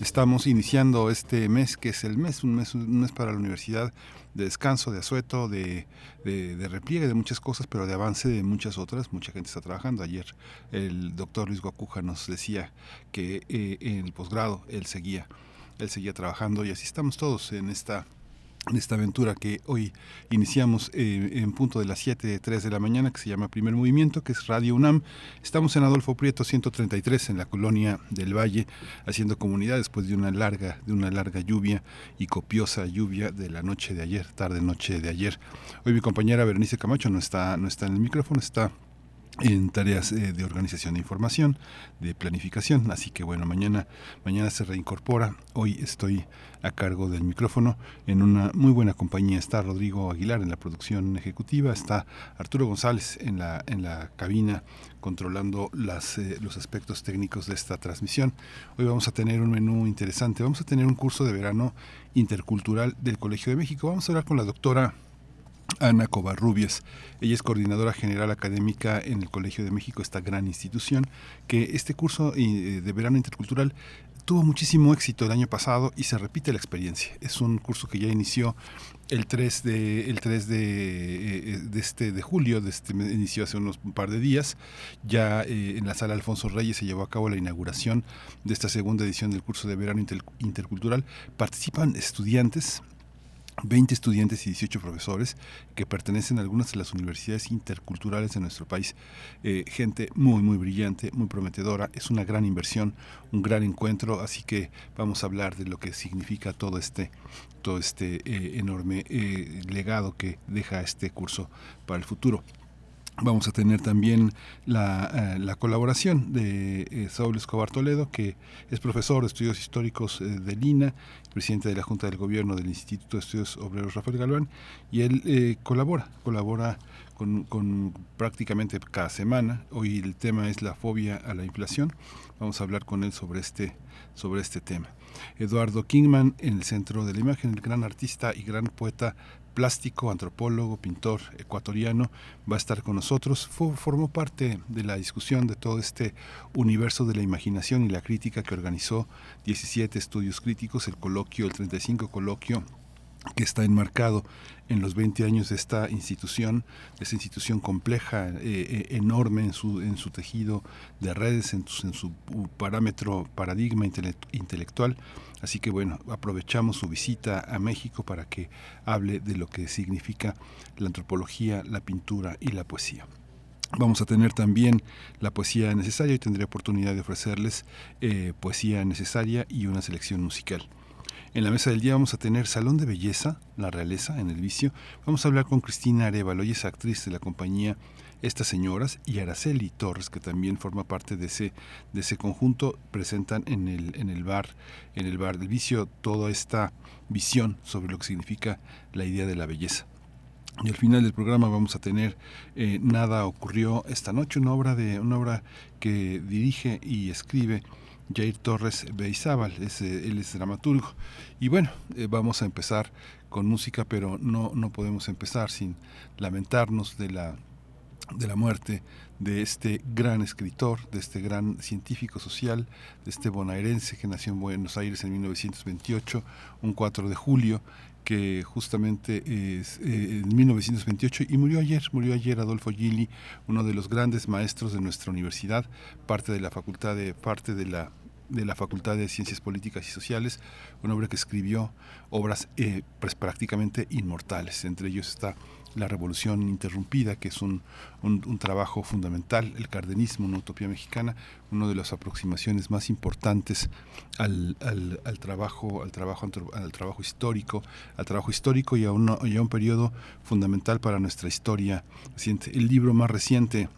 Estamos 0.00 0.46
iniciando 0.46 1.10
este 1.10 1.48
mes, 1.48 1.76
que 1.76 1.90
es 1.90 2.04
el 2.04 2.18
mes, 2.18 2.42
un 2.42 2.56
mes, 2.56 2.74
un 2.74 3.00
mes 3.00 3.12
para 3.12 3.32
la 3.32 3.38
universidad, 3.38 3.92
de 4.34 4.44
descanso, 4.44 4.90
de 4.90 4.98
asueto, 4.98 5.48
de, 5.48 5.86
de, 6.24 6.68
repliegue 6.68 7.06
de 7.06 7.14
muchas 7.14 7.38
cosas, 7.40 7.66
pero 7.68 7.86
de 7.86 7.94
avance 7.94 8.28
de 8.28 8.42
muchas 8.42 8.76
otras. 8.76 9.12
Mucha 9.12 9.32
gente 9.32 9.48
está 9.48 9.60
trabajando. 9.60 10.02
Ayer 10.02 10.26
el 10.72 11.14
doctor 11.14 11.48
Luis 11.48 11.60
Guacuja 11.60 12.02
nos 12.02 12.26
decía 12.26 12.72
que 13.12 13.42
eh, 13.48 13.78
en 13.80 14.06
el 14.06 14.12
posgrado 14.12 14.62
él 14.68 14.86
seguía, 14.86 15.28
él 15.78 15.88
seguía 15.88 16.12
trabajando 16.12 16.64
y 16.64 16.70
así 16.70 16.84
estamos 16.84 17.16
todos 17.16 17.52
en 17.52 17.70
esta 17.70 18.06
en 18.70 18.76
esta 18.76 18.94
aventura 18.94 19.34
que 19.34 19.60
hoy 19.66 19.92
iniciamos 20.30 20.90
eh, 20.94 21.30
en 21.34 21.52
punto 21.52 21.78
de 21.78 21.84
las 21.84 21.98
7 21.98 22.26
de 22.26 22.38
3 22.38 22.62
de 22.62 22.70
la 22.70 22.78
mañana, 22.78 23.12
que 23.12 23.20
se 23.20 23.28
llama 23.28 23.48
Primer 23.48 23.74
Movimiento, 23.74 24.22
que 24.22 24.32
es 24.32 24.46
Radio 24.46 24.74
UNAM. 24.74 25.02
Estamos 25.42 25.76
en 25.76 25.84
Adolfo 25.84 26.14
Prieto 26.14 26.44
133, 26.44 27.30
en 27.30 27.38
la 27.38 27.44
colonia 27.46 28.00
del 28.10 28.36
Valle, 28.36 28.66
haciendo 29.06 29.38
comunidad 29.38 29.76
después 29.76 30.08
de 30.08 30.14
una 30.14 30.30
larga, 30.30 30.78
de 30.86 30.92
una 30.92 31.10
larga 31.10 31.40
lluvia 31.40 31.82
y 32.18 32.26
copiosa 32.26 32.86
lluvia 32.86 33.30
de 33.30 33.50
la 33.50 33.62
noche 33.62 33.94
de 33.94 34.02
ayer, 34.02 34.26
tarde 34.34 34.60
noche 34.60 35.00
de 35.00 35.08
ayer. 35.08 35.38
Hoy 35.84 35.92
mi 35.92 36.00
compañera 36.00 36.44
Berenice 36.44 36.78
Camacho 36.78 37.10
no 37.10 37.18
está, 37.18 37.56
no 37.56 37.68
está 37.68 37.86
en 37.86 37.94
el 37.94 38.00
micrófono, 38.00 38.40
está 38.40 38.70
en 39.40 39.70
tareas 39.70 40.12
eh, 40.12 40.32
de 40.32 40.44
organización 40.44 40.94
de 40.94 41.00
información, 41.00 41.58
de 42.00 42.14
planificación. 42.14 42.90
Así 42.90 43.10
que 43.10 43.24
bueno, 43.24 43.46
mañana, 43.46 43.86
mañana 44.24 44.50
se 44.50 44.64
reincorpora. 44.64 45.36
Hoy 45.52 45.78
estoy 45.82 46.24
a 46.62 46.70
cargo 46.70 47.10
del 47.10 47.22
micrófono 47.24 47.76
en 48.06 48.22
una 48.22 48.50
muy 48.54 48.72
buena 48.72 48.94
compañía. 48.94 49.38
Está 49.38 49.62
Rodrigo 49.62 50.10
Aguilar 50.10 50.40
en 50.40 50.48
la 50.48 50.56
producción 50.56 51.16
ejecutiva, 51.16 51.72
está 51.72 52.06
Arturo 52.38 52.66
González 52.66 53.18
en 53.20 53.38
la, 53.38 53.62
en 53.66 53.82
la 53.82 54.10
cabina 54.16 54.62
controlando 55.00 55.68
las, 55.74 56.16
eh, 56.16 56.38
los 56.40 56.56
aspectos 56.56 57.02
técnicos 57.02 57.46
de 57.46 57.54
esta 57.54 57.76
transmisión. 57.76 58.32
Hoy 58.78 58.86
vamos 58.86 59.08
a 59.08 59.12
tener 59.12 59.42
un 59.42 59.50
menú 59.50 59.86
interesante. 59.86 60.42
Vamos 60.42 60.60
a 60.62 60.64
tener 60.64 60.86
un 60.86 60.94
curso 60.94 61.24
de 61.24 61.32
verano 61.32 61.74
intercultural 62.14 62.96
del 63.00 63.18
Colegio 63.18 63.50
de 63.50 63.56
México. 63.56 63.88
Vamos 63.88 64.08
a 64.08 64.12
hablar 64.12 64.24
con 64.24 64.38
la 64.38 64.44
doctora 64.44 64.94
Ana 65.80 66.06
Covarrubias. 66.06 66.82
Ella 67.20 67.34
es 67.34 67.42
coordinadora 67.42 67.92
general 67.92 68.30
académica 68.30 69.00
en 69.00 69.22
el 69.22 69.30
Colegio 69.30 69.64
de 69.64 69.70
México, 69.70 70.02
esta 70.02 70.20
gran 70.20 70.46
institución, 70.46 71.06
que 71.46 71.70
este 71.74 71.94
curso 71.94 72.32
eh, 72.36 72.80
de 72.84 72.92
verano 72.92 73.16
intercultural 73.16 73.74
tuvo 74.24 74.42
muchísimo 74.42 74.92
éxito 74.92 75.26
el 75.26 75.32
año 75.32 75.46
pasado 75.46 75.92
y 75.96 76.04
se 76.04 76.18
repite 76.18 76.52
la 76.52 76.58
experiencia. 76.58 77.12
Es 77.20 77.40
un 77.40 77.58
curso 77.58 77.88
que 77.88 77.98
ya 77.98 78.08
inició 78.08 78.56
el 79.10 79.26
3 79.26 79.62
de 79.62 80.10
el 80.10 80.20
3 80.20 80.48
de, 80.48 81.54
eh, 81.54 81.58
de 81.58 81.80
este 81.80 82.12
de 82.12 82.22
julio, 82.22 82.60
de 82.60 82.70
este 82.70 82.94
inició 82.94 83.44
hace 83.44 83.56
unos 83.56 83.78
un 83.84 83.92
par 83.92 84.10
de 84.10 84.20
días. 84.20 84.56
Ya 85.02 85.42
eh, 85.42 85.76
en 85.76 85.86
la 85.86 85.94
sala 85.94 86.14
Alfonso 86.14 86.48
Reyes 86.48 86.78
se 86.78 86.86
llevó 86.86 87.02
a 87.02 87.10
cabo 87.10 87.28
la 87.28 87.36
inauguración 87.36 88.04
de 88.44 88.54
esta 88.54 88.68
segunda 88.68 89.04
edición 89.04 89.30
del 89.30 89.42
curso 89.42 89.68
de 89.68 89.76
verano 89.76 90.04
intercultural. 90.38 91.04
Participan 91.36 91.94
estudiantes 91.96 92.82
20 93.62 93.94
estudiantes 93.94 94.46
y 94.46 94.50
18 94.50 94.80
profesores 94.80 95.36
que 95.74 95.86
pertenecen 95.86 96.38
a 96.38 96.42
algunas 96.42 96.72
de 96.72 96.78
las 96.78 96.92
universidades 96.92 97.50
interculturales 97.50 98.32
de 98.32 98.40
nuestro 98.40 98.66
país. 98.66 98.94
Eh, 99.42 99.64
gente 99.68 100.08
muy, 100.14 100.42
muy 100.42 100.56
brillante, 100.56 101.10
muy 101.12 101.28
prometedora. 101.28 101.90
Es 101.94 102.10
una 102.10 102.24
gran 102.24 102.44
inversión, 102.44 102.94
un 103.32 103.42
gran 103.42 103.62
encuentro, 103.62 104.20
así 104.20 104.42
que 104.42 104.70
vamos 104.96 105.22
a 105.22 105.26
hablar 105.26 105.56
de 105.56 105.66
lo 105.66 105.78
que 105.78 105.92
significa 105.92 106.52
todo 106.52 106.78
este, 106.78 107.10
todo 107.62 107.78
este 107.78 108.16
eh, 108.24 108.58
enorme 108.58 109.04
eh, 109.08 109.62
legado 109.68 110.16
que 110.16 110.38
deja 110.46 110.80
este 110.80 111.10
curso 111.10 111.48
para 111.86 111.98
el 111.98 112.04
futuro. 112.04 112.42
Vamos 113.22 113.46
a 113.46 113.52
tener 113.52 113.80
también 113.80 114.32
la, 114.66 115.36
la 115.38 115.54
colaboración 115.54 116.32
de 116.32 117.08
Saúl 117.10 117.36
Escobar 117.36 117.70
Toledo, 117.70 118.10
que 118.10 118.36
es 118.70 118.80
profesor 118.80 119.22
de 119.22 119.28
estudios 119.28 119.58
históricos 119.60 120.18
de 120.20 120.56
Lina, 120.56 120.94
presidente 121.32 121.68
de 121.68 121.76
la 121.76 121.82
Junta 121.82 122.08
del 122.08 122.16
Gobierno 122.18 122.56
del 122.56 122.66
Instituto 122.66 123.16
de 123.16 123.20
Estudios 123.20 123.56
Obreros 123.56 123.94
Rafael 123.94 124.18
Galván, 124.18 124.48
y 124.90 125.02
él 125.02 125.22
eh, 125.24 125.56
colabora, 125.62 126.08
colabora 126.22 126.78
con, 127.14 127.94
prácticamente 128.16 128.78
cada 128.78 129.08
semana. 129.08 129.64
Hoy 129.70 129.98
el 129.98 130.14
tema 130.16 130.48
es 130.48 130.62
la 130.62 130.74
fobia 130.74 131.16
a 131.16 131.34
la 131.34 131.44
inflación. 131.44 131.92
Vamos 132.40 132.60
a 132.60 132.64
hablar 132.64 132.84
con 132.84 133.04
él 133.04 133.12
sobre 133.12 133.40
este, 133.40 133.76
sobre 134.14 134.40
este 134.40 134.60
tema. 134.60 134.88
Eduardo 135.38 135.86
Kingman, 135.86 136.34
en 136.38 136.54
el 136.54 136.64
centro 136.64 137.04
de 137.04 137.12
la 137.14 137.20
imagen, 137.20 137.54
el 137.54 137.60
gran 137.60 137.84
artista 137.84 138.34
y 138.34 138.42
gran 138.42 138.66
poeta 138.66 139.14
plástico, 139.54 140.10
antropólogo, 140.10 140.76
pintor 140.76 141.20
ecuatoriano, 141.38 142.10
va 142.50 142.56
a 142.56 142.58
estar 142.58 142.82
con 142.82 142.96
nosotros. 142.96 143.48
formó 143.48 144.08
parte 144.08 144.60
de 144.68 144.84
la 144.84 144.96
discusión 144.96 145.46
de 145.46 145.56
todo 145.56 145.78
este 145.78 146.14
universo 146.54 147.06
de 147.06 147.14
la 147.14 147.22
imaginación 147.22 147.84
y 147.84 147.88
la 147.88 148.02
crítica 148.02 148.42
que 148.42 148.54
organizó 148.54 149.08
17 149.44 149.98
estudios 149.98 150.40
críticos, 150.40 150.88
el 150.88 150.96
coloquio, 150.96 151.46
el 151.46 151.52
35 151.52 152.10
coloquio 152.10 152.62
que 153.36 153.44
está 153.44 153.64
enmarcado 153.64 154.24
en 154.68 154.80
los 154.80 154.94
20 154.94 155.24
años 155.24 155.48
de 155.48 155.56
esta 155.56 155.90
institución, 155.90 156.64
de 156.98 157.04
esa 157.04 157.16
institución 157.16 157.60
compleja, 157.60 158.28
eh, 158.28 158.38
eh, 158.42 158.86
enorme 158.90 159.42
en 159.44 159.52
su, 159.52 159.80
en 159.80 159.96
su 159.96 160.10
tejido 160.10 160.62
de 161.00 161.14
redes, 161.14 161.52
en, 161.54 161.64
en 161.82 161.92
su 161.92 162.12
parámetro, 162.56 163.28
paradigma 163.34 163.84
intelectual, 163.84 164.96
Así 165.44 165.60
que 165.60 165.68
bueno, 165.68 165.98
aprovechamos 166.08 166.78
su 166.78 166.88
visita 166.88 167.40
a 167.40 167.58
México 167.58 168.02
para 168.02 168.26
que 168.26 168.48
hable 168.86 169.20
de 169.20 169.36
lo 169.36 169.46
que 169.46 169.68
significa 169.68 170.36
la 170.78 170.86
antropología, 170.86 171.62
la 171.64 171.80
pintura 171.80 172.38
y 172.40 172.52
la 172.52 172.64
poesía. 172.64 173.06
Vamos 173.78 174.00
a 174.00 174.06
tener 174.06 174.32
también 174.32 174.82
la 175.20 175.32
poesía 175.32 175.74
necesaria 175.74 176.14
y 176.14 176.18
tendré 176.18 176.44
oportunidad 176.44 176.94
de 176.94 177.00
ofrecerles 177.00 177.66
eh, 178.00 178.32
poesía 178.40 178.86
necesaria 178.86 179.44
y 179.50 179.66
una 179.66 179.82
selección 179.82 180.22
musical. 180.22 180.66
En 181.34 181.42
la 181.42 181.50
mesa 181.50 181.70
del 181.70 181.80
día 181.80 181.94
vamos 181.94 182.14
a 182.14 182.16
tener 182.16 182.46
Salón 182.46 182.76
de 182.76 182.86
Belleza, 182.86 183.40
La 183.56 183.68
Realeza, 183.68 184.20
en 184.20 184.30
el 184.30 184.40
Vicio. 184.40 184.72
Vamos 185.04 185.24
a 185.24 185.28
hablar 185.28 185.46
con 185.46 185.60
Cristina 185.60 186.06
Arevalo, 186.06 186.44
ella 186.44 186.52
es 186.52 186.64
actriz 186.64 187.04
de 187.04 187.10
la 187.10 187.18
compañía 187.18 187.76
estas 188.22 188.46
señoras 188.46 189.00
y 189.04 189.18
Araceli 189.18 189.70
Torres, 189.70 190.10
que 190.10 190.20
también 190.20 190.58
forma 190.58 190.84
parte 190.84 191.16
de 191.16 191.26
ese, 191.26 191.52
de 191.92 192.02
ese 192.02 192.16
conjunto, 192.16 192.78
presentan 192.92 193.42
en 193.46 193.66
el, 193.66 193.96
en 193.96 194.10
el 194.10 194.22
bar, 194.22 194.50
en 194.94 195.06
el 195.06 195.18
bar 195.18 195.38
del 195.40 195.48
vicio, 195.48 195.86
toda 196.02 196.30
esta 196.30 196.72
visión 197.08 197.58
sobre 197.64 197.90
lo 197.90 197.98
que 197.98 198.06
significa 198.06 198.60
la 198.92 199.04
idea 199.04 199.26
de 199.26 199.34
la 199.34 199.46
belleza. 199.46 199.86
Y 200.62 200.68
al 200.68 200.76
final 200.76 201.02
del 201.02 201.14
programa 201.14 201.48
vamos 201.48 201.74
a 201.74 201.80
tener 201.80 202.16
eh, 202.54 202.78
Nada 202.80 203.26
ocurrió 203.26 203.84
esta 203.88 204.12
noche, 204.12 204.38
una 204.38 204.52
obra 204.52 204.76
de 204.76 205.00
una 205.00 205.18
obra 205.18 205.42
que 205.80 206.20
dirige 206.20 206.78
y 206.80 207.10
escribe 207.10 207.64
Jair 208.12 208.36
Torres 208.38 208.86
Beizábal, 208.92 209.52
eh, 209.52 210.02
él 210.04 210.18
es 210.18 210.32
dramaturgo. 210.34 210.94
Y 211.40 211.48
bueno, 211.48 211.70
eh, 211.96 212.06
vamos 212.08 212.42
a 212.42 212.44
empezar 212.44 212.90
con 213.28 213.46
música, 213.46 213.84
pero 213.84 214.18
no, 214.18 214.52
no 214.54 214.70
podemos 214.70 215.08
empezar 215.08 215.50
sin 215.50 215.76
lamentarnos 216.18 216.98
de 216.98 217.10
la 217.10 217.36
de 218.16 218.26
la 218.26 218.36
muerte 218.36 218.82
de 219.18 219.42
este 219.42 219.80
gran 219.94 220.20
escritor, 220.20 220.90
de 220.90 220.98
este 220.98 221.20
gran 221.20 221.58
científico 221.60 222.18
social, 222.18 222.66
de 223.04 223.10
este 223.10 223.28
bonaerense 223.28 223.96
que 223.96 224.06
nació 224.06 224.32
en 224.32 224.40
Buenos 224.40 224.76
Aires 224.76 225.02
en 225.04 225.12
1928, 225.12 226.22
un 226.62 226.74
4 226.74 227.08
de 227.08 227.14
julio, 227.14 227.62
que 228.04 228.42
justamente 228.44 229.22
es 229.58 229.78
eh, 229.78 230.20
en 230.22 230.36
1928 230.36 231.24
y 231.28 231.38
murió 231.38 231.60
ayer, 231.60 231.82
murió 231.92 232.12
ayer 232.12 232.38
Adolfo 232.38 232.70
Gili, 232.70 233.08
uno 233.48 233.64
de 233.64 233.72
los 233.72 233.88
grandes 233.88 234.28
maestros 234.28 234.74
de 234.74 234.80
nuestra 234.80 235.10
universidad, 235.10 235.64
parte 236.06 236.32
de 236.32 236.40
la 236.40 236.50
facultad 236.50 236.96
de 236.96 237.14
parte 237.14 237.54
de 237.54 237.64
la 237.64 237.90
de 238.28 238.44
la 238.44 238.54
Facultad 238.54 238.96
de 238.96 239.08
Ciencias 239.08 239.40
Políticas 239.40 239.88
y 239.88 239.90
Sociales, 239.90 240.40
un 240.82 240.90
hombre 240.90 241.08
que 241.08 241.16
escribió 241.16 241.72
obras 242.10 242.48
eh, 242.56 242.82
pues, 243.00 243.14
prácticamente 243.14 243.86
inmortales. 243.90 244.64
Entre 244.64 244.88
ellos 244.88 245.08
está 245.08 245.36
la 245.74 245.88
Revolución 245.88 246.42
Interrumpida, 246.42 247.16
que 247.16 247.28
es 247.28 247.42
un, 247.42 247.62
un, 248.02 248.38
trabajo 248.38 248.82
fundamental, 248.82 249.52
el 249.56 249.68
cardenismo, 249.68 250.26
una 250.26 250.38
utopía 250.38 250.68
mexicana, 250.68 251.16
una 251.50 251.66
de 251.66 251.74
las 251.74 251.92
aproximaciones 251.92 252.70
más 252.70 252.90
importantes 252.90 253.70
al, 254.18 254.56
al, 254.60 255.18
trabajo, 255.18 255.82
al 255.82 255.90
trabajo, 255.90 256.30
al 256.52 256.72
trabajo 256.72 257.02
histórico, 257.02 257.62
al 257.96 258.04
trabajo 258.04 258.30
histórico 258.30 258.76
y 258.76 258.84
a, 258.84 258.92
y 259.24 259.36
a 259.36 259.42
un 259.42 259.48
periodo 259.48 259.92
fundamental 260.22 260.80
para 260.80 261.00
nuestra 261.00 261.28
historia. 261.28 261.84
El 262.52 262.68
libro 262.68 262.94
más 262.94 263.10
reciente 263.10 263.68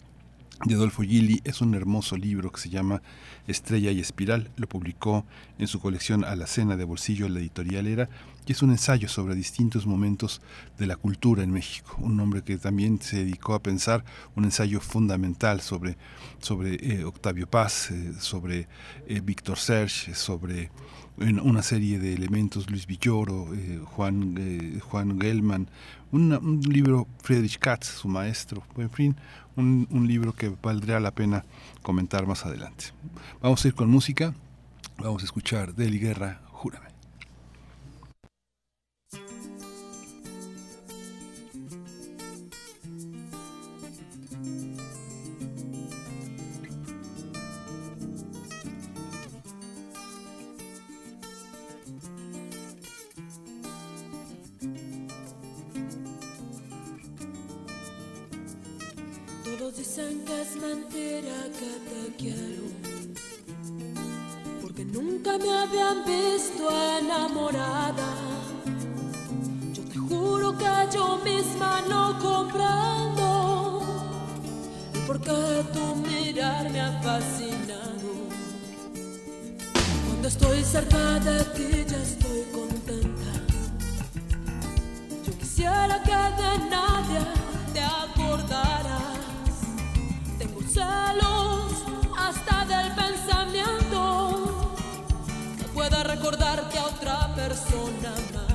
de 0.65 0.75
Adolfo 0.75 1.03
Gili 1.03 1.43
es 1.45 1.61
un 1.61 1.75
hermoso 1.75 2.17
libro 2.17 2.51
que 2.51 2.61
se 2.61 2.71
llama 2.71 3.03
Estrella 3.47 3.91
y 3.91 4.01
Espiral. 4.01 4.51
Lo 4.57 4.67
publicó 4.69 5.27
en 5.59 5.69
su 5.69 5.81
colección 5.81 6.25
A 6.25 6.35
la 6.35 6.47
Cena 6.47 6.77
de 6.77 6.85
Bolsillo, 6.85 7.29
la 7.29 7.41
editorial 7.41 7.87
era, 7.87 8.09
y 8.47 8.53
es 8.53 8.63
un 8.63 8.71
ensayo 8.71 9.09
sobre 9.09 9.35
distintos 9.35 9.87
momentos 9.87 10.41
de 10.79 10.87
la 10.87 10.97
cultura 10.97 11.43
en 11.43 11.51
México. 11.51 11.97
Un 11.99 12.19
hombre 12.21 12.43
que 12.43 12.57
también 12.57 13.01
se 13.03 13.19
dedicó 13.19 13.55
a 13.55 13.63
pensar 13.63 14.05
un 14.35 14.45
ensayo 14.45 14.81
fundamental 14.81 15.61
sobre, 15.61 15.99
sobre 16.39 16.75
eh, 16.77 17.05
Octavio 17.05 17.47
Paz, 17.49 17.91
eh, 17.91 18.15
sobre 18.19 18.67
eh, 19.07 19.21
Víctor 19.21 19.59
Serge, 19.59 20.15
sobre 20.15 20.71
una 21.19 21.63
serie 21.63 21.99
de 21.99 22.13
elementos, 22.13 22.69
Luis 22.69 22.87
Villoro, 22.87 23.49
Juan, 23.87 24.79
Juan 24.81 25.19
Gelman, 25.19 25.67
un 26.13 26.61
libro, 26.69 27.09
Friedrich 27.23 27.59
Katz, 27.59 27.87
su 27.87 28.09
maestro, 28.09 28.63
en 28.77 28.91
fin, 28.91 29.17
un, 29.57 29.89
un 29.91 30.07
libro 30.07 30.33
que 30.35 30.55
valdría 30.63 31.01
la 31.01 31.11
pena 31.11 31.45
comentar 31.83 32.27
más 32.27 32.47
adelante. 32.47 32.87
Vamos 33.41 33.65
a 33.65 33.69
ir 33.69 33.75
con 33.75 33.89
música, 33.91 34.35
vamos 34.99 35.23
a 35.23 35.25
escuchar 35.25 35.75
Deli 35.75 35.99
Guerra, 35.99 36.41
Júrame. 59.67 59.77
dicen 59.77 60.25
que 60.25 60.43
es 60.43 60.57
mentira 60.57 61.39
que 61.59 61.71
te 61.89 62.17
quiero, 62.17 62.63
porque 64.63 64.85
nunca 64.85 65.39
me 65.39 65.51
habían 65.59 66.05
visto 66.05 66.69
enamorada. 67.01 68.07
Yo 69.73 69.83
te 69.85 69.99
juro 69.99 70.57
que 70.57 70.67
yo 70.93 71.19
misma 71.25 71.83
no 71.89 72.19
comprendo 72.19 73.83
el 74.95 75.01
por 75.07 75.21
qué 75.21 75.65
tu 75.73 75.97
mirar 75.97 76.71
me 76.71 76.81
ha 76.81 76.93
fascinado. 77.03 78.11
Cuando 80.07 80.29
estoy 80.29 80.63
cerca 80.65 81.19
de 81.21 81.45
ti 81.57 81.85
ya 81.89 82.03
estoy 82.03 82.43
contenta. 82.53 83.33
Yo 85.25 85.39
quisiera 85.39 86.03
que 86.03 86.13
de 86.13 86.71
nadie 86.71 87.21
te 87.73 87.81
acordaras 87.81 88.86
pueda 96.17 96.57
recordar 96.57 96.69
que 96.69 96.79
a 96.79 96.87
otra 96.87 97.29
persona 97.35 98.46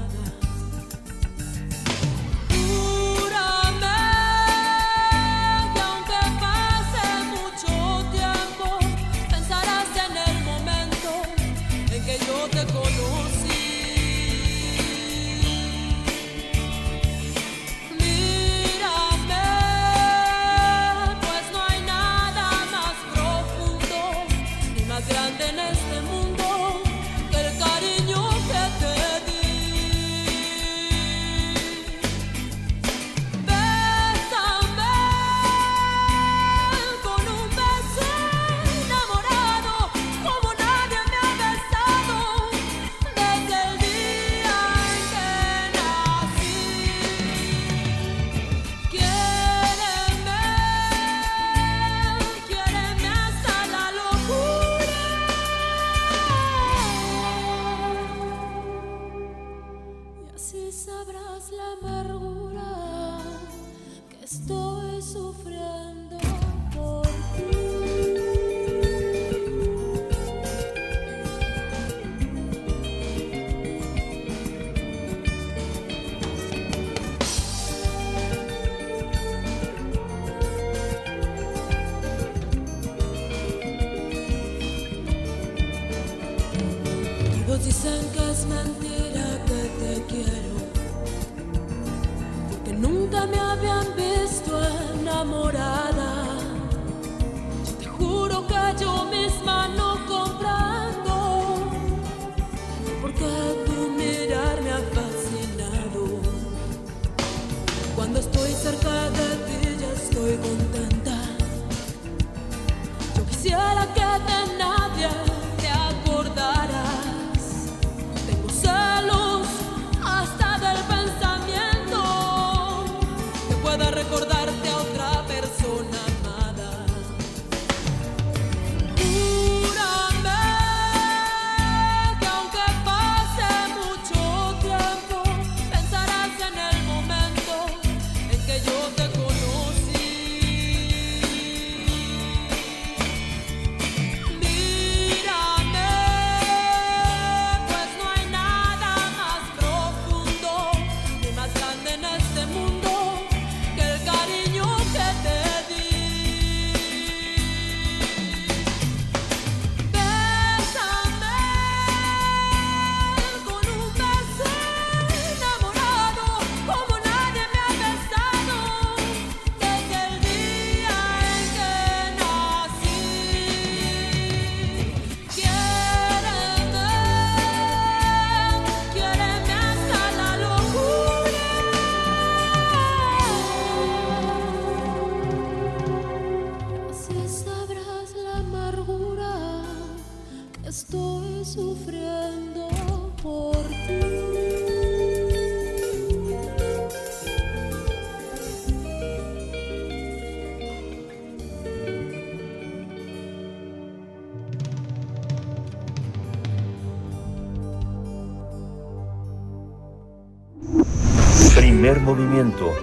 Movimiento. 212.03 212.73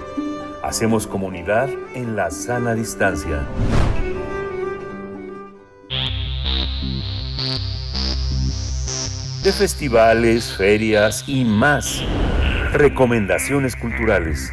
Hacemos 0.63 1.09
comunidad 1.09 1.69
en 1.95 2.15
la 2.15 2.31
sana 2.31 2.75
distancia. 2.75 3.45
De 9.43 9.53
festivales, 9.53 10.57
ferias 10.57 11.25
y 11.27 11.45
más. 11.45 12.01
Recomendaciones 12.73 13.75
culturales. 13.75 14.53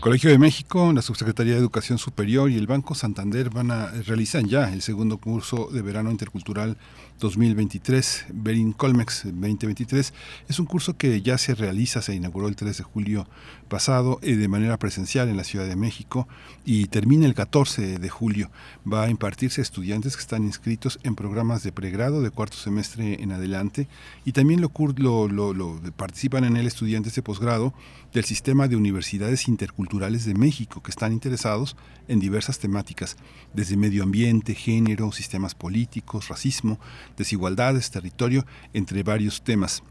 Colegio 0.00 0.30
de 0.30 0.38
México, 0.38 0.92
la 0.92 1.00
Subsecretaría 1.00 1.54
de 1.54 1.58
Educación 1.58 1.96
Superior 1.96 2.50
y 2.50 2.56
el 2.56 2.66
Banco 2.66 2.94
Santander 2.94 3.48
van 3.48 3.70
a 3.70 3.86
realizar 4.06 4.42
ya 4.44 4.70
el 4.72 4.82
segundo 4.82 5.18
curso 5.18 5.68
de 5.72 5.80
verano 5.80 6.10
intercultural 6.10 6.76
2023, 7.20 8.26
Berin 8.32 8.72
Colmex 8.72 9.24
2023. 9.24 10.12
Es 10.48 10.58
un 10.58 10.66
curso 10.66 10.96
que 10.96 11.22
ya 11.22 11.38
se 11.38 11.54
realiza, 11.54 12.02
se 12.02 12.14
inauguró 12.14 12.48
el 12.48 12.56
3 12.56 12.76
de 12.76 12.82
julio 12.82 13.28
pasado 13.68 14.18
eh, 14.22 14.36
de 14.36 14.48
manera 14.48 14.78
presencial 14.78 15.28
en 15.28 15.36
la 15.36 15.44
Ciudad 15.44 15.66
de 15.66 15.76
México 15.76 16.26
y 16.64 16.86
termina 16.86 17.26
el 17.26 17.34
14 17.34 17.98
de 17.98 18.08
julio. 18.08 18.50
Va 18.90 19.04
a 19.04 19.10
impartirse 19.10 19.60
a 19.60 19.62
estudiantes 19.62 20.16
que 20.16 20.22
están 20.22 20.44
inscritos 20.44 20.98
en 21.02 21.14
programas 21.14 21.62
de 21.62 21.72
pregrado 21.72 22.20
de 22.22 22.30
cuarto 22.30 22.56
semestre 22.56 23.22
en 23.22 23.32
adelante 23.32 23.88
y 24.24 24.32
también 24.32 24.60
lo, 24.60 25.28
lo, 25.28 25.80
participan 25.96 26.44
en 26.44 26.56
él 26.56 26.66
estudiantes 26.66 27.14
de 27.14 27.22
posgrado 27.22 27.72
del 28.12 28.24
sistema 28.24 28.66
de 28.66 28.76
universidades 28.76 29.46
interculturales 29.46 30.24
de 30.24 30.34
México 30.34 30.82
que 30.82 30.90
están 30.90 31.12
interesados 31.12 31.76
en 32.10 32.18
diversas 32.18 32.58
temáticas, 32.58 33.16
desde 33.54 33.76
medio 33.76 34.02
ambiente, 34.02 34.54
género, 34.54 35.12
sistemas 35.12 35.54
políticos, 35.54 36.28
racismo, 36.28 36.78
desigualdades, 37.16 37.90
territorio, 37.90 38.44
entre 38.74 39.02
varios 39.02 39.42
temas. 39.42 39.82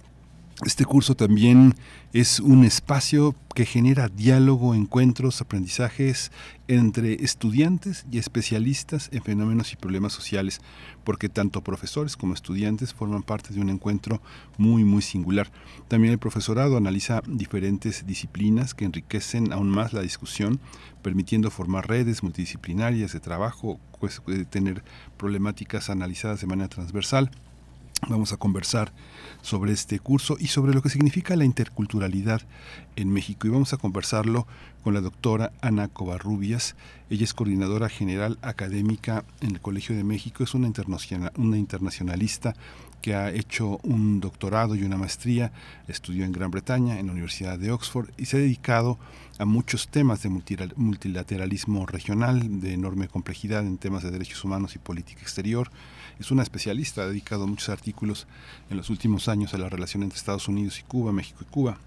Este 0.66 0.84
curso 0.84 1.16
también 1.16 1.74
es 2.12 2.42
un 2.42 2.66
espacio 2.66 3.34
que 3.56 3.66
genera 3.66 4.10
diálogo, 4.10 4.76
encuentros, 4.76 5.40
aprendizajes 5.40 6.34
entre 6.68 7.24
estudiantes 7.24 8.06
y 8.12 8.18
especialistas 8.18 9.08
en 9.14 9.24
fenómenos 9.24 9.72
y 9.72 9.78
problemas 9.78 10.12
sociales, 10.12 10.60
porque 11.06 11.30
tanto 11.30 11.64
profesores 11.64 12.18
como 12.18 12.34
estudiantes 12.34 12.94
forman 12.94 13.24
parte 13.24 13.54
de 13.54 13.62
un 13.62 13.70
encuentro 13.70 14.22
muy, 14.58 14.84
muy 14.84 15.02
singular. 15.02 15.50
También 15.88 16.12
el 16.12 16.20
profesorado 16.20 16.76
analiza 16.76 17.22
diferentes 17.26 18.06
disciplinas 18.06 18.74
que 18.74 18.84
enriquecen 18.84 19.54
aún 19.54 19.70
más 19.70 19.94
la 19.94 20.02
discusión, 20.02 20.60
permitiendo 21.02 21.52
formar 21.52 21.88
redes 21.88 22.22
multidisciplinarias 22.22 23.14
de 23.14 23.22
trabajo, 23.22 23.80
pues, 23.98 24.22
tener 24.50 24.84
problemáticas 25.16 25.90
analizadas 25.90 26.42
de 26.42 26.48
manera 26.48 26.68
transversal. 26.68 27.32
Vamos 28.08 28.34
a 28.34 28.38
conversar 28.38 28.94
sobre 29.42 29.72
este 29.72 30.00
curso 30.00 30.38
y 30.40 30.48
sobre 30.48 30.74
lo 30.74 30.82
que 30.82 30.90
significa 30.90 31.36
la 31.36 31.46
interculturalidad 31.46 32.42
en 32.96 33.12
México. 33.12 33.48
Y 33.48 33.50
vamos 33.50 33.74
a 33.74 33.78
conversarlo 33.78 34.48
con 34.84 34.94
la 34.94 35.02
doctora 35.02 35.52
Ana 35.62 35.88
Covarrubias. 35.88 36.76
Ella 37.10 37.24
es 37.24 37.34
coordinadora 37.34 37.90
general 37.90 38.38
académica 38.42 39.24
en 39.42 39.52
el 39.52 39.62
Colegio 39.62 39.96
de 39.96 40.04
México. 40.04 40.44
Es 40.44 40.54
una, 40.54 40.72
una 41.38 41.58
internacionalista 41.58 42.56
que 43.02 43.16
ha 43.16 43.32
hecho 43.32 43.80
un 43.84 44.20
doctorado 44.20 44.76
y 44.76 44.84
una 44.84 44.98
maestría, 44.98 45.54
estudió 45.88 46.26
en 46.26 46.34
Gran 46.34 46.52
Bretaña, 46.52 47.00
en 47.00 47.08
la 47.08 47.14
Universidad 47.14 47.58
de 47.58 47.72
Oxford, 47.72 48.10
y 48.18 48.26
se 48.26 48.38
ha 48.38 48.40
dedicado 48.42 48.98
a 49.38 49.46
muchos 49.46 49.88
temas 49.88 50.22
de 50.22 50.30
multilateralismo 50.76 51.86
regional, 51.86 52.60
de 52.60 52.74
enorme 52.74 53.08
complejidad 53.08 53.66
en 53.66 53.78
temas 53.78 54.04
de 54.04 54.12
derechos 54.12 54.44
humanos 54.44 54.76
y 54.76 54.80
política 54.80 55.22
exterior 55.22 55.72
es 56.20 56.32
una 56.32 56.44
especialista, 56.44 57.04
ha 57.04 57.08
dedicado 57.08 57.48
muchos 57.48 57.70
artículos 57.70 58.28
en 58.70 58.78
los 58.78 58.90
últimos 58.90 59.30
años 59.30 59.54
a 59.54 59.58
la 59.58 59.70
relación 59.70 60.04
entre 60.04 60.18
Estados 60.18 60.48
Unidos 60.48 60.80
y 60.80 60.84
Cuba, 60.84 61.12
México 61.12 61.40
y 61.42 61.52
Cuba. 61.52 61.78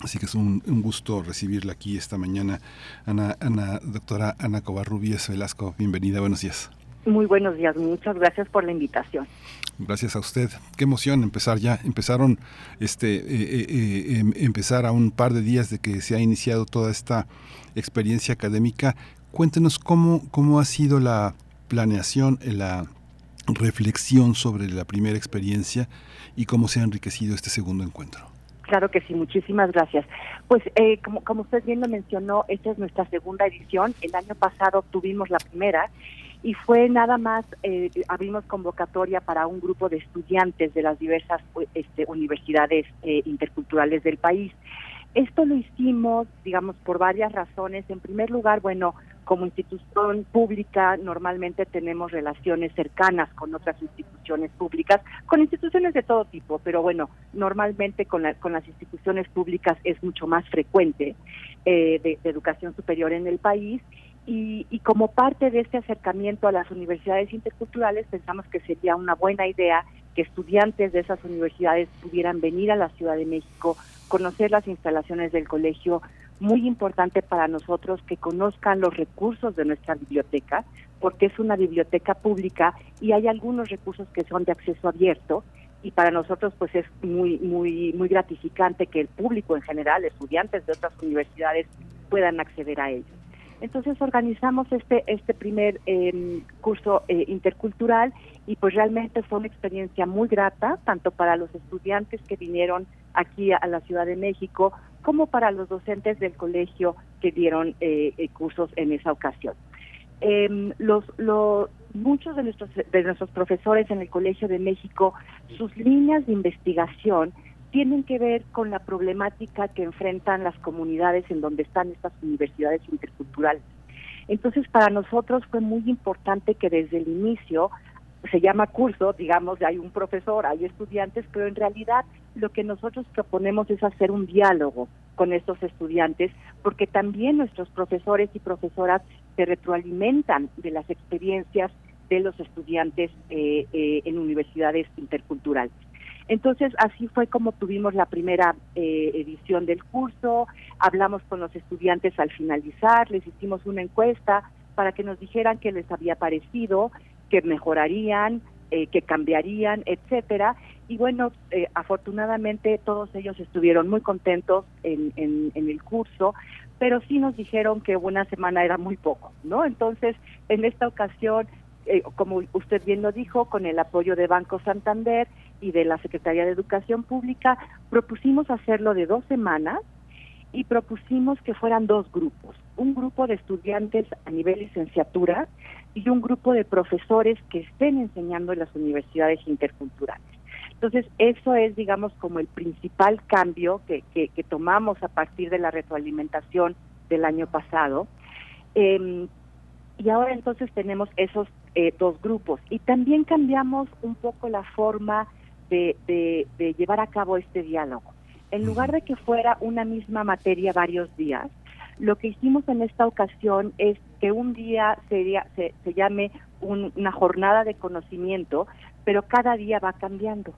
Así 0.00 0.18
que 0.18 0.26
es 0.26 0.34
un, 0.34 0.62
gusto 0.82 1.22
recibirla 1.22 1.72
aquí 1.72 1.96
esta 1.96 2.16
mañana. 2.16 2.60
Ana, 3.04 3.36
Ana, 3.40 3.80
doctora 3.82 4.34
Ana 4.38 4.62
Covarrubias 4.62 5.28
Velasco, 5.28 5.74
bienvenida, 5.78 6.20
buenos 6.20 6.40
días. 6.40 6.70
Muy 7.06 7.26
buenos 7.26 7.56
días, 7.56 7.76
muchas 7.76 8.16
gracias 8.16 8.48
por 8.48 8.64
la 8.64 8.72
invitación. 8.72 9.26
Gracias 9.78 10.16
a 10.16 10.18
usted. 10.18 10.50
Qué 10.76 10.84
emoción 10.84 11.22
empezar 11.22 11.58
ya. 11.58 11.80
Empezaron, 11.84 12.38
este, 12.78 13.16
eh, 13.16 13.22
eh, 13.28 13.66
eh, 13.68 14.18
em, 14.18 14.32
empezar 14.36 14.84
a 14.84 14.92
un 14.92 15.10
par 15.10 15.32
de 15.32 15.40
días 15.40 15.70
de 15.70 15.78
que 15.78 16.02
se 16.02 16.14
ha 16.14 16.20
iniciado 16.20 16.66
toda 16.66 16.90
esta 16.90 17.26
experiencia 17.74 18.34
académica. 18.34 18.96
Cuéntenos 19.32 19.78
cómo, 19.78 20.28
cómo 20.30 20.60
ha 20.60 20.66
sido 20.66 21.00
la 21.00 21.34
planeación, 21.68 22.38
la 22.42 22.86
reflexión 23.54 24.34
sobre 24.34 24.68
la 24.68 24.84
primera 24.84 25.16
experiencia 25.16 25.88
y 26.36 26.46
cómo 26.46 26.68
se 26.68 26.80
ha 26.80 26.84
enriquecido 26.84 27.34
este 27.34 27.50
segundo 27.50 27.84
encuentro. 27.84 28.26
Claro 28.62 28.90
que 28.90 29.00
sí, 29.00 29.14
muchísimas 29.14 29.72
gracias. 29.72 30.06
Pues 30.46 30.62
eh, 30.76 30.98
como, 31.04 31.22
como 31.24 31.42
usted 31.42 31.64
bien 31.64 31.80
lo 31.80 31.88
mencionó, 31.88 32.44
esta 32.48 32.70
es 32.70 32.78
nuestra 32.78 33.04
segunda 33.06 33.46
edición. 33.46 33.94
El 34.00 34.14
año 34.14 34.34
pasado 34.36 34.84
tuvimos 34.90 35.28
la 35.28 35.38
primera 35.38 35.90
y 36.42 36.54
fue 36.54 36.88
nada 36.88 37.18
más, 37.18 37.44
eh, 37.62 37.90
abrimos 38.08 38.44
convocatoria 38.44 39.20
para 39.20 39.46
un 39.46 39.60
grupo 39.60 39.88
de 39.88 39.98
estudiantes 39.98 40.72
de 40.72 40.82
las 40.82 40.98
diversas 40.98 41.42
este, 41.74 42.04
universidades 42.06 42.86
eh, 43.02 43.22
interculturales 43.26 44.02
del 44.02 44.16
país. 44.16 44.52
Esto 45.14 45.44
lo 45.44 45.56
hicimos, 45.56 46.28
digamos, 46.44 46.76
por 46.76 46.98
varias 46.98 47.32
razones. 47.32 47.84
En 47.88 48.00
primer 48.00 48.30
lugar, 48.30 48.60
bueno, 48.60 48.94
como 49.30 49.46
institución 49.46 50.26
pública 50.32 50.96
normalmente 50.96 51.64
tenemos 51.64 52.10
relaciones 52.10 52.72
cercanas 52.74 53.32
con 53.34 53.54
otras 53.54 53.80
instituciones 53.80 54.50
públicas, 54.58 55.00
con 55.26 55.38
instituciones 55.38 55.94
de 55.94 56.02
todo 56.02 56.24
tipo, 56.24 56.58
pero 56.58 56.82
bueno, 56.82 57.08
normalmente 57.32 58.06
con, 58.06 58.24
con 58.40 58.54
las 58.54 58.66
instituciones 58.66 59.28
públicas 59.28 59.78
es 59.84 60.02
mucho 60.02 60.26
más 60.26 60.48
frecuente 60.48 61.14
eh, 61.64 62.00
de, 62.02 62.18
educación 62.28 62.74
superior 62.74 63.12
en 63.12 63.28
el 63.28 63.38
país. 63.38 63.80
Y, 64.26 64.66
y, 64.68 64.80
como 64.80 65.12
parte 65.12 65.52
de 65.52 65.60
este 65.60 65.76
acercamiento 65.76 66.48
a 66.48 66.52
las 66.52 66.68
universidades 66.72 67.32
interculturales, 67.32 68.08
pensamos 68.10 68.46
que 68.46 68.58
sería 68.58 68.96
una 68.96 69.14
buena 69.14 69.46
idea 69.46 69.84
que 70.16 70.22
estudiantes 70.22 70.92
de 70.92 71.00
esas 71.00 71.22
universidades 71.22 71.88
pudieran 72.02 72.40
venir 72.40 72.72
a 72.72 72.76
la 72.76 72.88
Ciudad 72.90 73.16
de 73.16 73.26
México 73.26 73.76
conocer 74.08 74.50
las 74.50 74.66
instalaciones 74.66 75.30
del 75.30 75.46
colegio, 75.46 76.02
muy 76.40 76.66
importante 76.66 77.22
para 77.22 77.46
nosotros 77.48 78.00
que 78.06 78.16
conozcan 78.16 78.80
los 78.80 78.96
recursos 78.96 79.54
de 79.54 79.66
nuestra 79.66 79.94
biblioteca, 79.94 80.64
porque 80.98 81.26
es 81.26 81.38
una 81.38 81.54
biblioteca 81.54 82.14
pública 82.14 82.74
y 83.00 83.12
hay 83.12 83.28
algunos 83.28 83.68
recursos 83.68 84.08
que 84.08 84.24
son 84.24 84.44
de 84.44 84.52
acceso 84.52 84.88
abierto 84.88 85.44
y 85.82 85.92
para 85.92 86.10
nosotros 86.10 86.52
pues 86.58 86.74
es 86.74 86.86
muy 87.02 87.38
muy 87.38 87.92
muy 87.94 88.08
gratificante 88.08 88.86
que 88.86 89.00
el 89.00 89.08
público 89.08 89.56
en 89.56 89.62
general, 89.62 90.04
estudiantes 90.04 90.66
de 90.66 90.72
otras 90.72 90.92
universidades 91.02 91.66
puedan 92.08 92.40
acceder 92.40 92.80
a 92.80 92.90
ellos. 92.90 93.06
Entonces 93.60 94.00
organizamos 94.00 94.70
este 94.72 95.04
este 95.06 95.34
primer 95.34 95.80
em, 95.86 96.42
curso 96.60 97.02
eh, 97.08 97.24
intercultural 97.28 98.12
y 98.46 98.56
pues 98.56 98.74
realmente 98.74 99.22
fue 99.22 99.38
una 99.38 99.48
experiencia 99.48 100.06
muy 100.06 100.28
grata 100.28 100.78
tanto 100.84 101.10
para 101.10 101.36
los 101.36 101.54
estudiantes 101.54 102.20
que 102.22 102.36
vinieron 102.36 102.86
aquí 103.14 103.52
a 103.52 103.66
la 103.66 103.80
Ciudad 103.80 104.06
de 104.06 104.16
México, 104.16 104.72
como 105.02 105.26
para 105.26 105.50
los 105.50 105.68
docentes 105.68 106.18
del 106.18 106.32
colegio 106.32 106.96
que 107.20 107.30
dieron 107.30 107.74
eh, 107.80 108.12
eh, 108.16 108.28
cursos 108.28 108.70
en 108.76 108.92
esa 108.92 109.12
ocasión. 109.12 109.54
Em, 110.20 110.72
muchos 111.94 112.36
de 112.36 112.42
nuestros, 112.42 112.70
de 112.74 113.02
nuestros 113.02 113.30
profesores 113.30 113.90
en 113.90 114.00
el 114.00 114.10
Colegio 114.10 114.48
de 114.48 114.58
México, 114.58 115.14
sus 115.56 115.74
líneas 115.76 116.26
de 116.26 116.32
investigación 116.32 117.32
tienen 117.70 118.02
que 118.02 118.18
ver 118.18 118.42
con 118.52 118.70
la 118.70 118.80
problemática 118.80 119.68
que 119.68 119.84
enfrentan 119.84 120.44
las 120.44 120.58
comunidades 120.58 121.24
en 121.30 121.40
donde 121.40 121.62
están 121.62 121.90
estas 121.90 122.12
universidades 122.22 122.82
interculturales. 122.90 123.62
Entonces, 124.28 124.68
para 124.68 124.90
nosotros 124.90 125.42
fue 125.50 125.60
muy 125.60 125.82
importante 125.86 126.54
que 126.54 126.68
desde 126.68 126.98
el 126.98 127.08
inicio 127.08 127.70
se 128.30 128.40
llama 128.40 128.66
curso, 128.66 129.12
digamos, 129.12 129.60
hay 129.62 129.78
un 129.78 129.90
profesor, 129.90 130.46
hay 130.46 130.64
estudiantes, 130.64 131.24
pero 131.32 131.46
en 131.46 131.54
realidad 131.54 132.04
lo 132.34 132.50
que 132.50 132.64
nosotros 132.64 133.06
proponemos 133.14 133.70
es 133.70 133.82
hacer 133.82 134.10
un 134.10 134.26
diálogo 134.26 134.88
con 135.14 135.32
estos 135.32 135.62
estudiantes, 135.62 136.30
porque 136.62 136.86
también 136.86 137.38
nuestros 137.38 137.68
profesores 137.70 138.30
y 138.34 138.38
profesoras 138.38 139.02
se 139.36 139.44
retroalimentan 139.44 140.50
de 140.56 140.70
las 140.70 140.88
experiencias 140.90 141.70
de 142.08 142.20
los 142.20 142.38
estudiantes 142.40 143.10
eh, 143.30 143.66
eh, 143.72 144.02
en 144.04 144.18
universidades 144.18 144.86
interculturales. 144.96 145.72
Entonces, 146.28 146.72
así 146.78 147.08
fue 147.08 147.26
como 147.26 147.52
tuvimos 147.52 147.94
la 147.94 148.06
primera 148.06 148.54
eh, 148.74 149.10
edición 149.14 149.66
del 149.66 149.82
curso, 149.82 150.46
hablamos 150.78 151.22
con 151.28 151.40
los 151.40 151.54
estudiantes 151.56 152.18
al 152.18 152.30
finalizar, 152.30 153.10
les 153.10 153.26
hicimos 153.26 153.66
una 153.66 153.82
encuesta 153.82 154.48
para 154.74 154.92
que 154.92 155.02
nos 155.02 155.18
dijeran 155.18 155.58
qué 155.58 155.72
les 155.72 155.90
había 155.90 156.14
parecido, 156.14 156.92
que 157.30 157.40
mejorarían, 157.42 158.42
eh, 158.70 158.86
que 158.88 159.02
cambiarían, 159.02 159.82
etcétera. 159.86 160.56
Y 160.88 160.96
bueno, 160.96 161.32
eh, 161.50 161.68
afortunadamente 161.74 162.78
todos 162.84 163.14
ellos 163.14 163.38
estuvieron 163.40 163.88
muy 163.88 164.00
contentos 164.00 164.64
en, 164.82 165.12
el 165.54 165.82
curso, 165.82 166.34
pero 166.78 167.00
sí 167.08 167.18
nos 167.18 167.36
dijeron 167.36 167.80
que 167.80 167.96
una 167.96 168.24
semana 168.26 168.64
era 168.64 168.76
muy 168.76 168.96
poco, 168.96 169.32
¿no? 169.44 169.64
Entonces, 169.64 170.16
en 170.48 170.64
esta 170.64 170.88
ocasión 170.88 171.46
eh, 171.86 172.02
como 172.14 172.42
usted 172.52 172.84
bien 172.84 173.02
lo 173.02 173.10
dijo, 173.10 173.46
con 173.46 173.66
el 173.66 173.78
apoyo 173.78 174.14
de 174.14 174.26
Banco 174.26 174.60
Santander 174.60 175.26
y 175.60 175.72
de 175.72 175.84
la 175.84 175.98
Secretaría 175.98 176.44
de 176.44 176.52
Educación 176.52 177.02
Pública, 177.02 177.58
propusimos 177.88 178.50
hacerlo 178.50 178.94
de 178.94 179.06
dos 179.06 179.24
semanas 179.24 179.80
y 180.52 180.64
propusimos 180.64 181.40
que 181.42 181.54
fueran 181.54 181.86
dos 181.86 182.10
grupos, 182.12 182.54
un 182.80 182.94
grupo 182.94 183.26
de 183.26 183.34
estudiantes 183.34 184.06
a 184.24 184.30
nivel 184.30 184.60
licenciatura 184.60 185.48
y 185.92 186.08
un 186.08 186.22
grupo 186.22 186.54
de 186.54 186.64
profesores 186.64 187.38
que 187.50 187.58
estén 187.58 187.98
enseñando 187.98 188.54
en 188.54 188.60
las 188.60 188.74
universidades 188.74 189.38
interculturales. 189.46 190.26
Entonces, 190.72 191.04
eso 191.18 191.54
es, 191.54 191.76
digamos, 191.76 192.10
como 192.14 192.38
el 192.38 192.46
principal 192.46 193.20
cambio 193.26 193.82
que, 193.86 194.02
que, 194.14 194.42
tomamos 194.44 195.02
a 195.02 195.08
partir 195.08 195.50
de 195.50 195.58
la 195.58 195.70
retroalimentación 195.70 196.74
del 197.10 197.26
año 197.26 197.46
pasado. 197.48 198.08
Em, 198.74 199.28
y 199.98 200.08
ahora 200.08 200.32
entonces 200.32 200.72
tenemos 200.72 201.10
esos 201.18 201.48
eh, 201.74 201.92
dos 201.98 202.18
grupos. 202.22 202.62
Y 202.70 202.78
también 202.78 203.24
cambiamos 203.24 203.90
un 204.00 204.14
poco 204.14 204.48
la 204.48 204.62
forma 204.62 205.28
de, 205.68 205.96
de 206.06 206.74
llevar 206.78 207.00
a 207.00 207.08
cabo 207.08 207.36
este 207.36 207.62
diálogo. 207.62 208.14
En 208.50 208.64
lugar 208.64 208.90
de 208.90 209.02
que 209.02 209.16
fuera 209.16 209.58
una 209.60 209.84
misma 209.84 210.24
materia 210.24 210.72
varios 210.72 211.14
días, 211.18 211.50
lo 212.00 212.16
que 212.16 212.28
hicimos 212.28 212.66
en 212.68 212.82
esta 212.82 213.06
ocasión 213.06 213.72
es 213.78 213.98
que 214.20 214.32
un 214.32 214.54
día 214.54 214.98
sería, 215.08 215.46
se, 215.54 215.74
se 215.84 215.94
llame 215.94 216.30
una 216.60 217.12
jornada 217.12 217.64
de 217.64 217.74
conocimiento, 217.74 218.66
pero 219.04 219.22
cada 219.22 219.56
día 219.56 219.78
va 219.78 219.92
cambiando. 219.92 220.54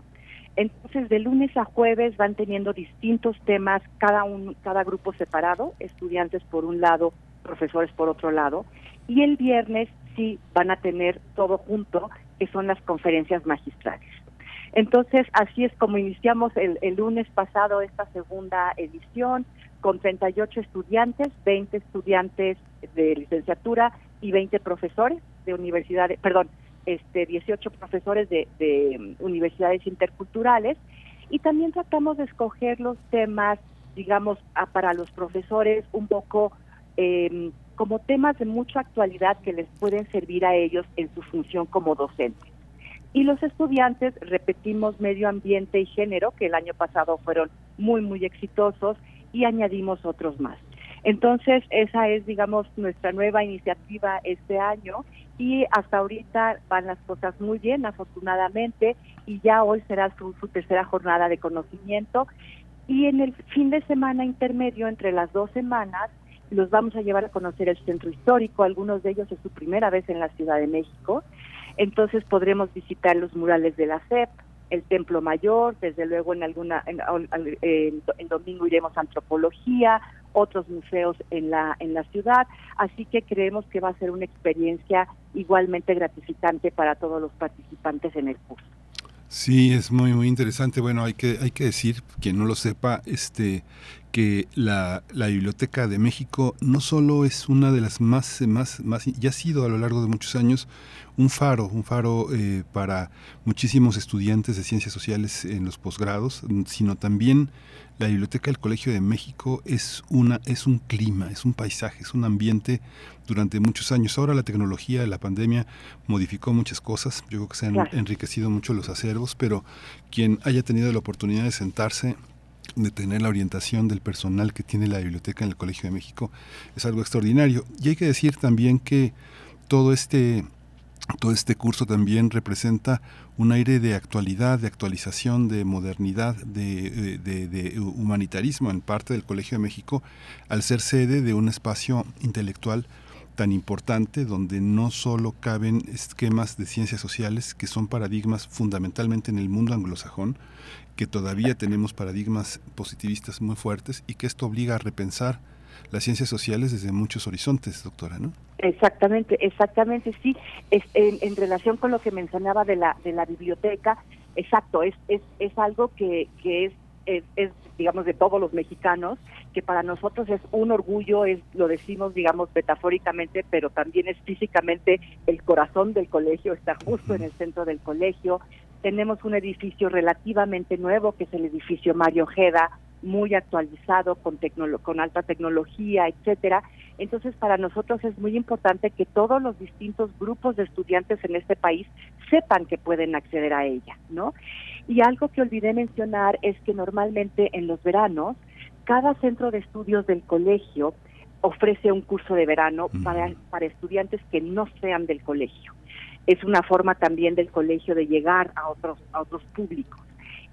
Entonces, 0.57 1.09
de 1.09 1.19
lunes 1.19 1.57
a 1.57 1.65
jueves 1.65 2.17
van 2.17 2.35
teniendo 2.35 2.73
distintos 2.73 3.37
temas, 3.45 3.83
cada, 3.99 4.25
un, 4.25 4.55
cada 4.63 4.85
grupo 4.85 5.13
separado, 5.15 5.75
estudiantes 5.81 6.43
por 6.45 6.65
un 6.65 6.81
lado, 6.81 7.13
profesores 7.43 7.91
por 7.93 8.09
otro 8.09 8.31
lado, 8.31 8.65
y 9.09 9.23
el 9.23 9.37
viernes 9.37 9.89
sí 10.15 10.39
van 10.53 10.71
a 10.71 10.77
tener 10.77 11.21
todo 11.35 11.59
junto, 11.59 12.11
que 12.39 12.47
son 12.49 12.67
las 12.67 12.81
conferencias 12.83 13.47
magistrales. 13.47 14.09
Entonces, 14.75 15.27
así 15.33 15.65
es 15.65 15.73
como 15.77 15.99
iniciamos 15.99 16.57
el, 16.57 16.79
el 16.83 16.97
lunes 16.97 17.29
pasado 17.35 17.81
esta 17.81 18.07
segunda 18.13 18.73
edición 18.77 19.47
con 19.83 19.99
38 19.99 20.61
estudiantes, 20.61 21.29
20 21.45 21.77
estudiantes 21.77 22.57
de 22.95 23.15
licenciatura 23.17 23.93
y 24.23 24.33
20 24.33 24.59
profesores 24.61 25.19
de 25.45 25.53
universidades, 25.53 26.19
perdón, 26.21 26.49
este 26.87 27.27
18 27.27 27.71
profesores 27.73 28.31
de, 28.31 28.49
de 28.59 29.15
universidades 29.21 29.87
interculturales 29.87 30.79
y 31.29 31.39
también 31.39 31.73
tratamos 31.73 32.17
de 32.17 32.25
escoger 32.25 32.81
los 32.81 32.97
temas, 33.11 33.59
digamos, 33.95 34.39
para 34.73 34.95
los 34.95 35.11
profesores 35.11 35.85
un 35.93 36.07
poco 36.07 36.53
eh, 36.97 37.51
como 37.75 37.99
temas 37.99 38.39
de 38.39 38.45
mucha 38.45 38.81
actualidad 38.81 39.39
que 39.41 39.53
les 39.53 39.67
pueden 39.81 40.07
servir 40.13 40.45
a 40.45 40.55
ellos 40.55 40.87
en 40.97 41.13
su 41.15 41.23
función 41.23 41.67
como 41.67 41.95
docentes. 41.95 42.51
Y 43.15 43.25
los 43.25 43.43
estudiantes 43.43 44.15
repetimos 44.21 45.01
medio 45.01 45.29
ambiente 45.29 45.81
y 45.81 45.87
género, 45.87 46.33
que 46.33 46.47
el 46.47 46.55
año 46.55 46.75
pasado 46.75 47.19
fueron 47.19 47.51
muy, 47.79 48.01
muy 48.01 48.25
exitosos, 48.25 48.97
y 49.33 49.45
añadimos 49.45 50.05
otros 50.05 50.41
más. 50.41 50.59
Entonces, 51.05 51.65
esa 51.71 52.09
es, 52.09 52.25
digamos, 52.27 52.67
nuestra 52.77 53.13
nueva 53.13 53.43
iniciativa 53.43 54.21
este 54.23 54.59
año 54.59 55.05
y 55.37 55.65
hasta 55.73 55.99
ahorita 55.99 56.61
van 56.69 56.87
las 56.87 56.99
cosas 57.01 57.41
muy 57.41 57.59
bien, 57.59 57.85
afortunadamente, 57.85 58.97
y 59.27 59.41
ya 59.41 59.65
hoy 59.65 59.83
será 59.89 60.15
su, 60.17 60.33
tercera 60.49 60.85
jornada 60.85 61.29
de 61.29 61.39
conocimiento. 61.39 62.29
Y 62.87 63.07
en 63.07 63.21
el 63.21 63.33
fin 63.33 63.71
de 63.71 63.83
semana 63.83 64.25
intermedio, 64.25 64.87
entre 64.87 65.11
las 65.11 65.33
dos 65.33 65.51
semanas, 65.53 66.11
los 66.51 66.71
vamos 66.71 66.95
a 66.95 67.03
llevar 67.03 67.25
a 67.25 67.31
conocer 67.31 67.69
el 67.69 67.79
centro 67.85 68.11
histórico, 68.11 68.63
algunos 68.63 69.03
de 69.03 69.11
ellos 69.11 69.31
es 69.33 69.39
su 69.43 69.49
primera 69.51 69.91
vez 69.91 70.09
en 70.09 70.21
la 70.21 70.29
Ciudad 70.31 70.59
de 70.59 70.67
México, 70.67 71.25
entonces 71.79 72.23
podremos 72.25 72.73
visitar 72.75 73.17
los 73.17 73.35
murales 73.35 73.75
de 73.77 73.87
la 73.87 74.01
CEP, 74.09 74.29
el 74.73 74.83
Templo 74.83 75.21
Mayor, 75.21 75.77
desde 75.81 76.07
luego 76.07 76.33
en 76.33 76.43
alguna 76.43 76.83
en, 76.87 76.99
en, 77.61 78.29
domingo 78.29 78.67
iremos 78.67 78.97
a 78.97 79.01
antropología, 79.01 80.01
otros 80.33 80.67
museos 80.71 81.15
en 81.31 81.51
la 81.51 81.77
en 81.79 81.93
la 81.93 82.05
ciudad, 82.05 82.47
así 82.79 83.05
que 83.05 83.21
creemos 83.21 83.67
que 83.67 83.81
va 83.81 83.91
a 83.91 83.99
ser 83.99 84.11
una 84.11 84.25
experiencia 84.25 85.09
igualmente 85.35 85.93
gratificante 85.95 86.71
para 86.71 86.95
todos 86.95 87.21
los 87.21 87.31
participantes 87.33 88.17
en 88.17 88.29
el 88.29 88.37
curso. 88.37 88.65
Sí, 89.29 89.75
es 89.75 89.93
muy 89.93 90.15
muy 90.15 90.27
interesante. 90.27 90.81
Bueno, 90.81 91.05
hay 91.05 91.13
que 91.13 91.37
hay 91.43 91.51
que 91.51 91.65
decir 91.65 92.03
quien 92.19 92.39
no 92.39 92.47
lo 92.47 92.55
sepa, 92.55 93.03
este 93.05 93.65
que 94.13 94.47
la, 94.55 95.03
la, 95.13 95.29
Biblioteca 95.29 95.89
de 95.89 95.99
México 95.99 96.55
no 96.61 96.81
solo 96.81 97.25
es 97.25 97.49
una 97.49 97.73
de 97.73 97.81
las 97.81 98.01
más, 98.01 98.43
más, 98.43 98.81
más, 98.85 99.07
ya 99.07 99.31
ha 99.31 99.33
sido 99.33 99.65
a 99.65 99.69
lo 99.69 99.79
largo 99.79 100.03
de 100.03 100.09
muchos 100.09 100.37
años 100.37 100.69
un 101.17 101.31
faro, 101.31 101.67
un 101.67 101.83
faro 101.83 102.29
eh, 102.33 102.63
para 102.73 103.11
muchísimos 103.45 103.97
estudiantes 103.97 104.57
de 104.57 104.65
ciencias 104.65 104.93
sociales 104.93 105.45
en 105.45 105.65
los 105.65 105.79
posgrados, 105.79 106.43
sino 106.67 106.97
también 106.97 107.51
la 107.99 108.09
Biblioteca 108.09 108.47
del 108.47 108.59
Colegio 108.59 108.93
de 108.93 109.01
México 109.01 109.63
es, 109.65 110.03
una, 110.09 110.41
es 110.47 110.67
un 110.67 110.79
clima, 110.79 111.31
es 111.31 111.45
un 111.45 111.53
paisaje, 111.53 112.03
es 112.03 112.15
un 112.15 112.25
ambiente 112.25 112.81
durante 113.27 113.61
muchos 113.61 113.93
años. 113.93 114.19
Ahora 114.19 114.35
la 114.35 114.43
tecnología, 114.43 115.07
la 115.07 115.19
pandemia 115.19 115.67
modificó 116.07 116.53
muchas 116.53 116.81
cosas, 116.81 117.23
yo 117.31 117.39
creo 117.39 117.49
que 117.49 117.57
se 117.57 117.67
han 117.67 117.77
enriquecido 117.93 118.51
mucho 118.51 118.75
los 118.75 118.89
acervos, 118.89 119.35
pero 119.35 119.65
quien 120.11 120.39
haya 120.45 120.63
tenido 120.63 120.91
la 120.93 120.99
oportunidad 120.99 121.45
de 121.45 121.53
sentarse 121.53 122.17
de 122.77 122.91
tener 122.91 123.23
la 123.23 123.29
orientación 123.29 123.89
del 123.89 124.01
personal 124.01 124.53
que 124.53 124.63
tiene 124.63 124.87
la 124.87 124.99
biblioteca 124.99 125.45
en 125.45 125.51
el 125.51 125.57
Colegio 125.57 125.85
de 125.85 125.91
México 125.91 126.31
es 126.77 126.85
algo 126.85 127.01
extraordinario. 127.01 127.65
Y 127.83 127.91
hay 127.91 127.97
que 127.97 128.07
decir 128.07 128.37
también 128.37 128.79
que 128.79 129.13
todo 129.69 129.93
este 129.93 130.45
todo 131.19 131.33
este 131.33 131.57
curso 131.57 131.85
también 131.85 132.31
representa 132.31 133.03
un 133.37 133.51
aire 133.53 133.81
de 133.81 133.95
actualidad, 133.95 134.61
de 134.61 134.69
actualización, 134.69 135.49
de 135.49 135.65
modernidad, 135.65 136.37
de, 136.37 137.19
de, 137.19 137.81
humanitarismo 137.81 138.71
en 138.71 138.81
parte 138.81 139.13
del 139.13 139.25
Colegio 139.25 139.59
de 139.59 139.63
México, 139.63 140.03
al 140.49 140.63
ser 140.63 140.81
sede 140.81 141.21
de 141.21 141.35
un 141.35 141.49
espacio 141.49 142.07
intelectual 142.21 142.87
tan 143.35 143.51
importante 143.51 144.25
donde 144.25 144.61
no 144.61 144.91
solo 144.91 145.33
caben 145.33 145.83
esquemas 145.93 146.57
de 146.57 146.67
ciencias 146.67 147.01
sociales 147.01 147.55
que 147.55 147.67
son 147.67 147.89
paradigmas 147.89 148.47
fundamentalmente 148.47 149.31
en 149.31 149.39
el 149.39 149.49
mundo 149.49 149.75
anglosajón, 149.75 150.37
que 150.97 151.07
todavía 151.07 151.55
tenemos 151.55 151.93
paradigmas 151.93 152.61
positivistas 152.75 153.41
muy 153.41 153.57
fuertes 153.57 154.05
y 154.07 154.15
que 154.15 154.27
esto 154.27 154.47
obliga 154.47 154.75
a 154.75 154.79
repensar 154.79 155.41
las 155.91 156.05
ciencias 156.05 156.29
sociales 156.29 156.73
desde 156.73 156.93
muchos 156.93 157.27
horizontes, 157.27 157.83
doctora, 157.83 158.19
¿no? 158.19 158.33
Exactamente, 158.59 159.45
exactamente, 159.45 160.15
sí. 160.23 160.37
Es, 160.71 160.85
en, 160.95 161.37
relación 161.37 161.77
con 161.77 161.91
lo 161.91 162.01
que 162.01 162.11
mencionaba 162.11 162.65
de 162.65 162.77
la 162.77 162.97
de 163.05 163.13
la 163.13 163.25
biblioteca, 163.25 163.99
exacto, 164.37 164.83
es 164.83 164.95
es, 165.09 165.21
es 165.39 165.57
algo 165.59 165.89
que, 165.97 166.29
que 166.43 166.67
es, 166.67 166.73
es, 167.07 167.25
es, 167.37 167.51
digamos, 167.77 168.05
de 168.05 168.15
todos 168.15 168.41
los 168.41 168.53
mexicanos, 168.53 169.19
que 169.53 169.63
para 169.63 169.83
nosotros 169.83 170.29
es 170.29 170.41
un 170.53 170.71
orgullo, 170.71 171.25
es 171.25 171.41
lo 171.55 171.67
decimos, 171.67 172.15
digamos, 172.15 172.49
metafóricamente, 172.55 173.45
pero 173.51 173.71
también 173.71 174.09
es 174.09 174.17
físicamente 174.19 175.01
el 175.27 175.43
corazón 175.43 175.93
del 175.93 176.09
colegio, 176.09 176.53
está 176.53 176.77
justo 176.85 177.15
en 177.15 177.23
el 177.23 177.33
centro 177.33 177.65
del 177.65 177.81
colegio. 177.81 178.41
Tenemos 178.83 179.23
un 179.25 179.35
edificio 179.35 179.89
relativamente 179.89 180.77
nuevo, 180.77 181.13
que 181.13 181.25
es 181.25 181.33
el 181.33 181.45
edificio 181.45 181.95
Mario 181.95 182.25
Ojeda, 182.25 182.71
muy 183.03 183.35
actualizado 183.35 184.17
con, 184.17 184.39
con 184.83 185.01
alta 185.01 185.23
tecnología, 185.23 186.09
etcétera. 186.09 186.63
Entonces, 186.99 187.35
para 187.37 187.57
nosotros 187.57 188.03
es 188.05 188.19
muy 188.19 188.37
importante 188.37 188.91
que 188.91 189.07
todos 189.07 189.43
los 189.43 189.59
distintos 189.59 190.11
grupos 190.19 190.57
de 190.57 190.65
estudiantes 190.65 191.19
en 191.25 191.37
este 191.37 191.57
país 191.57 191.87
sepan 192.31 192.67
que 192.67 192.79
pueden 192.79 193.15
acceder 193.15 193.53
a 193.55 193.67
ella, 193.67 193.97
¿no? 194.11 194.35
Y 194.89 195.01
algo 195.01 195.29
que 195.29 195.43
olvidé 195.43 195.73
mencionar 195.73 196.39
es 196.43 196.59
que 196.61 196.75
normalmente 196.75 197.51
en 197.53 197.67
los 197.67 197.83
veranos, 197.83 198.37
cada 198.85 199.15
centro 199.15 199.51
de 199.51 199.59
estudios 199.59 200.07
del 200.07 200.23
colegio 200.23 200.95
ofrece 201.41 201.93
un 201.93 202.03
curso 202.03 202.35
de 202.35 202.47
verano 202.47 202.89
para, 203.03 203.33
para 203.51 203.67
estudiantes 203.67 204.21
que 204.31 204.41
no 204.41 204.67
sean 204.81 205.07
del 205.07 205.23
colegio 205.23 205.73
es 206.27 206.43
una 206.45 206.63
forma 206.63 206.95
también 206.95 207.35
del 207.35 207.51
colegio 207.51 207.95
de 207.95 208.07
llegar 208.07 208.53
a 208.55 208.69
otros 208.69 208.99
a 209.13 209.21
otros 209.21 209.43
públicos. 209.55 210.01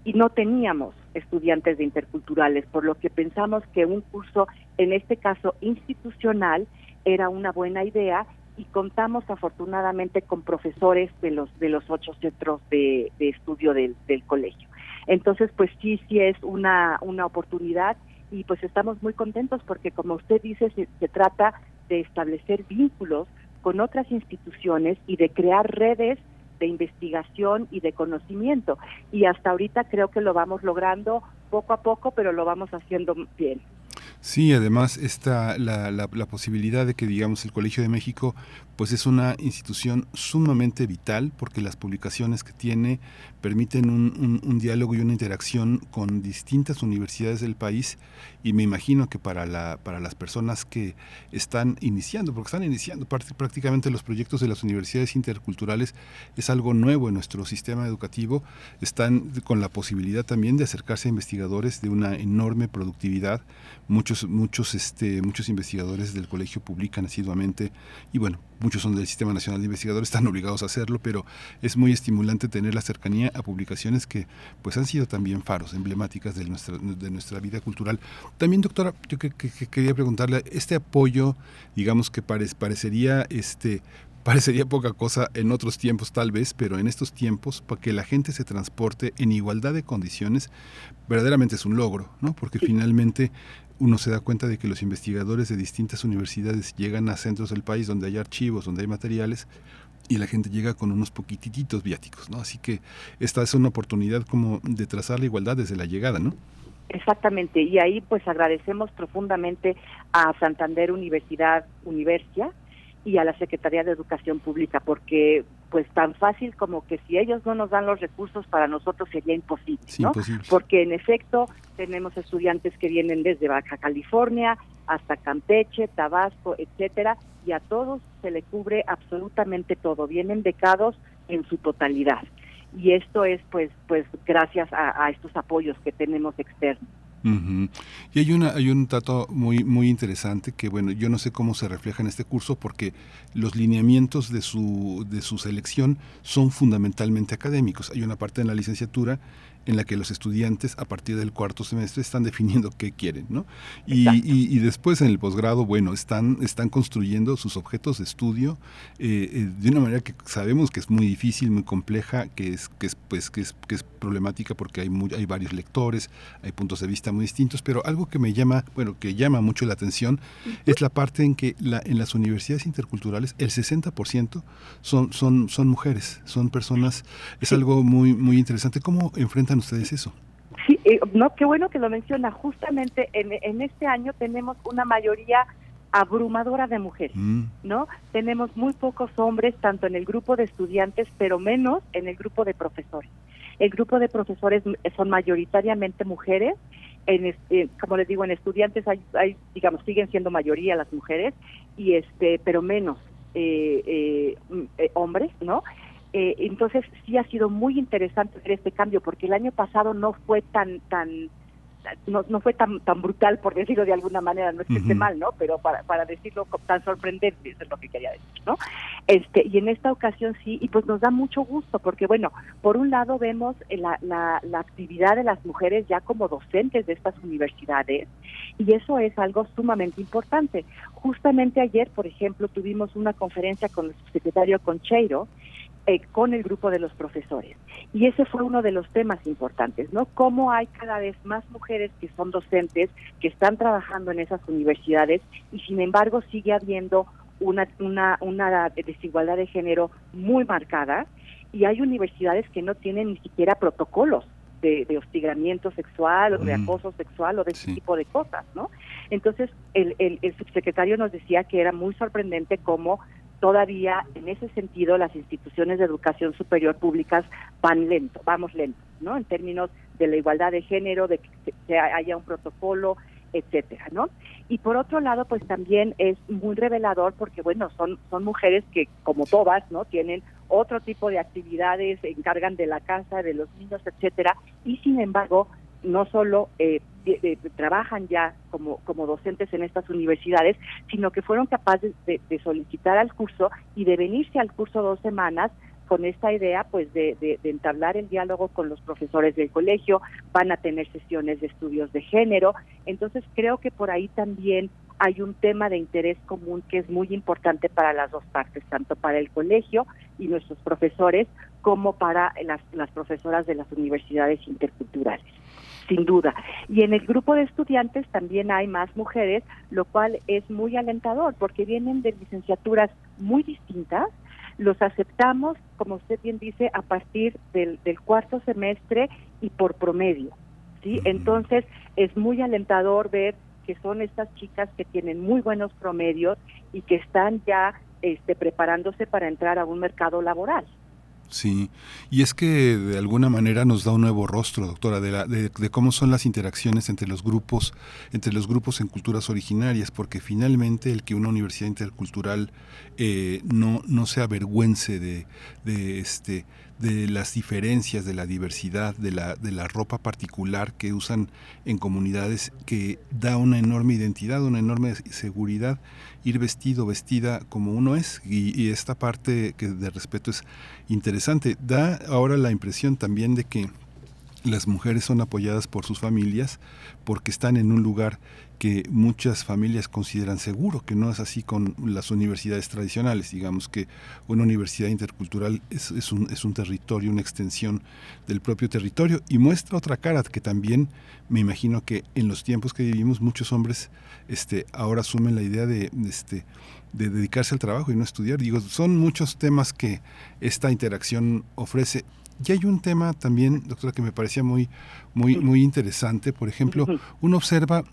Y 0.04 0.14
no 0.14 0.30
teníamos 0.30 0.96
estudiantes 1.14 1.78
de 1.78 1.84
interculturales 1.84 2.66
por 2.68 2.86
lo 2.86 2.96
que 2.96 3.10
pensamos 3.10 3.64
que 3.74 3.86
un 3.86 4.02
curso 4.02 4.48
en 4.78 4.94
este 4.94 5.18
caso 5.18 5.56
institucional 5.62 6.68
era 7.06 7.30
una 7.30 7.52
buena 7.52 7.84
idea 7.84 8.26
y 8.58 8.66
contamos 8.66 9.24
afortunadamente 9.30 10.22
con 10.22 10.42
profesores 10.42 11.12
de 11.22 11.32
los 11.32 11.60
de 11.60 11.70
los 11.70 11.84
ocho 11.90 12.14
centros 12.16 12.62
de, 12.70 13.12
estudio 13.20 13.74
del, 13.74 13.96
del 14.08 14.24
colegio. 14.24 14.68
Entonces 15.08 15.52
pues 15.56 15.70
sí 15.82 16.00
sí 16.08 16.20
es 16.20 16.36
una 16.42 16.98
una 17.02 17.26
oportunidad 17.26 17.98
y 18.32 18.44
pues 18.44 18.64
estamos 18.64 19.02
muy 19.04 19.14
contentos 19.14 19.62
porque 19.66 19.92
como 19.92 20.16
usted 20.16 20.42
dice 20.42 20.72
se 20.72 21.08
trata 21.08 21.54
de 21.90 22.02
establecer 22.02 22.64
vínculos 22.70 23.28
con 23.62 23.80
otras 23.80 24.10
instituciones 24.12 24.98
y 25.06 25.17
de 25.17 25.30
crear 25.32 25.69
redes 25.69 26.19
de 26.60 26.67
investigación 26.67 27.67
y 27.72 27.80
de 27.80 27.93
conocimiento. 27.93 28.78
Y 29.12 29.26
hasta 29.26 29.52
ahorita 29.52 29.86
creo 29.86 30.10
que 30.10 30.22
lo 30.22 30.34
vamos 30.34 30.63
logrando 30.63 31.24
poco 31.50 31.74
a 31.74 31.82
poco, 31.82 32.12
pero 32.12 32.32
lo 32.32 32.45
vamos 32.45 32.69
haciendo 32.72 33.15
bien. 33.38 33.62
Sí, 34.22 34.52
además 34.52 34.98
está 34.98 35.58
la, 35.58 35.92
la, 35.92 36.26
posibilidad 36.26 36.86
de 36.86 36.94
que, 36.94 37.08
digamos, 37.08 37.46
el 37.46 37.54
Colegio 37.54 37.82
de 37.82 37.90
México 37.90 38.36
pues 38.80 38.94
es 38.94 39.06
una 39.06 39.36
institución 39.40 40.08
sumamente 40.14 40.88
vital 40.88 41.34
porque 41.38 41.60
las 41.60 41.76
publicaciones 41.76 42.46
que 42.46 42.54
tiene 42.54 43.02
permiten 43.42 43.90
un, 43.90 44.40
un, 44.42 44.60
diálogo 44.60 44.96
y 44.96 45.00
una 45.00 45.12
interacción 45.12 45.80
con 45.92 46.22
distintas 46.22 46.82
universidades 46.82 47.42
del 47.42 47.56
país 47.56 47.98
y 48.42 48.54
me 48.54 48.64
imagino 48.64 49.10
que 49.10 49.20
para, 49.20 49.46
la, 49.46 49.80
para 49.84 50.00
las 50.00 50.16
personas 50.16 50.64
que 50.64 50.96
están 51.34 51.78
iniciando, 51.82 52.34
porque 52.34 52.48
están 52.48 52.64
iniciando 52.64 53.06
prácticamente 53.06 53.90
los 53.90 54.02
proyectos 54.02 54.40
de 54.40 54.48
las 54.48 54.64
universidades 54.64 55.18
interculturales, 55.18 55.94
es 56.38 56.50
algo 56.50 56.74
nuevo 56.74 57.10
en 57.10 57.16
nuestro 57.16 57.46
sistema 57.46 57.86
educativo, 57.86 58.44
están 58.80 59.30
con 59.44 59.60
la 59.60 59.68
posibilidad 59.68 60.26
también 60.26 60.56
de 60.56 60.64
acercarse 60.64 61.10
a 61.10 61.10
investigadores 61.10 61.82
de 61.82 61.90
una 61.90 62.16
enorme 62.16 62.70
productividad, 62.70 63.42
muchos, 64.10 64.28
muchos, 64.28 64.74
este, 64.74 65.22
muchos 65.22 65.50
investigadores 65.50 66.15
del 66.15 66.28
colegio 66.28 66.62
publican 66.62 67.06
asiduamente 67.06 67.72
y 68.12 68.17
bueno, 68.17 68.39
muchos 68.60 68.82
son 68.82 68.95
del 68.95 69.06
Sistema 69.06 69.34
Nacional 69.34 69.62
de 69.62 69.65
Investigadores, 69.65 70.10
están 70.10 70.26
obligados 70.26 70.63
a 70.63 70.65
hacerlo, 70.65 71.00
pero 71.00 71.26
es 71.62 71.78
muy 71.78 71.91
estimulante 71.91 72.48
tener 72.48 72.74
la 72.74 72.82
cercanía 72.82 73.32
a 73.36 73.43
publicaciones 73.43 74.08
que 74.08 74.26
pues 74.63 74.78
han 74.78 74.88
sido 74.88 75.06
también 75.06 75.43
faros 75.43 75.76
emblemáticas 75.76 76.34
de 76.34 76.45
nuestra, 76.45 76.78
de 76.80 77.12
nuestra 77.12 77.39
vida 77.39 77.62
cultural. 77.62 78.00
También, 78.39 78.62
doctora, 78.62 78.95
yo 79.08 79.19
que, 79.19 79.30
quería 79.30 79.93
preguntarle, 79.93 80.43
este 80.52 80.74
apoyo, 80.74 81.36
digamos 81.76 82.10
que 82.10 82.24
parecería 82.24 83.28
este 83.30 83.84
parecería 84.24 84.65
poca 84.65 84.91
cosa 84.93 85.30
en 85.34 85.52
otros 85.52 85.78
tiempos 85.78 86.12
tal 86.12 86.32
vez, 86.32 86.54
pero 86.54 86.78
en 86.78 86.88
estos 86.88 87.13
tiempos, 87.13 87.62
para 87.62 87.80
que 87.80 87.93
la 87.93 88.04
gente 88.04 88.32
se 88.32 88.43
transporte 88.43 89.13
en 89.17 89.32
igualdad 89.32 89.74
de 89.74 89.84
condiciones, 89.84 90.50
verdaderamente 91.08 91.56
es 91.56 91.65
un 91.65 91.78
logro, 91.78 92.12
¿no? 92.22 92.34
Porque 92.34 92.60
finalmente 92.60 93.32
uno 93.80 93.98
se 93.98 94.12
da 94.12 94.20
cuenta 94.20 94.48
de 94.48 94.58
que 94.58 94.68
los 94.68 94.82
investigadores 94.82 95.50
de 95.50 95.56
distintas 95.56 96.04
universidades 96.04 96.76
llegan 96.76 97.10
a 97.10 97.18
centros 97.18 97.50
del 97.50 97.63
país 97.63 97.88
donde 97.88 98.08
hay 98.08 98.18
archivos, 98.18 98.65
donde 98.65 98.82
hay 98.82 98.88
materiales, 98.88 99.48
y 100.10 100.18
la 100.18 100.28
gente 100.28 100.50
llega 100.50 100.74
con 100.74 100.92
unos 100.92 101.12
poquititos 101.12 101.84
viáticos, 101.84 102.30
¿no? 102.30 102.39
Así 102.39 102.58
que 102.58 102.82
esta 103.20 103.42
es 103.42 103.54
una 103.54 103.70
oportunidad 103.70 104.24
como 104.24 104.60
de 104.63 104.88
trazar 104.88 105.20
la 105.20 105.26
igualdad 105.26 105.56
desde 105.56 105.76
la 105.76 105.86
llegada, 105.86 106.20
¿no? 106.20 106.34
Exactamente, 106.89 107.62
y 107.62 107.78
ahí 107.78 108.02
pues 108.02 108.28
agradecemos 108.28 108.89
profundamente 108.92 109.78
a 110.12 110.34
Santander 110.39 110.92
Universidad 110.92 111.65
Universia 111.86 112.52
y 113.06 113.18
a 113.18 113.24
la 113.24 113.38
Secretaría 113.38 113.84
de 113.84 113.92
Educación 113.92 114.40
Pública, 114.40 114.80
porque 114.80 115.46
pues 115.70 115.88
tan 115.90 116.14
fácil 116.16 116.56
como 116.56 116.86
que 116.86 117.00
si 117.08 117.18
ellos 117.18 117.46
no 117.46 117.56
nos 117.56 117.70
dan 117.70 117.86
los 117.86 118.00
recursos 118.00 118.46
para 118.48 118.68
nosotros 118.68 119.08
sería 119.10 119.36
imposible, 119.36 119.86
¿no? 120.00 120.12
Porque 120.50 120.82
en 120.82 120.92
efecto 120.92 121.48
tenemos 121.78 122.16
estudiantes 122.18 122.78
que 122.78 122.90
vienen 122.90 123.24
desde 123.24 123.48
Baja 123.48 123.78
California 123.78 124.58
hasta 124.88 125.16
Campeche, 125.18 125.88
Tabasco, 125.88 126.56
etcétera, 126.58 127.18
y 127.46 127.52
a 127.52 127.60
todos 127.60 128.02
se 128.22 128.32
le 128.32 128.42
cubre 128.42 128.84
absolutamente 128.88 129.76
todo, 129.76 130.08
vienen 130.08 130.42
becados 130.44 131.00
en 131.28 131.46
su 131.46 131.58
totalidad. 131.58 132.24
Y 132.78 132.92
esto 132.92 133.24
es 133.24 133.42
pues 133.50 133.72
pues 133.88 134.06
gracias 134.26 134.72
a, 134.74 135.04
a 135.04 135.10
estos 135.10 135.36
apoyos 135.36 135.78
que 135.80 135.92
tenemos 135.92 136.38
externos. 136.38 136.90
Y 137.24 138.20
hay 138.20 138.32
una 138.32 138.52
hay 138.52 138.70
un 138.70 138.88
dato 138.88 139.28
muy 139.30 139.64
muy 139.64 139.90
interesante 139.90 140.52
que 140.52 140.70
bueno 140.70 140.92
yo 140.92 141.10
no 141.10 141.18
sé 141.18 141.32
cómo 141.32 141.54
se 141.54 141.68
refleja 141.68 142.02
en 142.02 142.08
este 142.08 142.24
curso 142.24 142.56
porque 142.56 142.94
los 143.34 143.56
lineamientos 143.56 144.32
de 144.32 144.42
su 144.42 145.06
de 145.10 145.22
su 145.22 145.38
selección 145.38 145.98
son 146.22 146.52
fundamentalmente 146.52 147.36
académicos. 147.36 147.92
Hay 147.94 148.04
una 148.04 148.16
parte 148.16 148.42
en 148.42 148.48
la 148.48 148.56
licenciatura 148.56 149.20
en 149.65 149.76
la 149.76 149.84
que 149.84 149.98
los 149.98 150.12
estudiantes 150.12 150.76
a 150.78 150.86
partir 150.86 151.17
del 151.17 151.32
cuarto 151.32 151.63
semestre 151.63 152.02
están 152.02 152.24
definiendo 152.24 152.72
qué 152.72 152.91
quieren, 152.91 153.26
¿no? 153.30 153.45
Y, 153.86 154.08
y, 154.10 154.60
después 154.60 155.02
en 155.02 155.08
el 155.08 155.19
posgrado, 155.19 155.65
bueno, 155.65 155.93
están, 155.93 156.38
están 156.41 156.69
construyendo 156.69 157.38
sus 157.38 157.58
objetos 157.58 158.00
de 158.00 158.04
estudio 158.04 158.58
eh, 158.98 159.30
eh, 159.32 159.52
de 159.60 159.69
una 159.69 159.80
manera 159.80 160.02
que 160.02 160.13
sabemos 160.26 160.72
que 160.72 160.80
es 160.80 160.89
muy 160.89 161.06
difícil, 161.06 161.52
muy 161.52 161.63
compleja, 161.63 162.28
que 162.28 162.54
es, 162.54 162.69
que 162.69 162.88
es, 162.88 162.95
pues, 162.95 163.30
que 163.30 163.41
es, 163.41 163.56
que 163.67 163.76
es 163.76 163.84
problemática 163.84 164.56
porque 164.56 164.82
hay, 164.82 164.89
muy, 164.89 165.13
hay 165.13 165.26
varios 165.26 165.54
lectores, 165.54 166.10
hay 166.41 166.52
puntos 166.52 166.80
de 166.80 166.88
vista 166.88 167.12
muy 167.12 167.24
distintos, 167.24 167.62
pero 167.62 167.86
algo 167.86 168.08
que 168.08 168.19
me 168.19 168.34
llama, 168.34 168.65
bueno, 168.76 168.98
que 169.00 169.15
llama 169.15 169.41
mucho 169.41 169.65
la 169.65 169.74
atención 169.74 170.19
es 170.65 170.82
la 170.82 170.89
parte 170.89 171.24
en 171.24 171.36
que 171.36 171.56
la, 171.60 171.82
en 171.86 171.98
las 171.98 172.15
universidades 172.15 172.65
interculturales 172.65 173.36
el 173.38 173.50
60% 173.50 174.43
son, 174.82 175.13
son, 175.13 175.50
son 175.50 175.67
mujeres, 175.67 176.22
son 176.26 176.50
personas, 176.50 177.04
es 177.41 177.52
algo 177.52 177.84
muy, 177.84 178.13
muy 178.13 178.38
interesante. 178.38 178.80
¿Cómo 178.80 179.12
enfrentan 179.15 179.49
ustedes 179.58 179.92
eso? 179.92 180.14
Sí, 180.68 180.80
eh, 180.86 181.00
no, 181.14 181.34
qué 181.36 181.46
bueno 181.46 181.70
que 181.70 181.80
lo 181.80 181.90
menciona. 181.90 182.30
Justamente 182.30 183.10
en, 183.14 183.32
en 183.42 183.62
este 183.62 183.88
año 183.88 184.14
tenemos 184.14 184.58
una 184.66 184.86
mayoría 184.86 185.48
abrumadora 185.92 186.68
de 186.68 186.80
mujeres, 186.80 187.16
mm. 187.16 187.44
¿no? 187.64 187.88
Tenemos 188.12 188.56
muy 188.56 188.74
pocos 188.74 189.12
hombres, 189.18 189.56
tanto 189.60 189.88
en 189.88 189.96
el 189.96 190.06
grupo 190.06 190.36
de 190.36 190.44
estudiantes, 190.44 191.08
pero 191.18 191.40
menos 191.40 191.82
en 191.94 192.08
el 192.08 192.16
grupo 192.16 192.46
de 192.46 192.54
profesores. 192.54 193.10
El 193.58 193.70
grupo 193.70 194.00
de 194.00 194.08
profesores 194.08 194.64
son 194.96 195.10
mayoritariamente 195.10 196.06
mujeres. 196.06 196.56
En, 197.08 197.36
eh, 197.50 197.68
como 197.80 197.98
les 197.98 198.08
digo, 198.08 198.24
en 198.24 198.32
estudiantes 198.32 198.88
hay, 198.88 199.02
hay, 199.14 199.36
digamos, 199.56 199.84
siguen 199.84 200.10
siendo 200.12 200.30
mayoría 200.30 200.76
las 200.76 200.92
mujeres, 200.94 201.34
y 201.76 201.96
este, 201.96 202.40
pero 202.44 202.62
menos 202.62 202.98
eh, 203.34 204.36
eh, 204.78 204.92
hombres, 204.94 205.32
¿no? 205.42 205.64
Eh, 206.12 206.36
entonces 206.39 206.84
sí 207.06 207.17
ha 207.17 207.24
sido 207.26 207.50
muy 207.50 207.78
interesante 207.78 208.39
ver 208.39 208.54
este 208.54 208.72
cambio 208.72 209.00
porque 209.00 209.28
el 209.28 209.34
año 209.34 209.52
pasado 209.52 209.93
no 209.93 210.13
fue 210.13 210.41
tan 210.41 210.80
tan 210.89 211.30
no, 212.08 212.26
no 212.28 212.39
fue 212.39 212.54
tan 212.54 212.80
tan 212.80 213.02
brutal 213.02 213.38
por 213.38 213.54
decirlo 213.54 213.86
de 213.86 213.93
alguna 213.93 214.19
manera 214.19 214.52
no 214.52 214.62
es 214.62 214.67
que 214.67 214.78
esté 214.78 214.95
mal 214.95 215.19
no 215.19 215.30
pero 215.38 215.60
para 215.60 215.84
para 215.84 216.06
decirlo 216.06 216.48
tan 216.65 216.84
sorprendente 216.84 217.52
eso 217.52 217.63
es 217.63 217.69
lo 217.69 217.78
que 217.78 217.89
quería 217.89 218.12
decir 218.12 218.41
no 218.45 218.58
este 219.06 219.48
y 219.48 219.60
en 219.60 219.69
esta 219.69 219.91
ocasión 219.91 220.36
sí 220.43 220.58
y 220.60 220.67
pues 220.69 220.88
nos 220.88 221.00
da 221.00 221.12
mucho 221.12 221.41
gusto 221.41 221.78
porque 221.78 222.08
bueno 222.08 222.32
por 222.62 222.76
un 222.76 222.89
lado 222.89 223.19
vemos 223.19 223.56
la, 223.69 224.00
la, 224.02 224.41
la 224.43 224.60
actividad 224.60 225.15
de 225.15 225.24
las 225.24 225.45
mujeres 225.45 225.88
ya 225.88 226.02
como 226.02 226.28
docentes 226.28 226.88
de 226.88 226.93
estas 226.93 227.17
universidades 227.24 228.08
y 228.60 228.74
eso 228.74 229.00
es 229.00 229.17
algo 229.17 229.48
sumamente 229.56 230.02
importante. 230.02 230.65
Justamente 230.93 231.62
ayer 231.62 231.89
por 231.89 232.06
ejemplo 232.06 232.48
tuvimos 232.50 232.95
una 232.95 233.13
conferencia 233.13 233.69
con 233.69 233.88
el 233.88 233.95
subsecretario 233.95 234.60
Concheiro 234.60 235.28
eh, 235.89 236.02
con 236.12 236.36
el 236.36 236.43
grupo 236.43 236.69
de 236.69 236.78
los 236.78 236.93
profesores. 236.93 237.58
Y 237.93 238.06
ese 238.06 238.23
fue 238.25 238.43
uno 238.43 238.62
de 238.62 238.71
los 238.71 238.88
temas 238.89 239.25
importantes, 239.25 239.91
¿no? 239.91 240.06
Cómo 240.06 240.52
hay 240.52 240.67
cada 240.67 240.99
vez 240.99 241.15
más 241.23 241.43
mujeres 241.49 241.89
que 241.99 242.10
son 242.15 242.30
docentes, 242.30 242.91
que 243.19 243.28
están 243.28 243.58
trabajando 243.58 244.12
en 244.12 244.19
esas 244.19 244.39
universidades 244.47 245.19
y 245.52 245.60
sin 245.62 245.82
embargo 245.82 246.21
sigue 246.30 246.54
habiendo 246.54 247.08
una, 247.39 247.67
una, 247.80 248.19
una 248.21 248.69
desigualdad 248.69 249.38
de 249.38 249.47
género 249.47 249.89
muy 250.13 250.45
marcada 250.45 251.08
y 251.52 251.65
hay 251.65 251.82
universidades 251.82 252.47
que 252.52 252.62
no 252.62 252.75
tienen 252.75 253.13
ni 253.13 253.17
siquiera 253.17 253.56
protocolos 253.56 254.28
de, 254.62 254.86
hostigamiento 254.95 255.71
sexual 255.71 256.36
o 256.36 256.38
de 256.38 256.56
mm. 256.56 256.63
acoso 256.63 256.91
sexual 256.97 257.39
o 257.39 257.43
de 257.43 257.54
ese 257.54 257.73
tipo 257.73 257.95
de 257.95 258.06
cosas, 258.06 258.45
¿no? 258.54 258.69
Entonces, 259.10 259.49
el, 259.73 259.95
el, 259.97 260.19
el, 260.21 260.38
subsecretario 260.38 260.97
nos 260.97 261.12
decía 261.12 261.45
que 261.45 261.60
era 261.62 261.71
muy 261.71 261.95
sorprendente 261.95 262.60
cómo 262.60 262.99
todavía 263.39 264.06
en 264.15 264.28
ese 264.28 264.49
sentido 264.49 264.97
las 264.97 265.15
instituciones 265.15 265.80
de 265.80 265.86
educación 265.86 266.34
superior 266.34 266.75
públicas 266.75 267.25
van 267.62 267.89
lento, 267.89 268.21
vamos 268.25 268.54
lento, 268.54 268.80
¿no? 269.02 269.17
En 269.17 269.23
términos 269.23 269.69
de 269.97 270.08
la 270.08 270.15
igualdad 270.15 270.52
de 270.52 270.62
género, 270.62 271.08
de 271.08 271.19
que 271.67 271.78
haya 271.78 272.17
un 272.17 272.23
protocolo, 272.23 272.97
etcétera, 273.34 273.86
¿no? 273.91 274.10
Y 274.47 274.58
por 274.58 274.78
otro 274.78 274.99
lado, 274.99 275.25
pues 275.25 275.45
también 275.45 275.93
es 275.97 276.17
muy 276.28 276.56
revelador 276.56 277.13
porque, 277.13 277.41
bueno, 277.41 277.69
son, 277.78 277.99
son 278.10 278.23
mujeres 278.23 278.63
que, 278.71 278.88
como 279.04 279.25
todas, 279.25 279.69
¿no? 279.71 279.86
Tienen 279.86 280.23
otro 280.47 280.80
tipo 280.80 281.10
de 281.10 281.19
actividades, 281.19 281.99
se 281.99 282.10
encargan 282.10 282.56
de 282.56 282.65
la 282.65 282.80
casa, 282.80 283.21
de 283.21 283.36
los 283.36 283.47
niños, 283.60 283.82
etcétera, 283.86 284.36
y 284.65 284.78
sin 284.78 284.99
embargo, 284.99 285.47
no 285.84 286.06
solo 286.06 286.50
eh, 286.60 286.82
trabajan 287.56 288.08
ya 288.08 288.34
como, 288.52 288.78
como 288.86 289.08
docentes 289.08 289.52
en 289.54 289.63
estas 289.63 289.89
universidades, 289.89 290.58
sino 290.89 291.12
que 291.12 291.22
fueron 291.22 291.48
capaces 291.48 291.94
de, 292.06 292.20
solicitar 292.44 292.98
al 292.98 293.13
curso 293.13 293.50
y 293.76 293.86
de 293.86 293.98
venirse 293.98 294.39
al 294.39 294.52
curso 294.52 294.82
dos 294.82 295.00
semanas 295.02 295.52
con 295.88 296.06
esta 296.06 296.32
idea 296.32 296.65
pues 296.70 296.94
de, 296.94 297.18
de, 297.20 297.50
entablar 297.50 297.98
el 297.98 298.10
diálogo 298.10 298.50
con 298.50 298.70
los 298.70 298.80
profesores 298.82 299.36
del 299.36 299.50
colegio, 299.50 300.02
van 300.32 300.52
a 300.52 300.58
tener 300.58 300.92
sesiones 300.92 301.42
de 301.42 301.48
estudios 301.48 301.92
de 301.92 302.02
género, 302.02 302.54
entonces 302.86 303.24
creo 303.34 303.58
que 303.58 303.72
por 303.72 303.89
ahí 303.89 304.08
también 304.10 304.70
hay 305.00 305.22
un 305.22 305.34
tema 305.34 305.70
de 305.70 305.78
interés 305.78 306.18
común 306.28 306.62
que 306.70 306.80
es 306.80 306.89
muy 306.89 307.08
importante 307.10 307.70
para 307.70 307.94
las 307.94 308.12
dos 308.12 308.24
partes, 308.32 308.63
tanto 308.70 308.96
para 308.96 309.18
el 309.18 309.32
colegio 309.32 309.88
y 310.20 310.28
nuestros 310.28 310.60
profesores 310.60 311.28
como 311.62 311.94
para 311.94 312.34
las, 312.46 312.62
las 312.74 312.92
profesoras 312.92 313.48
de 313.48 313.56
las 313.56 313.72
universidades 313.72 314.46
interculturales 314.48 315.26
sin 315.89 316.06
duda. 316.06 316.34
Y 316.69 316.84
en 316.84 316.93
el 316.93 317.06
grupo 317.06 317.36
de 317.36 317.43
estudiantes 317.43 318.08
también 318.08 318.52
hay 318.52 318.67
más 318.67 318.95
mujeres, 318.95 319.43
lo 319.71 319.84
cual 319.84 320.19
es 320.28 320.49
muy 320.49 320.78
alentador 320.78 321.36
porque 321.38 321.65
vienen 321.65 322.02
de 322.02 322.13
licenciaturas 322.13 322.89
muy 323.17 323.43
distintas. 323.43 324.08
Los 324.58 324.82
aceptamos, 324.82 325.58
como 325.75 325.95
usted 325.95 326.19
bien 326.23 326.38
dice, 326.38 326.69
a 326.73 326.82
partir 326.82 327.38
del, 327.52 327.80
del 327.84 327.99
cuarto 327.99 328.39
semestre 328.45 329.10
y 329.41 329.49
por 329.49 329.73
promedio. 329.73 330.30
¿sí? 330.84 331.02
Entonces 331.04 331.65
es 331.97 332.15
muy 332.15 332.41
alentador 332.41 333.10
ver 333.10 333.36
que 333.65 333.75
son 333.82 334.02
estas 334.02 334.34
chicas 334.36 334.69
que 334.78 334.86
tienen 334.86 335.19
muy 335.19 335.41
buenos 335.41 335.71
promedios 335.73 336.38
y 336.73 336.82
que 336.82 336.95
están 336.95 337.41
ya 337.45 337.75
este, 338.02 338.36
preparándose 338.36 339.06
para 339.06 339.28
entrar 339.28 339.60
a 339.60 339.65
un 339.65 339.80
mercado 339.80 340.21
laboral. 340.21 340.65
Sí, 341.30 341.70
y 342.10 342.24
es 342.24 342.34
que 342.34 342.76
de 342.78 342.98
alguna 342.98 343.30
manera 343.30 343.63
nos 343.63 343.84
da 343.84 343.92
un 343.92 344.02
nuevo 344.02 344.26
rostro, 344.26 344.65
doctora, 344.65 345.00
de, 345.00 345.12
la, 345.12 345.26
de, 345.26 345.52
cómo 345.70 345.92
son 345.92 346.10
las 346.10 346.26
interacciones 346.26 346.89
entre 346.89 347.08
los 347.08 347.24
grupos, 347.24 347.74
entre 348.12 348.34
los 348.34 348.48
grupos 348.48 348.82
en 348.82 348.88
culturas 348.88 349.30
originarias, 349.30 349.92
porque 349.92 350.22
finalmente 350.22 350.92
el 350.92 351.04
que 351.04 351.13
una 351.13 351.30
universidad 351.30 351.68
intercultural 351.68 352.52
eh, 353.02 353.42
no, 353.46 353.82
no 353.88 354.06
se 354.06 354.22
avergüence 354.22 355.00
de, 355.00 355.26
este 356.00 356.46
de 356.80 357.08
las 357.08 357.34
diferencias, 357.34 358.06
de 358.06 358.14
la 358.14 358.26
diversidad, 358.26 358.96
de 358.96 359.12
la, 359.12 359.36
de 359.36 359.52
la 359.52 359.68
ropa 359.68 359.98
particular 359.98 360.74
que 360.74 360.94
usan 360.94 361.30
en 361.66 361.78
comunidades 361.78 362.52
que 362.66 363.00
da 363.10 363.38
una 363.38 363.58
enorme 363.58 363.94
identidad, 363.94 364.44
una 364.44 364.60
enorme 364.60 364.96
seguridad 365.10 365.80
ir 366.24 366.40
vestido, 366.40 366.86
vestida 366.86 367.40
como 367.50 367.74
uno 367.74 367.96
es. 367.96 368.22
Y, 368.26 368.70
esta 368.70 368.96
parte 368.96 369.54
que 369.58 369.70
de 369.70 369.90
respeto 369.90 370.32
es 370.32 370.44
interesante. 370.88 371.58
Da 371.60 372.00
ahora 372.08 372.38
la 372.38 372.52
impresión 372.52 372.98
también 372.98 373.36
de 373.36 373.46
que 373.46 373.70
las 374.44 374.68
mujeres 374.68 375.04
son 375.06 375.22
apoyadas 375.22 375.68
por 375.68 375.86
sus 375.86 376.00
familias 376.00 376.60
porque 377.04 377.32
están 377.32 377.58
en 377.58 377.72
un 377.72 377.84
lugar 377.84 378.20
que 378.60 378.84
muchas 378.91 379.45
familias 379.45 379.88
consideran 379.88 380.38
seguro, 380.38 380.84
que 380.86 380.93
no 380.93 381.10
es 381.10 381.22
así 381.22 381.43
con 381.43 381.76
las 381.84 382.12
universidades 382.12 382.67
tradicionales. 382.67 383.32
Digamos 383.32 383.69
que 383.69 383.88
una 384.28 384.43
universidad 384.43 384.89
intercultural 384.89 385.62
es, 385.69 385.91
es, 385.91 386.12
un, 386.12 386.30
es 386.30 386.43
un 386.43 386.54
territorio, 386.54 387.10
una 387.10 387.22
extensión 387.22 387.82
del 388.28 388.41
propio 388.41 388.69
territorio 388.69 389.22
y 389.30 389.38
muestra 389.38 389.78
otra 389.78 389.95
cara 389.95 390.22
que 390.24 390.41
también 390.41 390.89
me 391.30 391.39
imagino 391.39 391.86
que 391.86 392.04
en 392.15 392.28
los 392.28 392.43
tiempos 392.43 392.74
que 392.74 392.84
vivimos 392.84 393.22
muchos 393.22 393.54
hombres 393.54 393.89
este, 394.28 394.65
ahora 394.74 395.02
asumen 395.02 395.36
la 395.36 395.41
idea 395.41 395.65
de, 395.65 395.89
este, 396.06 396.45
de 396.91 397.10
dedicarse 397.10 397.56
al 397.56 397.60
trabajo 397.60 397.93
y 397.93 397.95
no 397.95 398.04
estudiar. 398.04 398.39
Digo, 398.39 398.60
son 398.60 398.98
muchos 398.98 399.38
temas 399.38 399.72
que 399.72 400.02
esta 400.41 400.69
interacción 400.69 401.45
ofrece. 401.56 402.04
Y 402.45 402.52
hay 402.52 402.65
un 402.65 402.82
tema 402.82 403.13
también, 403.13 403.63
doctora, 403.67 403.93
que 403.93 404.02
me 404.02 404.12
parecía 404.12 404.43
muy, 404.43 404.69
muy, 405.13 405.38
muy 405.38 405.62
interesante. 405.62 406.34
Por 406.34 406.50
ejemplo, 406.50 406.86
uno 407.22 407.38
observa 407.38 407.84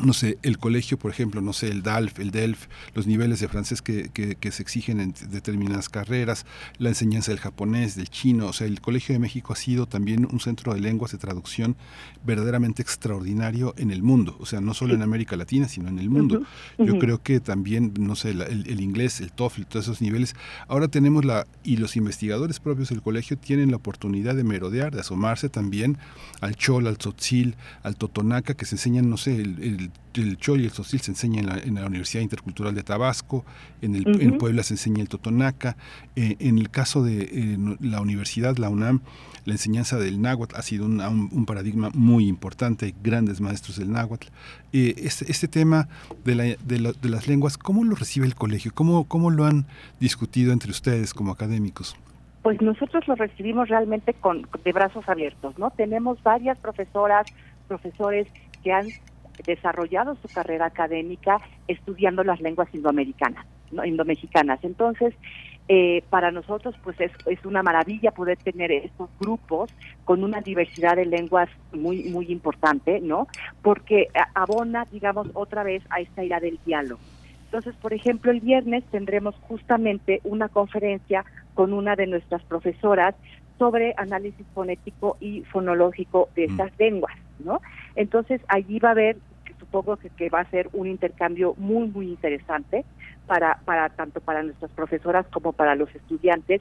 no 0.00 0.12
sé, 0.12 0.38
el 0.42 0.58
colegio, 0.58 0.98
por 0.98 1.10
ejemplo, 1.10 1.40
no 1.40 1.52
sé, 1.52 1.68
el 1.68 1.82
DALF, 1.82 2.18
el 2.18 2.30
DELF, 2.30 2.66
los 2.94 3.06
niveles 3.06 3.40
de 3.40 3.48
francés 3.48 3.82
que, 3.82 4.08
que, 4.08 4.52
se 4.52 4.62
exigen 4.62 5.00
en 5.00 5.14
determinadas 5.30 5.88
carreras, 5.88 6.46
la 6.78 6.88
enseñanza 6.88 7.30
del 7.30 7.40
japonés, 7.40 7.94
del 7.94 8.08
chino, 8.08 8.46
o 8.46 8.52
sea, 8.52 8.66
el 8.66 8.80
Colegio 8.80 9.14
de 9.14 9.18
México 9.18 9.52
ha 9.52 9.56
sido 9.56 9.86
también 9.86 10.26
un 10.30 10.40
centro 10.40 10.74
de 10.74 10.80
lenguas 10.80 11.12
de 11.12 11.18
traducción 11.18 11.76
verdaderamente 12.24 12.82
extraordinario 12.82 13.74
en 13.76 13.90
el 13.90 14.02
mundo, 14.02 14.36
o 14.40 14.46
sea, 14.46 14.60
no 14.60 14.74
solo 14.74 14.94
en 14.94 15.02
América 15.02 15.36
Latina, 15.36 15.68
sino 15.68 15.88
en 15.88 15.98
el 15.98 16.08
mundo. 16.08 16.42
Yo 16.78 16.98
creo 16.98 17.22
que 17.22 17.40
también, 17.40 17.92
no 17.98 18.16
sé, 18.16 18.30
el, 18.30 18.42
el, 18.42 18.80
inglés, 18.80 19.20
el 19.20 19.32
TOEFL, 19.32 19.62
todos 19.64 19.86
esos 19.86 20.00
niveles, 20.00 20.34
ahora 20.68 20.88
tenemos 20.88 21.24
la, 21.24 21.46
y 21.64 21.76
los 21.76 21.96
investigadores 21.96 22.60
propios 22.60 22.88
del 22.88 23.02
colegio 23.02 23.36
tienen 23.36 23.70
la 23.70 23.76
oportunidad 23.76 24.34
de 24.34 24.44
merodear, 24.44 24.94
de 24.94 25.00
asomarse 25.00 25.48
también 25.48 25.98
al 26.40 26.56
Chol, 26.56 26.86
al 26.86 26.98
Tzotzil, 26.98 27.56
al 27.82 27.96
Totonaca, 27.96 28.54
que 28.54 28.64
se 28.64 28.76
enseñan, 28.76 29.08
no 29.10 29.16
sé, 29.16 29.36
el 29.40 29.52
el, 29.62 29.81
Chol 30.36 30.60
y 30.60 30.64
el 30.64 30.70
Sosil 30.70 31.00
se 31.00 31.10
enseña 31.10 31.40
en 31.40 31.74
la, 31.74 31.86
Universidad 31.86 32.22
Intercultural 32.22 32.74
de 32.74 32.82
Tabasco, 32.82 33.44
en, 33.80 33.96
el, 33.96 34.20
en 34.20 34.38
Puebla 34.38 34.62
se 34.62 34.74
enseña 34.74 35.00
el 35.00 35.08
Totonaca, 35.08 35.76
eh, 36.16 36.36
en 36.38 36.58
el 36.58 36.70
caso 36.70 37.02
de 37.02 37.22
eh, 37.22 37.58
la 37.80 38.00
universidad, 38.00 38.56
la 38.58 38.68
UNAM, 38.68 39.00
la 39.44 39.54
enseñanza 39.54 39.98
del 39.98 40.20
náhuatl 40.20 40.54
ha 40.56 40.62
sido 40.62 40.86
un, 40.86 41.46
paradigma 41.46 41.90
muy 41.94 42.28
importante, 42.28 42.94
grandes 43.02 43.40
maestros 43.40 43.78
del 43.78 43.90
náhuatl. 43.90 44.28
Eh, 44.72 44.94
este, 44.98 45.30
este, 45.30 45.48
tema 45.48 45.88
de, 46.24 46.34
la, 46.34 46.44
de, 46.44 47.08
las 47.08 47.26
lenguas, 47.26 47.58
¿cómo 47.58 47.82
lo 47.84 47.96
recibe 47.96 48.26
el 48.26 48.34
colegio? 48.34 48.72
¿Cómo, 48.74 49.04
¿Cómo 49.08 49.30
lo 49.30 49.44
han 49.44 49.66
discutido 49.98 50.52
entre 50.52 50.70
ustedes 50.70 51.12
como 51.14 51.32
académicos? 51.32 51.96
Pues 52.42 52.60
nosotros 52.60 53.06
lo 53.08 53.14
recibimos 53.14 53.68
realmente 53.68 54.14
con 54.14 54.46
de 54.64 54.72
brazos 54.72 55.08
abiertos, 55.08 55.58
¿no? 55.58 55.70
Tenemos 55.70 56.22
varias 56.22 56.58
profesoras, 56.58 57.26
profesores 57.68 58.26
que 58.62 58.72
han 58.72 58.86
desarrollado 59.44 60.16
su 60.16 60.28
carrera 60.28 60.66
académica 60.66 61.38
estudiando 61.68 62.24
las 62.24 62.40
lenguas 62.40 62.68
indoamericanas, 62.74 63.46
¿no? 63.70 63.84
indomexicanas. 63.84 64.62
Entonces, 64.62 65.14
eh, 65.68 66.02
para 66.10 66.32
nosotros 66.32 66.74
pues 66.82 67.00
es, 67.00 67.12
es 67.26 67.44
una 67.44 67.62
maravilla 67.62 68.10
poder 68.10 68.36
tener 68.38 68.72
estos 68.72 69.08
grupos 69.20 69.70
con 70.04 70.24
una 70.24 70.40
diversidad 70.40 70.96
de 70.96 71.06
lenguas 71.06 71.48
muy 71.72 72.04
muy 72.04 72.26
importante, 72.32 73.00
¿no? 73.00 73.28
Porque 73.62 74.08
abona, 74.34 74.86
digamos, 74.90 75.28
otra 75.34 75.62
vez 75.62 75.82
a 75.90 76.00
esta 76.00 76.24
idea 76.24 76.40
del 76.40 76.58
diálogo. 76.66 77.00
Entonces, 77.44 77.74
por 77.76 77.92
ejemplo, 77.92 78.32
el 78.32 78.40
viernes 78.40 78.82
tendremos 78.90 79.34
justamente 79.42 80.20
una 80.24 80.48
conferencia 80.48 81.24
con 81.54 81.72
una 81.72 81.96
de 81.96 82.06
nuestras 82.06 82.42
profesoras 82.44 83.14
sobre 83.58 83.94
análisis 83.98 84.46
fonético 84.54 85.16
y 85.20 85.42
fonológico 85.42 86.28
de 86.34 86.48
mm. 86.48 86.50
estas 86.50 86.78
lenguas, 86.78 87.14
¿no? 87.44 87.60
Entonces, 87.94 88.40
allí 88.48 88.78
va 88.78 88.88
a 88.88 88.92
haber 88.92 89.16
supongo 89.72 89.96
que, 89.96 90.10
que 90.10 90.28
va 90.28 90.40
a 90.40 90.50
ser 90.50 90.68
un 90.74 90.86
intercambio 90.86 91.54
muy, 91.56 91.88
muy 91.88 92.08
interesante 92.08 92.84
para, 93.26 93.58
para 93.64 93.88
tanto 93.88 94.20
para 94.20 94.42
nuestras 94.42 94.70
profesoras 94.72 95.26
como 95.32 95.52
para 95.52 95.74
los 95.74 95.92
estudiantes. 95.94 96.60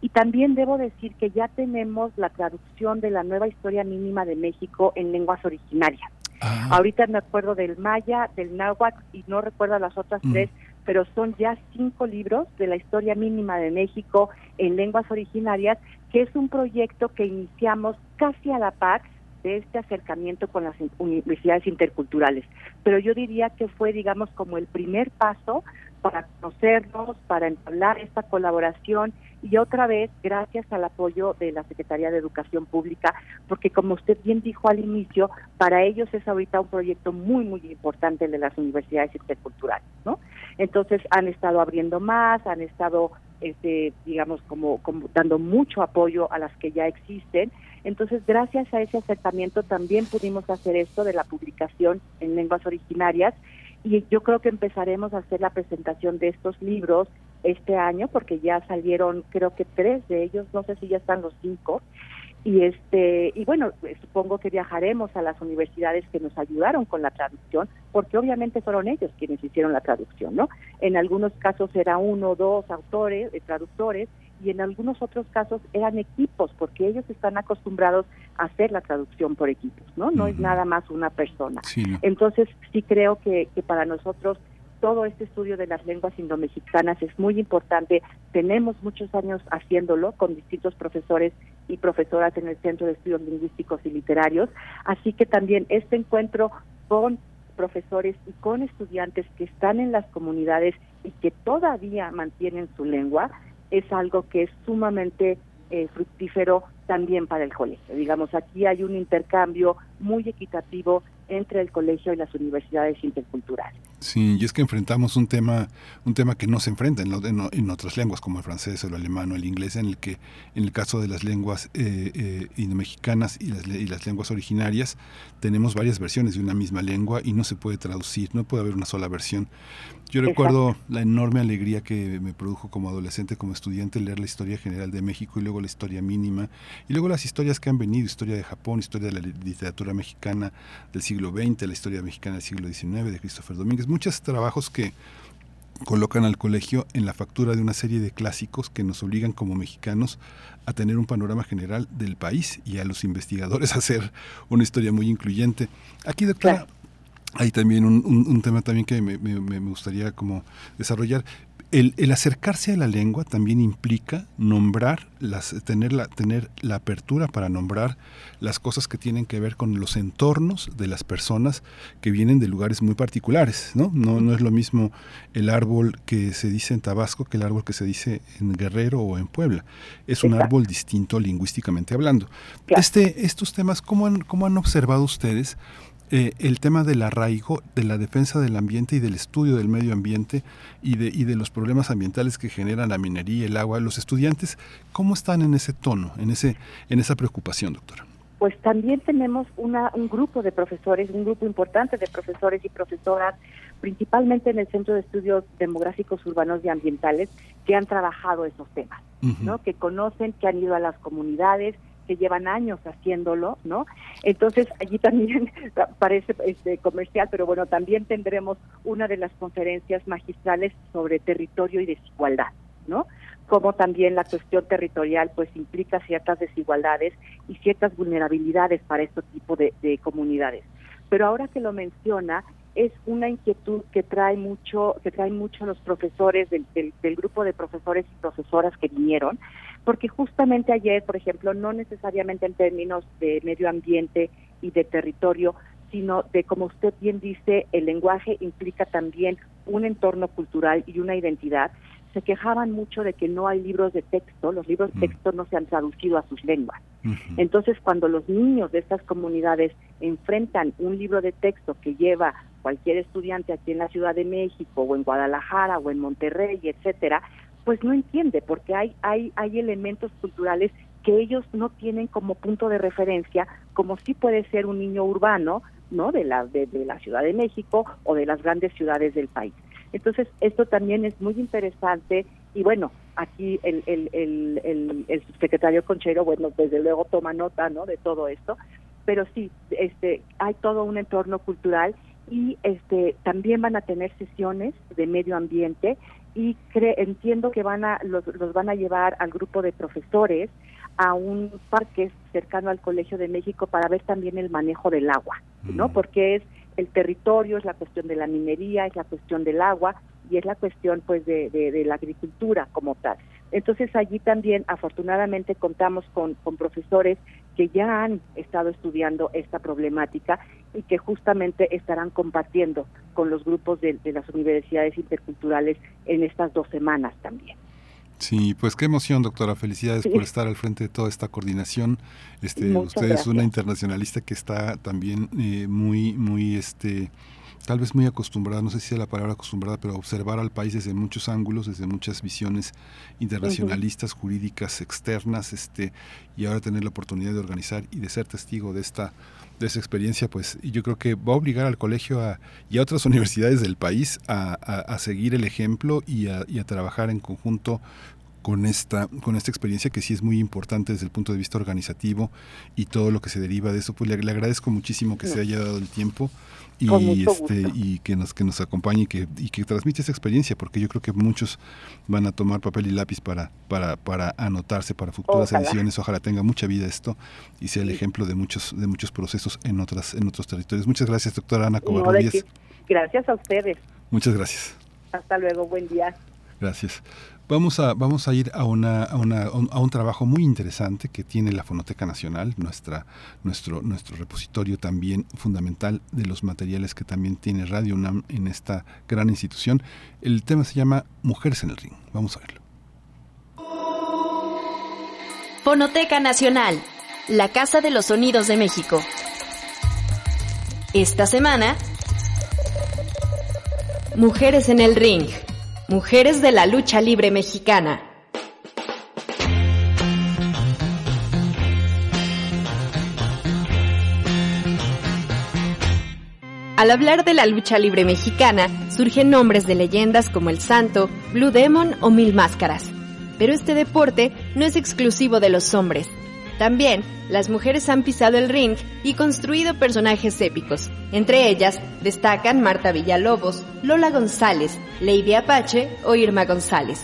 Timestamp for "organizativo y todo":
361.58-363.10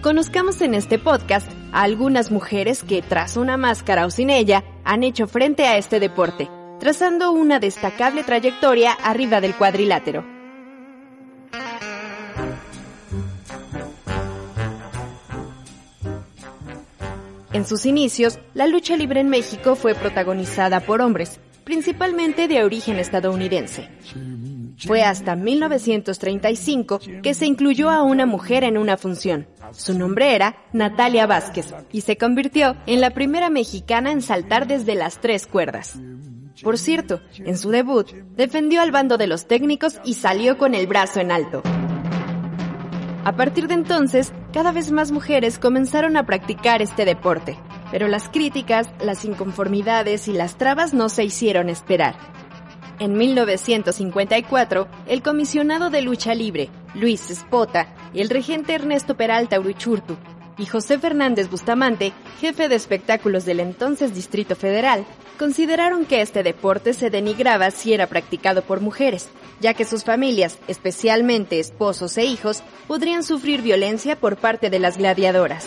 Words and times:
Conozcamos 0.00 0.62
en 0.62 0.72
este 0.72 0.98
podcast 0.98 1.46
a 1.72 1.82
algunas 1.82 2.30
mujeres 2.30 2.82
que, 2.84 3.02
tras 3.02 3.36
una 3.36 3.58
máscara 3.58 4.06
o 4.06 4.10
sin 4.10 4.30
ella, 4.30 4.64
han 4.82 5.02
hecho 5.02 5.26
frente 5.26 5.66
a 5.66 5.76
este 5.76 6.00
deporte, 6.00 6.48
trazando 6.80 7.32
una 7.32 7.60
destacable 7.60 8.24
trayectoria 8.24 8.92
arriba 8.92 9.42
del 9.42 9.56
cuadrilátero. 9.56 10.37
En 17.52 17.64
sus 17.64 17.86
inicios, 17.86 18.38
la 18.54 18.66
lucha 18.66 18.96
libre 18.96 19.20
en 19.20 19.28
México 19.30 19.74
fue 19.74 19.94
protagonizada 19.94 20.80
por 20.80 21.00
hombres, 21.00 21.40
principalmente 21.64 22.46
de 22.46 22.62
origen 22.62 22.98
estadounidense. 22.98 23.88
Fue 24.86 25.02
hasta 25.02 25.34
1935 25.34 27.00
que 27.22 27.34
se 27.34 27.46
incluyó 27.46 27.90
a 27.90 28.02
una 28.02 28.26
mujer 28.26 28.64
en 28.64 28.78
una 28.78 28.96
función. 28.96 29.48
Su 29.72 29.98
nombre 29.98 30.34
era 30.34 30.56
Natalia 30.72 31.26
Vázquez 31.26 31.74
y 31.90 32.02
se 32.02 32.16
convirtió 32.16 32.76
en 32.86 33.00
la 33.00 33.10
primera 33.10 33.50
mexicana 33.50 34.12
en 34.12 34.22
saltar 34.22 34.66
desde 34.66 34.94
las 34.94 35.20
tres 35.20 35.46
cuerdas. 35.46 35.98
Por 36.62 36.76
cierto, 36.76 37.20
en 37.38 37.56
su 37.56 37.70
debut, 37.70 38.10
defendió 38.36 38.82
al 38.82 38.90
bando 38.90 39.16
de 39.16 39.26
los 39.26 39.46
técnicos 39.46 40.00
y 40.04 40.14
salió 40.14 40.58
con 40.58 40.74
el 40.74 40.86
brazo 40.86 41.20
en 41.20 41.32
alto. 41.32 41.62
A 43.28 43.36
partir 43.36 43.68
de 43.68 43.74
entonces, 43.74 44.32
cada 44.54 44.72
vez 44.72 44.90
más 44.90 45.12
mujeres 45.12 45.58
comenzaron 45.58 46.16
a 46.16 46.24
practicar 46.24 46.80
este 46.80 47.04
deporte, 47.04 47.58
pero 47.90 48.08
las 48.08 48.30
críticas, 48.30 48.88
las 49.02 49.26
inconformidades 49.26 50.28
y 50.28 50.32
las 50.32 50.56
trabas 50.56 50.94
no 50.94 51.10
se 51.10 51.24
hicieron 51.24 51.68
esperar. 51.68 52.16
En 52.98 53.18
1954, 53.18 54.88
el 55.08 55.20
comisionado 55.20 55.90
de 55.90 56.00
lucha 56.00 56.34
libre, 56.34 56.70
Luis 56.94 57.28
Espota, 57.28 57.94
y 58.14 58.22
el 58.22 58.30
regente 58.30 58.74
Ernesto 58.74 59.14
Peralta 59.14 59.60
Uruchurtu 59.60 60.16
y 60.56 60.64
José 60.64 60.98
Fernández 60.98 61.50
Bustamante, 61.50 62.14
jefe 62.40 62.70
de 62.70 62.76
espectáculos 62.76 63.44
del 63.44 63.60
entonces 63.60 64.14
Distrito 64.14 64.56
Federal, 64.56 65.04
consideraron 65.38 66.06
que 66.06 66.22
este 66.22 66.42
deporte 66.42 66.94
se 66.94 67.10
denigraba 67.10 67.70
si 67.72 67.92
era 67.92 68.06
practicado 68.06 68.62
por 68.62 68.80
mujeres, 68.80 69.28
ya 69.60 69.74
que 69.74 69.84
sus 69.84 70.04
familias, 70.04 70.58
especialmente 70.68 71.58
esposos 71.58 72.16
e 72.18 72.24
hijos, 72.24 72.62
podrían 72.86 73.22
sufrir 73.22 73.62
violencia 73.62 74.16
por 74.16 74.36
parte 74.36 74.70
de 74.70 74.78
las 74.78 74.98
gladiadoras. 74.98 75.66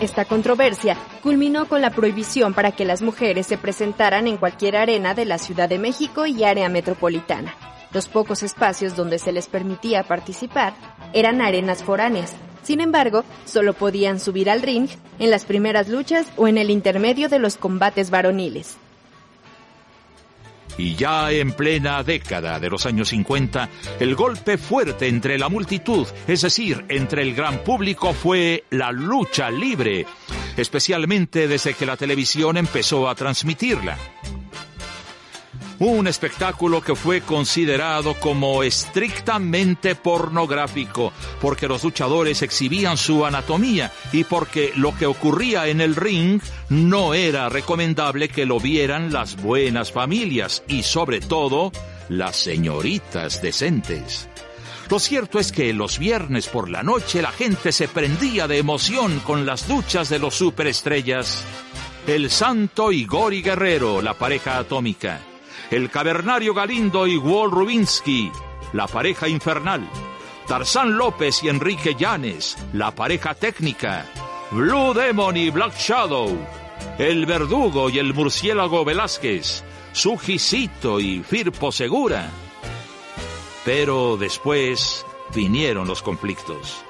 Esta 0.00 0.24
controversia 0.24 0.96
culminó 1.24 1.66
con 1.66 1.80
la 1.80 1.90
prohibición 1.90 2.54
para 2.54 2.70
que 2.70 2.84
las 2.84 3.02
mujeres 3.02 3.48
se 3.48 3.58
presentaran 3.58 4.28
en 4.28 4.36
cualquier 4.36 4.76
arena 4.76 5.12
de 5.12 5.24
la 5.24 5.38
Ciudad 5.38 5.68
de 5.68 5.78
México 5.78 6.24
y 6.26 6.44
área 6.44 6.68
metropolitana. 6.68 7.54
Los 7.92 8.06
pocos 8.06 8.44
espacios 8.44 8.94
donde 8.94 9.18
se 9.18 9.32
les 9.32 9.48
permitía 9.48 10.04
participar 10.04 10.74
eran 11.12 11.40
arenas 11.40 11.82
foráneas. 11.82 12.32
Sin 12.62 12.80
embargo, 12.80 13.24
solo 13.44 13.72
podían 13.72 14.20
subir 14.20 14.50
al 14.50 14.62
ring 14.62 14.88
en 15.18 15.30
las 15.30 15.44
primeras 15.44 15.88
luchas 15.88 16.26
o 16.36 16.46
en 16.46 16.58
el 16.58 16.70
intermedio 16.70 17.28
de 17.28 17.40
los 17.40 17.56
combates 17.56 18.10
varoniles. 18.10 18.76
Y 20.78 20.94
ya 20.94 21.30
en 21.32 21.52
plena 21.52 22.02
década 22.02 22.58
de 22.58 22.70
los 22.70 22.86
años 22.86 23.08
50, 23.08 23.68
el 24.00 24.14
golpe 24.14 24.56
fuerte 24.56 25.08
entre 25.08 25.38
la 25.38 25.48
multitud, 25.48 26.06
es 26.26 26.42
decir, 26.42 26.84
entre 26.88 27.22
el 27.22 27.34
gran 27.34 27.58
público, 27.64 28.14
fue 28.14 28.64
la 28.70 28.92
lucha 28.92 29.50
libre, 29.50 30.06
especialmente 30.56 31.48
desde 31.48 31.74
que 31.74 31.84
la 31.84 31.96
televisión 31.96 32.56
empezó 32.56 33.08
a 33.08 33.14
transmitirla. 33.14 33.98
Un 35.80 36.08
espectáculo 36.08 36.80
que 36.80 36.96
fue 36.96 37.20
considerado 37.20 38.14
como 38.14 38.64
estrictamente 38.64 39.94
pornográfico, 39.94 41.12
porque 41.40 41.68
los 41.68 41.84
luchadores 41.84 42.42
exhibían 42.42 42.96
su 42.96 43.24
anatomía 43.24 43.92
y 44.12 44.24
porque 44.24 44.72
lo 44.74 44.96
que 44.96 45.06
ocurría 45.06 45.68
en 45.68 45.80
el 45.80 45.94
ring 45.94 46.40
no 46.68 47.14
era 47.14 47.48
recomendable 47.48 48.28
que 48.28 48.44
lo 48.44 48.58
vieran 48.58 49.12
las 49.12 49.40
buenas 49.40 49.92
familias 49.92 50.64
y 50.66 50.82
sobre 50.82 51.20
todo 51.20 51.70
las 52.08 52.34
señoritas 52.36 53.40
decentes. 53.40 54.28
Lo 54.90 54.98
cierto 54.98 55.38
es 55.38 55.52
que 55.52 55.72
los 55.72 56.00
viernes 56.00 56.48
por 56.48 56.68
la 56.70 56.82
noche 56.82 57.22
la 57.22 57.30
gente 57.30 57.70
se 57.70 57.86
prendía 57.86 58.48
de 58.48 58.58
emoción 58.58 59.20
con 59.20 59.46
las 59.46 59.68
duchas 59.68 60.08
de 60.08 60.18
los 60.18 60.34
superestrellas. 60.34 61.44
El 62.08 62.30
Santo 62.30 62.90
y 62.90 63.04
Gori 63.04 63.42
Guerrero, 63.42 64.02
la 64.02 64.14
pareja 64.14 64.58
atómica 64.58 65.20
el 65.70 65.90
cavernario 65.90 66.54
Galindo 66.54 67.06
y 67.06 67.16
Walt 67.16 67.52
Rubinsky, 67.52 68.32
la 68.72 68.86
pareja 68.86 69.28
infernal, 69.28 69.88
Tarzán 70.46 70.96
López 70.96 71.42
y 71.42 71.48
Enrique 71.48 71.94
Llanes, 71.94 72.56
la 72.72 72.94
pareja 72.94 73.34
técnica, 73.34 74.06
Blue 74.50 74.94
Demon 74.94 75.36
y 75.36 75.50
Black 75.50 75.76
Shadow, 75.76 76.38
el 76.98 77.26
verdugo 77.26 77.90
y 77.90 77.98
el 77.98 78.14
murciélago 78.14 78.84
Velázquez, 78.84 79.62
Sujicito 79.92 81.00
y 81.00 81.22
Firpo 81.22 81.70
Segura. 81.70 82.30
Pero 83.64 84.16
después 84.16 85.04
vinieron 85.34 85.86
los 85.86 86.02
conflictos. 86.02 86.82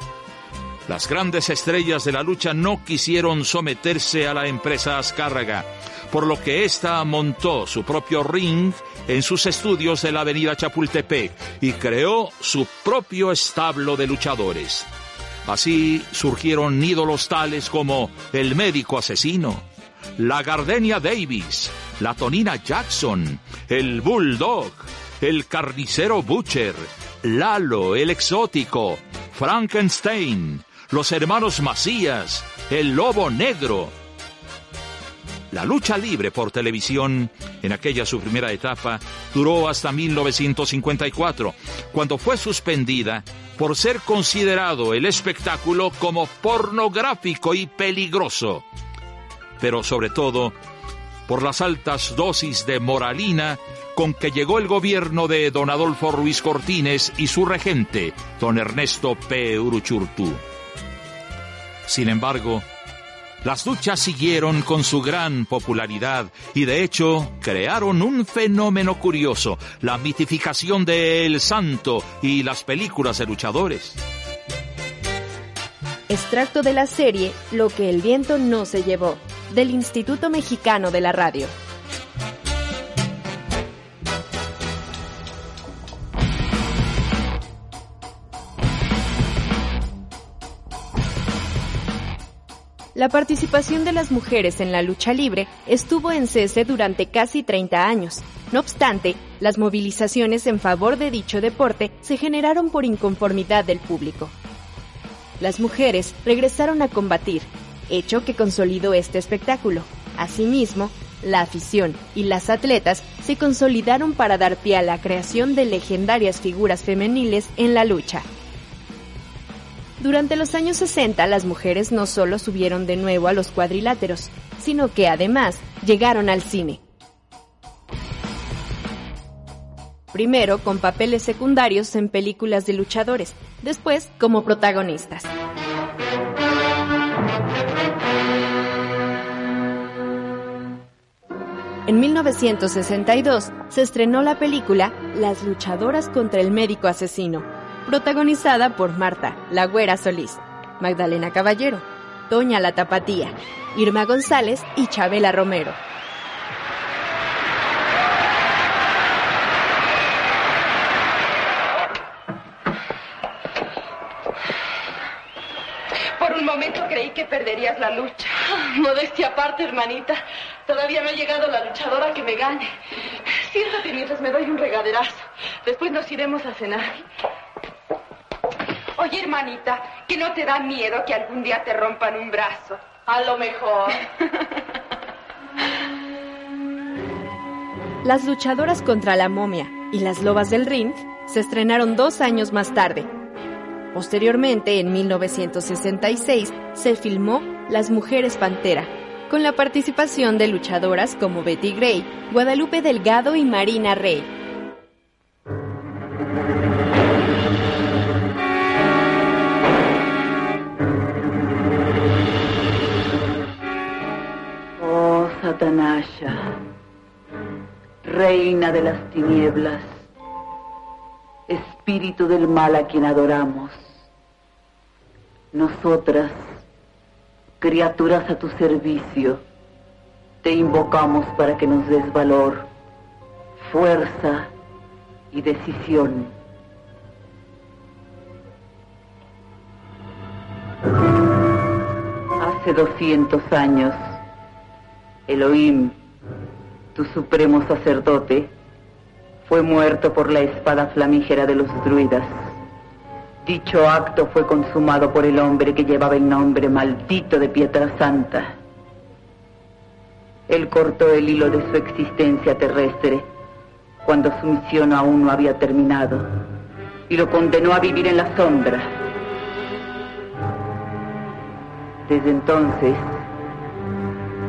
Las 0.86 1.08
grandes 1.08 1.50
estrellas 1.50 2.04
de 2.04 2.12
la 2.12 2.22
lucha 2.22 2.54
no 2.54 2.82
quisieron 2.84 3.44
someterse 3.44 4.28
a 4.28 4.34
la 4.34 4.46
empresa 4.46 4.98
Azcárraga 4.98 5.64
por 6.10 6.26
lo 6.26 6.42
que 6.42 6.64
ésta 6.64 7.02
montó 7.04 7.66
su 7.66 7.82
propio 7.84 8.22
ring 8.22 8.72
en 9.06 9.22
sus 9.22 9.46
estudios 9.46 10.02
de 10.02 10.12
la 10.12 10.20
avenida 10.20 10.56
Chapultepec 10.56 11.32
y 11.60 11.72
creó 11.72 12.30
su 12.40 12.66
propio 12.84 13.32
establo 13.32 13.96
de 13.96 14.06
luchadores. 14.06 14.86
Así 15.46 16.04
surgieron 16.12 16.82
ídolos 16.82 17.28
tales 17.28 17.70
como 17.70 18.10
el 18.32 18.54
médico 18.54 18.98
asesino, 18.98 19.62
la 20.18 20.42
Gardenia 20.42 21.00
Davis, 21.00 21.70
la 22.00 22.14
Tonina 22.14 22.56
Jackson, 22.56 23.40
el 23.68 24.00
Bulldog, 24.00 24.70
el 25.20 25.46
carnicero 25.46 26.22
Butcher, 26.22 26.74
Lalo 27.22 27.96
el 27.96 28.10
exótico, 28.10 28.96
Frankenstein, 29.32 30.62
los 30.90 31.10
hermanos 31.12 31.60
Macías, 31.60 32.44
el 32.70 32.94
Lobo 32.94 33.28
Negro, 33.28 33.90
la 35.52 35.64
lucha 35.64 35.96
libre 35.96 36.30
por 36.30 36.50
televisión, 36.50 37.30
en 37.62 37.72
aquella 37.72 38.04
su 38.04 38.20
primera 38.20 38.52
etapa, 38.52 39.00
duró 39.34 39.68
hasta 39.68 39.92
1954, 39.92 41.54
cuando 41.92 42.18
fue 42.18 42.36
suspendida 42.36 43.24
por 43.56 43.76
ser 43.76 44.00
considerado 44.00 44.94
el 44.94 45.06
espectáculo 45.06 45.90
como 45.98 46.26
pornográfico 46.26 47.54
y 47.54 47.66
peligroso, 47.66 48.64
pero 49.60 49.82
sobre 49.82 50.10
todo 50.10 50.52
por 51.26 51.42
las 51.42 51.60
altas 51.60 52.14
dosis 52.16 52.64
de 52.64 52.80
moralina 52.80 53.58
con 53.94 54.14
que 54.14 54.30
llegó 54.30 54.58
el 54.58 54.68
gobierno 54.68 55.26
de 55.26 55.50
don 55.50 55.70
Adolfo 55.70 56.12
Ruiz 56.12 56.40
Cortines 56.40 57.12
y 57.18 57.26
su 57.26 57.44
regente, 57.44 58.14
don 58.40 58.58
Ernesto 58.58 59.16
P. 59.16 59.58
Uruchurtu. 59.58 60.32
Sin 61.86 62.08
embargo, 62.08 62.62
las 63.44 63.64
duchas 63.64 64.00
siguieron 64.00 64.62
con 64.62 64.84
su 64.84 65.00
gran 65.00 65.46
popularidad 65.46 66.32
y 66.54 66.64
de 66.64 66.82
hecho 66.82 67.32
crearon 67.40 68.02
un 68.02 68.26
fenómeno 68.26 68.98
curioso, 68.98 69.58
la 69.80 69.98
mitificación 69.98 70.84
de 70.84 71.26
El 71.26 71.40
Santo 71.40 72.02
y 72.22 72.42
las 72.42 72.64
películas 72.64 73.18
de 73.18 73.26
luchadores. 73.26 73.94
Extracto 76.08 76.62
de 76.62 76.72
la 76.72 76.86
serie 76.86 77.32
Lo 77.52 77.68
que 77.68 77.90
el 77.90 78.00
viento 78.00 78.38
no 78.38 78.64
se 78.64 78.82
llevó, 78.82 79.18
del 79.54 79.70
Instituto 79.70 80.30
Mexicano 80.30 80.90
de 80.90 81.00
la 81.00 81.12
Radio. 81.12 81.46
La 92.98 93.08
participación 93.08 93.84
de 93.84 93.92
las 93.92 94.10
mujeres 94.10 94.60
en 94.60 94.72
la 94.72 94.82
lucha 94.82 95.12
libre 95.12 95.46
estuvo 95.68 96.10
en 96.10 96.26
cese 96.26 96.64
durante 96.64 97.06
casi 97.06 97.44
30 97.44 97.86
años, 97.86 98.22
No 98.50 98.58
obstante, 98.58 99.14
las 99.38 99.56
movilizaciones 99.56 100.48
en 100.48 100.58
favor 100.58 100.96
de 100.96 101.12
dicho 101.12 101.40
deporte 101.40 101.92
se 102.00 102.16
generaron 102.16 102.70
por 102.70 102.84
inconformidad 102.84 103.64
del 103.64 103.78
público. 103.78 104.28
Las 105.40 105.60
mujeres 105.60 106.12
regresaron 106.24 106.82
a 106.82 106.88
combatir, 106.88 107.42
hecho 107.88 108.24
que 108.24 108.34
consolidó 108.34 108.94
este 108.94 109.18
espectáculo. 109.18 109.82
Asimismo, 110.16 110.90
la 111.22 111.42
afición 111.42 111.94
y 112.16 112.24
las 112.24 112.50
atletas 112.50 113.04
se 113.22 113.36
consolidaron 113.36 114.12
para 114.12 114.38
dar 114.38 114.56
pie 114.56 114.76
a 114.76 114.82
la 114.82 115.00
creación 115.00 115.54
de 115.54 115.66
legendarias 115.66 116.40
figuras 116.40 116.82
femeniles 116.82 117.46
en 117.56 117.74
la 117.74 117.84
lucha. 117.84 118.24
Durante 120.00 120.36
los 120.36 120.54
años 120.54 120.76
60 120.76 121.26
las 121.26 121.44
mujeres 121.44 121.90
no 121.90 122.06
solo 122.06 122.38
subieron 122.38 122.86
de 122.86 122.96
nuevo 122.96 123.26
a 123.26 123.32
los 123.32 123.50
cuadriláteros, 123.50 124.30
sino 124.60 124.92
que 124.92 125.08
además 125.08 125.58
llegaron 125.84 126.28
al 126.28 126.42
cine. 126.42 126.80
Primero 130.12 130.58
con 130.58 130.78
papeles 130.78 131.22
secundarios 131.22 131.94
en 131.96 132.08
películas 132.08 132.64
de 132.64 132.74
luchadores, 132.74 133.34
después 133.62 134.08
como 134.18 134.44
protagonistas. 134.44 135.24
En 141.88 142.00
1962 142.00 143.50
se 143.68 143.82
estrenó 143.82 144.22
la 144.22 144.38
película 144.38 144.92
Las 145.16 145.42
luchadoras 145.42 146.08
contra 146.10 146.40
el 146.40 146.50
médico 146.50 146.86
asesino, 146.86 147.42
protagonizada 147.88 148.76
por 148.76 148.98
Marta, 148.98 149.34
la 149.50 149.64
Güera 149.64 149.96
Solís, 149.96 150.38
Magdalena 150.78 151.32
Caballero, 151.32 151.80
Toña 152.28 152.60
la 152.60 152.72
Tapatía, 152.72 153.32
Irma 153.78 154.04
González 154.04 154.62
y 154.76 154.88
Chabela 154.88 155.32
Romero. 155.32 155.72
Por 166.18 166.32
un 166.32 166.44
momento 166.44 166.86
creí 166.88 167.08
que 167.12 167.24
perderías 167.24 167.80
la 167.80 167.88
lucha. 167.92 168.28
Modestia 168.76 169.28
aparte, 169.28 169.64
hermanita. 169.64 170.14
Todavía 170.66 171.00
no 171.00 171.08
ha 171.08 171.12
llegado 171.12 171.50
la 171.50 171.64
luchadora 171.64 172.12
que 172.12 172.22
me 172.22 172.34
gane. 172.34 172.68
Siéntate 173.50 173.94
mientras 173.94 174.20
me 174.20 174.30
doy 174.30 174.42
un 174.42 174.58
regaderazo. 174.58 175.16
Después 175.64 175.90
nos 175.90 176.12
iremos 176.12 176.44
a 176.44 176.52
cenar. 176.52 176.84
Oye, 178.96 179.20
hermanita, 179.20 179.82
que 180.08 180.16
no 180.16 180.32
te 180.32 180.44
da 180.44 180.58
miedo 180.60 181.04
que 181.06 181.14
algún 181.14 181.42
día 181.42 181.62
te 181.64 181.72
rompan 181.72 182.16
un 182.16 182.30
brazo. 182.30 182.78
A 183.06 183.20
lo 183.22 183.38
mejor. 183.38 183.90
Las 188.04 188.24
luchadoras 188.24 188.80
contra 188.82 189.16
la 189.16 189.28
momia 189.28 189.66
y 189.92 190.00
las 190.00 190.22
lobas 190.22 190.50
del 190.50 190.66
ring 190.66 190.92
se 191.26 191.40
estrenaron 191.40 191.94
dos 191.96 192.20
años 192.20 192.52
más 192.52 192.72
tarde. 192.72 193.04
Posteriormente, 193.92 194.80
en 194.80 194.92
1966, 194.92 196.52
se 196.74 196.96
filmó 196.96 197.42
Las 197.68 197.90
Mujeres 197.90 198.36
Pantera, 198.36 198.86
con 199.30 199.42
la 199.42 199.52
participación 199.52 200.38
de 200.38 200.48
luchadoras 200.48 201.16
como 201.16 201.42
Betty 201.42 201.72
Gray, 201.72 202.02
Guadalupe 202.32 202.80
Delgado 202.80 203.36
y 203.36 203.44
Marina 203.44 203.94
Rey. 203.94 204.24
Satanasha, 215.58 216.36
reina 218.04 218.70
de 218.70 218.80
las 218.80 219.10
tinieblas, 219.10 219.82
espíritu 221.48 222.28
del 222.28 222.46
mal 222.46 222.76
a 222.76 222.86
quien 222.86 223.04
adoramos. 223.04 223.72
Nosotras, 225.52 226.30
criaturas 227.58 228.30
a 228.30 228.38
tu 228.38 228.48
servicio, 228.50 229.40
te 230.42 230.52
invocamos 230.52 231.26
para 231.36 231.56
que 231.56 231.66
nos 231.66 231.88
des 231.88 232.12
valor, 232.12 232.60
fuerza 233.72 234.46
y 235.32 235.42
decisión. 235.42 236.26
Hace 242.42 242.72
200 242.74 243.52
años, 243.52 243.94
Elohim, 245.28 245.90
tu 246.94 247.04
supremo 247.04 247.62
sacerdote, 247.68 248.48
fue 249.46 249.60
muerto 249.60 250.14
por 250.14 250.32
la 250.32 250.40
espada 250.40 250.86
flamígera 250.86 251.44
de 251.44 251.54
los 251.54 251.84
druidas. 251.84 252.24
Dicho 253.46 253.86
acto 253.86 254.26
fue 254.32 254.46
consumado 254.46 255.12
por 255.12 255.26
el 255.26 255.38
hombre 255.38 255.74
que 255.74 255.84
llevaba 255.84 256.16
el 256.16 256.26
nombre 256.26 256.70
maldito 256.70 257.38
de 257.38 257.50
Pietra 257.50 257.90
Santa. 257.98 258.54
Él 260.48 260.68
cortó 260.70 261.12
el 261.12 261.28
hilo 261.28 261.50
de 261.50 261.62
su 261.70 261.76
existencia 261.76 262.56
terrestre 262.56 263.22
cuando 264.06 264.32
su 264.40 264.46
misión 264.46 264.94
aún 264.94 265.24
no 265.24 265.30
había 265.30 265.58
terminado 265.58 266.26
y 267.10 267.18
lo 267.18 267.30
condenó 267.30 267.74
a 267.74 267.80
vivir 267.80 268.06
en 268.06 268.16
la 268.16 268.34
sombra. 268.34 268.80
Desde 272.08 272.30
entonces, 272.30 272.94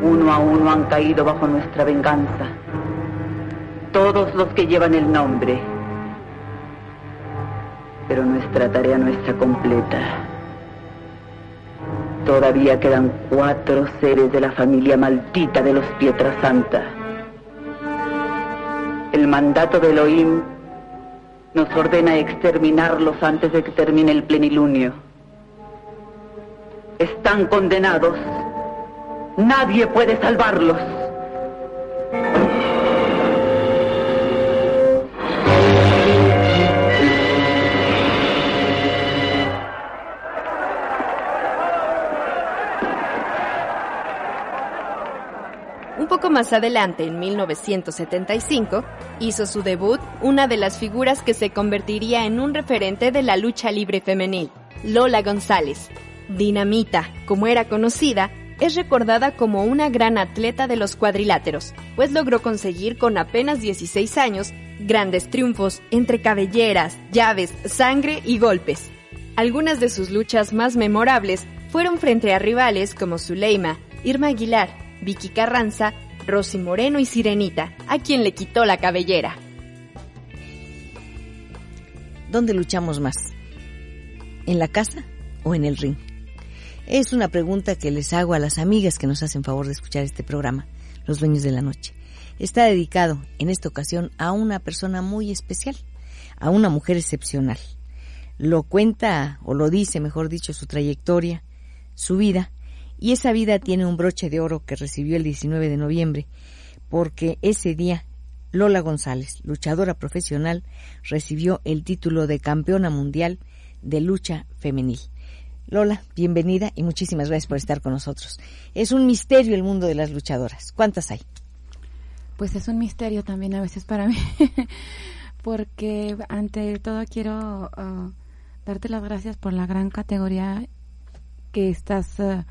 uno 0.02 0.32
a 0.32 0.38
uno 0.38 0.72
han 0.72 0.84
caído 0.86 1.26
bajo 1.26 1.47
nuestra 1.47 1.84
venganza. 1.84 2.47
Todos 3.91 4.34
los 4.36 4.47
que 4.50 4.68
llevan 4.68 4.93
el 4.93 5.12
nombre. 5.12 5.60
Pero 8.08 8.24
nuestra 8.24 8.72
tarea 8.72 8.97
no 8.97 9.08
está 9.08 9.34
completa. 9.34 10.00
Todavía 12.26 12.80
quedan 12.80 13.12
cuatro 13.30 13.88
seres 14.00 14.32
de 14.32 14.41
la 14.41 14.52
familia 14.52 14.97
maldita 14.97 15.62
de 15.62 15.74
los 15.74 15.86
Pietrasanta. 15.97 16.84
El 19.12 19.28
mandato 19.28 19.80
de 19.80 19.89
Elohim 19.89 20.41
nos 21.54 21.76
ordena 21.76 22.16
exterminarlos 22.18 23.22
antes 23.24 23.52
de 23.52 23.64
que 23.64 23.72
termine 23.72 24.12
el 24.12 24.24
plenilunio. 24.24 24.93
Están 27.00 27.47
condenados. 27.47 28.18
Nadie 29.40 29.88
puede 29.88 30.20
salvarlos. 30.20 30.78
Un 45.98 46.08
poco 46.10 46.30
más 46.30 46.52
adelante, 46.52 47.06
en 47.06 47.18
1975, 47.20 48.84
hizo 49.22 49.46
su 49.46 49.64
debut 49.64 50.02
una 50.22 50.48
de 50.48 50.58
las 50.58 50.78
figuras 50.78 51.22
que 51.22 51.34
se 51.34 51.52
convertiría 51.52 52.26
en 52.26 52.42
un 52.42 52.54
referente 52.54 53.12
de 53.12 53.24
la 53.24 53.38
lucha 53.38 53.72
libre 53.72 54.02
femenil, 54.02 54.52
Lola 54.84 55.22
González. 55.22 55.90
Dinamita, 56.28 57.10
como 57.26 57.48
era 57.48 57.70
conocida, 57.70 58.32
es 58.60 58.76
recordada 58.76 59.36
como 59.36 59.64
una 59.64 59.89
gran 59.89 60.18
atleta 60.18 60.68
de 60.68 60.76
los 60.76 60.95
cuadriláteros, 60.95 61.74
pues 61.95 62.12
logró 62.12 62.41
conseguir 62.41 62.97
con 62.97 63.18
apenas 63.18 63.62
16 63.62 64.18
años 64.18 64.53
grandes 64.80 65.30
triunfos 65.30 65.82
entre 65.91 66.22
cabelleras, 66.22 66.97
llaves, 67.12 67.53
sangre 67.66 68.22
y 68.26 68.38
golpes. 68.38 68.89
Algunas 69.36 69.80
de 69.80 69.89
sus 69.89 70.10
luchas 70.10 70.51
más 70.53 70.76
memorables 70.76 71.45
fueron 71.70 71.97
frente 71.97 72.34
a 72.34 72.39
rivales 72.39 72.95
como 72.95 73.18
Zuleima, 73.18 73.78
Irma 74.03 74.28
Aguilar, 74.28 74.70
Vicky 75.01 75.30
Carranza, 75.30 75.93
Rosy 76.28 76.57
Moreno 76.57 76.99
y 76.99 77.05
Sirenita, 77.05 77.74
a 77.88 77.99
quien 77.99 78.24
le 78.24 78.34
quitó 78.34 78.66
la 78.66 78.78
cabellera. 78.78 79.38
¿Dónde 82.32 82.53
luchamos 82.53 82.99
más? 82.99 83.16
¿En 84.45 84.60
la 84.60 84.68
casa 84.68 85.03
o 85.43 85.55
en 85.55 85.66
el 85.66 85.78
ring? 85.78 86.09
Es 86.90 87.14
una 87.14 87.28
pregunta 87.28 87.76
que 87.76 87.92
les 87.92 88.14
hago 88.14 88.34
a 88.34 88.40
las 88.40 88.58
amigas 88.58 88.98
que 88.98 89.06
nos 89.06 89.22
hacen 89.22 89.44
favor 89.44 89.68
de 89.68 89.74
escuchar 89.74 90.04
este 90.04 90.24
programa, 90.24 90.66
Los 91.06 91.20
Dueños 91.20 91.44
de 91.44 91.52
la 91.52 91.62
Noche. 91.62 91.94
Está 92.40 92.64
dedicado 92.64 93.22
en 93.38 93.52
esta 93.52 93.70
ocasión 93.70 94.10
a 94.18 94.32
una 94.32 94.58
persona 94.58 95.04
muy 95.04 95.30
especial, 95.30 95.76
a 96.40 96.50
una 96.50 96.70
mujer 96.70 96.98
excepcional. 96.98 97.60
Lo 98.40 98.64
cuenta, 98.64 99.40
o 99.44 99.54
lo 99.54 99.70
dice, 99.70 100.00
mejor 100.00 100.30
dicho, 100.30 100.52
su 100.52 100.66
trayectoria, 100.66 101.44
su 101.94 102.18
vida, 102.18 102.52
y 102.98 103.12
esa 103.12 103.34
vida 103.34 103.60
tiene 103.60 103.86
un 103.86 103.96
broche 103.96 104.32
de 104.32 104.40
oro 104.40 104.66
que 104.66 104.76
recibió 104.76 105.16
el 105.16 105.22
19 105.22 105.70
de 105.70 105.78
noviembre, 105.78 106.26
porque 106.90 107.38
ese 107.44 107.76
día 107.76 108.04
Lola 108.52 108.80
González, 108.80 109.42
luchadora 109.44 109.94
profesional, 109.94 110.64
recibió 111.04 111.62
el 111.66 111.84
título 111.84 112.26
de 112.26 112.40
campeona 112.40 112.90
mundial 112.90 113.38
de 113.84 114.02
lucha 114.02 114.48
femenil. 114.58 115.00
Lola, 115.70 116.01
bienvenida 116.15 116.72
y 116.76 116.84
muchísimas 116.84 117.30
gracias 117.30 117.47
por 117.47 117.57
estar 117.57 117.82
con 117.82 117.93
nosotros. 117.93 118.39
Es 118.74 118.91
un 118.91 119.05
misterio 119.05 119.55
el 119.55 119.63
mundo 119.63 119.88
de 119.88 119.95
las 119.95 120.11
luchadoras. 120.11 120.72
¿Cuántas 120.72 121.11
hay? 121.11 121.22
pues 122.39 122.55
es 122.55 122.70
un 122.70 122.78
misterio 122.78 123.22
también 123.22 123.53
a 123.53 123.61
veces 123.61 123.84
para 123.84 124.07
mí, 124.07 124.15
porque 125.43 126.15
ante 126.30 126.80
todo 126.80 127.03
quiero 127.03 127.70
uh, 127.78 128.13
darte 128.65 128.88
las 128.88 129.03
gracias 129.03 129.36
por 129.36 129.51
la 129.51 129.67
gran 129.67 129.89
categoría 129.89 130.65
que 131.51 131.70
estás 131.70 132.17
uh, 132.20 132.45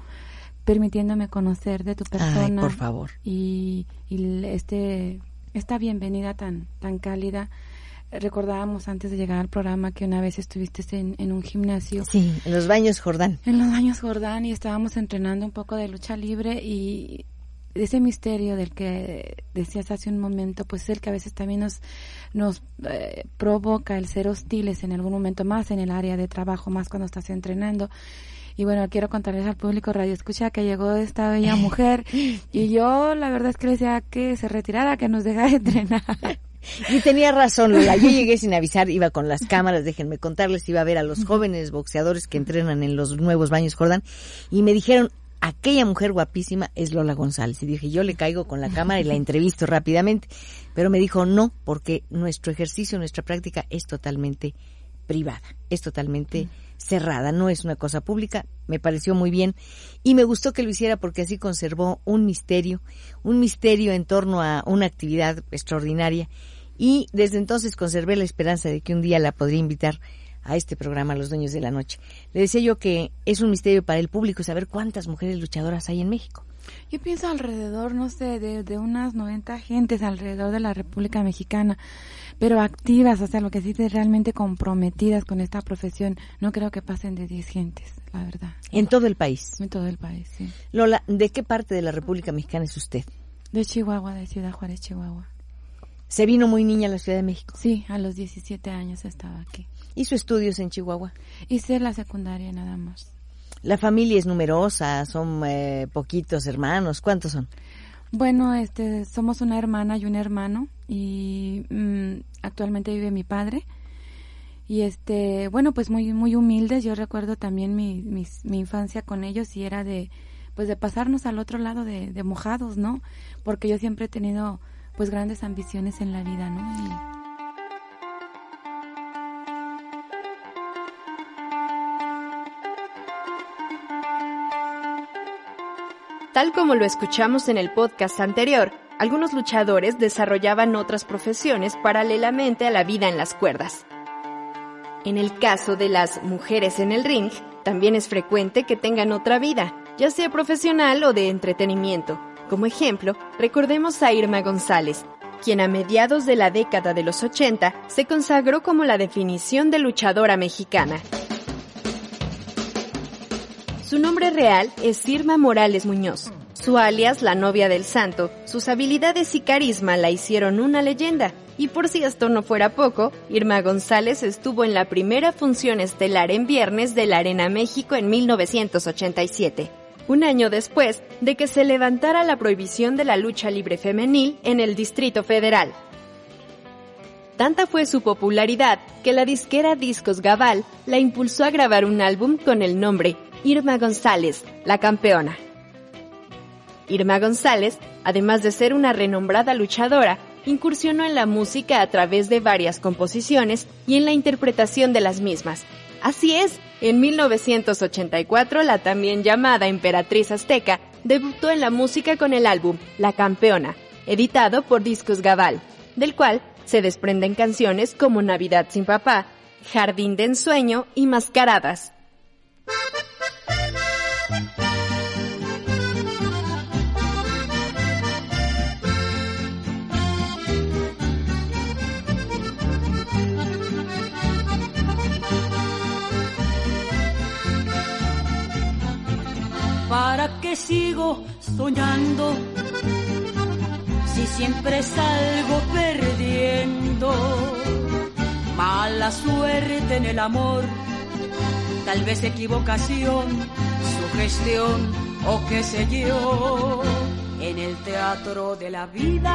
permitiéndome 0.67 1.29
conocer 1.29 1.85
de 1.85 1.95
tu 1.95 2.05
persona. 2.05 2.61
por 2.61 2.73
favor. 2.73 3.11
Y, 3.25 3.87
y 4.11 4.45
este 4.45 5.21
esta 5.55 5.79
bienvenida 5.79 6.35
tan 6.35 6.69
tan 6.81 6.99
cálida 6.99 7.49
recordábamos 8.11 8.89
antes 8.89 9.11
de 9.11 9.17
llegar 9.17 9.39
al 9.39 9.49
programa 9.49 9.93
que 9.93 10.05
una 10.05 10.21
vez 10.21 10.39
estuviste 10.39 10.83
en, 10.99 11.15
en, 11.19 11.33
un 11.33 11.43
gimnasio. 11.43 12.05
Sí, 12.05 12.33
en 12.45 12.53
los 12.53 12.67
baños 12.67 13.01
Jordán. 13.01 13.39
En 13.45 13.59
los 13.59 13.71
baños 13.71 14.01
Jordán 14.01 14.45
y 14.45 14.53
estábamos 14.53 14.97
entrenando 14.97 15.45
un 15.45 15.53
poco 15.53 15.77
de 15.77 15.89
lucha 15.89 16.17
libre 16.17 16.63
y 16.63 17.27
ese 17.75 18.01
misterio 18.01 18.57
del 18.57 18.71
que 18.73 19.45
decías 19.55 19.91
hace 19.91 20.11
un 20.11 20.19
momento, 20.19 20.65
pues 20.65 20.83
es 20.83 20.91
el 20.91 21.01
que 21.01 21.11
a 21.11 21.13
veces 21.13 21.35
también 21.35 21.61
nos, 21.61 21.81
nos 22.33 22.63
eh, 22.85 23.25
provoca 23.37 23.97
el 23.97 24.07
ser 24.07 24.29
hostiles 24.29 24.83
en 24.85 24.93
algún 24.93 25.13
momento 25.13 25.45
más 25.45 25.71
en 25.71 25.79
el 25.79 25.91
área 25.91 26.17
de 26.17 26.29
trabajo, 26.29 26.71
más 26.71 26.89
cuando 26.89 27.07
estás 27.07 27.31
entrenando. 27.31 27.91
Y 28.57 28.65
bueno, 28.65 28.89
quiero 28.89 29.09
contarles 29.09 29.47
al 29.47 29.57
público 29.57 29.93
Radio 29.93 30.13
Escucha 30.13 30.51
que 30.51 30.65
llegó 30.65 30.93
esta 30.97 31.31
bella 31.31 31.55
mujer 31.57 32.05
y 32.13 32.69
yo 32.69 33.15
la 33.15 33.31
verdad 33.31 33.51
es 33.51 33.57
que 33.57 33.67
le 33.67 33.73
decía 33.73 34.01
que 34.01 34.37
se 34.37 34.49
retirara, 34.49 34.97
que 34.97 35.09
nos 35.09 35.25
dejara 35.25 35.51
de 35.51 35.57
entrenar. 35.57 36.03
Y 36.89 37.01
tenía 37.01 37.33
razón, 37.33 37.73
Lola. 37.73 37.97
Yo 37.97 38.09
llegué 38.11 38.39
sin 38.39 38.55
avisar, 38.55 38.91
iba 38.91 39.11
con 39.11 39.29
las 39.29 39.47
cámaras, 39.47 39.85
déjenme 39.85 40.19
contarles, 40.19 40.69
iba 40.69 40.81
a 40.81 40.85
ver 40.85 40.99
a 40.99 41.03
los 41.03 41.25
jóvenes 41.25 41.71
boxeadores 41.71 42.27
que 42.27 42.39
entrenan 42.39 42.83
en 42.83 42.97
los 42.97 43.17
nuevos 43.17 43.51
baños 43.51 43.75
Jordan 43.75 44.03
y 44.51 44.63
me 44.63 44.73
dijeron, 44.73 45.11
aquella 45.41 45.85
mujer 45.85 46.13
guapísima 46.13 46.71
es 46.75 46.93
Lola 46.93 47.15
González. 47.15 47.63
Y 47.63 47.67
dije, 47.67 47.91
yo 47.91 48.03
le 48.03 48.15
caigo 48.15 48.47
con 48.47 48.61
la 48.61 48.71
cámara 48.71 49.01
y 49.01 49.05
la 49.05 49.15
entrevisto 49.15 49.67
rápidamente. 49.67 50.29
Pero 50.75 50.91
me 50.91 50.99
dijo, 50.99 51.27
no, 51.27 51.53
porque 51.65 52.05
nuestro 52.11 52.53
ejercicio, 52.53 52.99
nuestra 52.99 53.25
práctica 53.25 53.67
es 53.71 53.87
totalmente 53.87 54.55
privada, 55.07 55.43
es 55.71 55.81
totalmente. 55.81 56.49
Cerrada, 56.79 57.33
no 57.33 57.51
es 57.51 57.65
una 57.65 57.77
cosa 57.77 58.01
pública. 58.01 58.47
Me 58.67 58.79
pareció 58.79 59.15
muy 59.15 59.31
bien 59.31 59.55
y 60.03 60.15
me 60.15 60.25
gustó 60.25 60.53
que 60.53 60.63
lo 60.63 60.71
hiciera 60.71 60.97
porque 60.97 61.23
así 61.23 61.37
conservó 61.37 62.01
un 62.05 62.25
misterio, 62.25 62.81
un 63.23 63.41
misterio 63.41 63.93
en 63.93 64.05
torno 64.05 64.41
a 64.41 64.63
una 64.67 64.87
actividad 64.87 65.45
extraordinaria. 65.51 66.29
Y 66.79 67.09
desde 67.13 67.39
entonces 67.39 67.77
conservé 67.77 68.17
la 68.17 68.25
esperanza 68.25 68.69
de 68.69 68.81
que 68.81 68.95
un 68.95 69.03
día 69.03 69.19
la 69.19 69.33
podría 69.33 69.59
invitar 69.59 70.01
a 70.45 70.57
este 70.57 70.77
programa 70.77 71.15
Los 71.15 71.29
Dueños 71.29 71.53
de 71.53 71.61
la 71.61 71.71
Noche. 71.71 71.99
Le 72.33 72.41
decía 72.41 72.61
yo 72.61 72.79
que 72.79 73.13
es 73.27 73.41
un 73.41 73.51
misterio 73.51 73.83
para 73.83 73.99
el 73.99 74.09
público 74.09 74.43
saber 74.43 74.67
cuántas 74.67 75.07
mujeres 75.07 75.39
luchadoras 75.39 75.89
hay 75.89 76.01
en 76.01 76.09
México. 76.09 76.45
Yo 76.91 77.01
pienso 77.01 77.29
alrededor, 77.29 77.95
no 77.95 78.11
sé, 78.11 78.41
de, 78.41 78.79
unas 78.79 79.15
90 79.15 79.59
gentes 79.59 80.03
alrededor 80.03 80.53
de 80.53 80.61
la 80.61 80.75
República 80.75 81.23
Mexicana, 81.23 81.79
pero 82.39 82.61
activas, 82.61 83.21
o 83.21 83.27
sea, 83.27 83.41
lo 83.41 83.51
que 83.51 83.61
sí 83.61 83.73
realmente 83.73 84.33
comprometidas 84.33 85.25
con 85.25 85.41
esta 85.41 85.61
profesión, 85.63 86.17
no 86.41 86.53
creo 86.53 86.71
que 86.71 86.83
pasen 86.83 87.15
de 87.15 87.27
10 87.27 87.47
gentes, 87.47 87.93
la 88.13 88.25
verdad. 88.25 88.51
En 88.71 88.87
todo 88.87 89.07
el 89.07 89.17
país. 89.17 89.61
En 89.61 89.69
todo 89.69 89.87
el 89.87 89.99
país, 89.99 90.29
sí. 90.37 90.51
Lola, 90.73 91.03
¿de 91.07 91.31
qué 91.31 91.43
parte 91.43 91.75
de 91.75 91.83
la 91.83 91.93
República 91.93 92.33
Mexicana 92.33 92.65
es 92.65 92.77
usted? 92.77 93.05
De 93.53 93.65
Chihuahua, 93.65 94.15
de 94.15 94.27
Ciudad 94.27 94.53
Juárez, 94.53 94.81
Chihuahua. 94.81 95.27
¿Se 96.09 96.25
vino 96.27 96.49
muy 96.49 96.65
niña 96.65 96.89
a 96.89 96.93
la 96.93 96.99
Ciudad 96.99 97.19
de 97.19 97.23
México? 97.23 97.55
Sí, 97.59 97.85
a 97.89 97.99
los 97.99 98.15
17 98.17 98.71
años 98.71 99.05
estaba 99.05 99.41
aquí. 99.41 99.67
¿Hizo 99.95 100.15
estudios 100.15 100.59
en 100.59 100.71
Chihuahua? 100.71 101.13
Hice 101.49 101.79
la 101.81 101.93
secundaria 101.93 102.51
nada 102.53 102.77
más. 102.77 103.11
¿La 103.63 103.77
familia 103.77 104.19
es 104.19 104.27
numerosa? 104.27 105.05
¿Son 105.05 105.43
eh, 105.45 105.89
poquitos 105.93 106.47
hermanos? 106.47 107.01
¿Cuántos 107.01 107.33
son? 107.33 107.49
Bueno, 108.11 108.55
este, 108.55 109.05
somos 109.05 109.41
una 109.41 109.59
hermana 109.59 109.99
y 109.99 110.07
un 110.07 110.15
hermano 110.17 110.69
y 110.89 111.67
mm, 111.69 112.21
actualmente 112.43 112.95
vive 112.95 113.11
mi 113.11 113.25
padre. 113.25 113.67
Y 114.67 114.83
este, 114.83 115.49
bueno, 115.49 115.73
pues 115.73 115.91
muy 115.91 116.13
muy 116.13 116.35
humildes. 116.35 116.85
Yo 116.85 116.95
recuerdo 116.95 117.37
también 117.37 117.77
mi, 117.77 118.03
mi, 118.03 118.59
infancia 118.59 119.03
con 119.03 119.25
ellos 119.25 119.57
y 119.57 119.65
era 119.65 119.85
de 119.85 120.11
pues 120.55 120.69
de 120.69 120.77
pasarnos 120.77 121.27
al 121.27 121.39
otro 121.39 121.59
lado 121.59 121.85
de, 121.85 122.13
de 122.13 122.23
mojados, 122.25 122.77
¿no? 122.77 123.01
Porque 123.45 123.69
yo 123.69 123.79
siempre 123.79 124.07
he 124.07 124.09
tenido 124.09 124.61
pues 124.97 125.11
grandes 125.11 125.45
ambiciones 125.45 126.01
en 126.01 126.13
la 126.13 126.23
vida, 126.23 126.51
¿no? 126.51 127.18
Tal 136.39 136.53
como 136.53 136.77
lo 136.77 136.85
escuchamos 136.85 137.49
en 137.49 137.59
el 137.59 137.73
podcast 137.73 138.21
anterior, 138.21 138.71
algunos 139.01 139.33
luchadores 139.33 139.99
desarrollaban 139.99 140.77
otras 140.77 141.05
profesiones 141.05 141.75
paralelamente 141.83 142.65
a 142.65 142.71
la 142.71 142.85
vida 142.85 143.09
en 143.09 143.17
las 143.17 143.35
cuerdas. 143.35 143.85
En 145.05 145.19
el 145.19 145.37
caso 145.41 145.75
de 145.75 145.89
las 145.89 146.23
mujeres 146.23 146.79
en 146.79 146.93
el 146.93 147.03
ring, 147.03 147.33
también 147.65 147.97
es 147.97 148.07
frecuente 148.07 148.63
que 148.63 148.77
tengan 148.77 149.11
otra 149.11 149.41
vida, 149.41 149.75
ya 149.97 150.13
sea 150.13 150.31
profesional 150.31 151.03
o 151.03 151.13
de 151.13 151.29
entretenimiento. 151.29 152.21
Como 152.49 152.67
ejemplo, 152.67 153.15
recordemos 153.41 154.01
a 154.05 154.13
Irma 154.13 154.41
González, 154.43 155.05
quien 155.43 155.61
a 155.61 155.67
mediados 155.67 156.25
de 156.25 156.37
la 156.37 156.53
década 156.53 156.95
de 156.95 157.03
los 157.03 157.25
80 157.25 157.75
se 157.89 158.05
consagró 158.05 158.63
como 158.63 158.85
la 158.85 158.97
definición 158.97 159.73
de 159.73 159.81
luchadora 159.81 160.37
mexicana. 160.37 161.01
Su 163.89 163.99
nombre 163.99 164.29
real 164.29 164.71
es 164.83 165.09
Irma 165.09 165.39
Morales 165.39 165.87
Muñoz. 165.87 166.31
Su 166.53 166.77
alias, 166.77 167.23
la 167.23 167.35
novia 167.35 167.71
del 167.71 167.85
santo, 167.85 168.31
sus 168.45 168.69
habilidades 168.69 169.35
y 169.35 169.41
carisma 169.41 169.97
la 169.97 170.11
hicieron 170.11 170.61
una 170.61 170.83
leyenda. 170.83 171.33
Y 171.57 171.69
por 171.69 171.89
si 171.89 172.05
esto 172.05 172.29
no 172.29 172.43
fuera 172.43 172.75
poco, 172.75 173.13
Irma 173.31 173.63
González 173.63 174.23
estuvo 174.23 174.63
en 174.63 174.75
la 174.75 174.91
primera 174.91 175.33
función 175.33 175.81
estelar 175.81 176.31
en 176.31 176.47
viernes 176.47 176.95
de 176.95 177.07
la 177.07 177.17
Arena 177.17 177.49
México 177.49 177.95
en 177.95 178.11
1987, 178.11 179.71
un 180.07 180.23
año 180.23 180.51
después 180.51 181.03
de 181.23 181.37
que 181.37 181.47
se 181.47 181.65
levantara 181.65 182.25
la 182.25 182.37
prohibición 182.37 182.95
de 182.95 183.07
la 183.07 183.17
lucha 183.17 183.51
libre 183.51 183.79
femenil 183.79 184.39
en 184.43 184.61
el 184.61 184.75
Distrito 184.75 185.25
Federal. 185.25 185.73
Tanta 187.39 187.67
fue 187.67 187.87
su 187.87 188.03
popularidad 188.03 188.81
que 189.03 189.15
la 189.15 189.25
disquera 189.25 189.77
Discos 189.77 190.21
Gabal 190.21 190.65
la 190.85 190.99
impulsó 190.99 191.45
a 191.45 191.51
grabar 191.51 191.87
un 191.87 192.03
álbum 192.03 192.37
con 192.37 192.61
el 192.61 192.79
nombre 192.79 193.17
Irma 193.45 193.79
González, 193.79 194.45
la 194.65 194.79
campeona. 194.79 195.37
Irma 196.89 197.19
González, 197.19 197.79
además 198.03 198.43
de 198.43 198.51
ser 198.51 198.75
una 198.75 198.93
renombrada 198.93 199.55
luchadora, 199.55 200.19
incursionó 200.45 201.05
en 201.05 201.15
la 201.15 201.27
música 201.27 201.81
a 201.81 201.87
través 201.89 202.29
de 202.29 202.41
varias 202.41 202.81
composiciones 202.81 203.67
y 203.87 203.97
en 203.97 204.05
la 204.05 204.13
interpretación 204.13 204.93
de 204.93 205.01
las 205.01 205.21
mismas. 205.21 205.65
Así 206.03 206.35
es, 206.35 206.59
en 206.81 207.01
1984 207.01 208.63
la 208.63 208.79
también 208.79 209.23
llamada 209.23 209.69
Emperatriz 209.69 210.31
Azteca 210.31 210.81
debutó 211.05 211.51
en 211.51 211.61
la 211.61 211.71
música 211.71 212.17
con 212.17 212.33
el 212.33 212.47
álbum 212.47 212.77
La 212.99 213.13
Campeona, 213.13 213.77
editado 214.07 214.63
por 214.63 214.83
Discos 214.83 215.23
Gabal, 215.23 215.61
del 215.97 216.15
cual 216.15 216.41
se 216.65 216.83
desprenden 216.83 217.35
canciones 217.35 217.95
como 217.95 218.23
Navidad 218.23 218.67
sin 218.69 218.85
papá, 218.85 219.27
Jardín 219.73 220.17
de 220.17 220.25
ensueño 220.25 220.87
y 220.95 221.07
Mascaradas. 221.07 221.93
¿Para 239.89 240.41
qué 240.41 240.55
sigo 240.55 241.25
soñando 241.57 242.35
si 244.15 244.27
siempre 244.27 244.83
salgo 244.83 245.61
perdiendo? 245.73 247.13
Mala 248.57 249.11
suerte 249.11 249.97
en 249.97 250.05
el 250.05 250.19
amor. 250.19 250.65
Tal 251.85 252.05
vez 252.05 252.23
equivocación, 252.23 253.25
sugestión 254.13 255.09
o 255.27 255.41
qué 255.49 255.63
sé 255.63 255.87
yo, 255.91 256.83
en 257.41 257.59
el 257.59 257.77
teatro 257.85 258.57
de 258.57 258.71
la 258.71 258.87
vida, 258.87 259.35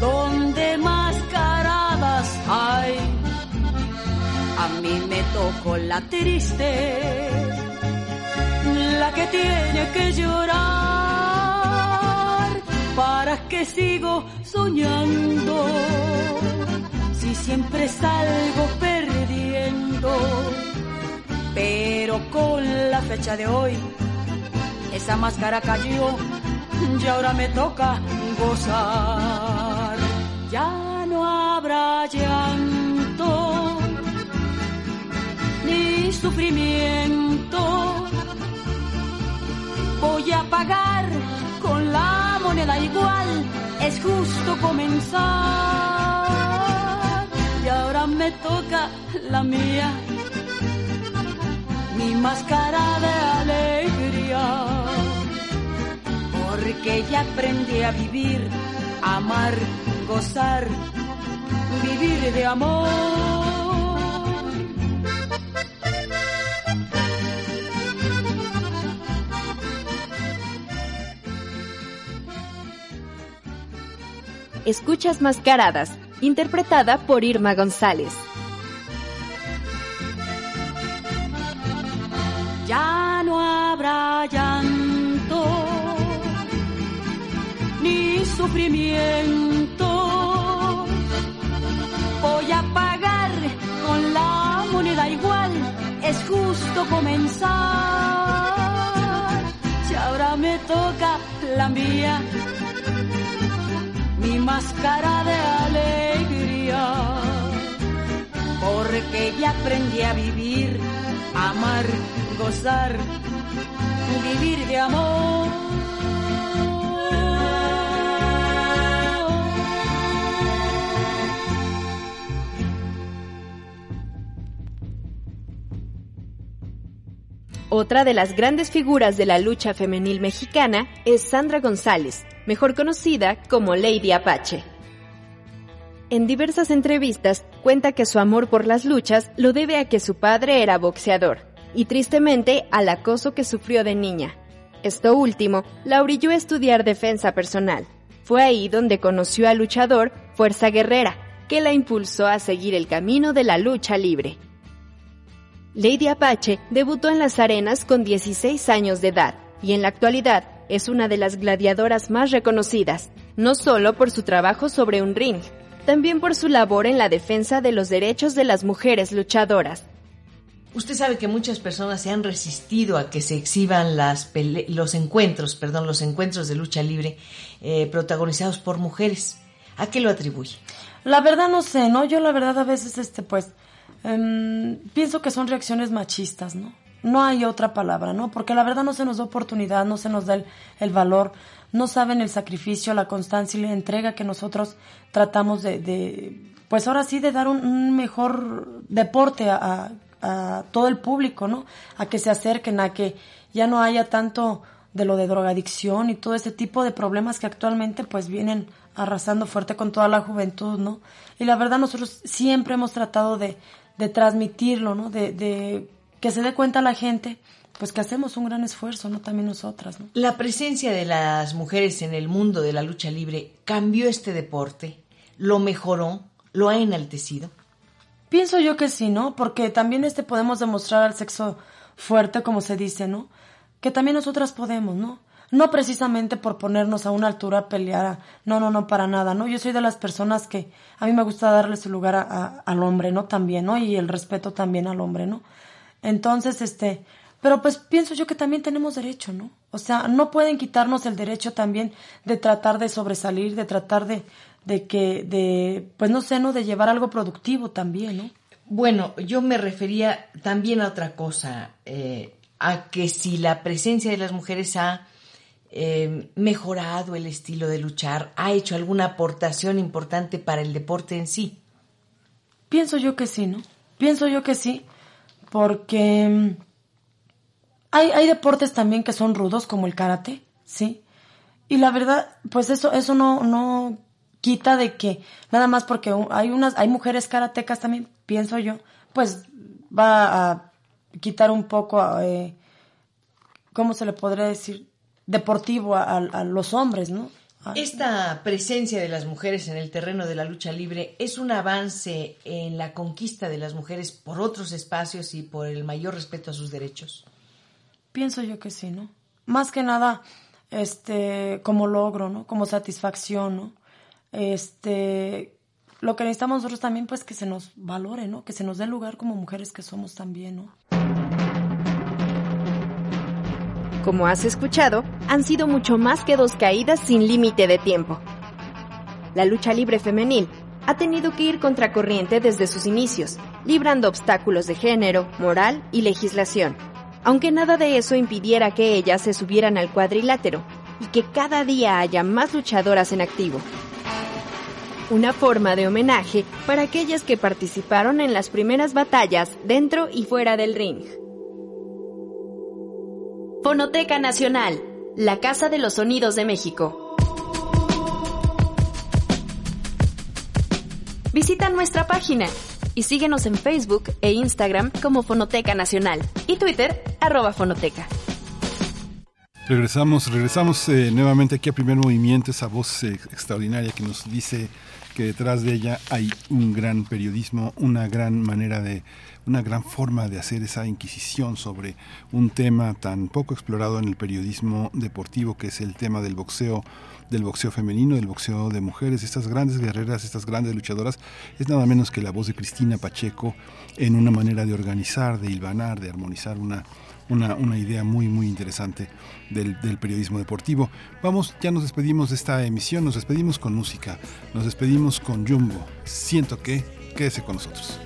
donde 0.00 0.78
mascaradas 0.78 2.28
hay, 2.48 2.98
a 4.58 4.68
mí 4.80 5.02
me 5.08 5.22
tocó 5.32 5.76
la 5.76 6.00
triste, 6.02 6.98
la 9.00 9.12
que 9.12 9.26
tiene 9.26 9.90
que 9.92 10.12
llorar, 10.12 10.52
para 12.96 13.48
que 13.48 13.64
sigo 13.64 14.24
soñando, 14.44 15.66
si 17.18 17.34
siempre 17.34 17.88
salgo 17.88 18.66
perdiendo 18.80 20.10
pero 21.54 22.18
con 22.30 22.90
la 22.90 23.00
fecha 23.02 23.36
de 23.36 23.46
hoy, 23.46 23.74
esa 24.92 25.16
máscara 25.16 25.60
cayó 25.60 26.16
y 27.00 27.06
ahora 27.06 27.32
me 27.32 27.48
toca 27.48 28.00
gozar. 28.38 29.96
Ya 30.50 31.06
no 31.06 31.24
habrá 31.24 32.06
llanto 32.06 33.78
ni 35.64 36.12
sufrimiento. 36.12 38.03
Voy 40.00 40.30
a 40.32 40.42
pagar 40.50 41.04
con 41.62 41.92
la 41.92 42.38
moneda 42.42 42.78
igual, 42.78 43.44
es 43.80 44.00
justo 44.00 44.56
comenzar. 44.60 45.22
Y 47.64 47.68
ahora 47.68 48.06
me 48.06 48.30
toca 48.32 48.88
la 49.30 49.42
mía, 49.42 49.90
mi 51.96 52.14
máscara 52.14 53.00
de 53.00 53.12
alegría 53.42 54.84
porque 56.54 57.04
ya 57.10 57.20
aprendí 57.20 57.82
a 57.82 57.90
vivir, 57.90 58.48
amar, 59.02 59.54
gozar, 60.06 60.66
vivir 61.82 62.32
de 62.32 62.46
amor. 62.46 63.43
Escuchas 74.64 75.20
Mascaradas, 75.20 75.92
interpretada 76.22 76.98
por 76.98 77.22
Irma 77.22 77.54
González. 77.54 78.12
Ya 82.66 83.22
no 83.24 83.38
habrá 83.40 84.24
llanto 84.26 85.44
ni 87.82 88.24
sufrimiento. 88.24 89.86
Voy 92.22 92.52
a 92.52 92.62
pagar 92.72 93.30
con 93.86 94.14
la 94.14 94.64
moneda 94.72 95.10
igual, 95.10 95.52
es 96.02 96.16
justo 96.26 96.86
comenzar. 96.88 97.52
Si 99.86 99.94
ahora 99.94 100.36
me 100.36 100.58
toca 100.60 101.18
la 101.54 101.68
mía, 101.68 102.22
máscara 104.44 105.24
de 105.24 105.34
alegría, 105.66 106.84
porque 108.60 109.32
ya 109.40 109.50
aprendí 109.50 110.02
a 110.02 110.12
vivir, 110.12 110.78
amar, 111.34 111.86
gozar, 112.38 112.96
vivir 114.22 114.66
de 114.66 114.78
amor. 114.78 115.73
Otra 127.76 128.04
de 128.04 128.14
las 128.14 128.36
grandes 128.36 128.70
figuras 128.70 129.16
de 129.16 129.26
la 129.26 129.40
lucha 129.40 129.74
femenil 129.74 130.20
mexicana 130.20 130.86
es 131.04 131.22
Sandra 131.22 131.58
González, 131.58 132.24
mejor 132.46 132.76
conocida 132.76 133.42
como 133.48 133.74
Lady 133.74 134.12
Apache. 134.12 134.62
En 136.08 136.28
diversas 136.28 136.70
entrevistas 136.70 137.44
cuenta 137.64 137.90
que 137.90 138.06
su 138.06 138.20
amor 138.20 138.48
por 138.48 138.64
las 138.64 138.84
luchas 138.84 139.32
lo 139.36 139.52
debe 139.52 139.76
a 139.76 139.88
que 139.88 139.98
su 139.98 140.14
padre 140.14 140.62
era 140.62 140.78
boxeador 140.78 141.38
y 141.74 141.86
tristemente 141.86 142.68
al 142.70 142.88
acoso 142.88 143.34
que 143.34 143.42
sufrió 143.42 143.82
de 143.82 143.96
niña. 143.96 144.36
Esto 144.84 145.16
último 145.16 145.64
la 145.84 146.00
orilló 146.00 146.30
a 146.30 146.36
estudiar 146.36 146.84
defensa 146.84 147.32
personal. 147.32 147.88
Fue 148.22 148.40
ahí 148.40 148.68
donde 148.68 149.00
conoció 149.00 149.48
al 149.48 149.58
luchador 149.58 150.12
Fuerza 150.34 150.70
Guerrera, 150.70 151.16
que 151.48 151.60
la 151.60 151.72
impulsó 151.72 152.28
a 152.28 152.38
seguir 152.38 152.72
el 152.72 152.86
camino 152.86 153.32
de 153.32 153.42
la 153.42 153.58
lucha 153.58 153.98
libre. 153.98 154.38
Lady 155.74 156.06
Apache 156.06 156.60
debutó 156.70 157.08
en 157.08 157.18
las 157.18 157.40
arenas 157.40 157.84
con 157.84 158.04
16 158.04 158.68
años 158.68 159.00
de 159.00 159.08
edad 159.08 159.34
y 159.60 159.72
en 159.72 159.82
la 159.82 159.88
actualidad 159.88 160.44
es 160.68 160.88
una 160.88 161.08
de 161.08 161.16
las 161.16 161.36
gladiadoras 161.36 162.10
más 162.10 162.30
reconocidas, 162.30 163.10
no 163.36 163.56
solo 163.56 163.94
por 163.96 164.12
su 164.12 164.22
trabajo 164.22 164.68
sobre 164.68 165.02
un 165.02 165.16
ring, 165.16 165.40
también 165.84 166.20
por 166.20 166.36
su 166.36 166.46
labor 166.46 166.86
en 166.86 166.96
la 166.96 167.08
defensa 167.08 167.60
de 167.60 167.72
los 167.72 167.88
derechos 167.88 168.36
de 168.36 168.44
las 168.44 168.62
mujeres 168.62 169.10
luchadoras. 169.10 169.82
Usted 170.74 170.94
sabe 170.94 171.18
que 171.18 171.26
muchas 171.26 171.58
personas 171.58 172.00
se 172.00 172.10
han 172.10 172.22
resistido 172.22 172.96
a 172.96 173.10
que 173.10 173.20
se 173.20 173.36
exhiban 173.36 173.96
las 173.96 174.30
los 174.68 174.94
encuentros, 174.94 175.56
perdón, 175.56 175.88
los 175.88 176.02
encuentros 176.02 176.46
de 176.46 176.54
lucha 176.54 176.84
libre 176.84 177.18
eh, 177.60 177.86
protagonizados 177.86 178.58
por 178.58 178.78
mujeres. 178.78 179.38
¿A 179.76 179.88
qué 179.88 180.00
lo 180.00 180.10
atribuye? 180.10 180.56
La 181.02 181.20
verdad 181.20 181.48
no 181.48 181.62
sé, 181.62 181.88
¿no? 181.88 182.04
Yo 182.04 182.20
la 182.20 182.30
verdad 182.30 182.58
a 182.58 182.64
veces, 182.64 182.96
este, 182.96 183.22
pues, 183.22 183.48
em, 184.04 184.78
pienso 184.94 185.20
que 185.20 185.30
son 185.30 185.48
reacciones 185.48 185.90
machistas, 185.90 186.54
¿no? 186.54 186.72
No 187.02 187.22
hay 187.22 187.44
otra 187.44 187.74
palabra, 187.74 188.12
¿no? 188.12 188.30
Porque 188.30 188.54
la 188.54 188.62
verdad 188.62 188.84
no 188.84 188.94
se 188.94 189.04
nos 189.04 189.18
da 189.18 189.24
oportunidad, 189.24 189.84
no 189.84 189.96
se 189.98 190.08
nos 190.08 190.24
da 190.24 190.42
el, 190.80 190.90
valor, 190.90 191.32
no 191.72 191.86
saben 191.86 192.20
el 192.20 192.30
sacrificio, 192.30 192.94
la 192.94 193.08
constancia 193.08 193.58
y 193.58 193.62
la 193.62 193.72
entrega 193.72 194.14
que 194.14 194.24
nosotros 194.24 194.76
tratamos 195.10 195.62
de, 195.62 196.52
pues 196.68 196.88
ahora 196.88 197.02
sí, 197.02 197.20
de 197.20 197.32
dar 197.32 197.48
un, 197.48 197.94
mejor 197.94 198.82
deporte 198.88 199.50
a, 199.50 199.92
a 200.22 200.64
todo 200.70 200.88
el 200.88 200.96
público, 200.98 201.46
¿no? 201.46 201.66
A 201.98 202.06
que 202.06 202.18
se 202.18 202.30
acerquen, 202.30 202.80
a 202.80 202.94
que 202.94 203.16
ya 203.52 203.66
no 203.66 203.82
haya 203.82 204.08
tanto 204.08 204.62
de 204.94 205.04
lo 205.04 205.16
de 205.16 205.26
drogadicción 205.26 206.08
y 206.08 206.14
todo 206.14 206.34
ese 206.34 206.52
tipo 206.52 206.84
de 206.84 206.92
problemas 206.92 207.38
que 207.38 207.46
actualmente 207.46 208.04
pues 208.04 208.28
vienen 208.28 208.68
arrasando 208.94 209.46
fuerte 209.46 209.76
con 209.76 209.92
toda 209.92 210.08
la 210.08 210.20
juventud, 210.20 210.78
¿no? 210.78 211.00
Y 211.38 211.44
la 211.44 211.56
verdad 211.56 211.78
nosotros 211.78 212.20
siempre 212.24 212.74
hemos 212.74 212.92
tratado 212.92 213.36
de, 213.36 213.58
de 213.96 214.08
transmitirlo, 214.08 214.94
¿no? 214.94 215.10
De, 215.10 215.32
de, 215.32 215.88
que 216.20 216.30
se 216.30 216.42
dé 216.42 216.54
cuenta 216.54 216.80
la 216.82 216.94
gente, 216.94 217.38
pues 217.78 217.92
que 217.92 218.00
hacemos 218.00 218.36
un 218.36 218.46
gran 218.46 218.64
esfuerzo, 218.64 219.08
¿no? 219.08 219.20
También 219.20 219.46
nosotras, 219.46 220.00
¿no? 220.00 220.06
La 220.14 220.36
presencia 220.36 220.92
de 220.92 221.04
las 221.04 221.54
mujeres 221.54 222.02
en 222.02 222.14
el 222.14 222.28
mundo 222.28 222.60
de 222.60 222.72
la 222.72 222.82
lucha 222.82 223.10
libre 223.10 223.52
cambió 223.64 224.08
este 224.08 224.32
deporte, 224.32 224.98
lo 225.38 225.58
mejoró, 225.58 226.22
lo 226.52 226.68
ha 226.68 226.78
enaltecido. 226.78 227.50
Pienso 228.28 228.58
yo 228.58 228.76
que 228.76 228.88
sí, 228.88 229.10
¿no? 229.10 229.36
Porque 229.36 229.70
también 229.70 230.04
este 230.04 230.22
podemos 230.22 230.58
demostrar 230.58 231.02
al 231.02 231.14
sexo 231.14 231.58
fuerte, 231.96 232.42
como 232.42 232.60
se 232.60 232.76
dice, 232.76 233.06
¿no? 233.06 233.28
Que 233.80 233.90
también 233.90 234.14
nosotras 234.14 234.52
podemos, 234.52 234.96
¿no? 234.96 235.20
No 235.54 235.70
precisamente 235.70 236.36
por 236.36 236.58
ponernos 236.58 237.06
a 237.06 237.12
una 237.12 237.28
altura 237.28 237.58
a 237.58 237.68
pelear, 237.68 238.18
no, 238.44 238.58
no, 238.58 238.72
no, 238.72 238.88
para 238.88 239.06
nada, 239.06 239.34
¿no? 239.34 239.46
Yo 239.46 239.60
soy 239.60 239.70
de 239.70 239.80
las 239.80 239.94
personas 239.94 240.48
que 240.48 240.68
a 240.98 241.06
mí 241.06 241.12
me 241.12 241.22
gusta 241.22 241.52
darle 241.52 241.76
su 241.76 241.88
lugar 241.90 242.16
a, 242.16 242.62
al 242.66 242.82
hombre, 242.82 243.12
¿no? 243.12 243.26
También, 243.26 243.66
¿no? 243.66 243.78
Y 243.78 243.94
el 243.94 244.08
respeto 244.08 244.52
también 244.52 244.88
al 244.88 245.00
hombre, 245.00 245.28
¿no? 245.28 245.42
Entonces, 246.02 246.60
este, 246.60 247.04
pero 247.40 247.62
pues 247.62 247.78
pienso 247.78 248.14
yo 248.14 248.26
que 248.26 248.34
también 248.34 248.62
tenemos 248.62 248.96
derecho, 248.96 249.32
¿no? 249.32 249.48
O 249.70 249.78
sea, 249.78 250.08
no 250.08 250.32
pueden 250.32 250.58
quitarnos 250.58 251.06
el 251.06 251.14
derecho 251.14 251.52
también 251.52 251.92
de 252.24 252.36
tratar 252.36 252.80
de 252.80 252.88
sobresalir, 252.88 253.54
de 253.54 253.64
tratar 253.64 254.06
de, 254.06 254.24
de 254.64 254.88
que, 254.88 255.22
de, 255.22 255.88
pues 255.96 256.10
no 256.10 256.20
sé, 256.20 256.40
¿no? 256.40 256.52
De 256.52 256.64
llevar 256.64 256.88
algo 256.88 257.10
productivo 257.10 257.70
también, 257.70 258.16
¿no? 258.16 258.30
Bueno, 258.66 259.14
yo 259.18 259.40
me 259.40 259.56
refería 259.56 260.30
también 260.42 260.80
a 260.80 260.88
otra 260.88 261.14
cosa, 261.14 261.70
eh, 261.84 262.34
a 262.58 262.90
que 262.90 263.08
si 263.08 263.36
la 263.36 263.62
presencia 263.62 264.10
de 264.10 264.16
las 264.16 264.32
mujeres 264.32 264.74
ha 264.74 265.06
eh, 265.76 266.30
mejorado 266.36 267.16
el 267.16 267.26
estilo 267.26 267.66
de 267.66 267.78
luchar, 267.78 268.32
ha 268.36 268.52
hecho 268.52 268.76
alguna 268.76 269.06
aportación 269.06 269.80
importante 269.80 270.38
para 270.38 270.62
el 270.62 270.72
deporte 270.72 271.18
en 271.18 271.26
sí. 271.26 271.60
Pienso 272.68 272.96
yo 272.96 273.16
que 273.16 273.26
sí, 273.26 273.48
¿no? 273.48 273.60
Pienso 273.98 274.28
yo 274.28 274.44
que 274.44 274.54
sí, 274.54 274.86
porque 275.50 276.28
mm, 276.28 276.62
hay, 277.90 278.12
hay 278.12 278.28
deportes 278.28 278.72
también 278.72 279.02
que 279.02 279.12
son 279.12 279.34
rudos, 279.34 279.66
como 279.66 279.88
el 279.88 279.96
karate, 279.96 280.44
¿sí? 280.64 281.02
Y 281.68 281.78
la 281.78 281.90
verdad, 281.90 282.36
pues 282.50 282.70
eso, 282.70 282.92
eso 282.92 283.16
no, 283.16 283.42
no 283.42 283.98
quita 284.40 284.76
de 284.76 284.96
que 284.96 285.22
nada 285.50 285.66
más 285.66 285.82
porque 285.82 286.14
hay 286.30 286.50
unas 286.50 286.76
hay 286.76 286.86
mujeres 286.86 287.28
karatecas 287.28 287.80
también 287.80 288.10
pienso 288.26 288.58
yo 288.58 288.78
pues 289.14 289.46
va 289.90 290.50
a 290.50 290.72
quitar 291.18 291.50
un 291.50 291.64
poco 291.64 292.20
eh, 292.20 292.54
cómo 293.72 293.94
se 293.94 294.04
le 294.04 294.12
podría 294.12 294.44
decir 294.44 294.86
deportivo 295.26 295.96
a, 295.96 296.20
los 296.44 296.74
hombres 296.74 297.10
no 297.10 297.30
esta 297.74 298.42
presencia 298.44 299.00
de 299.00 299.08
las 299.08 299.24
mujeres 299.24 299.68
en 299.68 299.78
el 299.78 299.90
terreno 299.90 300.26
de 300.26 300.34
la 300.34 300.44
lucha 300.44 300.70
libre 300.70 301.16
es 301.18 301.38
un 301.38 301.50
avance 301.50 302.36
en 302.44 302.76
la 302.76 302.92
conquista 302.92 303.48
de 303.48 303.56
las 303.56 303.72
mujeres 303.72 304.12
por 304.12 304.40
otros 304.40 304.72
espacios 304.72 305.32
y 305.34 305.42
por 305.42 305.66
el 305.66 305.82
mayor 305.82 306.14
respeto 306.14 306.50
a 306.50 306.54
sus 306.54 306.70
derechos. 306.70 307.24
Pienso 308.12 308.42
yo 308.42 308.58
que 308.58 308.70
sí 308.70 308.90
no 308.90 309.08
más 309.46 309.72
que 309.72 309.82
nada 309.82 310.22
este 310.70 311.60
como 311.62 311.86
logro 311.86 312.28
no 312.28 312.46
como 312.46 312.66
satisfacción 312.66 313.56
no 313.56 313.84
este, 314.34 315.56
lo 316.00 316.16
que 316.16 316.24
necesitamos 316.24 316.58
nosotros 316.58 316.80
también, 316.80 317.06
pues 317.06 317.22
que 317.22 317.34
se 317.34 317.46
nos 317.46 317.72
valore, 317.76 318.26
¿no? 318.26 318.44
Que 318.44 318.52
se 318.52 318.64
nos 318.64 318.78
dé 318.78 318.86
lugar 318.86 319.16
como 319.16 319.36
mujeres 319.36 319.72
que 319.72 319.82
somos 319.82 320.14
también, 320.14 320.56
¿no? 320.56 320.72
Como 324.04 324.26
has 324.26 324.44
escuchado, 324.44 325.02
han 325.28 325.44
sido 325.44 325.66
mucho 325.66 325.96
más 325.96 326.26
que 326.26 326.36
dos 326.36 326.52
caídas 326.52 327.00
sin 327.00 327.26
límite 327.26 327.66
de 327.66 327.78
tiempo. 327.78 328.20
La 329.34 329.46
lucha 329.46 329.72
libre 329.72 329.98
femenil 329.98 330.46
ha 330.86 330.98
tenido 330.98 331.34
que 331.34 331.44
ir 331.44 331.58
contracorriente 331.58 332.38
desde 332.38 332.66
sus 332.66 332.84
inicios, 332.84 333.38
librando 333.64 334.06
obstáculos 334.06 334.66
de 334.66 334.74
género, 334.74 335.26
moral 335.38 335.82
y 335.90 336.02
legislación, 336.02 336.76
aunque 337.24 337.50
nada 337.50 337.78
de 337.78 337.96
eso 337.96 338.14
impidiera 338.14 338.74
que 338.74 338.94
ellas 338.94 339.22
se 339.22 339.32
subieran 339.32 339.78
al 339.78 339.90
cuadrilátero 339.90 340.62
y 341.00 341.06
que 341.06 341.22
cada 341.22 341.64
día 341.64 341.98
haya 341.98 342.22
más 342.22 342.52
luchadoras 342.52 343.10
en 343.12 343.22
activo. 343.22 343.58
Una 345.08 345.32
forma 345.32 345.76
de 345.76 345.88
homenaje 345.88 346.44
para 346.66 346.82
aquellas 346.82 347.22
que 347.22 347.38
participaron 347.38 348.20
en 348.20 348.34
las 348.34 348.50
primeras 348.50 348.92
batallas 348.92 349.50
dentro 349.64 350.08
y 350.12 350.24
fuera 350.24 350.58
del 350.58 350.74
ring. 350.74 351.23
Fonoteca 353.64 354.18
Nacional, 354.18 354.78
la 355.16 355.40
Casa 355.40 355.70
de 355.70 355.78
los 355.78 355.94
Sonidos 355.94 356.36
de 356.36 356.44
México. 356.44 357.16
Visita 361.32 361.70
nuestra 361.70 362.06
página 362.06 362.44
y 362.94 363.04
síguenos 363.04 363.46
en 363.46 363.54
Facebook 363.54 364.12
e 364.20 364.32
Instagram 364.32 364.90
como 365.00 365.22
Fonoteca 365.22 365.74
Nacional 365.74 366.20
y 366.46 366.56
Twitter 366.56 367.02
arroba 367.22 367.54
Fonoteca. 367.54 368.06
Regresamos, 369.66 370.30
regresamos 370.30 370.86
eh, 370.90 371.10
nuevamente 371.10 371.54
aquí 371.54 371.70
a 371.70 371.72
Primer 371.72 371.96
Movimiento, 371.96 372.50
esa 372.50 372.66
voz 372.66 373.02
eh, 373.02 373.18
extraordinaria 373.32 373.92
que 373.92 374.02
nos 374.02 374.30
dice 374.30 374.68
que 375.14 375.22
detrás 375.22 375.62
de 375.62 375.72
ella 375.72 376.00
hay 376.10 376.30
un 376.50 376.74
gran 376.74 377.04
periodismo, 377.04 377.72
una 377.76 378.08
gran 378.08 378.42
manera 378.42 378.82
de, 378.82 379.04
una 379.46 379.62
gran 379.62 379.82
forma 379.84 380.28
de 380.28 380.38
hacer 380.38 380.62
esa 380.62 380.86
inquisición 380.86 381.56
sobre 381.56 381.96
un 382.32 382.50
tema 382.50 382.94
tan 382.94 383.28
poco 383.28 383.54
explorado 383.54 383.98
en 383.98 384.06
el 384.08 384.16
periodismo 384.16 384.90
deportivo 384.94 385.56
que 385.56 385.68
es 385.68 385.80
el 385.80 385.94
tema 385.94 386.20
del 386.22 386.34
boxeo 386.34 386.82
del 387.30 387.42
boxeo 387.42 387.70
femenino, 387.70 388.16
del 388.16 388.26
boxeo 388.26 388.68
de 388.68 388.80
mujeres, 388.80 389.22
estas 389.22 389.48
grandes 389.48 389.78
guerreras, 389.78 390.24
estas 390.24 390.46
grandes 390.46 390.74
luchadoras, 390.74 391.18
es 391.58 391.68
nada 391.68 391.86
menos 391.86 392.10
que 392.10 392.22
la 392.22 392.30
voz 392.30 392.46
de 392.46 392.54
Cristina 392.54 392.98
Pacheco 392.98 393.54
en 393.96 394.14
una 394.14 394.30
manera 394.30 394.66
de 394.66 394.74
organizar, 394.74 395.40
de 395.40 395.50
hilvanar, 395.50 396.00
de 396.00 396.10
armonizar 396.10 396.58
una, 396.58 396.84
una, 397.28 397.54
una, 397.54 397.78
idea 397.78 398.04
muy 398.04 398.28
muy 398.28 398.46
interesante 398.46 399.08
del, 399.50 399.80
del, 399.80 399.98
periodismo 399.98 400.38
deportivo. 400.38 400.90
Vamos, 401.22 401.54
ya 401.60 401.70
nos 401.70 401.82
despedimos 401.82 402.28
de 402.28 402.36
esta 402.36 402.64
emisión, 402.64 403.04
nos 403.04 403.14
despedimos 403.14 403.58
con 403.58 403.74
música, 403.74 404.18
nos 404.52 404.64
despedimos 404.64 405.18
con 405.18 405.46
Jumbo. 405.46 405.84
Siento 406.04 406.62
que, 406.62 406.84
quédese 407.16 407.42
con 407.42 407.56
nosotros. 407.56 408.03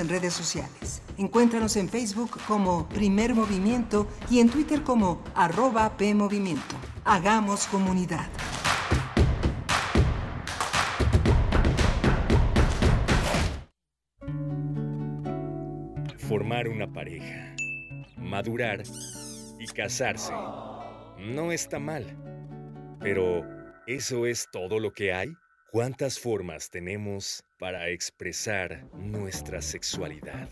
En 0.00 0.08
redes 0.08 0.34
sociales. 0.34 1.02
Encuéntranos 1.18 1.76
en 1.76 1.88
Facebook 1.88 2.30
como 2.46 2.88
Primer 2.88 3.34
Movimiento 3.34 4.06
y 4.30 4.40
en 4.40 4.48
Twitter 4.48 4.82
como 4.82 5.22
arroba 5.34 5.96
PMovimiento. 5.96 6.76
Hagamos 7.04 7.66
comunidad. 7.66 8.28
Formar 16.28 16.68
una 16.68 16.90
pareja, 16.92 17.54
madurar 18.16 18.82
y 19.58 19.66
casarse. 19.66 20.32
No 21.18 21.52
está 21.52 21.78
mal. 21.78 22.16
Pero, 23.00 23.42
¿eso 23.86 24.26
es 24.26 24.46
todo 24.52 24.78
lo 24.78 24.92
que 24.92 25.12
hay? 25.12 25.28
¿Cuántas 25.72 26.18
formas 26.18 26.68
tenemos 26.68 27.44
para 27.56 27.90
expresar 27.90 28.88
nuestra 28.92 29.62
sexualidad? 29.62 30.48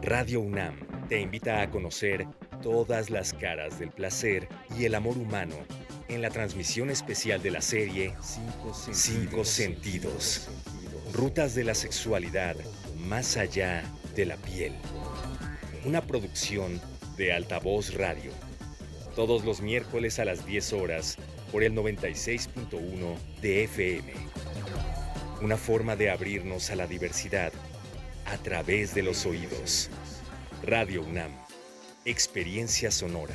Radio 0.00 0.40
UNAM 0.40 0.78
te 1.10 1.20
invita 1.20 1.60
a 1.60 1.68
conocer 1.68 2.26
todas 2.62 3.10
las 3.10 3.34
caras 3.34 3.78
del 3.78 3.90
placer 3.90 4.48
y 4.78 4.86
el 4.86 4.94
amor 4.94 5.18
humano 5.18 5.56
en 6.08 6.22
la 6.22 6.30
transmisión 6.30 6.88
especial 6.88 7.42
de 7.42 7.50
la 7.50 7.60
serie 7.60 8.14
Cinco 8.92 9.44
Sentidos. 9.44 10.48
Rutas 11.12 11.54
de 11.54 11.64
la 11.64 11.74
sexualidad 11.74 12.56
más 12.96 13.36
allá 13.36 13.82
de 14.16 14.24
la 14.24 14.36
piel. 14.38 14.72
Una 15.84 16.00
producción 16.00 16.80
de 17.18 17.34
Altavoz 17.34 17.92
Radio. 17.92 18.32
Todos 19.14 19.44
los 19.44 19.60
miércoles 19.60 20.18
a 20.18 20.24
las 20.24 20.46
10 20.46 20.72
horas 20.72 21.18
por 21.52 21.62
el 21.62 21.74
96.1 21.74 23.16
de 23.42 23.64
FM. 23.64 24.12
Una 25.42 25.58
forma 25.58 25.94
de 25.94 26.10
abrirnos 26.10 26.70
a 26.70 26.76
la 26.76 26.86
diversidad 26.86 27.52
a 28.24 28.38
través 28.38 28.94
de 28.94 29.02
los 29.02 29.26
oídos. 29.26 29.90
Radio 30.62 31.02
UNAM. 31.02 31.30
Experiencia 32.06 32.90
sonora. 32.90 33.34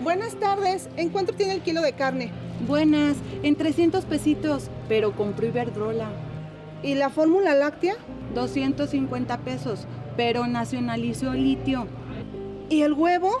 Buenas 0.00 0.38
tardes. 0.40 0.88
¿En 0.96 1.10
cuánto 1.10 1.34
tiene 1.34 1.54
el 1.54 1.62
kilo 1.62 1.82
de 1.82 1.92
carne? 1.92 2.32
Buenas, 2.66 3.16
en 3.42 3.56
300 3.56 4.06
pesitos, 4.06 4.70
pero 4.88 5.14
con 5.14 5.34
Iberdrola. 5.36 6.08
¿Y 6.82 6.94
la 6.94 7.10
fórmula 7.10 7.54
láctea? 7.54 7.96
250 8.34 9.38
pesos, 9.38 9.86
pero 10.16 10.46
nacionalizó 10.46 11.34
litio. 11.34 11.86
¿Y 12.70 12.82
el 12.82 12.94
huevo? 12.94 13.40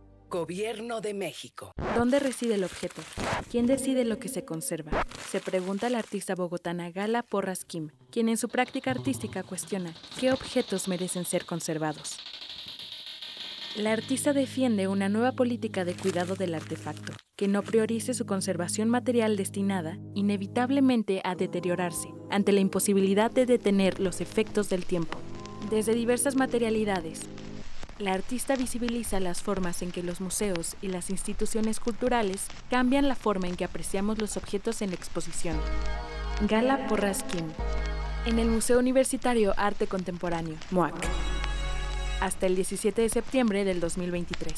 Gobierno 0.31 1.01
de 1.01 1.13
México. 1.13 1.73
¿Dónde 1.93 2.17
reside 2.17 2.55
el 2.55 2.63
objeto? 2.63 3.01
¿Quién 3.51 3.65
decide 3.65 4.05
lo 4.05 4.17
que 4.17 4.29
se 4.29 4.45
conserva? 4.45 5.05
Se 5.29 5.41
pregunta 5.41 5.89
la 5.89 5.99
artista 5.99 6.35
bogotana 6.35 6.89
Gala 6.89 7.21
Porras 7.21 7.65
Kim, 7.65 7.89
quien 8.09 8.29
en 8.29 8.37
su 8.37 8.47
práctica 8.47 8.91
artística 8.91 9.43
cuestiona 9.43 9.93
qué 10.21 10.31
objetos 10.31 10.87
merecen 10.87 11.25
ser 11.25 11.43
conservados. 11.43 12.17
La 13.75 13.91
artista 13.91 14.31
defiende 14.31 14.87
una 14.87 15.09
nueva 15.09 15.33
política 15.33 15.83
de 15.83 15.95
cuidado 15.95 16.35
del 16.35 16.55
artefacto, 16.55 17.11
que 17.35 17.49
no 17.49 17.61
priorice 17.61 18.13
su 18.13 18.25
conservación 18.25 18.87
material 18.87 19.35
destinada, 19.35 19.97
inevitablemente, 20.15 21.19
a 21.25 21.35
deteriorarse, 21.35 22.07
ante 22.29 22.53
la 22.53 22.61
imposibilidad 22.61 23.31
de 23.31 23.45
detener 23.45 23.99
los 23.99 24.21
efectos 24.21 24.69
del 24.69 24.85
tiempo. 24.85 25.17
Desde 25.69 25.93
diversas 25.93 26.37
materialidades, 26.37 27.19
la 28.01 28.13
artista 28.13 28.55
visibiliza 28.55 29.19
las 29.19 29.43
formas 29.43 29.81
en 29.83 29.91
que 29.91 30.01
los 30.01 30.21
museos 30.21 30.75
y 30.81 30.87
las 30.87 31.09
instituciones 31.11 31.79
culturales 31.79 32.47
cambian 32.69 33.07
la 33.07 33.15
forma 33.15 33.47
en 33.47 33.55
que 33.55 33.63
apreciamos 33.63 34.17
los 34.17 34.37
objetos 34.37 34.81
en 34.81 34.89
la 34.89 34.95
exposición. 34.95 35.55
Gala 36.47 36.87
Porraskin, 36.87 37.45
en 38.25 38.39
el 38.39 38.47
Museo 38.47 38.79
Universitario 38.79 39.53
Arte 39.55 39.85
Contemporáneo, 39.85 40.55
MOAC, 40.71 40.95
hasta 42.19 42.47
el 42.47 42.55
17 42.55 43.03
de 43.03 43.09
septiembre 43.09 43.65
del 43.65 43.79
2023. 43.79 44.51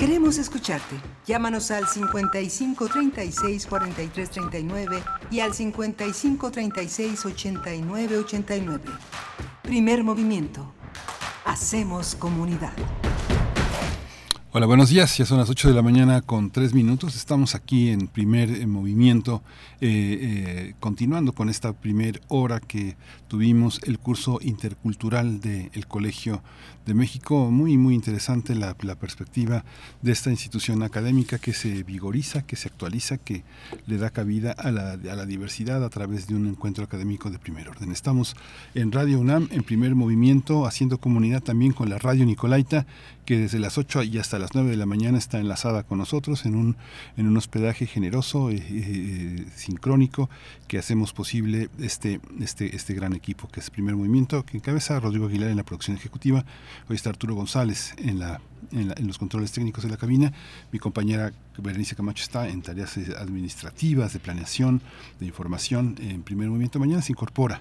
Queremos 0.00 0.38
escucharte. 0.38 0.96
Llámanos 1.26 1.70
al 1.70 1.86
55 1.86 2.88
36 2.88 3.66
43 3.66 4.30
39 4.30 5.02
y 5.30 5.40
al 5.40 5.52
55 5.52 6.50
36 6.50 7.26
89 7.26 8.16
89. 8.16 8.82
Primer 9.62 10.02
movimiento. 10.02 10.72
Hacemos 11.44 12.14
comunidad. 12.14 12.72
Hola, 14.52 14.66
buenos 14.66 14.88
días. 14.88 15.16
Ya 15.16 15.26
son 15.26 15.38
las 15.38 15.48
8 15.48 15.68
de 15.68 15.74
la 15.74 15.82
mañana 15.82 16.22
con 16.22 16.50
3 16.50 16.74
minutos. 16.74 17.14
Estamos 17.14 17.54
aquí 17.54 17.90
en 17.90 18.08
primer 18.08 18.50
eh, 18.50 18.66
movimiento, 18.66 19.44
eh, 19.80 19.90
eh, 19.90 20.74
continuando 20.80 21.32
con 21.32 21.48
esta 21.48 21.72
primer 21.72 22.20
hora 22.26 22.58
que 22.58 22.96
tuvimos 23.30 23.80
el 23.84 24.00
curso 24.00 24.40
intercultural 24.42 25.40
del 25.40 25.86
Colegio 25.86 26.42
de 26.84 26.94
México. 26.94 27.48
Muy, 27.52 27.76
muy 27.76 27.94
interesante 27.94 28.56
la, 28.56 28.74
perspectiva 28.74 29.64
de 30.02 30.10
esta 30.10 30.30
institución 30.30 30.82
académica 30.82 31.38
que 31.38 31.52
se 31.52 31.84
vigoriza, 31.84 32.42
que 32.42 32.56
se 32.56 32.66
actualiza, 32.66 33.18
que 33.18 33.44
le 33.86 33.98
da 33.98 34.10
cabida 34.10 34.50
a 34.50 34.72
la, 34.72 34.94
a 34.94 35.14
la 35.14 35.26
diversidad 35.26 35.84
a 35.84 35.90
través 35.90 36.26
de 36.26 36.34
un 36.34 36.48
encuentro 36.48 36.82
académico 36.82 37.30
de 37.30 37.38
primer 37.38 37.68
orden. 37.68 37.92
Estamos 37.92 38.34
en 38.74 38.90
Radio 38.90 39.20
UNAM, 39.20 39.46
en 39.52 39.62
primer 39.62 39.94
movimiento, 39.94 40.66
haciendo 40.66 40.98
comunidad 40.98 41.40
también 41.40 41.72
con 41.72 41.88
la 41.88 41.98
Radio 41.98 42.26
Nicolaita, 42.26 42.84
que 43.24 43.38
desde 43.38 43.60
las 43.60 43.78
8 43.78 44.02
y 44.02 44.18
hasta 44.18 44.40
las 44.40 44.54
9 44.54 44.70
de 44.70 44.76
la 44.76 44.86
mañana 44.86 45.16
está 45.16 45.38
enlazada 45.38 45.84
con 45.84 45.98
nosotros 45.98 46.46
en 46.46 46.56
un, 46.56 46.76
en 47.16 47.28
un 47.28 47.36
hospedaje 47.36 47.86
generoso, 47.86 48.50
eh, 48.50 48.60
eh, 48.68 49.46
sincrónico, 49.54 50.28
que 50.66 50.78
hacemos 50.78 51.12
posible 51.12 51.68
este, 51.78 52.20
este, 52.40 52.74
este 52.74 52.92
gran 52.94 53.12
equipo 53.20 53.48
que 53.48 53.60
es 53.60 53.70
Primer 53.70 53.94
Movimiento, 53.94 54.44
que 54.44 54.56
encabeza 54.56 54.98
Rodrigo 54.98 55.26
Aguilar 55.26 55.50
en 55.50 55.58
la 55.58 55.62
producción 55.62 55.96
ejecutiva. 55.96 56.44
Hoy 56.88 56.96
está 56.96 57.10
Arturo 57.10 57.34
González 57.34 57.94
en, 57.98 58.18
los 59.06 59.18
controles 59.18 59.52
técnicos 59.52 59.84
de 59.84 59.90
la 59.90 59.96
cabina. 59.96 60.32
Mi 60.72 60.78
compañera 60.78 61.32
Berenice 61.58 61.94
Camacho 61.94 62.22
está 62.22 62.48
en 62.48 62.62
tareas 62.62 62.96
administrativas, 63.18 64.14
de 64.14 64.20
planeación, 64.20 64.80
de 65.20 65.26
información 65.26 65.96
en 66.00 66.22
Primer 66.22 66.48
Movimiento. 66.48 66.78
Mañana 66.78 67.02
se 67.02 67.12
incorpora 67.12 67.60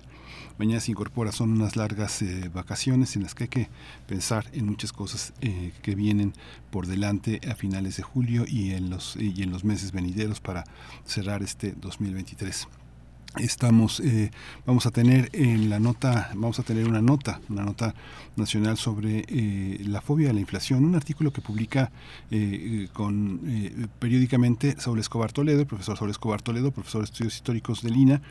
mañana 0.58 0.82
se 0.82 0.92
incorpora, 0.92 1.32
son 1.32 1.52
unas 1.52 1.78
largas 1.78 2.22
eh, 2.22 2.50
vacaciones 2.54 3.16
en 3.16 3.24
las 3.24 3.34
que 3.34 3.46
hay 3.46 3.48
que 3.48 3.70
pensar 4.08 4.46
en 4.52 4.66
muchas 4.66 4.92
cosas 4.92 5.34
eh, 5.40 5.72
que 5.82 5.96
vienen 5.96 6.34
por 6.70 6.86
delante 6.86 7.40
a 7.50 7.56
finales 7.56 7.96
de 7.96 8.04
julio 8.04 8.44
y 8.46 8.72
en 8.72 8.90
los, 8.90 9.16
y 9.16 9.42
en 9.42 9.52
los 9.52 9.64
meses 9.64 9.94
venideros 9.94 10.42
para 10.42 10.66
cerrar 11.06 11.42
este 11.44 11.74
2023 11.78 12.68
estamos 13.38 14.00
eh, 14.00 14.32
vamos 14.66 14.86
a 14.86 14.92
tener 14.92 15.30
en 15.34 15.70
la 15.70 15.80
nota 15.80 16.32
vamos 16.34 16.60
a 16.60 16.64
tener 16.64 16.88
una 16.88 17.02
nota 17.02 17.40
una 17.50 17.64
nota 17.64 17.94
nacional 18.40 18.78
sobre 18.78 19.24
eh, 19.28 19.84
la 19.86 20.02
fobia 20.02 20.32
a 20.32 20.34
la 20.34 20.40
inflación. 20.40 20.84
Un 20.84 20.96
artículo 20.96 21.32
que 21.32 21.42
publica 21.42 21.92
eh, 22.32 22.88
con 22.94 23.42
eh, 23.46 23.88
periódicamente 24.00 24.76
Saúl 24.80 25.00
Escobar 25.00 25.32
Toledo 25.32 25.60
el 25.60 25.68
profesor 25.68 25.98
Saúl 25.98 26.10
Escobar 26.10 26.42
Toledo 26.42 26.72
profesor 26.72 27.02
de 27.02 27.06
estudios 27.06 27.36
históricos 27.36 27.84
de 27.84 27.92
Lina 27.92 28.22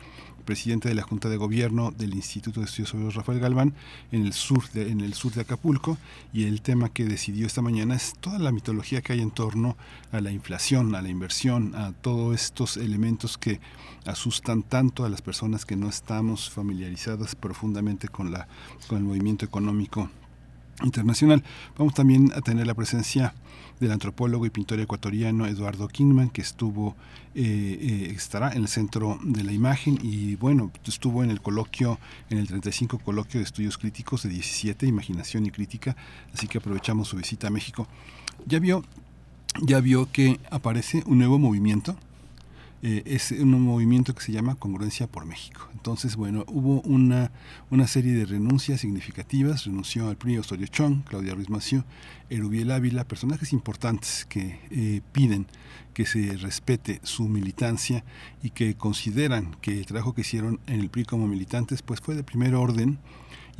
presidente 0.49 0.89
de 0.89 0.95
la 0.95 1.03
Junta 1.03 1.29
de 1.29 1.37
Gobierno 1.37 1.91
del 1.91 2.15
Instituto 2.15 2.59
de 2.59 2.65
Estudios 2.65 2.89
Sociológicos 2.89 3.17
Rafael 3.17 3.39
Galván 3.39 3.75
en 4.11 4.25
el 4.25 4.33
sur 4.33 4.67
de, 4.71 4.89
en 4.89 5.01
el 5.01 5.13
sur 5.13 5.31
de 5.31 5.41
Acapulco 5.41 5.99
y 6.33 6.45
el 6.45 6.63
tema 6.63 6.89
que 6.89 7.05
decidió 7.05 7.45
esta 7.45 7.61
mañana 7.61 7.93
es 7.93 8.15
toda 8.19 8.39
la 8.39 8.51
mitología 8.51 9.03
que 9.03 9.13
hay 9.13 9.21
en 9.21 9.29
torno 9.29 9.77
a 10.11 10.21
la 10.21 10.31
inflación, 10.31 10.95
a 10.95 11.03
la 11.03 11.09
inversión, 11.09 11.75
a 11.75 11.91
todos 11.91 12.33
estos 12.33 12.77
elementos 12.77 13.37
que 13.37 13.59
asustan 14.07 14.63
tanto 14.63 15.05
a 15.05 15.09
las 15.09 15.21
personas 15.21 15.67
que 15.67 15.75
no 15.75 15.87
estamos 15.87 16.49
familiarizadas 16.49 17.35
profundamente 17.35 18.07
con 18.07 18.31
la 18.31 18.47
con 18.87 18.97
el 18.97 19.03
movimiento 19.03 19.45
económico 19.45 20.09
internacional. 20.83 21.43
Vamos 21.77 21.93
también 21.93 22.31
a 22.33 22.41
tener 22.41 22.65
la 22.65 22.73
presencia 22.73 23.35
del 23.79 23.91
antropólogo 23.91 24.45
y 24.45 24.49
pintor 24.49 24.79
ecuatoriano 24.79 25.45
Eduardo 25.45 25.87
Kingman, 25.87 26.29
que 26.29 26.41
estuvo, 26.41 26.95
eh, 27.35 27.77
eh, 27.81 28.13
estará 28.15 28.51
en 28.51 28.63
el 28.63 28.67
centro 28.67 29.19
de 29.23 29.43
la 29.43 29.51
imagen 29.51 29.97
y 30.01 30.35
bueno, 30.35 30.71
estuvo 30.85 31.23
en 31.23 31.31
el 31.31 31.41
coloquio, 31.41 31.99
en 32.29 32.37
el 32.37 32.47
35 32.47 32.99
coloquio 32.99 33.39
de 33.39 33.45
estudios 33.45 33.77
críticos 33.77 34.23
de 34.23 34.29
17, 34.29 34.85
Imaginación 34.85 35.45
y 35.45 35.51
Crítica, 35.51 35.95
así 36.33 36.47
que 36.47 36.57
aprovechamos 36.57 37.07
su 37.07 37.17
visita 37.17 37.47
a 37.47 37.51
México. 37.51 37.87
Ya 38.45 38.59
vio, 38.59 38.83
ya 39.61 39.79
vio 39.79 40.11
que 40.11 40.39
aparece 40.49 41.03
un 41.05 41.19
nuevo 41.19 41.39
movimiento, 41.39 41.95
eh, 42.81 43.03
es 43.05 43.31
un 43.31 43.51
movimiento 43.61 44.15
que 44.15 44.21
se 44.21 44.31
llama 44.31 44.55
Congruencia 44.55 45.07
por 45.07 45.25
México. 45.25 45.67
Entonces, 45.73 46.15
bueno, 46.15 46.45
hubo 46.47 46.81
una, 46.81 47.31
una 47.69 47.87
serie 47.87 48.13
de 48.13 48.25
renuncias 48.25 48.81
significativas. 48.81 49.65
Renunció 49.65 50.07
al 50.07 50.17
PRI 50.17 50.37
Osorio 50.37 50.67
Chong, 50.67 51.03
Claudia 51.03 51.35
Ruiz 51.35 51.49
Massieu, 51.49 51.83
Erubiel 52.29 52.71
Ávila, 52.71 53.05
personajes 53.05 53.53
importantes 53.53 54.25
que 54.29 54.59
eh, 54.71 55.01
piden 55.11 55.47
que 55.93 56.05
se 56.05 56.37
respete 56.37 57.01
su 57.03 57.27
militancia 57.27 58.05
y 58.41 58.51
que 58.51 58.75
consideran 58.75 59.55
que 59.61 59.77
el 59.79 59.85
trabajo 59.85 60.13
que 60.13 60.21
hicieron 60.21 60.59
en 60.67 60.79
el 60.79 60.89
PRI 60.89 61.03
como 61.03 61.27
militantes 61.27 61.81
pues 61.81 61.99
fue 61.99 62.15
de 62.15 62.23
primer 62.23 62.55
orden 62.55 62.99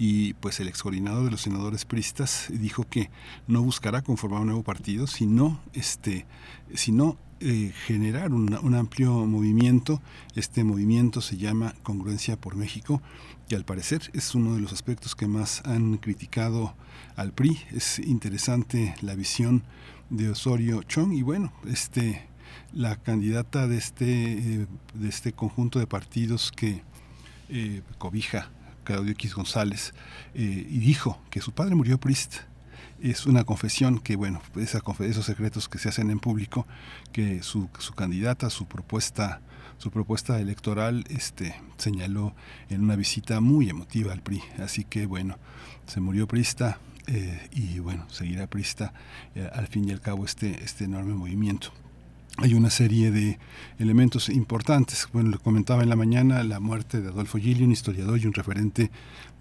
y 0.01 0.33
pues 0.35 0.61
el 0.61 0.69
ex 0.69 0.81
coordinador 0.81 1.25
de 1.25 1.31
los 1.31 1.41
senadores 1.41 1.83
pristas 1.83 2.45
dijo 2.49 2.85
que 2.85 3.11
no 3.47 3.61
buscará 3.61 4.01
conformar 4.01 4.39
un 4.39 4.47
nuevo 4.47 4.63
partido, 4.63 5.07
sino 5.07 5.59
este 5.73 6.25
sino 6.73 7.17
eh, 7.41 7.73
generar 7.85 8.31
un, 8.31 8.57
un, 8.63 8.75
amplio 8.75 9.25
movimiento. 9.25 10.01
Este 10.35 10.63
movimiento 10.63 11.19
se 11.19 11.35
llama 11.35 11.75
Congruencia 11.83 12.39
por 12.39 12.55
México 12.55 13.01
y 13.49 13.55
al 13.55 13.65
parecer 13.65 14.09
es 14.13 14.35
uno 14.35 14.55
de 14.55 14.61
los 14.61 14.71
aspectos 14.71 15.15
que 15.15 15.27
más 15.27 15.61
han 15.65 15.97
criticado 15.97 16.75
al 17.17 17.33
PRI. 17.33 17.59
Es 17.71 17.99
interesante 17.99 18.95
la 19.01 19.15
visión 19.15 19.63
de 20.09 20.29
Osorio 20.29 20.81
Chong 20.83 21.11
y 21.11 21.23
bueno, 21.23 21.51
este 21.67 22.25
la 22.71 22.95
candidata 22.95 23.67
de 23.67 23.77
este 23.77 24.61
eh, 24.61 24.67
de 24.93 25.09
este 25.09 25.33
conjunto 25.33 25.77
de 25.77 25.87
partidos 25.87 26.53
que 26.55 26.83
eh, 27.49 27.81
cobija 27.97 28.49
Claudio 28.89 29.11
X 29.11 29.35
González 29.35 29.93
eh, 30.33 30.65
y 30.67 30.79
dijo 30.79 31.21
que 31.29 31.41
su 31.41 31.51
padre 31.51 31.75
murió 31.75 31.99
priest 31.99 32.37
es 32.99 33.27
una 33.27 33.43
confesión 33.43 33.99
que, 33.99 34.15
bueno, 34.15 34.41
esa, 34.55 34.81
esos 35.01 35.25
secretos 35.27 35.69
que 35.69 35.77
se 35.77 35.89
hacen 35.89 36.09
en 36.09 36.19
público, 36.19 36.65
que 37.11 37.43
su, 37.43 37.69
candidata, 37.95 38.49
su 38.49 38.65
propuesta, 38.65 39.41
su 39.77 39.91
propuesta 39.91 40.39
electoral, 40.39 41.05
este, 41.09 41.53
señaló 41.77 42.33
en 42.69 42.83
una 42.83 42.95
visita 42.95 43.41
muy 43.41 43.69
emotiva 43.69 44.11
al 44.11 44.23
PRI. 44.23 44.41
Así 44.57 44.85
que, 44.85 45.05
bueno, 45.05 45.37
se 45.85 46.01
murió 46.01 46.27
Prista 46.27 46.79
eh, 47.05 47.47
y, 47.51 47.77
bueno, 47.77 48.09
seguirá 48.09 48.47
Prista 48.47 48.93
eh, 49.35 49.47
al 49.53 49.67
fin 49.67 49.87
y 49.87 49.91
al 49.91 50.01
cabo 50.01 50.25
este, 50.25 50.63
este 50.63 50.85
enorme 50.85 51.13
movimiento. 51.13 51.71
Hay 52.41 52.53
una 52.53 52.69
serie 52.69 53.11
de 53.11 53.37
elementos 53.79 54.29
importantes. 54.29 55.07
Bueno, 55.11 55.29
lo 55.29 55.39
comentaba 55.39 55.83
en 55.83 55.89
la 55.89 55.95
mañana, 55.95 56.43
la 56.43 56.59
muerte 56.59 57.01
de 57.01 57.09
Adolfo 57.09 57.37
Gili, 57.37 57.63
un 57.63 57.71
historiador 57.71 58.19
y 58.19 58.25
un 58.25 58.33
referente 58.33 58.91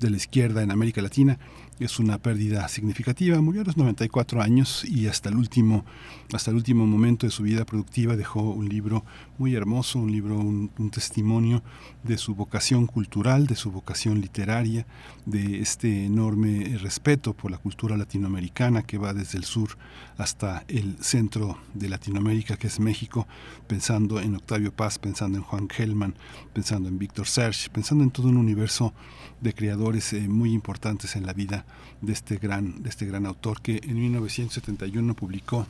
de 0.00 0.10
la 0.10 0.16
izquierda 0.16 0.62
en 0.62 0.70
América 0.70 1.00
Latina, 1.00 1.38
es 1.80 1.98
una 1.98 2.18
pérdida 2.18 2.66
significativa. 2.68 3.40
Murió 3.40 3.62
a 3.62 3.64
los 3.64 3.76
94 3.76 4.42
años 4.42 4.84
y 4.84 5.06
hasta 5.06 5.28
el 5.28 5.36
último, 5.36 5.84
hasta 6.32 6.50
el 6.50 6.56
último 6.56 6.86
momento 6.86 7.26
de 7.26 7.30
su 7.30 7.42
vida 7.42 7.64
productiva 7.64 8.16
dejó 8.16 8.42
un 8.42 8.68
libro 8.68 9.04
muy 9.38 9.54
hermoso, 9.54 9.98
un 9.98 10.10
libro, 10.10 10.38
un, 10.38 10.70
testimonio 10.90 11.62
de 12.02 12.18
su 12.18 12.34
vocación 12.34 12.86
cultural, 12.86 13.46
de 13.46 13.54
su 13.54 13.70
vocación 13.70 14.20
literaria, 14.20 14.86
de 15.26 15.60
este 15.60 16.06
enorme 16.06 16.76
respeto 16.78 17.34
por 17.34 17.50
la 17.50 17.58
cultura 17.58 17.96
latinoamericana 17.96 18.82
que 18.82 18.98
va 18.98 19.12
desde 19.12 19.38
el 19.38 19.44
sur 19.44 19.76
hasta 20.16 20.64
el 20.68 20.96
centro 21.00 21.58
de 21.74 21.88
Latinoamérica, 21.88 22.56
que 22.56 22.66
es 22.66 22.80
México, 22.80 23.28
pensando 23.66 24.20
en 24.20 24.34
Octavio 24.34 24.72
Paz, 24.72 24.98
pensando 24.98 25.38
en 25.38 25.44
Juan 25.44 25.68
Gelman, 25.68 26.14
pensando 26.52 26.88
en 26.88 26.98
Víctor 26.98 27.26
Serge, 27.26 27.70
pensando 27.70 28.02
en 28.02 28.10
todo 28.10 28.28
un 28.28 28.36
universo 28.36 28.92
de 29.40 29.52
creadores 29.54 30.12
eh, 30.12 30.28
muy 30.28 30.52
importantes 30.52 31.16
en 31.16 31.26
la 31.26 31.32
vida 31.32 31.64
de 32.00 32.12
este 32.12 32.36
gran, 32.36 32.82
de 32.82 32.88
este 32.88 33.06
gran 33.06 33.26
autor 33.26 33.60
que 33.60 33.80
en 33.82 33.94
1971 33.94 35.14
publicó 35.14 35.66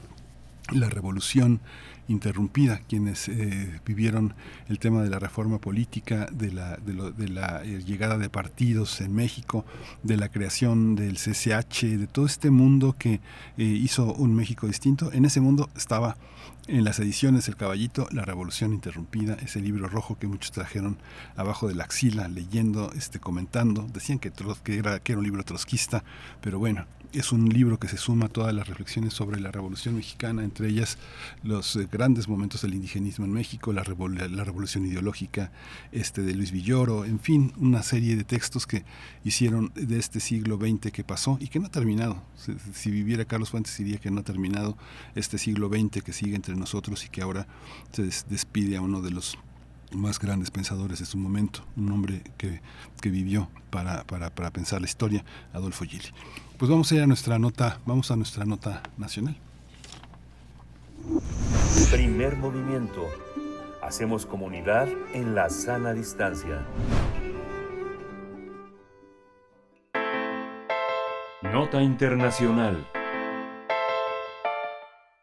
La 0.72 0.88
Revolución 0.88 1.60
interrumpida, 2.08 2.80
quienes 2.88 3.28
eh, 3.28 3.80
vivieron 3.84 4.34
el 4.68 4.78
tema 4.78 5.02
de 5.02 5.10
la 5.10 5.18
reforma 5.18 5.58
política, 5.58 6.26
de 6.32 6.50
la, 6.50 6.78
de, 6.78 7.28
la 7.28 7.62
eh, 7.64 7.82
llegada 7.84 8.16
de 8.16 8.30
partidos 8.30 9.02
en 9.02 9.14
México, 9.14 9.66
de 10.02 10.16
la 10.16 10.30
creación 10.30 10.94
del 10.94 11.16
CCH, 11.16 11.82
de 11.98 12.06
todo 12.06 12.24
este 12.24 12.50
mundo 12.50 12.96
que 12.98 13.20
hizo 13.58 14.14
un 14.14 14.34
México 14.34 14.66
distinto. 14.66 15.12
En 15.12 15.26
ese 15.26 15.42
mundo 15.42 15.68
estaba 15.76 16.16
en 16.68 16.84
las 16.84 16.98
ediciones 16.98 17.48
El 17.48 17.56
Caballito, 17.56 18.06
La 18.12 18.24
Revolución 18.24 18.74
Interrumpida, 18.74 19.34
ese 19.42 19.60
libro 19.60 19.88
rojo 19.88 20.18
que 20.18 20.26
muchos 20.26 20.52
trajeron 20.52 20.98
abajo 21.34 21.66
de 21.66 21.74
la 21.74 21.84
axila, 21.84 22.28
leyendo, 22.28 22.92
este, 22.92 23.18
comentando, 23.18 23.86
decían 23.92 24.18
que, 24.18 24.30
que, 24.62 24.78
era, 24.78 25.00
que 25.00 25.12
era 25.12 25.18
un 25.18 25.24
libro 25.24 25.42
trotskista, 25.44 26.04
pero 26.42 26.58
bueno, 26.58 26.86
es 27.12 27.32
un 27.32 27.48
libro 27.48 27.78
que 27.78 27.88
se 27.88 27.96
suma 27.96 28.26
a 28.26 28.28
todas 28.28 28.54
las 28.54 28.68
reflexiones 28.68 29.14
sobre 29.14 29.40
la 29.40 29.50
Revolución 29.50 29.96
Mexicana, 29.96 30.44
entre 30.44 30.68
ellas 30.68 30.98
los 31.42 31.76
eh, 31.76 31.88
grandes 31.90 32.28
momentos 32.28 32.62
del 32.62 32.74
indigenismo 32.74 33.24
en 33.24 33.32
México, 33.32 33.72
la, 33.72 33.82
la, 33.82 34.44
revolución 34.44 34.86
ideológica 34.86 35.50
este, 35.92 36.22
de 36.22 36.34
Luis 36.34 36.52
Villoro, 36.52 37.04
en 37.04 37.20
fin, 37.20 37.52
una 37.59 37.82
serie 37.82 38.16
de 38.16 38.24
textos 38.24 38.66
que 38.66 38.84
hicieron 39.24 39.72
de 39.74 39.98
este 39.98 40.20
siglo 40.20 40.56
XX 40.56 40.92
que 40.92 41.04
pasó 41.04 41.38
y 41.40 41.48
que 41.48 41.59
no 41.61 41.66
ha 41.66 41.70
terminado. 41.70 42.22
Si, 42.74 42.90
viviera 42.90 43.24
Carlos 43.24 43.50
Fuentes 43.50 43.76
diría 43.78 43.98
que 43.98 44.11
no 44.11 44.20
ha 44.20 44.24
terminado 44.24 44.76
este 45.14 45.38
siglo 45.38 45.68
XX 45.68 46.02
que 46.02 46.12
sigue 46.12 46.36
entre 46.36 46.56
nosotros 46.56 47.04
y 47.04 47.09
que 47.09 47.22
ahora 47.22 47.46
se 47.92 48.02
despide 48.28 48.76
a 48.76 48.80
uno 48.80 49.00
de 49.00 49.11
los 49.11 49.38
más 49.92 50.18
grandes 50.18 50.50
pensadores 50.50 50.98
de 50.98 51.06
su 51.06 51.16
momento, 51.16 51.64
un 51.76 51.90
hombre 51.90 52.22
que, 52.36 52.61
que 53.00 53.09
vivió 53.09 53.48
para, 53.70 54.04
para, 54.04 54.34
para, 54.34 54.50
pensar 54.50 54.80
la 54.80 54.86
historia, 54.86 55.24
Adolfo 55.52 55.84
Gili. 55.84 56.09
Pues 56.59 56.68
vamos 56.68 56.90
a 56.90 56.96
ir 56.96 57.02
a 57.02 57.06
nuestra 57.06 57.38
nota, 57.38 57.78
vamos 57.86 58.11
a 58.11 58.16
nuestra 58.16 58.44
nota 58.44 58.82
nacional. 58.96 59.36
Primer 61.92 62.36
movimiento. 62.36 63.06
Hacemos 63.80 64.26
comunidad 64.26 64.88
en 65.14 65.36
la 65.36 65.50
sana 65.50 65.92
distancia. 65.92 66.66
Nota 71.42 71.80
Internacional. 71.80 72.84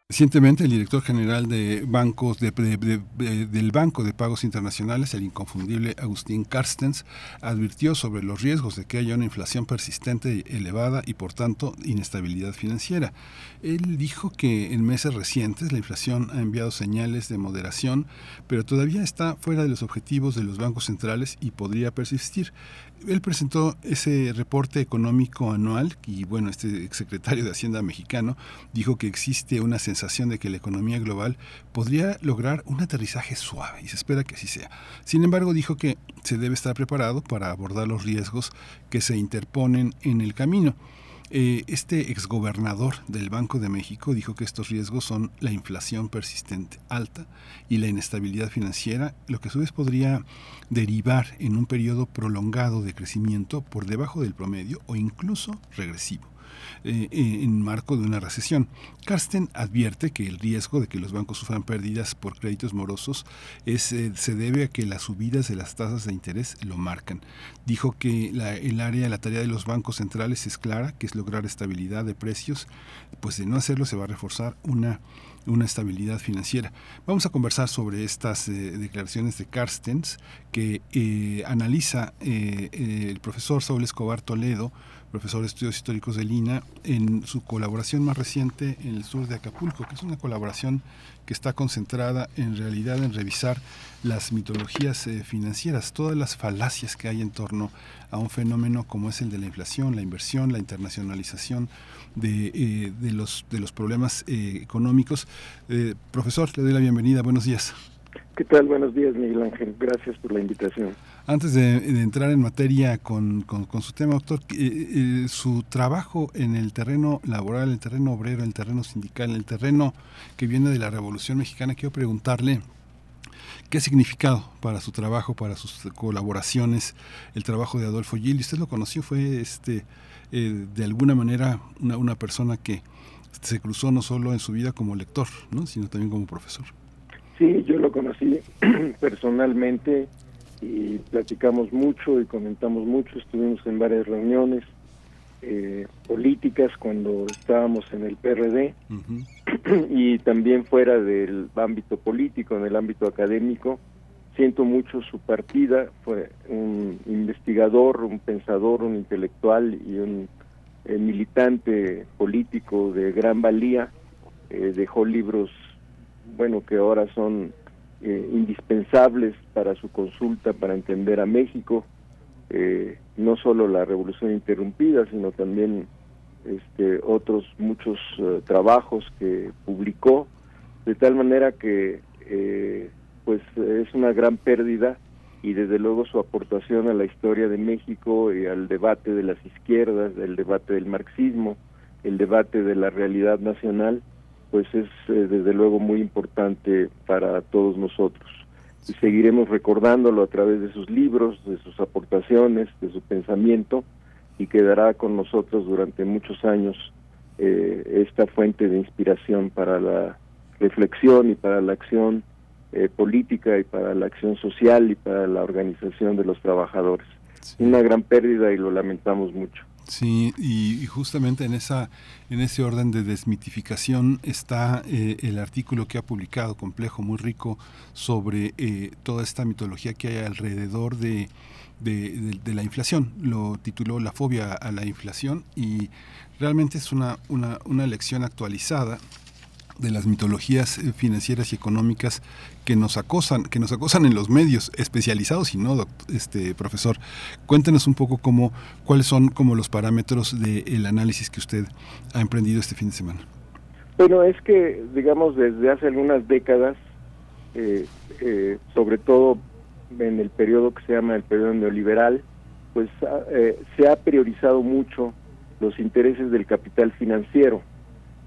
Recientemente 0.08 0.62
el 0.62 0.70
director 0.70 1.02
general 1.02 1.48
de 1.48 1.84
bancos 1.84 2.38
del 2.38 3.70
Banco 3.72 4.04
de 4.04 4.14
Pagos 4.14 4.44
Internacionales, 4.44 5.14
el 5.14 5.24
inconfundible 5.24 5.96
Agustín 5.98 6.44
Carstens, 6.44 7.04
advirtió 7.40 7.96
sobre 7.96 8.22
los 8.22 8.40
riesgos 8.40 8.76
de 8.76 8.84
que 8.84 8.98
haya 8.98 9.16
una 9.16 9.24
inflación 9.24 9.66
persistente 9.66 10.44
elevada 10.46 11.02
y 11.04 11.14
por 11.14 11.32
tanto 11.32 11.74
inestabilidad 11.82 12.52
financiera. 12.52 13.12
Él 13.64 13.98
dijo 13.98 14.30
que 14.30 14.72
en 14.72 14.86
meses 14.86 15.12
recientes 15.12 15.72
la 15.72 15.78
inflación 15.78 16.30
ha 16.32 16.40
enviado 16.40 16.70
señales 16.70 17.28
de 17.28 17.38
moderación, 17.38 18.06
pero 18.46 18.64
todavía 18.64 19.02
está 19.02 19.34
fuera 19.34 19.64
de 19.64 19.68
los 19.70 19.82
objetivos 19.82 20.36
de 20.36 20.44
los 20.44 20.56
bancos 20.56 20.84
centrales 20.84 21.36
y 21.40 21.50
podría 21.50 21.92
persistir 21.92 22.52
él 23.06 23.20
presentó 23.20 23.76
ese 23.82 24.32
reporte 24.34 24.80
económico 24.80 25.52
anual 25.52 25.96
y 26.06 26.24
bueno, 26.24 26.50
este 26.50 26.84
exsecretario 26.84 27.44
de 27.44 27.50
Hacienda 27.50 27.82
mexicano 27.82 28.36
dijo 28.72 28.96
que 28.96 29.06
existe 29.06 29.60
una 29.60 29.78
sensación 29.78 30.28
de 30.28 30.38
que 30.38 30.50
la 30.50 30.56
economía 30.56 30.98
global 30.98 31.36
podría 31.72 32.18
lograr 32.20 32.62
un 32.66 32.80
aterrizaje 32.80 33.36
suave 33.36 33.82
y 33.82 33.88
se 33.88 33.96
espera 33.96 34.24
que 34.24 34.34
así 34.34 34.46
sea. 34.46 34.70
Sin 35.04 35.24
embargo, 35.24 35.52
dijo 35.52 35.76
que 35.76 35.98
se 36.22 36.38
debe 36.38 36.54
estar 36.54 36.74
preparado 36.74 37.22
para 37.22 37.50
abordar 37.50 37.86
los 37.88 38.04
riesgos 38.04 38.52
que 38.90 39.00
se 39.00 39.16
interponen 39.16 39.94
en 40.02 40.20
el 40.20 40.34
camino. 40.34 40.74
Eh, 41.28 41.64
este 41.66 42.12
exgobernador 42.12 43.04
del 43.08 43.30
Banco 43.30 43.58
de 43.58 43.68
México 43.68 44.14
dijo 44.14 44.36
que 44.36 44.44
estos 44.44 44.68
riesgos 44.68 45.04
son 45.04 45.32
la 45.40 45.50
inflación 45.50 46.08
persistente 46.08 46.78
alta 46.88 47.26
y 47.68 47.78
la 47.78 47.88
inestabilidad 47.88 48.48
financiera, 48.48 49.14
lo 49.26 49.40
que 49.40 49.48
a 49.48 49.50
su 49.50 49.58
vez 49.58 49.72
podría 49.72 50.24
derivar 50.70 51.34
en 51.40 51.56
un 51.56 51.66
periodo 51.66 52.06
prolongado 52.06 52.82
de 52.82 52.94
crecimiento 52.94 53.60
por 53.60 53.86
debajo 53.86 54.22
del 54.22 54.34
promedio 54.34 54.80
o 54.86 54.94
incluso 54.94 55.60
regresivo. 55.76 56.35
Eh, 56.84 57.08
en 57.42 57.62
marco 57.62 57.96
de 57.96 58.04
una 58.04 58.20
recesión. 58.20 58.68
Karsten 59.04 59.48
advierte 59.54 60.10
que 60.12 60.26
el 60.26 60.38
riesgo 60.38 60.80
de 60.80 60.86
que 60.86 61.00
los 61.00 61.12
bancos 61.12 61.38
sufran 61.38 61.62
pérdidas 61.62 62.14
por 62.14 62.38
créditos 62.38 62.74
morosos 62.74 63.26
es, 63.64 63.92
eh, 63.92 64.12
se 64.14 64.34
debe 64.34 64.64
a 64.64 64.68
que 64.68 64.86
las 64.86 65.02
subidas 65.02 65.48
de 65.48 65.56
las 65.56 65.74
tasas 65.74 66.04
de 66.04 66.12
interés 66.12 66.56
lo 66.64 66.76
marcan. 66.76 67.22
Dijo 67.64 67.96
que 67.98 68.30
la, 68.32 68.54
el 68.54 68.80
área, 68.80 69.08
la 69.08 69.18
tarea 69.18 69.40
de 69.40 69.46
los 69.48 69.66
bancos 69.66 69.96
centrales 69.96 70.46
es 70.46 70.58
clara, 70.58 70.92
que 70.92 71.06
es 71.06 71.14
lograr 71.14 71.44
estabilidad 71.44 72.04
de 72.04 72.14
precios, 72.14 72.68
pues 73.20 73.36
de 73.36 73.46
no 73.46 73.56
hacerlo 73.56 73.84
se 73.84 73.96
va 73.96 74.04
a 74.04 74.08
reforzar 74.08 74.56
una 74.62 75.00
una 75.46 75.64
estabilidad 75.64 76.18
financiera. 76.18 76.72
Vamos 77.06 77.24
a 77.24 77.28
conversar 77.28 77.68
sobre 77.68 78.02
estas 78.02 78.48
eh, 78.48 78.52
declaraciones 78.52 79.38
de 79.38 79.46
Carstens 79.46 80.18
que 80.50 81.44
analiza 81.46 82.14
el 82.18 83.20
profesor 83.20 83.62
Saúl 83.62 83.84
Escobar 83.84 84.22
Toledo, 84.22 84.72
profesor 85.10 85.40
de 85.40 85.46
estudios 85.46 85.76
históricos 85.76 86.16
de 86.16 86.24
Lina, 86.24 86.62
en 86.84 87.26
su 87.26 87.42
colaboración 87.42 88.02
más 88.02 88.16
reciente 88.16 88.76
en 88.84 88.96
el 88.96 89.04
sur 89.04 89.26
de 89.26 89.36
Acapulco, 89.36 89.86
que 89.88 89.94
es 89.94 90.02
una 90.02 90.16
colaboración 90.16 90.82
que 91.24 91.32
está 91.32 91.52
concentrada 91.52 92.28
en 92.36 92.56
realidad 92.56 93.02
en 93.02 93.12
revisar 93.12 93.58
las 94.02 94.32
mitologías 94.32 95.06
eh, 95.06 95.24
financieras, 95.24 95.92
todas 95.92 96.16
las 96.16 96.36
falacias 96.36 96.96
que 96.96 97.08
hay 97.08 97.20
en 97.20 97.30
torno 97.30 97.70
a 98.10 98.18
un 98.18 98.30
fenómeno 98.30 98.84
como 98.84 99.08
es 99.08 99.20
el 99.22 99.30
de 99.30 99.38
la 99.38 99.46
inflación, 99.46 99.96
la 99.96 100.02
inversión, 100.02 100.52
la 100.52 100.58
internacionalización 100.58 101.68
de, 102.14 102.52
eh, 102.54 102.92
de 103.00 103.12
los, 103.12 103.44
de 103.50 103.58
los 103.58 103.72
problemas 103.72 104.24
eh, 104.28 104.60
económicos. 104.62 105.26
profesor, 106.12 106.48
le 106.56 106.62
doy 106.62 106.72
la 106.72 106.80
bienvenida. 106.80 107.22
Buenos 107.22 107.44
días. 107.44 107.74
¿Qué 108.36 108.44
tal? 108.44 108.66
Buenos 108.66 108.94
días, 108.94 109.14
Miguel 109.14 109.42
Ángel. 109.42 109.74
Gracias 109.78 110.16
por 110.18 110.32
la 110.32 110.40
invitación. 110.40 110.90
Antes 111.28 111.54
de, 111.54 111.78
entrar 112.00 112.30
en 112.30 112.40
materia 112.40 112.98
con, 112.98 113.44
su 113.80 113.92
tema, 113.92 114.14
doctor, 114.14 114.38
eh, 114.50 115.24
eh, 115.24 115.28
su 115.28 115.64
trabajo 115.68 116.30
en 116.34 116.54
el 116.54 116.72
terreno 116.72 117.20
laboral, 117.24 117.72
el 117.72 117.80
terreno 117.80 118.12
obrero, 118.12 118.44
el 118.44 118.54
terreno 118.54 118.84
sindical, 118.84 119.34
el 119.34 119.44
terreno 119.44 119.92
que 120.36 120.46
viene 120.46 120.70
de 120.70 120.78
la 120.78 120.88
Revolución 120.88 121.38
Mexicana, 121.38 121.74
quiero 121.74 121.90
preguntarle 121.90 122.60
qué 123.70 123.80
significado 123.80 124.48
para 124.60 124.80
su 124.80 124.92
trabajo, 124.92 125.34
para 125.34 125.56
sus 125.56 125.82
colaboraciones, 125.96 126.94
el 127.34 127.42
trabajo 127.42 127.80
de 127.80 127.86
Adolfo 127.86 128.16
Gil. 128.16 128.38
Usted 128.38 128.58
lo 128.58 128.68
conoció, 128.68 129.02
fue 129.02 129.40
este 129.40 129.84
eh, 130.30 130.66
de 130.76 130.84
alguna 130.84 131.16
manera 131.16 131.58
una, 131.80 131.96
una 131.96 132.14
persona 132.14 132.56
que 132.56 132.82
se 133.40 133.58
cruzó 133.58 133.90
no 133.90 134.00
solo 134.00 134.32
en 134.32 134.38
su 134.38 134.52
vida 134.52 134.70
como 134.70 134.94
lector, 134.94 135.26
¿no? 135.50 135.66
sino 135.66 135.88
también 135.88 136.10
como 136.10 136.26
profesor. 136.26 136.66
Sí, 137.36 137.64
yo 137.66 137.78
lo 137.78 137.90
conocí 137.90 138.38
personalmente 139.00 140.08
y 140.60 140.98
platicamos 140.98 141.72
mucho 141.72 142.20
y 142.20 142.24
comentamos 142.24 142.86
mucho, 142.86 143.18
estuvimos 143.18 143.64
en 143.66 143.78
varias 143.78 144.06
reuniones 144.06 144.64
eh, 145.42 145.86
políticas 146.06 146.72
cuando 146.78 147.26
estábamos 147.26 147.84
en 147.92 148.04
el 148.04 148.16
PRD 148.16 148.74
y 149.90 150.18
también 150.18 150.64
fuera 150.64 150.98
del 150.98 151.50
ámbito 151.56 151.98
político, 151.98 152.56
en 152.56 152.66
el 152.66 152.74
ámbito 152.74 153.06
académico. 153.06 153.78
Siento 154.34 154.64
mucho 154.64 155.02
su 155.02 155.18
partida, 155.18 155.86
fue 156.04 156.30
un 156.48 156.98
investigador, 157.06 158.02
un 158.02 158.18
pensador, 158.18 158.82
un 158.82 158.96
intelectual 158.96 159.78
y 159.86 159.98
un 159.98 160.28
eh, 160.84 160.98
militante 160.98 162.06
político 162.18 162.92
de 162.92 163.12
gran 163.12 163.40
valía. 163.40 163.90
Eh, 164.50 164.72
dejó 164.74 165.04
libros, 165.04 165.50
bueno, 166.36 166.62
que 166.64 166.76
ahora 166.76 167.06
son 167.14 167.52
eh, 168.02 168.28
indispensables 168.32 169.34
para 169.54 169.74
su 169.74 169.88
consulta 169.90 170.52
para 170.52 170.74
entender 170.74 171.18
a 171.18 171.26
México, 171.26 171.84
eh, 172.50 172.98
no 173.16 173.36
solo 173.36 173.68
la 173.68 173.84
revolución 173.84 174.32
interrumpida, 174.32 175.06
sino 175.10 175.32
también 175.32 175.86
este, 176.44 177.00
otros 177.02 177.44
muchos 177.58 177.98
eh, 178.18 178.42
trabajos 178.44 179.04
que 179.18 179.50
publicó 179.64 180.28
de 180.84 180.94
tal 180.94 181.14
manera 181.14 181.52
que 181.52 182.00
pues 183.24 183.40
es 183.56 183.92
una 183.94 184.12
gran 184.12 184.36
pérdida 184.36 184.98
y 185.42 185.52
desde 185.52 185.78
luego 185.78 186.04
su 186.06 186.18
aportación 186.18 186.88
a 186.88 186.94
la 186.94 187.04
historia 187.04 187.48
de 187.48 187.56
México 187.56 188.32
y 188.34 188.46
al 188.46 188.68
debate 188.68 189.12
de 189.14 189.22
las 189.22 189.38
izquierdas, 189.46 190.12
el 190.18 190.36
debate 190.36 190.74
del 190.74 190.86
marxismo, 190.86 191.56
el 192.04 192.18
debate 192.18 192.62
de 192.62 192.74
la 192.74 192.90
realidad 192.90 193.38
nacional, 193.38 194.02
pues 194.56 194.74
es 194.74 194.88
desde 195.06 195.52
luego 195.52 195.78
muy 195.78 196.00
importante 196.00 196.88
para 197.06 197.42
todos 197.42 197.76
nosotros. 197.76 198.30
Y 198.88 198.94
seguiremos 198.94 199.50
recordándolo 199.50 200.22
a 200.22 200.28
través 200.28 200.62
de 200.62 200.72
sus 200.72 200.88
libros, 200.88 201.38
de 201.44 201.58
sus 201.58 201.78
aportaciones, 201.78 202.66
de 202.80 202.90
su 202.90 203.02
pensamiento, 203.02 203.84
y 204.38 204.46
quedará 204.46 204.94
con 204.94 205.14
nosotros 205.14 205.66
durante 205.66 206.06
muchos 206.06 206.42
años 206.42 206.74
eh, 207.36 208.06
esta 208.08 208.26
fuente 208.26 208.66
de 208.66 208.78
inspiración 208.78 209.50
para 209.50 209.78
la 209.78 210.16
reflexión 210.58 211.28
y 211.28 211.34
para 211.34 211.60
la 211.60 211.74
acción 211.74 212.22
eh, 212.72 212.88
política 212.88 213.58
y 213.58 213.64
para 213.64 213.94
la 213.94 214.06
acción 214.06 214.36
social 214.36 214.90
y 214.90 214.94
para 214.94 215.26
la 215.26 215.42
organización 215.42 216.16
de 216.16 216.24
los 216.24 216.40
trabajadores. 216.40 217.06
Una 217.58 217.82
gran 217.82 218.00
pérdida 218.00 218.50
y 218.52 218.56
lo 218.56 218.70
lamentamos 218.70 219.34
mucho. 219.34 219.62
Sí, 219.88 220.34
y, 220.36 220.84
justamente 220.86 221.44
en 221.44 221.54
esa 221.54 221.90
en 222.28 222.40
ese 222.40 222.64
orden 222.64 222.90
de 222.90 223.04
desmitificación 223.04 224.18
está 224.24 224.82
eh, 224.86 225.16
el 225.20 225.38
artículo 225.38 225.86
que 225.86 225.98
ha 225.98 226.02
publicado 226.02 226.56
complejo 226.56 227.02
muy 227.02 227.18
rico 227.18 227.56
sobre 227.92 228.52
toda 229.04 229.22
esta 229.22 229.44
mitología 229.44 229.94
que 229.94 230.08
hay 230.08 230.24
alrededor 230.24 230.96
de 230.96 231.28
de, 231.80 232.54
la 232.54 232.62
inflación. 232.62 233.12
Lo 233.20 233.58
tituló 233.62 234.00
La 234.00 234.12
fobia 234.12 234.52
a 234.52 234.72
la 234.72 234.84
inflación 234.84 235.44
y 235.54 235.90
realmente 236.38 236.78
es 236.78 236.92
una, 236.92 237.18
una, 237.28 237.58
una 237.64 237.86
lección 237.86 238.24
actualizada 238.24 238.98
de 239.78 239.90
las 239.90 240.06
mitologías 240.06 240.78
eh, 240.78 240.92
financieras 240.94 241.52
y 241.52 241.56
económicas 241.56 242.22
que 242.66 242.76
nos 242.76 242.98
acosan, 242.98 243.44
que 243.44 243.58
nos 243.58 243.72
acosan 243.72 244.04
en 244.04 244.14
los 244.14 244.28
medios 244.28 244.70
especializados 244.76 245.54
y 245.54 245.58
no, 245.58 245.86
este 246.12 246.54
profesor. 246.54 246.96
Cuéntenos 247.46 247.86
un 247.86 247.94
poco 247.94 248.18
cómo, 248.18 248.52
cuáles 248.84 249.06
son 249.06 249.28
como 249.28 249.54
los 249.54 249.70
parámetros 249.70 250.38
del 250.38 250.84
análisis 250.84 251.30
que 251.30 251.40
usted 251.40 251.64
ha 252.12 252.20
emprendido 252.20 252.60
este 252.60 252.74
fin 252.74 252.88
de 252.88 252.94
semana. 252.94 253.20
Bueno, 253.96 254.22
es 254.24 254.38
que, 254.42 254.84
digamos, 254.94 255.36
desde 255.36 255.70
hace 255.70 255.86
algunas 255.86 256.26
décadas, 256.28 256.76
eh, 257.54 257.86
eh, 258.20 258.58
sobre 258.74 258.98
todo 258.98 259.38
en 259.98 260.18
el 260.18 260.28
periodo 260.28 260.74
que 260.74 260.84
se 260.84 260.92
llama 260.92 261.14
el 261.14 261.22
periodo 261.22 261.54
neoliberal, 261.54 262.22
pues 262.74 262.90
ah, 263.02 263.20
eh, 263.30 263.58
se 263.76 263.88
ha 263.88 263.96
priorizado 263.96 264.60
mucho 264.60 265.14
los 265.60 265.78
intereses 265.78 266.30
del 266.30 266.44
capital 266.44 266.92
financiero 266.92 267.62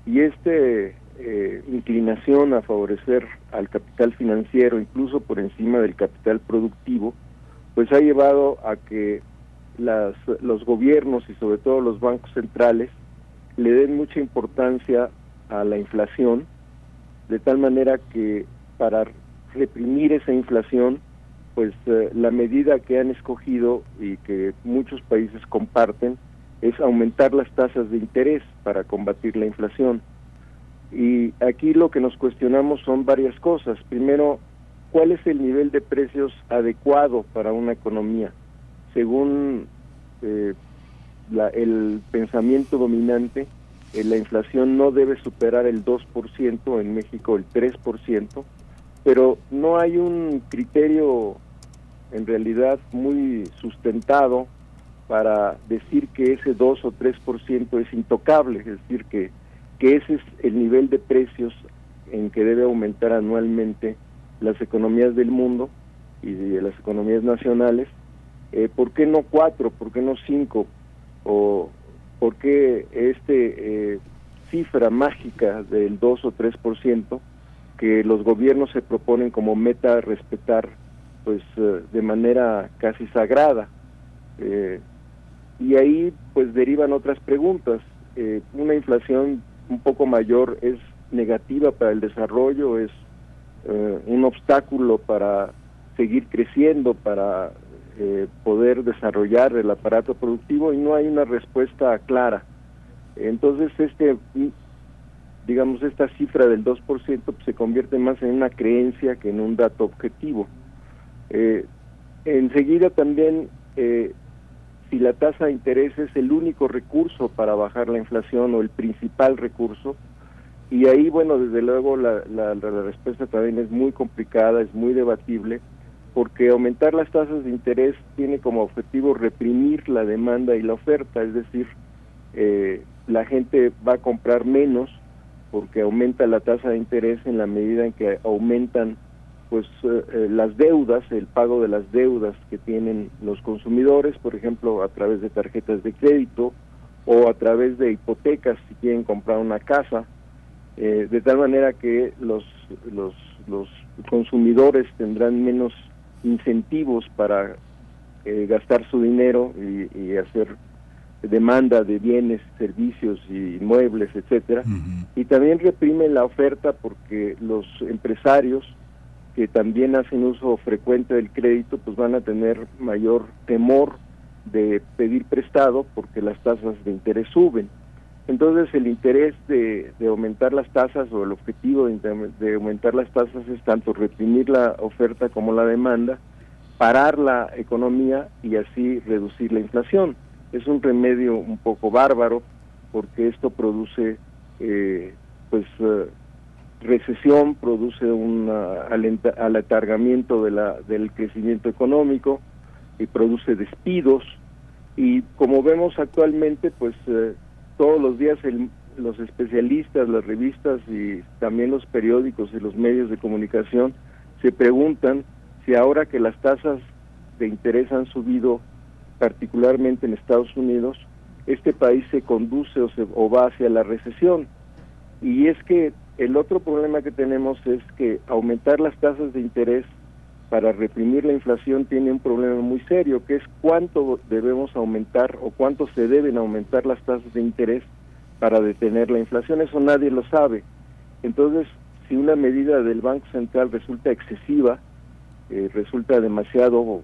y 0.05 0.21
este 0.21 0.95
eh, 1.19 1.63
inclinación 1.67 2.53
a 2.53 2.61
favorecer 2.61 3.27
al 3.51 3.69
capital 3.69 4.13
financiero 4.13 4.79
incluso 4.79 5.19
por 5.19 5.39
encima 5.39 5.79
del 5.79 5.95
capital 5.95 6.39
productivo 6.39 7.13
pues 7.75 7.91
ha 7.91 7.99
llevado 7.99 8.57
a 8.65 8.75
que 8.75 9.21
las, 9.77 10.15
los 10.41 10.65
gobiernos 10.65 11.23
y 11.29 11.35
sobre 11.35 11.57
todo 11.57 11.81
los 11.81 11.99
bancos 11.99 12.31
centrales 12.33 12.89
le 13.57 13.71
den 13.71 13.97
mucha 13.97 14.19
importancia 14.19 15.09
a 15.49 15.63
la 15.63 15.77
inflación 15.77 16.47
de 17.27 17.39
tal 17.39 17.57
manera 17.57 17.97
que 17.97 18.45
para 18.77 19.05
reprimir 19.53 20.13
esa 20.13 20.33
inflación 20.33 20.99
pues 21.55 21.73
eh, 21.87 22.09
la 22.13 22.31
medida 22.31 22.79
que 22.79 22.99
han 22.99 23.11
escogido 23.11 23.83
y 23.99 24.15
que 24.17 24.53
muchos 24.63 25.01
países 25.01 25.45
comparten 25.47 26.17
es 26.61 26.79
aumentar 26.79 27.33
las 27.33 27.49
tasas 27.51 27.89
de 27.91 27.97
interés 27.97 28.43
para 28.63 28.83
combatir 28.83 29.35
la 29.35 29.45
inflación. 29.45 30.01
Y 30.91 31.33
aquí 31.39 31.73
lo 31.73 31.91
que 31.91 31.99
nos 31.99 32.17
cuestionamos 32.17 32.81
son 32.81 33.05
varias 33.05 33.39
cosas. 33.39 33.77
Primero, 33.89 34.39
¿cuál 34.91 35.11
es 35.11 35.25
el 35.27 35.41
nivel 35.41 35.71
de 35.71 35.81
precios 35.81 36.33
adecuado 36.49 37.25
para 37.33 37.53
una 37.53 37.73
economía? 37.73 38.33
Según 38.93 39.67
eh, 40.21 40.53
el 41.53 42.01
pensamiento 42.11 42.77
dominante, 42.77 43.47
eh, 43.93 44.03
la 44.03 44.17
inflación 44.17 44.77
no 44.77 44.91
debe 44.91 45.19
superar 45.21 45.65
el 45.65 45.85
2%, 45.85 46.81
en 46.81 46.93
México 46.93 47.35
el 47.35 47.47
3%, 47.49 48.43
pero 49.03 49.37
no 49.51 49.79
hay 49.79 49.97
un 49.97 50.41
criterio 50.49 51.37
en 52.11 52.25
realidad 52.25 52.79
muy 52.91 53.45
sustentado 53.61 54.47
para 55.07 55.57
decir 55.67 56.07
que 56.09 56.33
ese 56.33 56.53
2 56.53 56.85
o 56.85 56.91
3% 56.91 57.79
es 57.79 57.93
intocable, 57.93 58.59
es 58.59 58.65
decir, 58.65 59.05
que, 59.05 59.31
que 59.79 59.95
ese 59.95 60.15
es 60.15 60.21
el 60.43 60.59
nivel 60.59 60.89
de 60.89 60.99
precios 60.99 61.53
en 62.11 62.29
que 62.29 62.43
debe 62.43 62.63
aumentar 62.63 63.13
anualmente 63.13 63.95
las 64.41 64.59
economías 64.61 65.15
del 65.15 65.31
mundo 65.31 65.69
y 66.21 66.33
de 66.33 66.61
las 66.61 66.77
economías 66.79 67.23
nacionales. 67.23 67.87
Eh, 68.51 68.69
¿Por 68.73 68.91
qué 68.91 69.05
no 69.05 69.23
4? 69.23 69.71
¿Por 69.71 69.91
qué 69.91 70.01
no 70.01 70.15
5? 70.27 70.65
¿O 71.23 71.69
por 72.19 72.35
qué 72.35 72.85
este 72.91 73.93
eh, 73.93 73.99
cifra 74.51 74.89
mágica 74.89 75.63
del 75.63 75.99
2 75.99 76.25
o 76.25 76.31
3% 76.31 77.19
que 77.77 78.03
los 78.03 78.23
gobiernos 78.23 78.71
se 78.71 78.81
proponen 78.81 79.31
como 79.31 79.55
meta 79.55 80.01
respetar 80.01 80.69
pues 81.23 81.41
eh, 81.55 81.81
de 81.93 82.01
manera 82.01 82.69
casi 82.77 83.07
sagrada. 83.07 83.69
Eh, 84.37 84.81
y 85.59 85.75
ahí 85.75 86.13
pues 86.33 86.53
derivan 86.53 86.93
otras 86.93 87.19
preguntas. 87.19 87.81
Una 88.53 88.75
inflación 88.75 89.41
un 89.69 89.79
poco 89.79 90.05
mayor 90.05 90.57
es 90.61 90.77
negativa 91.11 91.71
para 91.71 91.91
el 91.91 91.99
desarrollo, 91.99 92.79
es 92.79 92.91
un 94.05 94.23
obstáculo 94.23 94.97
para 94.99 95.51
seguir 95.97 96.27
creciendo, 96.29 96.93
para 96.93 97.51
poder 98.43 98.83
desarrollar 98.83 99.55
el 99.55 99.69
aparato 99.69 100.13
productivo 100.13 100.73
y 100.73 100.77
no 100.77 100.95
hay 100.95 101.07
una 101.07 101.25
respuesta 101.25 101.99
clara. 101.99 102.43
Entonces, 103.15 103.71
este 103.77 104.17
digamos, 105.49 105.81
esta 105.81 106.07
cifra 106.09 106.45
del 106.45 106.63
2% 106.63 107.21
pues, 107.25 107.37
se 107.43 107.55
convierte 107.55 107.97
más 107.97 108.21
en 108.21 108.35
una 108.35 108.51
creencia 108.51 109.15
que 109.15 109.31
en 109.31 109.39
un 109.39 109.55
dato 109.55 109.85
objetivo. 109.85 110.47
Eh, 111.31 111.65
enseguida 112.23 112.91
también, 112.91 113.49
eh, 113.75 114.13
si 114.89 114.99
la 114.99 115.13
tasa 115.13 115.45
de 115.45 115.51
interés 115.51 115.97
es 115.97 116.15
el 116.15 116.31
único 116.31 116.67
recurso 116.67 117.29
para 117.29 117.55
bajar 117.55 117.89
la 117.89 117.99
inflación 117.99 118.55
o 118.55 118.61
el 118.61 118.69
principal 118.69 119.37
recurso, 119.37 119.95
y 120.71 120.87
ahí, 120.87 121.09
bueno, 121.09 121.39
desde 121.39 121.61
luego 121.61 121.97
la, 121.97 122.23
la, 122.29 122.53
la 122.53 122.81
respuesta 122.83 123.25
también 123.25 123.57
es 123.57 123.71
muy 123.71 123.91
complicada, 123.91 124.61
es 124.61 124.73
muy 124.73 124.93
debatible, 124.93 125.61
porque 126.13 126.49
aumentar 126.49 126.93
las 126.93 127.09
tasas 127.11 127.43
de 127.43 127.49
interés 127.49 127.95
tiene 128.15 128.39
como 128.39 128.63
objetivo 128.63 129.13
reprimir 129.13 129.87
la 129.89 130.05
demanda 130.05 130.55
y 130.55 130.61
la 130.61 130.73
oferta, 130.73 131.23
es 131.23 131.33
decir, 131.33 131.67
eh, 132.33 132.83
la 133.07 133.25
gente 133.25 133.71
va 133.87 133.93
a 133.93 133.97
comprar 133.97 134.45
menos 134.45 134.89
porque 135.51 135.81
aumenta 135.81 136.27
la 136.27 136.39
tasa 136.39 136.69
de 136.69 136.77
interés 136.77 137.19
en 137.25 137.37
la 137.37 137.47
medida 137.47 137.85
en 137.85 137.93
que 137.93 138.19
aumentan 138.23 138.97
pues 139.49 139.65
eh, 139.83 140.03
eh, 140.13 140.27
las 140.29 140.55
deudas, 140.57 141.03
el 141.11 141.25
pago 141.25 141.61
de 141.61 141.67
las 141.67 141.91
deudas 141.91 142.35
que 142.49 142.57
tienen 142.59 143.09
los 143.21 143.41
consumidores, 143.41 144.15
por 144.19 144.35
ejemplo, 144.35 144.83
a 144.83 144.89
través 144.89 145.21
de 145.21 145.29
tarjetas 145.29 145.81
de 145.81 145.91
crédito 145.93 146.53
o 147.05 147.27
a 147.27 147.33
través 147.33 147.77
de 147.79 147.91
hipotecas 147.93 148.57
si 148.67 148.75
quieren 148.75 149.03
comprar 149.03 149.39
una 149.39 149.59
casa, 149.59 150.05
eh, 150.77 151.07
de 151.09 151.21
tal 151.21 151.39
manera 151.39 151.73
que 151.73 152.13
los, 152.21 152.45
los, 152.91 153.15
los 153.47 153.67
consumidores 154.07 154.85
tendrán 154.97 155.43
menos 155.43 155.73
incentivos 156.23 157.05
para 157.15 157.55
gastar 158.25 158.87
su 158.91 159.01
dinero 159.01 159.53
y, 159.57 160.15
hacer 160.17 160.55
demanda 161.23 161.83
de 161.83 161.97
bienes, 161.97 162.41
servicios 162.59 163.19
y 163.27 163.57
muebles, 163.59 164.09
etcétera, 164.13 164.63
y 165.15 165.25
también 165.25 165.57
reprime 165.57 166.07
la 166.09 166.25
oferta 166.25 166.73
porque 166.73 167.35
los 167.41 167.65
empresarios 167.81 168.63
que 169.39 169.47
también 169.47 169.95
hacen 169.95 170.25
uso 170.25 170.57
frecuente 170.57 171.13
del 171.13 171.29
crédito, 171.31 171.77
pues 171.77 171.95
van 171.95 172.13
a 172.13 172.19
tener 172.19 172.67
mayor 172.77 173.27
temor 173.45 173.93
de 174.43 174.81
pedir 174.97 175.23
prestado 175.23 175.85
porque 175.95 176.21
las 176.21 176.37
tasas 176.43 176.75
de 176.83 176.91
interés 176.91 177.25
suben. 177.29 177.69
Entonces 178.27 178.67
el 178.73 178.85
interés 178.85 179.33
de, 179.47 179.93
aumentar 180.05 180.51
las 180.51 180.67
tasas 180.71 181.09
o 181.13 181.23
el 181.23 181.31
objetivo 181.31 181.87
de, 181.87 182.53
aumentar 182.53 182.93
las 182.93 183.09
tasas 183.11 183.47
es 183.47 183.63
tanto 183.63 183.93
reprimir 183.93 184.49
la 184.49 184.75
oferta 184.79 185.29
como 185.29 185.53
la 185.53 185.63
demanda, 185.63 186.19
parar 186.77 187.17
la 187.17 187.49
economía 187.55 188.27
y 188.43 188.57
así 188.57 188.99
reducir 188.99 189.53
la 189.53 189.61
inflación. 189.61 190.17
Es 190.51 190.67
un 190.67 190.81
remedio 190.81 191.37
un 191.37 191.59
poco 191.59 191.91
bárbaro 191.91 192.43
porque 192.91 193.29
esto 193.29 193.51
produce 193.51 194.17
eh, 194.59 195.13
pues 195.49 195.65
eh, 195.79 196.09
recesión 196.81 197.55
produce 197.55 198.05
un 198.05 198.49
aletargamiento 199.37 200.43
de 200.43 200.51
la, 200.51 200.79
del 200.87 201.11
crecimiento 201.11 201.69
económico 201.69 202.39
y 202.97 203.05
produce 203.05 203.55
despidos 203.55 204.23
y 204.95 205.21
como 205.35 205.61
vemos 205.61 205.97
actualmente 205.99 206.71
pues 206.71 206.95
eh, 207.07 207.33
todos 207.77 208.01
los 208.01 208.17
días 208.17 208.37
el 208.43 208.69
los 208.99 209.19
especialistas, 209.19 210.07
las 210.09 210.25
revistas 210.25 210.81
y 210.87 211.21
también 211.39 211.71
los 211.71 211.85
periódicos 211.85 212.49
y 212.53 212.59
los 212.59 212.75
medios 212.75 213.09
de 213.09 213.17
comunicación 213.17 213.93
se 214.41 214.51
preguntan 214.51 215.23
si 215.65 215.75
ahora 215.75 216.05
que 216.05 216.19
las 216.19 216.39
tasas 216.41 216.79
de 217.39 217.47
interés 217.47 217.91
han 217.91 218.05
subido 218.07 218.61
particularmente 219.17 220.05
en 220.05 220.13
Estados 220.13 220.55
Unidos, 220.55 220.97
este 221.47 221.73
país 221.73 222.05
se 222.11 222.21
conduce 222.21 222.79
o, 222.79 222.89
se, 222.89 223.05
o 223.13 223.29
va 223.29 223.47
hacia 223.47 223.69
la 223.69 223.83
recesión. 223.83 224.47
Y 225.21 225.47
es 225.47 225.61
que 225.63 225.91
el 226.19 226.35
otro 226.35 226.59
problema 226.59 227.01
que 227.01 227.11
tenemos 227.11 227.57
es 227.65 227.81
que 227.97 228.19
aumentar 228.27 228.81
las 228.81 228.93
tasas 228.97 229.31
de 229.31 229.39
interés 229.39 229.85
para 230.49 230.73
reprimir 230.73 231.23
la 231.23 231.31
inflación 231.31 231.85
tiene 231.85 232.11
un 232.11 232.19
problema 232.19 232.59
muy 232.61 232.81
serio, 232.81 233.25
que 233.25 233.35
es 233.35 233.43
cuánto 233.61 234.19
debemos 234.29 234.75
aumentar 234.75 235.37
o 235.41 235.51
cuánto 235.51 235.87
se 235.95 236.09
deben 236.09 236.37
aumentar 236.37 236.85
las 236.85 237.01
tasas 237.03 237.33
de 237.33 237.39
interés 237.39 237.83
para 238.39 238.59
detener 238.59 239.09
la 239.09 239.19
inflación. 239.19 239.61
Eso 239.61 239.79
nadie 239.79 240.11
lo 240.11 240.23
sabe. 240.25 240.63
Entonces, 241.23 241.67
si 242.09 242.17
una 242.17 242.35
medida 242.35 242.83
del 242.83 242.99
Banco 242.99 243.25
Central 243.31 243.71
resulta 243.71 244.11
excesiva, 244.11 244.79
eh, 245.49 245.69
resulta 245.73 246.19
demasiado 246.19 247.01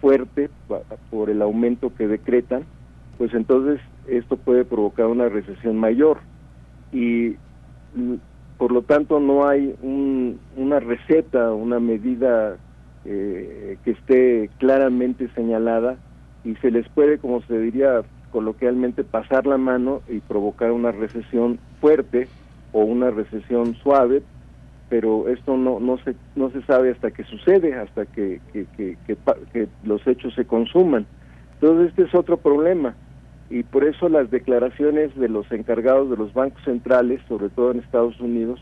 fuerte 0.00 0.48
por 1.10 1.28
el 1.28 1.42
aumento 1.42 1.94
que 1.94 2.08
decretan, 2.08 2.64
pues 3.18 3.34
entonces 3.34 3.80
esto 4.06 4.38
puede 4.38 4.64
provocar 4.64 5.06
una 5.06 5.28
recesión 5.28 5.76
mayor. 5.76 6.20
Y 6.90 7.36
por 8.58 8.72
lo 8.72 8.82
tanto 8.82 9.20
no 9.20 9.46
hay 9.48 9.74
una 9.82 10.80
receta, 10.80 11.52
una 11.52 11.78
medida 11.78 12.56
eh, 13.04 13.76
que 13.84 13.90
esté 13.90 14.50
claramente 14.58 15.28
señalada 15.34 15.96
y 16.44 16.54
se 16.56 16.70
les 16.70 16.88
puede, 16.88 17.18
como 17.18 17.42
se 17.42 17.58
diría 17.58 18.02
coloquialmente, 18.30 19.04
pasar 19.04 19.46
la 19.46 19.58
mano 19.58 20.02
y 20.08 20.20
provocar 20.20 20.72
una 20.72 20.92
recesión 20.92 21.58
fuerte 21.80 22.28
o 22.72 22.80
una 22.80 23.10
recesión 23.10 23.74
suave, 23.76 24.22
pero 24.88 25.28
esto 25.28 25.56
no, 25.56 25.80
no, 25.80 25.98
se, 25.98 26.14
no 26.34 26.50
se 26.50 26.62
sabe 26.62 26.90
hasta 26.90 27.10
que 27.10 27.24
sucede, 27.24 27.74
hasta 27.74 28.06
que, 28.06 28.40
que, 28.52 28.66
que 29.06 29.68
los 29.84 30.06
hechos 30.06 30.34
se 30.34 30.44
consuman. 30.46 31.06
Entonces 31.54 31.90
este 31.90 32.04
es 32.04 32.14
otro 32.14 32.36
problema 32.36 32.94
y 33.48 33.62
por 33.62 33.84
eso 33.84 34.08
las 34.08 34.30
declaraciones 34.30 35.14
de 35.16 35.28
los 35.28 35.50
encargados 35.52 36.10
de 36.10 36.16
los 36.16 36.32
bancos 36.34 36.62
centrales, 36.64 37.20
sobre 37.28 37.48
todo 37.48 37.70
en 37.70 37.78
Estados 37.78 38.18
Unidos, 38.20 38.60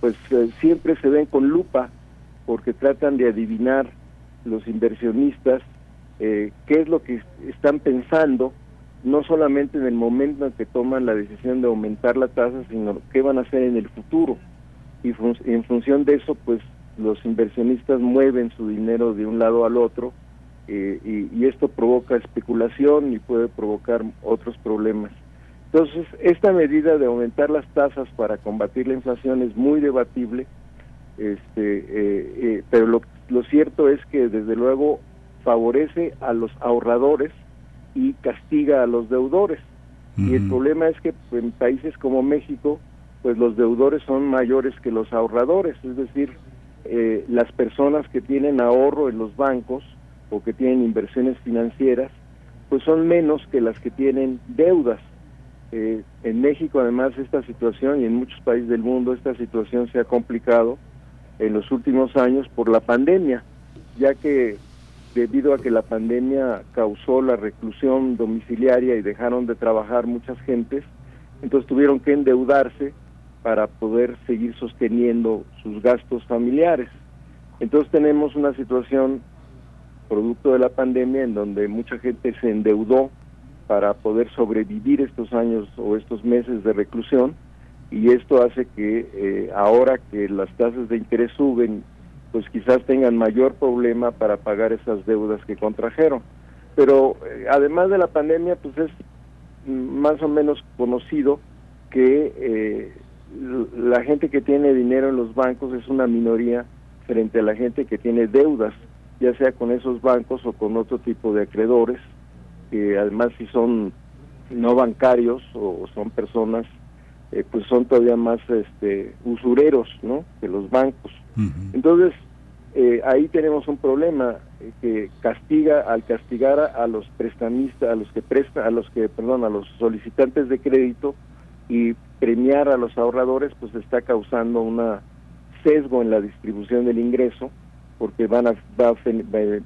pues 0.00 0.14
eh, 0.30 0.48
siempre 0.60 0.96
se 0.96 1.08
ven 1.08 1.26
con 1.26 1.48
lupa 1.48 1.90
porque 2.46 2.72
tratan 2.72 3.16
de 3.16 3.28
adivinar 3.28 3.86
los 4.44 4.66
inversionistas 4.68 5.62
eh, 6.18 6.52
qué 6.66 6.80
es 6.80 6.88
lo 6.88 7.02
que 7.02 7.20
están 7.46 7.78
pensando, 7.78 8.52
no 9.04 9.22
solamente 9.24 9.76
en 9.76 9.86
el 9.86 9.94
momento 9.94 10.46
en 10.46 10.52
que 10.52 10.64
toman 10.64 11.04
la 11.04 11.14
decisión 11.14 11.60
de 11.60 11.66
aumentar 11.66 12.16
la 12.16 12.28
tasa, 12.28 12.64
sino 12.70 13.00
qué 13.12 13.20
van 13.20 13.38
a 13.38 13.42
hacer 13.42 13.62
en 13.62 13.76
el 13.76 13.88
futuro. 13.90 14.38
Y 15.02 15.12
en 15.44 15.64
función 15.64 16.04
de 16.04 16.14
eso, 16.14 16.34
pues 16.34 16.60
los 16.96 17.22
inversionistas 17.24 18.00
mueven 18.00 18.50
su 18.56 18.68
dinero 18.68 19.12
de 19.12 19.26
un 19.26 19.38
lado 19.38 19.66
al 19.66 19.76
otro 19.76 20.12
eh, 20.68 21.28
y, 21.32 21.46
esto 21.46 21.68
provoca 21.68 22.16
especulación 22.16 23.12
y 23.12 23.20
puede 23.20 23.46
provocar 23.46 24.02
otros 24.22 24.56
problemas. 24.58 25.12
Entonces, 25.72 26.06
esta 26.20 26.52
medida 26.52 26.98
de 26.98 27.06
aumentar 27.06 27.50
las 27.50 27.66
tasas 27.68 28.08
para 28.16 28.36
combatir 28.38 28.88
la 28.88 28.94
inflación 28.94 29.42
es 29.42 29.56
muy 29.56 29.80
debatible, 29.80 30.46
este, 31.18 31.38
eh, 31.56 31.84
eh, 31.88 32.62
pero 32.70 32.86
lo, 32.86 33.02
lo 33.28 33.44
cierto 33.44 33.88
es 33.88 34.04
que 34.06 34.28
desde 34.28 34.56
luego 34.56 34.98
favorece 35.44 36.14
a 36.20 36.32
los 36.32 36.50
ahorradores 36.60 37.30
y 37.94 38.14
castiga 38.14 38.82
a 38.82 38.86
los 38.86 39.08
deudores. 39.08 39.60
Y 40.18 40.34
el 40.34 40.48
problema 40.48 40.88
es 40.88 40.98
que 41.02 41.12
en 41.32 41.50
países 41.52 41.96
como 41.98 42.22
México, 42.22 42.80
pues 43.22 43.36
los 43.36 43.54
deudores 43.54 44.02
son 44.04 44.24
mayores 44.24 44.74
que 44.80 44.90
los 44.90 45.12
ahorradores, 45.12 45.76
es 45.84 45.94
decir, 45.94 46.32
las 47.28 47.52
personas 47.52 48.08
que 48.08 48.22
tienen 48.22 48.62
ahorro 48.62 49.10
en 49.10 49.18
los 49.18 49.36
bancos 49.36 49.84
o 50.30 50.42
que 50.42 50.52
tienen 50.52 50.84
inversiones 50.84 51.38
financieras, 51.40 52.10
pues 52.68 52.82
son 52.82 53.06
menos 53.06 53.46
que 53.50 53.60
las 53.60 53.78
que 53.80 53.90
tienen 53.90 54.40
deudas. 54.48 55.00
Eh, 55.72 56.02
en 56.22 56.40
México 56.40 56.80
además 56.80 57.16
esta 57.18 57.42
situación 57.42 58.00
y 58.00 58.04
en 58.04 58.14
muchos 58.14 58.40
países 58.40 58.68
del 58.68 58.82
mundo 58.82 59.12
esta 59.12 59.34
situación 59.34 59.90
se 59.90 59.98
ha 59.98 60.04
complicado 60.04 60.78
en 61.38 61.52
los 61.52 61.70
últimos 61.70 62.16
años 62.16 62.48
por 62.54 62.68
la 62.68 62.80
pandemia, 62.80 63.42
ya 63.98 64.14
que 64.14 64.56
debido 65.14 65.54
a 65.54 65.58
que 65.58 65.70
la 65.70 65.82
pandemia 65.82 66.62
causó 66.72 67.22
la 67.22 67.36
reclusión 67.36 68.16
domiciliaria 68.16 68.96
y 68.96 69.02
dejaron 69.02 69.46
de 69.46 69.54
trabajar 69.54 70.06
muchas 70.06 70.38
gentes, 70.40 70.84
entonces 71.42 71.66
tuvieron 71.66 72.00
que 72.00 72.12
endeudarse 72.12 72.92
para 73.42 73.66
poder 73.66 74.16
seguir 74.26 74.54
sosteniendo 74.56 75.44
sus 75.62 75.82
gastos 75.82 76.24
familiares. 76.24 76.88
Entonces 77.60 77.90
tenemos 77.90 78.34
una 78.34 78.52
situación 78.54 79.22
producto 80.08 80.52
de 80.52 80.58
la 80.58 80.68
pandemia 80.68 81.22
en 81.22 81.34
donde 81.34 81.68
mucha 81.68 81.98
gente 81.98 82.34
se 82.40 82.50
endeudó 82.50 83.10
para 83.66 83.94
poder 83.94 84.30
sobrevivir 84.30 85.00
estos 85.00 85.32
años 85.32 85.68
o 85.76 85.96
estos 85.96 86.24
meses 86.24 86.62
de 86.64 86.72
reclusión 86.72 87.34
y 87.90 88.10
esto 88.10 88.42
hace 88.42 88.66
que 88.76 89.08
eh, 89.14 89.50
ahora 89.54 89.98
que 90.10 90.28
las 90.28 90.50
tasas 90.56 90.88
de 90.88 90.96
interés 90.96 91.30
suben, 91.36 91.84
pues 92.32 92.48
quizás 92.50 92.82
tengan 92.84 93.16
mayor 93.16 93.54
problema 93.54 94.10
para 94.10 94.36
pagar 94.36 94.72
esas 94.72 95.04
deudas 95.06 95.44
que 95.44 95.56
contrajeron. 95.56 96.22
Pero 96.74 97.16
eh, 97.24 97.46
además 97.50 97.90
de 97.90 97.98
la 97.98 98.08
pandemia, 98.08 98.56
pues 98.56 98.76
es 98.78 98.90
más 99.66 100.20
o 100.22 100.28
menos 100.28 100.64
conocido 100.76 101.40
que 101.90 102.32
eh, 102.36 102.92
la 103.76 104.02
gente 104.02 104.28
que 104.28 104.40
tiene 104.40 104.74
dinero 104.74 105.08
en 105.08 105.16
los 105.16 105.34
bancos 105.34 105.72
es 105.74 105.88
una 105.88 106.06
minoría 106.06 106.64
frente 107.06 107.38
a 107.38 107.42
la 107.42 107.54
gente 107.54 107.84
que 107.84 107.98
tiene 107.98 108.26
deudas 108.26 108.74
ya 109.20 109.34
sea 109.36 109.52
con 109.52 109.70
esos 109.70 110.00
bancos 110.02 110.44
o 110.44 110.52
con 110.52 110.76
otro 110.76 110.98
tipo 110.98 111.32
de 111.32 111.42
acreedores, 111.42 111.98
que 112.70 112.98
además 112.98 113.28
si 113.38 113.46
son 113.46 113.92
no 114.50 114.74
bancarios 114.74 115.42
o 115.54 115.86
son 115.94 116.10
personas, 116.10 116.66
eh, 117.32 117.44
pues 117.50 117.66
son 117.66 117.86
todavía 117.86 118.16
más 118.16 118.38
este, 118.48 119.14
usureros 119.24 119.88
¿no? 120.02 120.24
que 120.40 120.48
los 120.48 120.70
bancos. 120.70 121.12
Entonces, 121.74 122.14
eh, 122.74 123.02
ahí 123.04 123.28
tenemos 123.28 123.68
un 123.68 123.76
problema 123.76 124.36
eh, 124.60 124.72
que 124.80 125.10
castiga, 125.20 125.80
al 125.80 126.04
castigar 126.04 126.58
a, 126.60 126.86
los 126.86 127.06
prestamistas, 127.18 127.90
a 127.90 127.94
los 127.94 128.10
que 128.12 128.22
prestan, 128.22 128.64
a 128.64 128.70
los 128.70 128.88
que, 128.90 129.08
perdón, 129.08 129.44
a 129.44 129.50
los 129.50 129.66
solicitantes 129.78 130.48
de 130.48 130.58
crédito 130.58 131.14
y 131.68 131.94
premiar 132.20 132.68
a 132.68 132.78
los 132.78 132.96
ahorradores, 132.96 133.52
pues 133.60 133.74
está 133.74 134.00
causando 134.00 134.62
una 134.62 135.00
sesgo 135.62 136.00
en 136.00 136.10
la 136.10 136.20
distribución 136.20 136.86
del 136.86 136.98
ingreso 136.98 137.50
porque 137.98 138.26
van 138.26 138.46
a, 138.46 138.54
va 138.78 138.90
a 138.90 138.94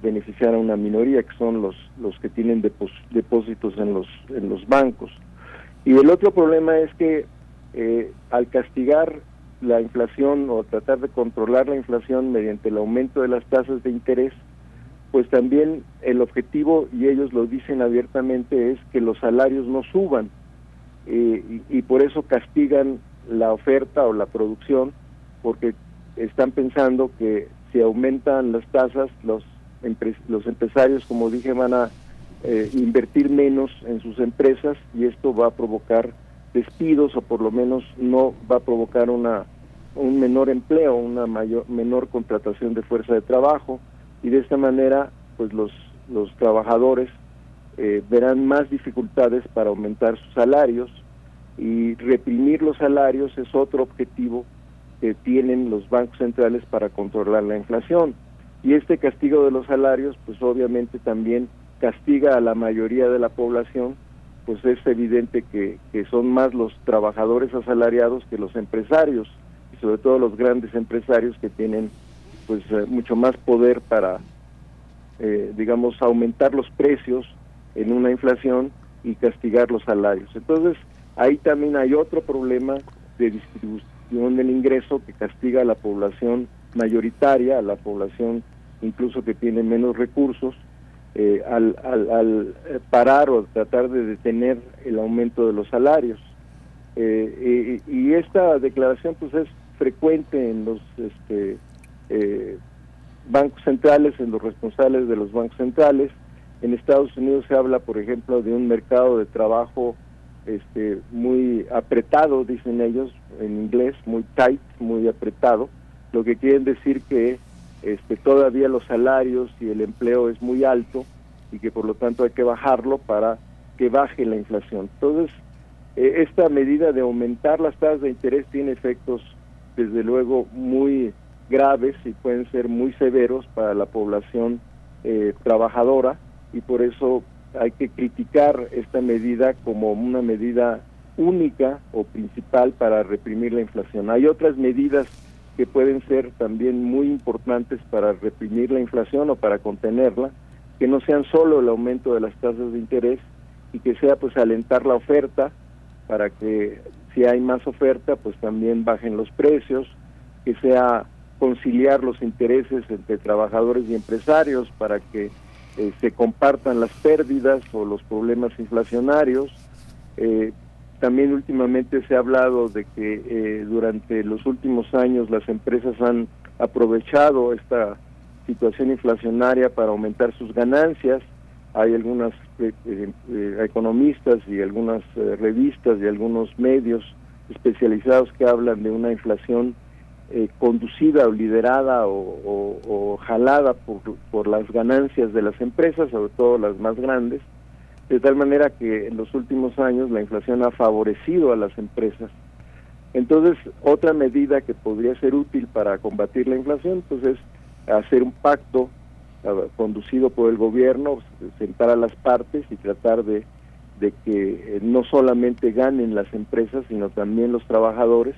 beneficiar 0.02 0.54
a 0.54 0.58
una 0.58 0.76
minoría 0.76 1.22
que 1.22 1.36
son 1.36 1.62
los 1.62 1.74
los 2.00 2.18
que 2.20 2.28
tienen 2.28 2.62
depósitos 3.10 3.76
en 3.78 3.94
los 3.94 4.06
en 4.28 4.48
los 4.48 4.66
bancos. 4.68 5.10
Y 5.84 5.92
el 5.92 6.10
otro 6.10 6.30
problema 6.30 6.78
es 6.78 6.94
que 6.94 7.26
eh, 7.74 8.12
al 8.30 8.48
castigar 8.48 9.20
la 9.60 9.80
inflación 9.80 10.48
o 10.48 10.64
tratar 10.64 11.00
de 11.00 11.08
controlar 11.08 11.68
la 11.68 11.76
inflación 11.76 12.32
mediante 12.32 12.68
el 12.68 12.78
aumento 12.78 13.22
de 13.22 13.28
las 13.28 13.44
tasas 13.46 13.82
de 13.82 13.90
interés 13.90 14.32
pues 15.10 15.28
también 15.28 15.82
el 16.02 16.20
objetivo 16.20 16.88
y 16.92 17.08
ellos 17.08 17.32
lo 17.32 17.46
dicen 17.46 17.82
abiertamente 17.82 18.72
es 18.72 18.78
que 18.92 19.00
los 19.00 19.18
salarios 19.18 19.66
no 19.66 19.82
suban. 19.82 20.30
Eh, 21.06 21.62
y, 21.68 21.78
y 21.78 21.82
por 21.82 22.02
eso 22.02 22.22
castigan 22.22 23.00
la 23.28 23.52
oferta 23.52 24.06
o 24.06 24.12
la 24.12 24.26
producción 24.26 24.92
porque 25.42 25.74
están 26.16 26.52
pensando 26.52 27.10
que 27.18 27.48
si 27.72 27.80
aumentan 27.80 28.52
las 28.52 28.64
tasas, 28.66 29.10
los, 29.22 29.44
los 30.28 30.46
empresarios, 30.46 31.04
como 31.06 31.30
dije, 31.30 31.52
van 31.52 31.74
a 31.74 31.90
eh, 32.42 32.70
invertir 32.72 33.30
menos 33.30 33.70
en 33.84 34.00
sus 34.00 34.18
empresas 34.18 34.76
y 34.94 35.04
esto 35.04 35.34
va 35.34 35.48
a 35.48 35.50
provocar 35.50 36.12
despidos 36.54 37.14
o 37.14 37.22
por 37.22 37.40
lo 37.40 37.50
menos 37.50 37.84
no 37.96 38.34
va 38.50 38.56
a 38.56 38.60
provocar 38.60 39.10
una 39.10 39.44
un 39.94 40.20
menor 40.20 40.48
empleo, 40.50 40.94
una 40.94 41.26
mayor 41.26 41.68
menor 41.68 42.08
contratación 42.08 42.74
de 42.74 42.82
fuerza 42.82 43.12
de 43.12 43.20
trabajo. 43.20 43.80
Y 44.22 44.30
de 44.30 44.38
esta 44.38 44.56
manera 44.56 45.10
pues 45.36 45.52
los 45.52 45.70
los 46.08 46.34
trabajadores 46.36 47.08
eh, 47.76 48.02
verán 48.08 48.46
más 48.46 48.68
dificultades 48.70 49.46
para 49.54 49.70
aumentar 49.70 50.18
sus 50.18 50.34
salarios 50.34 50.90
y 51.56 51.94
reprimir 51.94 52.62
los 52.62 52.76
salarios 52.78 53.36
es 53.36 53.54
otro 53.54 53.82
objetivo 53.82 54.44
que 55.00 55.14
tienen 55.14 55.70
los 55.70 55.88
bancos 55.88 56.18
centrales 56.18 56.64
para 56.66 56.90
controlar 56.90 57.42
la 57.42 57.56
inflación. 57.56 58.14
Y 58.62 58.74
este 58.74 58.98
castigo 58.98 59.44
de 59.44 59.50
los 59.50 59.66
salarios, 59.66 60.16
pues 60.26 60.40
obviamente 60.42 60.98
también 60.98 61.48
castiga 61.80 62.36
a 62.36 62.40
la 62.40 62.54
mayoría 62.54 63.08
de 63.08 63.18
la 63.18 63.30
población, 63.30 63.96
pues 64.44 64.62
es 64.64 64.78
evidente 64.86 65.42
que, 65.50 65.78
que 65.92 66.04
son 66.06 66.30
más 66.30 66.52
los 66.52 66.74
trabajadores 66.84 67.54
asalariados 67.54 68.24
que 68.28 68.36
los 68.36 68.54
empresarios, 68.54 69.28
y 69.72 69.76
sobre 69.78 69.98
todo 69.98 70.18
los 70.18 70.36
grandes 70.36 70.74
empresarios 70.74 71.36
que 71.38 71.48
tienen 71.48 71.90
pues 72.46 72.62
eh, 72.70 72.84
mucho 72.86 73.16
más 73.16 73.36
poder 73.38 73.80
para, 73.80 74.18
eh, 75.18 75.52
digamos, 75.56 76.00
aumentar 76.02 76.54
los 76.54 76.68
precios 76.70 77.26
en 77.74 77.92
una 77.92 78.10
inflación 78.10 78.72
y 79.02 79.14
castigar 79.14 79.70
los 79.70 79.82
salarios. 79.84 80.28
Entonces, 80.34 80.76
ahí 81.16 81.38
también 81.38 81.76
hay 81.76 81.94
otro 81.94 82.20
problema 82.20 82.74
de 83.18 83.30
distribución 83.30 83.89
del 84.10 84.50
ingreso 84.50 85.00
que 85.04 85.12
castiga 85.12 85.62
a 85.62 85.64
la 85.64 85.74
población 85.74 86.48
mayoritaria, 86.74 87.58
a 87.58 87.62
la 87.62 87.76
población 87.76 88.42
incluso 88.82 89.22
que 89.22 89.34
tiene 89.34 89.62
menos 89.62 89.96
recursos, 89.96 90.54
eh, 91.14 91.42
al, 91.48 91.76
al, 91.82 92.54
parar 92.88 93.30
o 93.30 93.44
tratar 93.52 93.88
de 93.88 94.04
detener 94.04 94.58
el 94.84 94.98
aumento 94.98 95.46
de 95.46 95.52
los 95.52 95.68
salarios. 95.68 96.20
Eh, 96.96 97.80
y, 97.86 98.12
esta 98.14 98.58
declaración 98.58 99.16
pues 99.18 99.32
es 99.34 99.48
frecuente 99.78 100.50
en 100.50 100.64
los 100.64 100.80
este, 100.98 101.56
eh, 102.08 102.58
bancos 103.28 103.62
centrales, 103.64 104.18
en 104.18 104.30
los 104.30 104.42
responsables 104.42 105.08
de 105.08 105.16
los 105.16 105.32
bancos 105.32 105.56
centrales. 105.56 106.10
En 106.62 106.74
Estados 106.74 107.16
Unidos 107.16 107.44
se 107.48 107.54
habla, 107.54 107.78
por 107.78 107.98
ejemplo, 107.98 108.42
de 108.42 108.52
un 108.52 108.68
mercado 108.68 109.18
de 109.18 109.26
trabajo 109.26 109.96
este, 110.46 110.98
muy 111.10 111.66
apretado, 111.72 112.44
dicen 112.44 112.80
ellos 112.80 113.12
en 113.40 113.64
inglés, 113.64 113.94
muy 114.06 114.24
tight, 114.34 114.60
muy 114.78 115.06
apretado, 115.08 115.68
lo 116.12 116.24
que 116.24 116.36
quieren 116.36 116.64
decir 116.64 117.02
que 117.02 117.38
este, 117.82 118.16
todavía 118.16 118.68
los 118.68 118.84
salarios 118.84 119.50
y 119.60 119.70
el 119.70 119.80
empleo 119.80 120.28
es 120.28 120.40
muy 120.42 120.64
alto 120.64 121.04
y 121.52 121.58
que 121.58 121.70
por 121.70 121.84
lo 121.84 121.94
tanto 121.94 122.24
hay 122.24 122.30
que 122.30 122.42
bajarlo 122.42 122.98
para 122.98 123.38
que 123.76 123.88
baje 123.88 124.24
la 124.24 124.36
inflación. 124.36 124.90
Entonces, 124.94 125.34
eh, 125.96 126.24
esta 126.28 126.48
medida 126.48 126.92
de 126.92 127.00
aumentar 127.00 127.60
las 127.60 127.74
tasas 127.76 128.02
de 128.02 128.10
interés 128.10 128.46
tiene 128.46 128.72
efectos, 128.72 129.22
desde 129.76 130.04
luego, 130.04 130.46
muy 130.52 131.12
graves 131.48 131.96
y 132.04 132.10
pueden 132.10 132.50
ser 132.50 132.68
muy 132.68 132.92
severos 132.94 133.46
para 133.54 133.74
la 133.74 133.86
población 133.86 134.60
eh, 135.02 135.34
trabajadora 135.42 136.18
y 136.52 136.60
por 136.60 136.82
eso 136.82 137.22
hay 137.58 137.72
que 137.72 137.88
criticar 137.88 138.68
esta 138.72 139.00
medida 139.00 139.54
como 139.54 139.92
una 139.92 140.22
medida 140.22 140.80
única 141.16 141.80
o 141.92 142.04
principal 142.04 142.72
para 142.72 143.02
reprimir 143.02 143.52
la 143.52 143.60
inflación. 143.60 144.10
Hay 144.10 144.26
otras 144.26 144.56
medidas 144.56 145.06
que 145.56 145.66
pueden 145.66 146.00
ser 146.06 146.32
también 146.38 146.84
muy 146.84 147.08
importantes 147.08 147.80
para 147.90 148.12
reprimir 148.12 148.70
la 148.70 148.80
inflación 148.80 149.28
o 149.30 149.36
para 149.36 149.58
contenerla, 149.58 150.30
que 150.78 150.88
no 150.88 151.00
sean 151.00 151.24
solo 151.24 151.60
el 151.60 151.68
aumento 151.68 152.14
de 152.14 152.20
las 152.20 152.34
tasas 152.36 152.72
de 152.72 152.78
interés 152.78 153.20
y 153.72 153.80
que 153.80 153.94
sea 153.96 154.16
pues 154.16 154.36
alentar 154.36 154.86
la 154.86 154.94
oferta 154.94 155.52
para 156.06 156.30
que 156.30 156.80
si 157.14 157.24
hay 157.24 157.40
más 157.40 157.66
oferta 157.66 158.16
pues 158.16 158.36
también 158.38 158.84
bajen 158.84 159.16
los 159.16 159.30
precios, 159.32 159.86
que 160.44 160.54
sea 160.56 161.06
conciliar 161.38 162.02
los 162.02 162.20
intereses 162.22 162.84
entre 162.88 163.18
trabajadores 163.18 163.84
y 163.88 163.94
empresarios 163.94 164.70
para 164.78 165.00
que 165.00 165.30
eh, 165.76 165.92
se 166.00 166.10
compartan 166.10 166.80
las 166.80 166.90
pérdidas 167.02 167.62
o 167.72 167.84
los 167.84 168.02
problemas 168.02 168.52
inflacionarios. 168.58 169.50
Eh, 170.16 170.52
también 170.98 171.32
últimamente 171.32 172.06
se 172.06 172.14
ha 172.14 172.18
hablado 172.18 172.68
de 172.68 172.84
que 172.84 173.22
eh, 173.24 173.64
durante 173.64 174.22
los 174.24 174.44
últimos 174.46 174.92
años 174.94 175.30
las 175.30 175.48
empresas 175.48 175.98
han 176.00 176.28
aprovechado 176.58 177.52
esta 177.52 177.96
situación 178.46 178.90
inflacionaria 178.90 179.70
para 179.70 179.88
aumentar 179.90 180.34
sus 180.36 180.52
ganancias. 180.52 181.22
Hay 181.72 181.94
algunas 181.94 182.34
economistas 183.60 184.40
y 184.48 184.60
algunas 184.60 185.04
revistas 185.14 186.00
y 186.00 186.06
algunos 186.06 186.50
medios 186.58 187.04
especializados 187.48 188.30
que 188.32 188.44
hablan 188.44 188.82
de 188.82 188.90
una 188.90 189.12
inflación 189.12 189.76
eh, 190.30 190.48
conducida 190.58 191.26
o 191.26 191.32
liderada 191.32 192.06
o, 192.06 193.18
jalada 193.26 193.74
por, 193.74 194.46
las 194.46 194.70
ganancias 194.70 195.32
de 195.32 195.42
las 195.42 195.60
empresas, 195.60 196.10
sobre 196.10 196.32
todo 196.36 196.58
las 196.58 196.78
más 196.78 196.96
grandes, 196.96 197.40
de 198.08 198.20
tal 198.20 198.36
manera 198.36 198.70
que 198.70 199.08
en 199.08 199.16
los 199.16 199.32
últimos 199.34 199.78
años 199.78 200.10
la 200.10 200.20
inflación 200.20 200.64
ha 200.64 200.70
favorecido 200.70 201.52
a 201.52 201.56
las 201.56 201.76
empresas. 201.78 202.30
Entonces, 203.12 203.58
otra 203.82 204.12
medida 204.12 204.60
que 204.60 204.74
podría 204.74 205.18
ser 205.20 205.34
útil 205.34 205.66
para 205.66 205.98
combatir 205.98 206.48
la 206.48 206.56
inflación, 206.56 207.02
pues 207.08 207.24
es 207.24 207.38
hacer 207.88 208.22
un 208.22 208.32
pacto 208.32 208.88
conducido 209.76 210.30
por 210.30 210.50
el 210.50 210.56
gobierno, 210.56 211.18
sentar 211.58 211.90
a 211.90 211.96
las 211.96 212.14
partes 212.16 212.64
y 212.70 212.76
tratar 212.76 213.24
de, 213.24 213.44
de 213.98 214.12
que 214.24 214.76
eh, 214.76 214.80
no 214.82 215.02
solamente 215.04 215.72
ganen 215.72 216.14
las 216.14 216.32
empresas, 216.34 216.84
sino 216.88 217.10
también 217.10 217.52
los 217.52 217.64
trabajadores, 217.64 218.36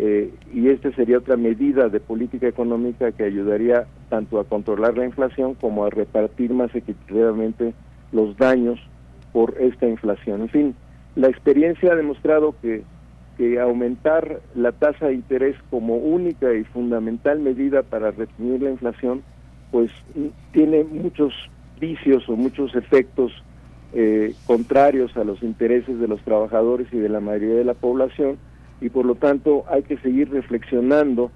eh, 0.00 0.32
y 0.54 0.68
esta 0.68 0.92
sería 0.92 1.18
otra 1.18 1.36
medida 1.36 1.88
de 1.88 1.98
política 1.98 2.46
económica 2.46 3.10
que 3.10 3.24
ayudaría 3.24 3.88
tanto 4.08 4.38
a 4.38 4.44
controlar 4.44 4.96
la 4.96 5.04
inflación 5.04 5.54
como 5.54 5.84
a 5.84 5.90
repartir 5.90 6.54
más 6.54 6.72
equitativamente 6.72 7.74
los 8.12 8.36
daños 8.36 8.78
por 9.32 9.56
esta 9.58 9.88
inflación. 9.88 10.42
En 10.42 10.48
fin, 10.50 10.74
la 11.16 11.26
experiencia 11.26 11.90
ha 11.90 11.96
demostrado 11.96 12.54
que, 12.62 12.84
que 13.36 13.58
aumentar 13.58 14.40
la 14.54 14.70
tasa 14.70 15.08
de 15.08 15.14
interés 15.14 15.56
como 15.68 15.96
única 15.96 16.54
y 16.54 16.62
fundamental 16.62 17.40
medida 17.40 17.82
para 17.82 18.12
reprimir 18.12 18.62
la 18.62 18.70
inflación, 18.70 19.24
pues 19.72 19.90
tiene 20.52 20.84
muchos 20.84 21.34
vicios 21.80 22.28
o 22.28 22.36
muchos 22.36 22.72
efectos 22.76 23.32
eh, 23.94 24.32
contrarios 24.46 25.16
a 25.16 25.24
los 25.24 25.42
intereses 25.42 25.98
de 25.98 26.06
los 26.06 26.20
trabajadores 26.20 26.86
y 26.92 26.98
de 26.98 27.08
la 27.08 27.18
mayoría 27.18 27.56
de 27.56 27.64
la 27.64 27.74
población 27.74 28.38
y 28.80 28.90
por 28.90 29.04
lo 29.04 29.14
tanto 29.14 29.64
hay 29.68 29.82
que 29.82 29.98
seguir 29.98 30.30
reflexionando 30.30 31.30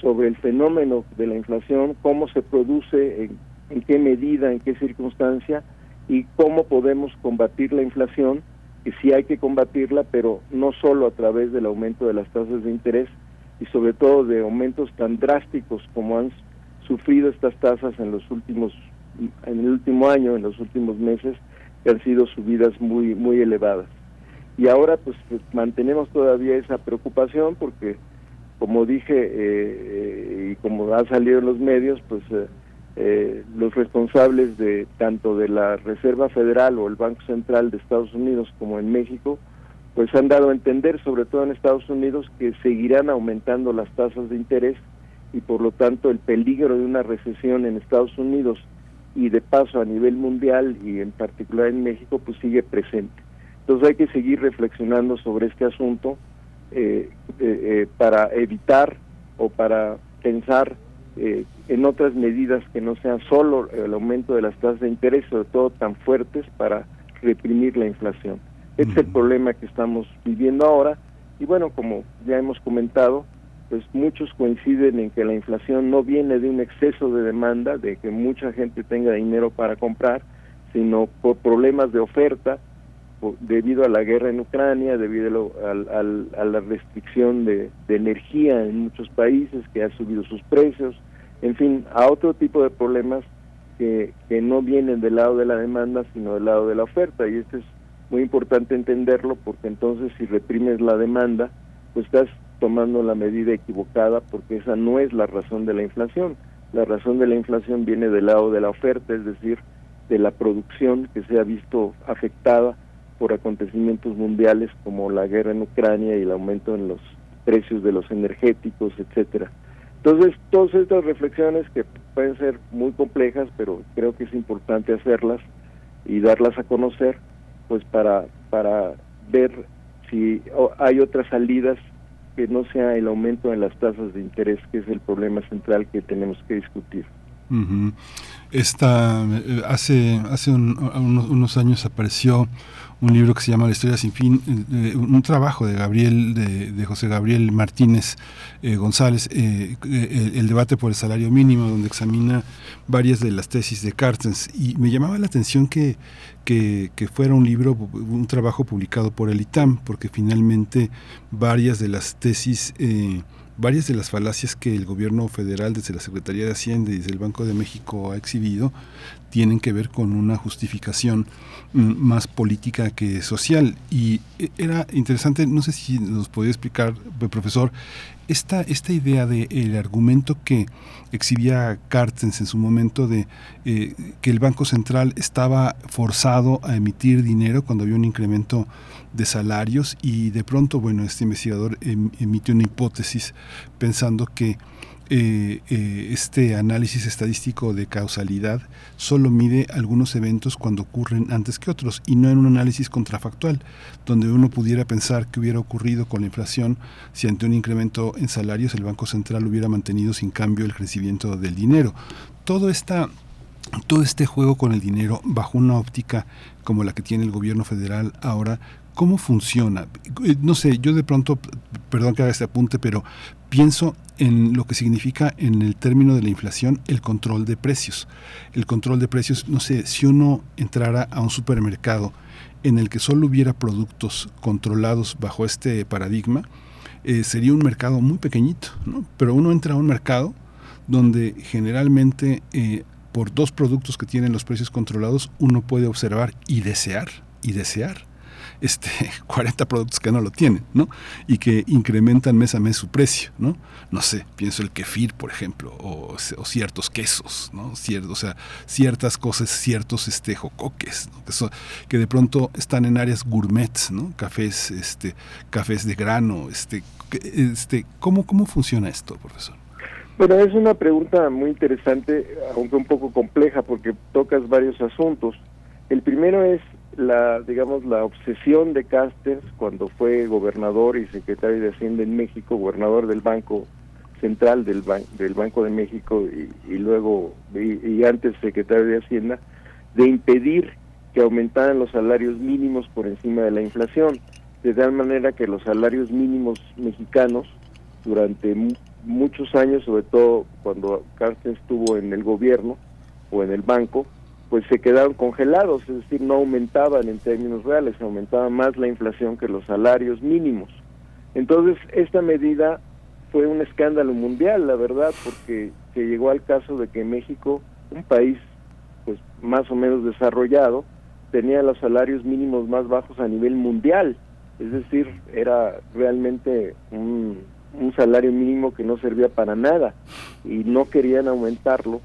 sobre 0.00 0.28
el 0.28 0.36
fenómeno 0.36 1.04
de 1.16 1.26
la 1.26 1.34
inflación, 1.34 1.96
cómo 2.02 2.28
se 2.28 2.42
produce, 2.42 3.30
en, 3.70 3.82
qué 3.82 3.98
medida, 3.98 4.52
en 4.52 4.60
qué 4.60 4.74
circunstancia 4.76 5.62
y 6.08 6.24
cómo 6.36 6.64
podemos 6.64 7.12
combatir 7.22 7.72
la 7.72 7.82
inflación, 7.82 8.42
que 8.84 8.92
sí 9.00 9.12
hay 9.12 9.24
que 9.24 9.38
combatirla, 9.38 10.04
pero 10.04 10.40
no 10.50 10.72
solo 10.72 11.06
a 11.06 11.10
través 11.12 11.52
del 11.52 11.66
aumento 11.66 12.06
de 12.06 12.14
las 12.14 12.28
tasas 12.28 12.62
de 12.62 12.70
interés 12.70 13.08
y 13.60 13.66
sobre 13.66 13.94
todo 13.94 14.24
de 14.24 14.40
aumentos 14.40 14.92
tan 14.96 15.18
drásticos 15.18 15.82
como 15.94 16.18
han 16.18 16.32
sufrido 16.86 17.30
estas 17.30 17.54
tasas 17.56 17.98
en 17.98 18.10
los 18.10 18.30
últimos 18.30 18.72
en 19.46 19.60
el 19.60 19.70
último 19.70 20.10
año, 20.10 20.34
en 20.34 20.42
los 20.42 20.58
últimos 20.58 20.98
meses, 20.98 21.36
que 21.84 21.90
han 21.90 22.02
sido 22.02 22.26
subidas 22.26 22.78
muy 22.80 23.14
muy 23.14 23.40
elevadas 23.40 23.86
y 24.56 24.68
ahora 24.68 24.96
pues, 24.96 25.16
pues, 25.28 25.40
mantenemos 25.52 26.08
todavía 26.10 26.56
esa 26.56 26.78
preocupación 26.78 27.56
porque 27.56 27.96
como 28.58 28.86
dije 28.86 29.14
eh, 29.14 29.32
eh, 29.34 30.48
y 30.52 30.56
como 30.56 30.94
ha 30.94 31.04
salido 31.08 31.40
en 31.40 31.46
los 31.46 31.58
medios 31.58 32.00
pues 32.08 32.22
eh, 32.96 33.42
los 33.56 33.74
responsables 33.74 34.56
de 34.56 34.86
tanto 34.96 35.36
de 35.36 35.48
la 35.48 35.76
Reserva 35.76 36.28
Federal 36.28 36.78
o 36.78 36.86
el 36.86 36.94
Banco 36.94 37.20
Central 37.26 37.70
de 37.70 37.78
Estados 37.78 38.14
Unidos 38.14 38.52
como 38.58 38.78
en 38.78 38.92
México 38.92 39.38
pues 39.94 40.14
han 40.14 40.28
dado 40.28 40.50
a 40.50 40.52
entender 40.52 41.02
sobre 41.02 41.24
todo 41.24 41.42
en 41.42 41.50
Estados 41.50 41.88
Unidos 41.88 42.30
que 42.38 42.52
seguirán 42.62 43.10
aumentando 43.10 43.72
las 43.72 43.88
tasas 43.90 44.30
de 44.30 44.36
interés 44.36 44.76
y 45.32 45.40
por 45.40 45.60
lo 45.60 45.72
tanto 45.72 46.10
el 46.10 46.20
peligro 46.20 46.78
de 46.78 46.84
una 46.84 47.02
recesión 47.02 47.66
en 47.66 47.76
Estados 47.76 48.16
Unidos 48.16 48.60
y 49.16 49.30
de 49.30 49.40
paso 49.40 49.80
a 49.80 49.84
nivel 49.84 50.14
mundial 50.14 50.76
y 50.84 51.00
en 51.00 51.10
particular 51.10 51.68
en 51.68 51.82
México 51.82 52.20
pues 52.20 52.38
sigue 52.38 52.62
presente 52.62 53.23
entonces 53.66 53.88
hay 53.88 53.94
que 53.94 54.12
seguir 54.12 54.42
reflexionando 54.42 55.16
sobre 55.16 55.46
este 55.46 55.64
asunto 55.64 56.18
eh, 56.70 57.08
eh, 57.38 57.60
eh, 57.62 57.86
para 57.96 58.28
evitar 58.34 58.98
o 59.38 59.48
para 59.48 59.96
pensar 60.22 60.76
en 61.16 61.86
otras 61.86 62.12
medidas 62.12 62.64
que 62.72 62.80
no 62.80 62.96
sean 62.96 63.20
solo 63.28 63.70
el 63.70 63.94
aumento 63.94 64.34
de 64.34 64.42
las 64.42 64.56
tasas 64.56 64.80
de 64.80 64.88
interés, 64.88 65.24
sobre 65.30 65.44
todo 65.44 65.70
tan 65.70 65.94
fuertes 65.94 66.44
para 66.56 66.86
reprimir 67.22 67.76
la 67.76 67.86
inflación. 67.86 68.40
Este 68.76 68.92
es 68.94 68.98
el 68.98 69.12
problema 69.12 69.54
que 69.54 69.66
estamos 69.66 70.08
viviendo 70.24 70.66
ahora 70.66 70.98
y 71.38 71.44
bueno, 71.44 71.70
como 71.70 72.02
ya 72.26 72.36
hemos 72.36 72.58
comentado, 72.60 73.24
pues 73.70 73.84
muchos 73.92 74.34
coinciden 74.34 74.98
en 74.98 75.10
que 75.10 75.24
la 75.24 75.34
inflación 75.34 75.88
no 75.88 76.02
viene 76.02 76.40
de 76.40 76.50
un 76.50 76.60
exceso 76.60 77.08
de 77.14 77.22
demanda, 77.22 77.78
de 77.78 77.96
que 77.96 78.10
mucha 78.10 78.52
gente 78.52 78.82
tenga 78.82 79.12
dinero 79.12 79.50
para 79.50 79.76
comprar, 79.76 80.22
sino 80.72 81.08
por 81.22 81.36
problemas 81.36 81.92
de 81.92 82.00
oferta, 82.00 82.58
debido 83.40 83.84
a 83.84 83.88
la 83.88 84.02
guerra 84.02 84.30
en 84.30 84.40
Ucrania, 84.40 84.96
debido 84.96 85.52
a, 85.64 86.44
la 86.44 86.60
restricción 86.60 87.44
de, 87.44 87.70
energía 87.88 88.62
en 88.64 88.80
muchos 88.80 89.08
países 89.10 89.64
que 89.72 89.82
ha 89.82 89.90
subido 89.96 90.22
sus 90.24 90.42
precios, 90.44 90.96
en 91.42 91.54
fin, 91.56 91.84
a 91.92 92.06
otro 92.10 92.34
tipo 92.34 92.62
de 92.62 92.70
problemas 92.70 93.24
que, 93.78 94.12
que 94.28 94.40
no 94.40 94.62
vienen 94.62 95.00
del 95.00 95.16
lado 95.16 95.36
de 95.36 95.46
la 95.46 95.56
demanda, 95.56 96.04
sino 96.12 96.34
del 96.34 96.44
lado 96.44 96.68
de 96.68 96.74
la 96.74 96.84
oferta. 96.84 97.28
Y 97.28 97.36
esto 97.36 97.58
es 97.58 97.64
muy 98.10 98.22
importante 98.22 98.74
entenderlo 98.74 99.36
porque 99.36 99.68
entonces 99.68 100.12
si 100.16 100.26
reprimes 100.26 100.80
la 100.80 100.96
demanda, 100.96 101.50
pues 101.92 102.06
estás 102.06 102.28
tomando 102.60 103.02
la 103.02 103.14
medida 103.14 103.52
equivocada 103.52 104.20
porque 104.20 104.56
esa 104.56 104.76
no 104.76 104.98
es 104.98 105.12
la 105.12 105.26
razón 105.26 105.66
de 105.66 105.74
la 105.74 105.82
inflación. 105.82 106.36
La 106.72 106.84
razón 106.84 107.18
de 107.18 107.26
la 107.26 107.34
inflación 107.34 107.84
viene 107.84 108.08
del 108.08 108.26
lado 108.26 108.50
de 108.50 108.60
la 108.60 108.70
oferta, 108.70 109.14
es 109.14 109.24
decir, 109.24 109.58
de 110.08 110.18
la 110.18 110.30
producción 110.30 111.08
que 111.14 111.22
se 111.22 111.38
ha 111.38 111.44
visto 111.44 111.94
afectada 112.06 112.76
por 113.18 113.32
acontecimientos 113.32 114.16
mundiales 114.16 114.70
como 114.82 115.10
la 115.10 115.26
guerra 115.26 115.52
en 115.52 115.62
Ucrania 115.62 116.16
y 116.16 116.22
el 116.22 116.32
aumento 116.32 116.74
en 116.74 116.88
los 116.88 117.00
precios 117.44 117.82
de 117.82 117.92
los 117.92 118.10
energéticos, 118.10 118.92
etcétera. 118.98 119.50
Entonces, 120.02 120.34
todas 120.50 120.74
estas 120.74 121.04
reflexiones 121.04 121.68
que 121.70 121.84
pueden 122.14 122.36
ser 122.38 122.58
muy 122.72 122.92
complejas, 122.92 123.48
pero 123.56 123.82
creo 123.94 124.14
que 124.14 124.24
es 124.24 124.34
importante 124.34 124.92
hacerlas 124.92 125.40
y 126.04 126.20
darlas 126.20 126.58
a 126.58 126.64
conocer, 126.64 127.18
pues 127.68 127.82
para 127.84 128.26
para 128.50 128.94
ver 129.30 129.66
si 130.10 130.42
hay 130.78 131.00
otras 131.00 131.26
salidas 131.28 131.78
que 132.36 132.46
no 132.48 132.64
sea 132.72 132.96
el 132.96 133.06
aumento 133.08 133.50
de 133.50 133.56
las 133.56 133.74
tasas 133.78 134.12
de 134.12 134.20
interés, 134.20 134.58
que 134.70 134.78
es 134.78 134.88
el 134.88 135.00
problema 135.00 135.40
central 135.48 135.86
que 135.86 136.02
tenemos 136.02 136.36
que 136.48 136.54
discutir. 136.54 137.06
Esta, 138.50 139.22
eh, 139.22 139.62
hace 139.66 140.20
hace 140.30 140.50
unos, 140.50 141.56
años 141.56 141.84
apareció 141.84 142.48
un 143.04 143.12
libro 143.12 143.34
que 143.34 143.42
se 143.42 143.50
llama 143.50 143.66
La 143.66 143.72
historia 143.72 143.96
sin 143.98 144.12
fin, 144.12 144.42
eh, 144.72 144.96
un 144.96 145.20
trabajo 145.20 145.66
de 145.66 145.74
Gabriel, 145.74 146.34
de, 146.34 146.84
José 146.86 147.06
Gabriel 147.08 147.52
Martínez 147.52 148.16
eh, 148.62 148.76
González, 148.76 149.28
el, 149.30 150.46
debate 150.48 150.76
por 150.76 150.90
el 150.90 150.94
salario 150.94 151.30
mínimo, 151.30 151.68
donde 151.68 151.86
examina 151.86 152.42
varias 152.86 153.20
de 153.20 153.30
las 153.30 153.48
tesis 153.48 153.82
de 153.82 153.92
Cartens. 153.92 154.48
Y 154.54 154.76
me 154.76 154.90
llamaba 154.90 155.18
la 155.18 155.26
atención 155.26 155.66
que, 155.66 155.96
que, 156.44 156.90
que, 156.96 157.06
fuera 157.06 157.34
un 157.34 157.44
libro, 157.44 157.72
un 157.72 158.26
trabajo 158.26 158.64
publicado 158.64 159.10
por 159.10 159.28
el 159.28 159.40
ITAM, 159.40 159.78
porque 159.84 160.08
finalmente 160.08 160.90
varias 161.30 161.78
de 161.78 161.88
las 161.88 162.16
tesis 162.16 162.72
varias 163.56 163.86
de 163.86 163.94
las 163.94 164.10
falacias 164.10 164.56
que 164.56 164.74
el 164.74 164.84
gobierno 164.84 165.28
federal 165.28 165.72
desde 165.74 165.94
la 165.94 166.00
Secretaría 166.00 166.44
de 166.44 166.52
Hacienda 166.52 166.90
y 166.90 166.98
desde 166.98 167.12
el 167.12 167.18
Banco 167.18 167.44
de 167.44 167.54
México 167.54 168.10
ha 168.10 168.16
exhibido 168.16 168.72
tienen 169.34 169.58
que 169.58 169.72
ver 169.72 169.88
con 169.88 170.12
una 170.12 170.36
justificación 170.36 171.26
mm, 171.72 171.80
más 171.80 172.28
política 172.28 172.90
que 172.90 173.20
social. 173.20 173.76
Y 173.90 174.20
e, 174.38 174.52
era 174.58 174.86
interesante, 174.92 175.44
no 175.44 175.60
sé 175.60 175.72
si 175.72 175.98
nos 175.98 176.28
podía 176.28 176.50
explicar, 176.50 176.94
eh, 177.20 177.28
profesor, 177.28 177.72
esta, 178.28 178.60
esta 178.60 178.92
idea 178.92 179.26
del 179.26 179.48
el 179.50 179.76
argumento 179.76 180.36
que 180.44 180.66
exhibía 181.10 181.80
Cartens 181.88 182.38
en 182.40 182.46
su 182.46 182.58
momento 182.58 183.08
de 183.08 183.26
eh, 183.64 183.94
que 184.20 184.30
el 184.30 184.38
Banco 184.38 184.64
Central 184.64 185.12
estaba 185.16 185.74
forzado 185.88 186.60
a 186.62 186.76
emitir 186.76 187.24
dinero 187.24 187.64
cuando 187.64 187.82
había 187.82 187.96
un 187.96 188.04
incremento 188.04 188.68
de 189.12 189.24
salarios 189.24 189.98
y 190.00 190.30
de 190.30 190.44
pronto, 190.44 190.78
bueno, 190.78 191.02
este 191.02 191.24
investigador 191.24 191.76
em, 191.80 192.10
emite 192.20 192.52
una 192.52 192.62
hipótesis 192.62 193.34
pensando 193.78 194.26
que 194.26 194.58
eh, 195.10 195.60
eh, 195.68 196.08
este 196.12 196.56
análisis 196.56 197.04
estadístico 197.06 197.74
de 197.74 197.86
causalidad 197.86 198.62
solo 198.96 199.28
mide 199.28 199.66
algunos 199.74 200.16
eventos 200.16 200.56
cuando 200.56 200.82
ocurren 200.82 201.30
antes 201.30 201.58
que 201.58 201.70
otros 201.70 202.02
y 202.06 202.16
no 202.16 202.30
en 202.30 202.38
un 202.38 202.46
análisis 202.46 202.88
contrafactual, 202.88 203.62
donde 204.06 204.30
uno 204.30 204.48
pudiera 204.48 204.86
pensar 204.86 205.26
que 205.26 205.40
hubiera 205.40 205.58
ocurrido 205.58 206.06
con 206.06 206.22
la 206.22 206.28
inflación 206.28 206.78
si 207.12 207.28
ante 207.28 207.44
un 207.44 207.52
incremento 207.52 208.14
en 208.16 208.28
salarios 208.28 208.74
el 208.74 208.84
Banco 208.84 209.04
Central 209.04 209.46
hubiera 209.46 209.68
mantenido 209.68 210.14
sin 210.14 210.30
cambio 210.30 210.64
el 210.64 210.74
crecimiento 210.74 211.36
del 211.36 211.54
dinero. 211.54 211.94
Todo 212.44 212.70
esta 212.70 213.10
todo 213.86 214.02
este 214.02 214.26
juego 214.26 214.56
con 214.56 214.72
el 214.72 214.80
dinero 214.80 215.20
bajo 215.24 215.58
una 215.58 215.74
óptica 215.74 216.26
como 216.64 216.84
la 216.84 216.92
que 216.92 217.02
tiene 217.02 217.24
el 217.24 217.30
gobierno 217.30 217.64
federal 217.64 218.12
ahora 218.22 218.60
¿Cómo 218.94 219.18
funciona? 219.18 219.88
Eh, 220.24 220.36
no 220.40 220.54
sé, 220.54 220.78
yo 220.78 220.92
de 220.92 221.02
pronto, 221.02 221.36
perdón 221.90 222.14
que 222.14 222.22
haga 222.22 222.30
este 222.30 222.44
apunte, 222.44 222.78
pero 222.78 223.02
pienso 223.54 223.94
en 224.18 224.54
lo 224.54 224.64
que 224.64 224.74
significa 224.74 225.32
en 225.38 225.62
el 225.62 225.76
término 225.76 226.16
de 226.16 226.22
la 226.22 226.28
inflación 226.28 226.80
el 226.88 227.00
control 227.00 227.44
de 227.44 227.56
precios. 227.56 228.08
El 228.52 228.66
control 228.66 228.98
de 228.98 229.06
precios, 229.06 229.48
no 229.48 229.60
sé, 229.60 229.86
si 229.86 230.06
uno 230.06 230.42
entrara 230.56 231.04
a 231.04 231.20
un 231.20 231.30
supermercado 231.30 232.12
en 232.64 232.80
el 232.80 232.88
que 232.88 232.98
solo 232.98 233.28
hubiera 233.28 233.52
productos 233.52 234.28
controlados 234.40 235.16
bajo 235.20 235.44
este 235.44 235.84
paradigma, 235.84 236.42
eh, 237.04 237.22
sería 237.22 237.52
un 237.52 237.60
mercado 237.60 238.00
muy 238.00 238.18
pequeñito, 238.18 238.70
¿no? 238.86 239.04
Pero 239.18 239.34
uno 239.34 239.52
entra 239.52 239.74
a 239.74 239.76
un 239.76 239.86
mercado 239.86 240.34
donde 240.88 241.36
generalmente 241.38 242.42
eh, 242.52 242.82
por 243.12 243.32
dos 243.32 243.52
productos 243.52 243.96
que 243.96 244.06
tienen 244.06 244.32
los 244.32 244.42
precios 244.42 244.68
controlados 244.68 245.30
uno 245.38 245.60
puede 245.60 245.86
observar 245.86 246.34
y 246.48 246.62
desear 246.62 247.08
y 247.40 247.52
desear 247.52 248.04
este, 248.64 248.90
40 249.26 249.66
productos 249.66 250.00
que 250.00 250.10
no 250.10 250.20
lo 250.20 250.30
tienen, 250.30 250.64
¿no? 250.72 250.88
Y 251.26 251.38
que 251.38 251.64
incrementan 251.66 252.36
mes 252.36 252.54
a 252.54 252.60
mes 252.60 252.76
su 252.76 252.88
precio, 252.88 253.30
¿no? 253.38 253.56
No 253.90 254.00
sé, 254.00 254.24
pienso 254.36 254.62
el 254.62 254.70
kefir, 254.70 255.12
por 255.14 255.30
ejemplo, 255.30 255.72
o, 255.78 256.16
ciertos 256.18 256.90
quesos, 256.90 257.50
¿no? 257.52 257.76
Cierto, 257.76 258.10
o 258.10 258.16
sea, 258.16 258.36
ciertas 258.66 259.18
cosas, 259.18 259.50
ciertos 259.50 260.08
este, 260.08 260.34
jocoques, 260.34 261.08
¿no? 261.12 261.50
que, 261.88 261.98
de 261.98 262.06
pronto 262.06 262.50
están 262.54 262.86
en 262.86 262.96
áreas 262.96 263.24
gourmets, 263.24 263.90
¿no? 263.90 264.12
Cafés, 264.16 264.70
este, 264.70 265.14
cafés 265.50 265.86
de 265.86 265.94
grano, 265.94 266.48
este, 266.50 266.82
este, 267.22 267.84
¿cómo, 268.00 268.24
¿cómo 268.24 268.46
funciona 268.46 268.88
esto, 268.88 269.16
profesor? 269.16 269.56
Bueno, 270.16 270.36
es 270.36 270.54
una 270.54 270.74
pregunta 270.74 271.28
muy 271.28 271.50
interesante, 271.50 272.26
aunque 272.54 272.76
un 272.76 272.84
poco 272.84 273.12
compleja, 273.12 273.62
porque 273.62 273.94
tocas 274.12 274.48
varios 274.48 274.80
asuntos. 274.80 275.34
El 275.90 276.02
primero 276.02 276.44
es 276.44 276.60
la 276.96 277.40
digamos 277.40 277.84
la 277.84 278.04
obsesión 278.04 278.72
de 278.72 278.84
Casters 278.84 279.44
cuando 279.56 279.88
fue 279.88 280.26
gobernador 280.26 280.96
y 280.96 281.06
secretario 281.06 281.60
de 281.60 281.70
Hacienda 281.70 282.02
en 282.02 282.16
México, 282.16 282.56
gobernador 282.56 283.06
del 283.06 283.20
Banco 283.20 283.66
Central 284.20 284.64
del, 284.64 284.82
del 285.18 285.34
Banco 285.34 285.64
de 285.64 285.70
México 285.70 286.22
y, 286.66 286.78
luego 286.78 287.34
y, 287.54 288.04
antes 288.04 288.34
secretario 288.40 288.86
de 288.86 288.98
Hacienda, 288.98 289.38
de 289.94 290.06
impedir 290.06 290.72
que 291.12 291.20
aumentaran 291.20 291.78
los 291.78 291.90
salarios 291.90 292.38
mínimos 292.38 292.88
por 292.94 293.06
encima 293.06 293.42
de 293.42 293.50
la 293.50 293.60
inflación, 293.60 294.18
de 294.62 294.72
tal 294.74 294.92
manera 294.92 295.32
que 295.32 295.46
los 295.46 295.62
salarios 295.62 296.10
mínimos 296.10 296.58
mexicanos 296.76 297.46
durante 298.04 298.56
muchos 299.04 299.54
años, 299.54 299.84
sobre 299.84 300.02
todo 300.04 300.46
cuando 300.62 301.04
Carstens 301.16 301.58
estuvo 301.58 301.96
en 301.96 302.12
el 302.12 302.24
gobierno 302.24 302.78
o 303.30 303.42
en 303.42 303.52
el 303.52 303.62
banco, 303.62 304.06
pues 304.54 304.64
se 304.68 304.78
quedaron 304.78 305.14
congelados, 305.14 305.82
es 305.88 305.96
decir, 305.96 306.20
no 306.20 306.34
aumentaban 306.34 307.08
en 307.08 307.18
términos 307.18 307.64
reales, 307.64 308.00
aumentaba 308.00 308.48
más 308.50 308.76
la 308.76 308.86
inflación 308.86 309.36
que 309.36 309.48
los 309.48 309.64
salarios 309.64 310.22
mínimos. 310.22 310.70
Entonces, 311.34 311.76
esta 311.92 312.22
medida 312.22 312.78
fue 313.32 313.48
un 313.48 313.62
escándalo 313.62 314.12
mundial, 314.12 314.68
la 314.68 314.76
verdad, 314.76 315.10
porque 315.24 315.72
se 315.92 316.06
llegó 316.06 316.30
al 316.30 316.40
caso 316.44 316.76
de 316.76 316.86
que 316.86 317.02
México, 317.02 317.62
un 317.90 318.04
país 318.04 318.38
pues 319.04 319.18
más 319.42 319.68
o 319.72 319.74
menos 319.74 320.04
desarrollado, 320.04 320.84
tenía 321.32 321.60
los 321.64 321.76
salarios 321.78 322.24
mínimos 322.24 322.68
más 322.68 322.86
bajos 322.86 323.18
a 323.18 323.26
nivel 323.26 323.56
mundial, 323.56 324.16
es 324.60 324.70
decir, 324.70 325.20
era 325.32 325.80
realmente 325.96 326.76
un, 326.92 327.38
un 327.76 327.92
salario 327.96 328.30
mínimo 328.30 328.72
que 328.72 328.84
no 328.84 328.98
servía 328.98 329.30
para 329.30 329.56
nada 329.56 329.94
y 330.44 330.62
no 330.62 330.88
querían 330.88 331.26
aumentarlo 331.26 332.00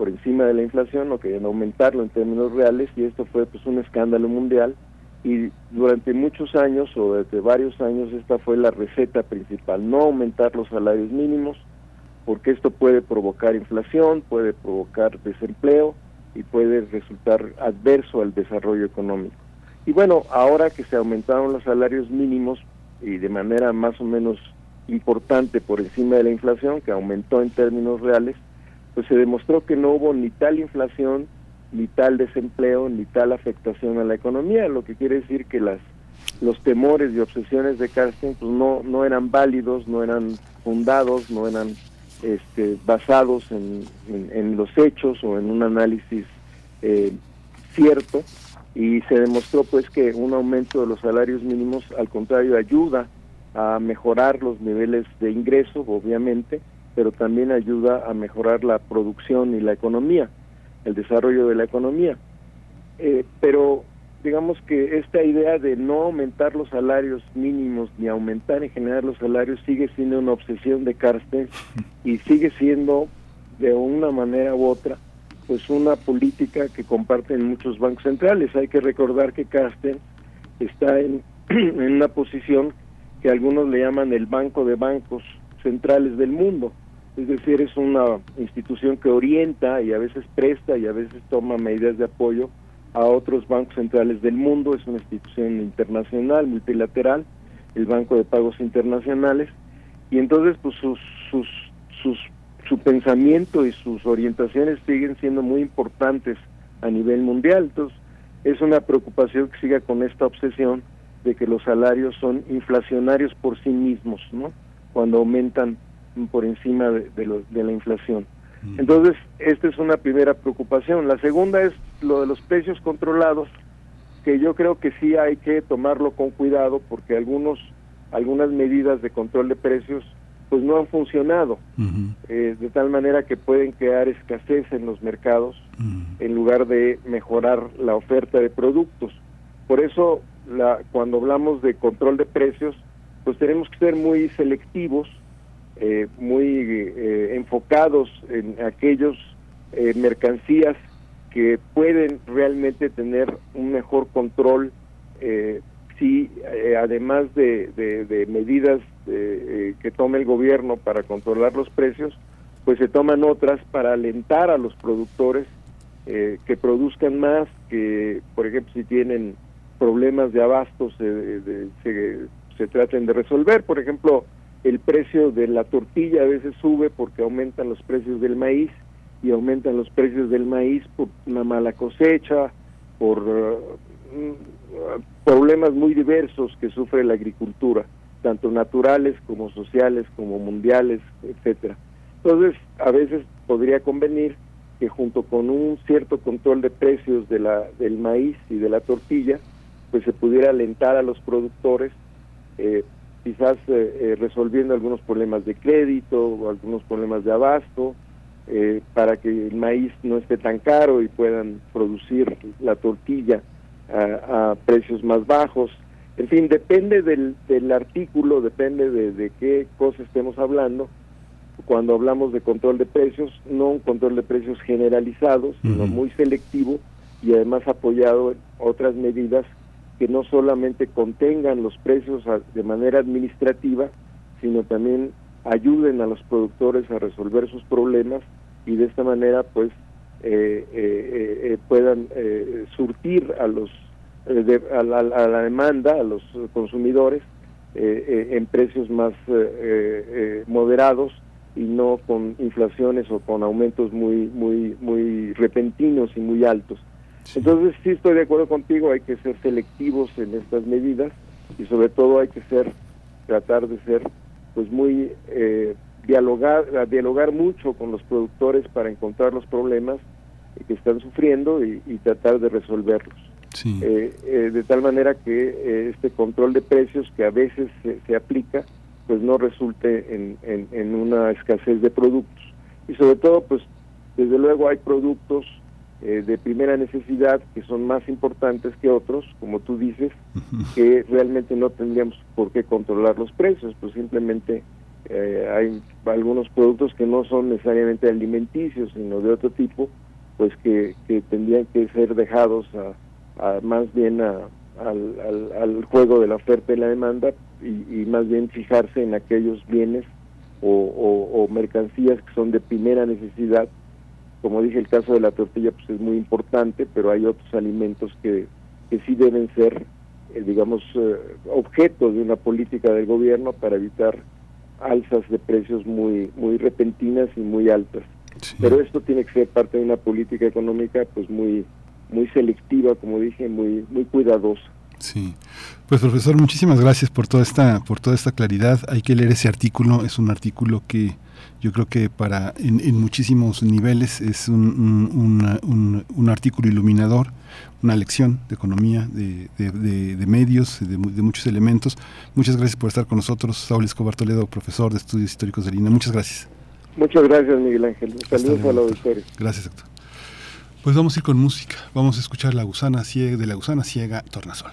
por 0.00 0.08
encima 0.08 0.44
de 0.44 0.54
la 0.54 0.62
inflación, 0.62 1.10
no 1.10 1.20
querían 1.20 1.44
aumentarlo 1.44 2.02
en 2.02 2.08
términos 2.08 2.52
reales 2.52 2.88
y 2.96 3.04
esto 3.04 3.26
fue 3.26 3.44
pues 3.44 3.66
un 3.66 3.80
escándalo 3.80 4.30
mundial 4.30 4.74
y 5.22 5.50
durante 5.70 6.14
muchos 6.14 6.54
años 6.54 6.88
o 6.96 7.16
desde 7.16 7.38
varios 7.40 7.78
años 7.82 8.10
esta 8.14 8.38
fue 8.38 8.56
la 8.56 8.70
receta 8.70 9.22
principal, 9.22 9.90
no 9.90 10.00
aumentar 10.00 10.56
los 10.56 10.68
salarios 10.68 11.10
mínimos 11.10 11.58
porque 12.24 12.50
esto 12.50 12.70
puede 12.70 13.02
provocar 13.02 13.54
inflación, 13.54 14.22
puede 14.22 14.54
provocar 14.54 15.20
desempleo 15.20 15.94
y 16.34 16.44
puede 16.44 16.80
resultar 16.86 17.52
adverso 17.60 18.22
al 18.22 18.32
desarrollo 18.32 18.86
económico. 18.86 19.36
Y 19.84 19.92
bueno, 19.92 20.22
ahora 20.30 20.70
que 20.70 20.84
se 20.84 20.96
aumentaron 20.96 21.52
los 21.52 21.64
salarios 21.64 22.08
mínimos 22.08 22.58
y 23.02 23.18
de 23.18 23.28
manera 23.28 23.74
más 23.74 24.00
o 24.00 24.04
menos 24.04 24.38
importante 24.88 25.60
por 25.60 25.78
encima 25.78 26.16
de 26.16 26.22
la 26.22 26.30
inflación, 26.30 26.80
que 26.80 26.90
aumentó 26.90 27.42
en 27.42 27.50
términos 27.50 28.00
reales, 28.00 28.34
pues 29.00 29.08
se 29.08 29.16
demostró 29.16 29.64
que 29.64 29.76
no 29.76 29.92
hubo 29.92 30.12
ni 30.12 30.28
tal 30.28 30.58
inflación, 30.58 31.26
ni 31.72 31.86
tal 31.86 32.18
desempleo, 32.18 32.90
ni 32.90 33.06
tal 33.06 33.32
afectación 33.32 33.96
a 33.96 34.04
la 34.04 34.14
economía, 34.14 34.68
lo 34.68 34.84
que 34.84 34.94
quiere 34.94 35.22
decir 35.22 35.46
que 35.46 35.58
las 35.58 35.78
los 36.42 36.62
temores 36.62 37.10
y 37.14 37.20
obsesiones 37.20 37.78
de 37.78 37.88
Carsten 37.88 38.36
pues 38.38 38.52
no 38.52 38.82
no 38.84 39.06
eran 39.06 39.30
válidos, 39.30 39.88
no 39.88 40.02
eran 40.04 40.34
fundados, 40.64 41.30
no 41.30 41.48
eran 41.48 41.68
este, 42.22 42.76
basados 42.84 43.50
en, 43.50 43.84
en, 44.06 44.58
los 44.58 44.68
hechos 44.76 45.24
o 45.24 45.38
en 45.38 45.50
un 45.50 45.62
análisis 45.62 46.26
eh, 46.82 47.10
cierto 47.72 48.22
y 48.74 49.00
se 49.08 49.18
demostró 49.18 49.64
pues 49.64 49.88
que 49.88 50.12
un 50.12 50.34
aumento 50.34 50.82
de 50.82 50.88
los 50.88 51.00
salarios 51.00 51.42
mínimos 51.42 51.84
al 51.98 52.10
contrario 52.10 52.58
ayuda 52.58 53.08
a 53.54 53.78
mejorar 53.80 54.42
los 54.42 54.60
niveles 54.60 55.06
de 55.20 55.30
ingreso 55.30 55.86
obviamente 55.86 56.60
pero 57.00 57.12
también 57.12 57.50
ayuda 57.50 58.04
a 58.06 58.12
mejorar 58.12 58.62
la 58.62 58.78
producción 58.78 59.54
y 59.54 59.60
la 59.60 59.72
economía, 59.72 60.28
el 60.84 60.92
desarrollo 60.92 61.48
de 61.48 61.54
la 61.54 61.64
economía. 61.64 62.18
Eh, 62.98 63.24
pero 63.40 63.84
digamos 64.22 64.60
que 64.66 64.98
esta 64.98 65.22
idea 65.22 65.58
de 65.58 65.76
no 65.76 66.02
aumentar 66.02 66.54
los 66.54 66.68
salarios 66.68 67.22
mínimos 67.34 67.88
ni 67.96 68.08
aumentar 68.08 68.62
en 68.62 68.68
general 68.68 69.06
los 69.06 69.16
salarios 69.16 69.58
sigue 69.64 69.88
siendo 69.96 70.18
una 70.18 70.32
obsesión 70.32 70.84
de 70.84 70.92
Carstens 70.92 71.48
y 72.04 72.18
sigue 72.18 72.50
siendo 72.58 73.08
de 73.58 73.72
una 73.72 74.10
manera 74.10 74.54
u 74.54 74.66
otra 74.66 74.98
pues 75.46 75.70
una 75.70 75.96
política 75.96 76.68
que 76.68 76.84
comparten 76.84 77.48
muchos 77.48 77.78
bancos 77.78 78.02
centrales. 78.02 78.54
Hay 78.54 78.68
que 78.68 78.82
recordar 78.82 79.32
que 79.32 79.46
Carstens 79.46 80.00
está 80.58 81.00
en, 81.00 81.22
en 81.48 81.94
una 81.94 82.08
posición 82.08 82.74
que 83.22 83.30
algunos 83.30 83.70
le 83.70 83.78
llaman 83.78 84.12
el 84.12 84.26
banco 84.26 84.66
de 84.66 84.74
bancos 84.74 85.22
centrales 85.62 86.16
del 86.16 86.30
mundo. 86.30 86.72
Es 87.16 87.28
decir, 87.28 87.60
es 87.60 87.76
una 87.76 88.20
institución 88.38 88.96
que 88.96 89.10
orienta 89.10 89.82
y 89.82 89.92
a 89.92 89.98
veces 89.98 90.24
presta 90.34 90.78
y 90.78 90.86
a 90.86 90.92
veces 90.92 91.22
toma 91.28 91.56
medidas 91.56 91.98
de 91.98 92.04
apoyo 92.04 92.50
a 92.92 93.04
otros 93.04 93.46
bancos 93.46 93.74
centrales 93.74 94.22
del 94.22 94.34
mundo. 94.34 94.74
Es 94.74 94.86
una 94.86 94.98
institución 94.98 95.60
internacional, 95.60 96.46
multilateral, 96.46 97.24
el 97.74 97.86
Banco 97.86 98.16
de 98.16 98.24
Pagos 98.24 98.58
Internacionales, 98.60 99.48
y 100.10 100.18
entonces 100.18 100.56
pues 100.60 100.74
sus, 100.76 100.98
sus, 101.30 101.48
sus, 102.02 102.18
su 102.68 102.78
pensamiento 102.78 103.66
y 103.66 103.72
sus 103.72 104.04
orientaciones 104.06 104.78
siguen 104.86 105.16
siendo 105.20 105.42
muy 105.42 105.62
importantes 105.62 106.38
a 106.80 106.90
nivel 106.90 107.22
mundial. 107.22 107.64
Entonces 107.64 107.96
es 108.44 108.60
una 108.60 108.80
preocupación 108.80 109.48
que 109.48 109.58
siga 109.58 109.80
con 109.80 110.02
esta 110.02 110.26
obsesión 110.26 110.82
de 111.24 111.34
que 111.34 111.46
los 111.46 111.62
salarios 111.62 112.16
son 112.20 112.44
inflacionarios 112.48 113.34
por 113.34 113.60
sí 113.62 113.68
mismos, 113.68 114.20
¿no? 114.32 114.52
Cuando 114.92 115.18
aumentan 115.18 115.76
por 116.26 116.44
encima 116.44 116.90
de, 116.90 117.10
de, 117.50 117.64
la 117.64 117.72
inflación. 117.72 118.26
Entonces, 118.76 119.16
esta 119.38 119.68
es 119.68 119.78
una 119.78 119.96
primera 119.96 120.34
preocupación. 120.34 121.08
La 121.08 121.18
segunda 121.18 121.62
es 121.62 121.72
lo 122.02 122.20
de 122.20 122.26
los 122.26 122.40
precios 122.42 122.78
controlados, 122.82 123.48
que 124.24 124.38
yo 124.38 124.54
creo 124.54 124.78
que 124.78 124.92
sí 125.00 125.16
hay 125.16 125.36
que 125.36 125.62
tomarlo 125.62 126.12
con 126.12 126.30
cuidado 126.30 126.80
porque 126.88 127.16
algunos 127.16 127.58
algunas 128.12 128.50
medidas 128.50 129.00
de 129.02 129.10
control 129.10 129.48
de 129.48 129.56
precios 129.56 130.04
pues 130.48 130.64
no 130.64 130.78
han 130.78 130.88
funcionado 130.88 131.60
eh, 132.28 132.56
de 132.58 132.70
tal 132.70 132.90
manera 132.90 133.22
que 133.22 133.36
pueden 133.36 133.70
crear 133.70 134.08
escasez 134.08 134.66
en 134.72 134.84
los 134.84 135.00
mercados 135.00 135.56
en 136.18 136.34
lugar 136.34 136.66
de 136.66 136.98
mejorar 137.06 137.70
la 137.78 137.94
oferta 137.94 138.38
de 138.40 138.50
productos 138.50 139.12
por 139.68 139.80
eso 139.80 140.22
la, 140.48 140.80
cuando 140.90 141.18
hablamos 141.18 141.62
de 141.62 141.74
control 141.74 142.16
de 142.16 142.26
precios 142.26 142.74
pues 143.24 143.38
tenemos 143.38 143.68
que 143.70 143.78
ser 143.78 143.94
muy 143.94 144.28
selectivos 144.30 145.08
eh, 145.80 146.06
muy 146.18 146.46
eh, 146.46 147.34
enfocados 147.34 148.08
en 148.28 148.56
aquellos 148.64 149.16
mercancías 149.94 150.76
que 151.30 151.58
pueden 151.74 152.20
realmente 152.26 152.90
tener 152.90 153.32
un 153.54 153.72
mejor 153.72 154.08
control 154.08 154.72
eh, 155.20 155.60
si 155.98 156.30
eh, 156.44 156.76
además 156.76 157.32
de, 157.34 158.26
medidas 158.28 158.80
eh, 159.06 159.74
que 159.80 159.90
tome 159.90 160.18
el 160.18 160.24
gobierno 160.24 160.76
para 160.76 161.02
controlar 161.02 161.54
los 161.54 161.68
precios, 161.70 162.18
pues 162.64 162.78
se 162.78 162.88
toman 162.88 163.22
otras 163.22 163.60
para 163.70 163.92
alentar 163.92 164.50
a 164.50 164.58
los 164.58 164.74
productores 164.74 165.46
que 166.06 166.56
produzcan 166.56 167.20
más, 167.20 167.46
que 167.68 168.20
por 168.34 168.44
ejemplo 168.44 168.72
si 168.72 168.82
tienen 168.82 169.36
problemas 169.78 170.32
de 170.32 170.42
abastos 170.42 170.92
se, 170.98 171.68
se 172.58 172.66
traten 172.66 173.06
de 173.06 173.12
resolver. 173.12 173.62
Por 173.62 173.78
ejemplo, 173.78 174.24
el 174.64 174.78
precio 174.78 175.30
de 175.30 175.48
la 175.48 175.64
tortilla 175.64 176.22
a 176.22 176.26
veces 176.26 176.54
sube 176.60 176.90
porque 176.90 177.22
aumentan 177.22 177.68
los 177.68 177.82
precios 177.82 178.20
del 178.20 178.36
maíz 178.36 178.70
y 179.22 179.30
aumentan 179.30 179.76
los 179.76 179.88
precios 179.90 180.30
del 180.30 180.44
maíz 180.46 180.82
por 180.96 181.08
una 181.26 181.44
mala 181.44 181.72
cosecha, 181.72 182.52
por 182.98 183.18
uh, 183.20 184.36
problemas 185.24 185.72
muy 185.72 185.94
diversos 185.94 186.56
que 186.60 186.70
sufre 186.70 187.04
la 187.04 187.14
agricultura, 187.14 187.84
tanto 188.22 188.50
naturales 188.50 189.16
como 189.26 189.50
sociales, 189.50 190.06
como 190.16 190.38
mundiales, 190.38 191.00
etcétera. 191.22 191.76
Entonces, 192.22 192.54
a 192.78 192.90
veces 192.90 193.24
podría 193.46 193.80
convenir 193.80 194.36
que 194.78 194.88
junto 194.88 195.22
con 195.22 195.50
un 195.50 195.78
cierto 195.86 196.18
control 196.18 196.62
de 196.62 196.70
precios 196.70 197.28
de 197.28 197.38
la, 197.38 197.64
del 197.78 197.98
maíz 197.98 198.36
y 198.48 198.56
de 198.56 198.68
la 198.68 198.80
tortilla, 198.80 199.38
pues 199.90 200.04
se 200.04 200.12
pudiera 200.12 200.50
alentar 200.50 200.96
a 200.96 201.02
los 201.02 201.18
productores, 201.20 201.92
eh, 202.58 202.84
quizás 203.22 203.56
eh, 203.68 203.98
eh, 204.00 204.16
resolviendo 204.18 204.74
algunos 204.74 205.00
problemas 205.00 205.44
de 205.44 205.54
crédito 205.54 206.26
o 206.26 206.50
algunos 206.50 206.82
problemas 206.84 207.24
de 207.24 207.32
abasto, 207.32 207.94
eh, 208.46 208.82
para 208.94 209.16
que 209.16 209.28
el 209.28 209.54
maíz 209.54 209.92
no 210.02 210.16
esté 210.18 210.36
tan 210.36 210.58
caro 210.58 211.02
y 211.02 211.08
puedan 211.08 211.60
producir 211.72 212.36
la 212.60 212.74
tortilla 212.76 213.42
a, 213.92 214.56
precios 214.64 215.02
más 215.04 215.26
bajos. 215.26 215.70
En 216.16 216.28
fin, 216.28 216.48
depende 216.48 217.02
del, 217.02 217.36
del 217.48 217.70
artículo, 217.72 218.40
depende 218.40 218.90
de, 218.90 219.30
qué 219.38 219.66
cosa 219.78 220.02
estemos 220.02 220.38
hablando. 220.38 220.88
Cuando 221.66 221.94
hablamos 221.94 222.32
de 222.32 222.40
control 222.40 222.78
de 222.78 222.86
precios, 222.86 223.30
no 223.48 223.68
un 223.68 223.78
control 223.80 224.16
de 224.16 224.22
precios 224.22 224.60
generalizado, 224.62 225.54
sino 225.62 225.86
muy 225.86 226.10
selectivo 226.10 226.78
y 227.22 227.34
además 227.34 227.66
apoyado 227.66 228.32
en 228.32 228.38
otras 228.58 228.94
medidas 228.94 229.44
que 230.00 230.08
no 230.08 230.24
solamente 230.24 230.86
contengan 230.86 231.62
los 231.62 231.76
precios 231.76 232.24
de 232.54 232.62
manera 232.62 233.00
administrativa, 233.00 233.90
sino 234.40 234.62
también 234.62 235.12
ayuden 235.44 236.00
a 236.00 236.06
los 236.06 236.22
productores 236.22 236.90
a 236.90 236.98
resolver 236.98 237.50
sus 237.50 237.62
problemas 237.64 238.22
y 238.64 238.76
de 238.76 238.86
esta 238.86 239.04
manera 239.04 239.42
pues 239.42 239.68
eh, 240.22 240.66
eh, 240.72 241.40
eh, 241.52 241.58
puedan 241.68 242.08
surtir 242.76 243.34
a 243.38 243.46
los 243.46 243.70
a, 244.26 244.82
la, 244.82 245.42
demanda 245.42 245.92
a 245.92 246.02
los 246.02 246.22
consumidores 246.54 247.22
en 247.74 248.46
precios 248.46 248.88
más 248.88 249.12
moderados 250.46 251.12
y 251.54 251.64
no 251.64 252.00
con 252.06 252.36
inflaciones 252.38 253.10
o 253.10 253.18
con 253.18 253.42
aumentos 253.42 253.92
muy 253.92 254.30
muy 254.32 254.76
muy 254.80 255.34
repentinos 255.34 256.10
y 256.16 256.20
muy 256.20 256.44
altos 256.46 256.78
entonces 257.34 257.74
sí 257.82 257.90
estoy 257.90 258.14
de 258.14 258.22
acuerdo 258.22 258.48
contigo 258.48 258.92
hay 258.92 259.00
que 259.00 259.16
ser 259.18 259.36
selectivos 259.42 260.10
en 260.16 260.34
estas 260.34 260.66
medidas 260.66 261.12
y 261.58 261.64
sobre 261.66 261.88
todo 261.88 262.20
hay 262.20 262.28
que 262.28 262.42
ser 262.42 262.72
tratar 263.26 263.68
de 263.68 263.78
ser 263.84 264.02
pues 264.54 264.70
muy 264.70 265.12
dialogar, 266.06 266.88
dialogar 266.88 267.32
mucho 267.32 267.72
con 267.74 267.92
los 267.92 268.02
productores 268.02 268.66
para 268.68 268.90
encontrar 268.90 269.32
los 269.32 269.46
problemas 269.46 269.98
que 270.66 270.74
están 270.74 271.00
sufriendo 271.00 271.64
y, 271.64 271.80
tratar 272.02 272.38
de 272.40 272.48
resolverlos. 272.48 273.14
Eh, 273.64 274.14
eh, 274.24 274.50
de 274.52 274.62
tal 274.62 274.80
manera 274.80 275.14
que 275.14 275.48
eh, 275.48 275.90
este 275.90 276.10
control 276.10 276.52
de 276.52 276.62
precios 276.62 277.12
que 277.16 277.24
a 277.24 277.30
veces 277.30 277.68
se, 278.06 278.16
aplica, 278.16 278.64
pues 279.06 279.20
no 279.20 279.38
resulte 279.38 280.14
en, 280.14 280.38
en, 280.72 280.94
una 280.94 281.30
escasez 281.30 281.80
de 281.80 281.90
productos. 281.90 282.42
Y 282.88 282.94
sobre 282.94 283.16
todo, 283.16 283.42
pues 283.42 283.62
desde 284.16 284.38
luego 284.38 284.68
hay 284.68 284.76
productos 284.76 285.46
de 286.00 286.38
primera 286.38 286.76
necesidad 286.76 287.42
que 287.54 287.62
son 287.62 287.86
más 287.86 288.08
importantes 288.08 288.74
que 288.80 288.88
otros, 288.88 289.24
como 289.38 289.60
tú 289.60 289.76
dices, 289.76 290.12
que 290.74 291.04
realmente 291.08 291.54
no 291.56 291.70
tendríamos 291.70 292.18
por 292.34 292.50
qué 292.52 292.64
controlar 292.64 293.18
los 293.18 293.30
precios, 293.32 293.74
pues 293.80 293.92
simplemente 293.92 294.62
eh, 295.12 295.48
hay 295.52 295.82
algunos 296.06 296.48
productos 296.50 296.94
que 296.94 297.04
no 297.04 297.24
son 297.24 297.48
necesariamente 297.50 298.08
alimenticios, 298.08 298.92
sino 298.94 299.20
de 299.20 299.32
otro 299.32 299.50
tipo, 299.50 299.88
pues 300.36 300.56
que, 300.62 300.94
tendrían 301.28 301.66
que 301.66 301.88
ser 301.88 302.14
dejados 302.14 302.66
a, 303.38 303.60
más 303.60 303.92
bien 303.92 304.20
a, 304.20 304.38
al, 304.78 305.84
juego 305.90 306.20
de 306.20 306.28
la 306.28 306.36
oferta 306.36 306.72
y 306.72 306.76
la 306.76 306.88
demanda 306.88 307.32
y, 307.60 308.04
más 308.06 308.28
bien 308.28 308.48
fijarse 308.48 309.02
en 309.02 309.14
aquellos 309.14 309.66
bienes 309.66 310.04
o, 310.62 311.48
mercancías 311.50 312.22
que 312.22 312.34
son 312.34 312.52
de 312.52 312.60
primera 312.60 313.04
necesidad. 313.04 313.68
Como 314.42 314.62
dije, 314.62 314.78
el 314.78 314.88
caso 314.88 315.12
de 315.12 315.20
la 315.20 315.30
tortilla 315.30 315.70
pues 315.72 315.90
es 315.90 316.00
muy 316.00 316.16
importante, 316.16 316.86
pero 316.92 317.10
hay 317.10 317.26
otros 317.26 317.52
alimentos 317.52 318.10
que, 318.22 318.46
que 318.88 319.00
sí 319.00 319.14
deben 319.14 319.48
ser, 319.54 319.86
eh, 320.34 320.42
digamos, 320.46 320.82
eh, 320.94 321.16
objeto 321.50 322.10
de 322.10 322.22
una 322.22 322.36
política 322.36 322.92
del 322.92 323.06
gobierno 323.06 323.52
para 323.52 323.76
evitar 323.76 324.18
alzas 324.80 325.28
de 325.28 325.38
precios 325.38 325.84
muy 325.84 326.30
muy 326.36 326.56
repentinas 326.56 327.28
y 327.36 327.40
muy 327.40 327.68
altas. 327.68 328.02
Pero 328.58 328.80
esto 328.80 329.00
tiene 329.00 329.24
que 329.24 329.32
ser 329.32 329.48
parte 329.48 329.76
de 329.76 329.84
una 329.84 329.96
política 329.96 330.46
económica 330.46 331.00
pues 331.14 331.28
muy 331.28 331.66
muy 332.10 332.26
selectiva, 332.28 332.94
como 332.94 333.20
dije, 333.20 333.48
muy 333.48 333.84
muy 333.90 334.04
cuidadosa. 334.04 334.62
Sí. 334.98 335.34
Pues 335.88 336.00
profesor, 336.00 336.38
muchísimas 336.38 336.80
gracias 336.80 337.10
por 337.10 337.26
toda 337.26 337.42
esta 337.42 337.80
por 337.80 338.00
toda 338.00 338.16
esta 338.16 338.32
claridad. 338.32 338.80
Hay 338.88 339.02
que 339.02 339.14
leer 339.14 339.32
ese 339.32 339.48
artículo, 339.48 340.04
es 340.04 340.18
un 340.18 340.30
artículo 340.30 340.82
que 340.86 341.16
yo 341.60 341.72
creo 341.72 341.86
que 341.86 342.08
para 342.08 342.54
en, 342.58 343.00
muchísimos 343.00 343.62
niveles 343.62 344.20
es 344.20 344.48
un, 344.48 346.04
un, 346.16 346.28
artículo 346.28 346.68
iluminador, 346.68 347.28
una 347.82 347.96
lección 347.96 348.40
de 348.48 348.54
economía, 348.54 349.08
de, 349.10 349.48
de, 349.58 350.26
medios, 350.26 350.78
de, 350.80 350.96
muchos 350.96 351.46
elementos. 351.46 351.96
Muchas 352.34 352.56
gracias 352.56 352.76
por 352.76 352.88
estar 352.88 353.06
con 353.06 353.16
nosotros, 353.16 353.58
Saúl 353.58 353.84
Escobar 353.84 354.16
Toledo, 354.16 354.46
profesor 354.46 354.92
de 354.92 354.98
Estudios 354.98 355.30
Históricos 355.30 355.64
de 355.64 355.72
Lina. 355.72 355.90
Muchas 355.90 356.12
gracias. 356.12 356.48
Muchas 356.96 357.22
gracias, 357.24 357.58
Miguel 357.58 357.84
Ángel. 357.84 358.14
Saludos 358.28 358.64
a 358.64 358.72
la 358.72 358.80
auditorio. 358.80 359.22
Gracias, 359.38 359.64
doctor. 359.64 359.86
Pues 360.82 360.96
vamos 360.96 361.16
a 361.16 361.20
ir 361.20 361.22
con 361.22 361.36
música. 361.36 361.76
Vamos 361.94 362.16
a 362.16 362.20
escuchar 362.20 362.54
la 362.54 362.62
gusana 362.62 363.04
ciega, 363.04 363.36
de 363.36 363.46
la 363.46 363.54
gusana 363.54 363.84
ciega 363.84 364.22
Tornasol. 364.22 364.72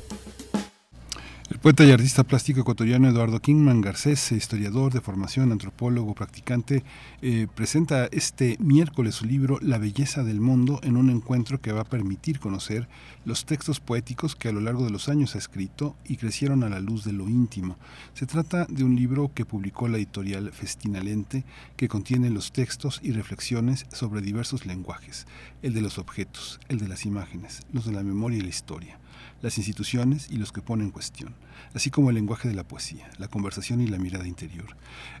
Poeta 1.61 1.85
y 1.85 1.91
artista 1.91 2.23
plástico 2.23 2.61
ecuatoriano 2.61 3.07
Eduardo 3.07 3.39
Kingman 3.39 3.81
Garcés, 3.81 4.31
historiador 4.31 4.91
de 4.91 4.99
formación, 4.99 5.51
antropólogo, 5.51 6.15
practicante, 6.15 6.83
eh, 7.21 7.45
presenta 7.53 8.07
este 8.11 8.57
miércoles 8.59 9.13
su 9.13 9.25
libro 9.25 9.59
La 9.61 9.77
belleza 9.77 10.23
del 10.23 10.41
mundo 10.41 10.79
en 10.81 10.97
un 10.97 11.11
encuentro 11.11 11.61
que 11.61 11.71
va 11.71 11.81
a 11.81 11.87
permitir 11.87 12.39
conocer 12.39 12.87
los 13.25 13.45
textos 13.45 13.79
poéticos 13.79 14.35
que 14.35 14.49
a 14.49 14.51
lo 14.51 14.59
largo 14.59 14.85
de 14.85 14.89
los 14.89 15.07
años 15.07 15.35
ha 15.35 15.37
escrito 15.37 15.95
y 16.03 16.17
crecieron 16.17 16.63
a 16.63 16.69
la 16.69 16.79
luz 16.79 17.03
de 17.03 17.13
lo 17.13 17.29
íntimo. 17.29 17.77
Se 18.15 18.25
trata 18.25 18.65
de 18.67 18.83
un 18.83 18.95
libro 18.95 19.29
que 19.31 19.45
publicó 19.45 19.87
la 19.87 19.97
editorial 19.97 20.51
Festinalente 20.51 21.43
que 21.75 21.87
contiene 21.87 22.31
los 22.31 22.53
textos 22.53 22.99
y 23.03 23.11
reflexiones 23.11 23.85
sobre 23.91 24.21
diversos 24.21 24.65
lenguajes, 24.65 25.27
el 25.61 25.75
de 25.75 25.81
los 25.81 25.99
objetos, 25.99 26.59
el 26.69 26.79
de 26.79 26.87
las 26.87 27.05
imágenes, 27.05 27.61
los 27.71 27.85
de 27.85 27.91
la 27.91 28.01
memoria 28.01 28.39
y 28.39 28.41
la 28.41 28.49
historia 28.49 28.97
las 29.41 29.57
instituciones 29.57 30.27
y 30.29 30.37
los 30.37 30.51
que 30.51 30.61
ponen 30.61 30.91
cuestión, 30.91 31.33
así 31.73 31.89
como 31.89 32.09
el 32.09 32.15
lenguaje 32.15 32.47
de 32.47 32.55
la 32.55 32.63
poesía, 32.63 33.09
la 33.17 33.27
conversación 33.27 33.81
y 33.81 33.87
la 33.87 33.97
mirada 33.97 34.27
interior. 34.27 34.75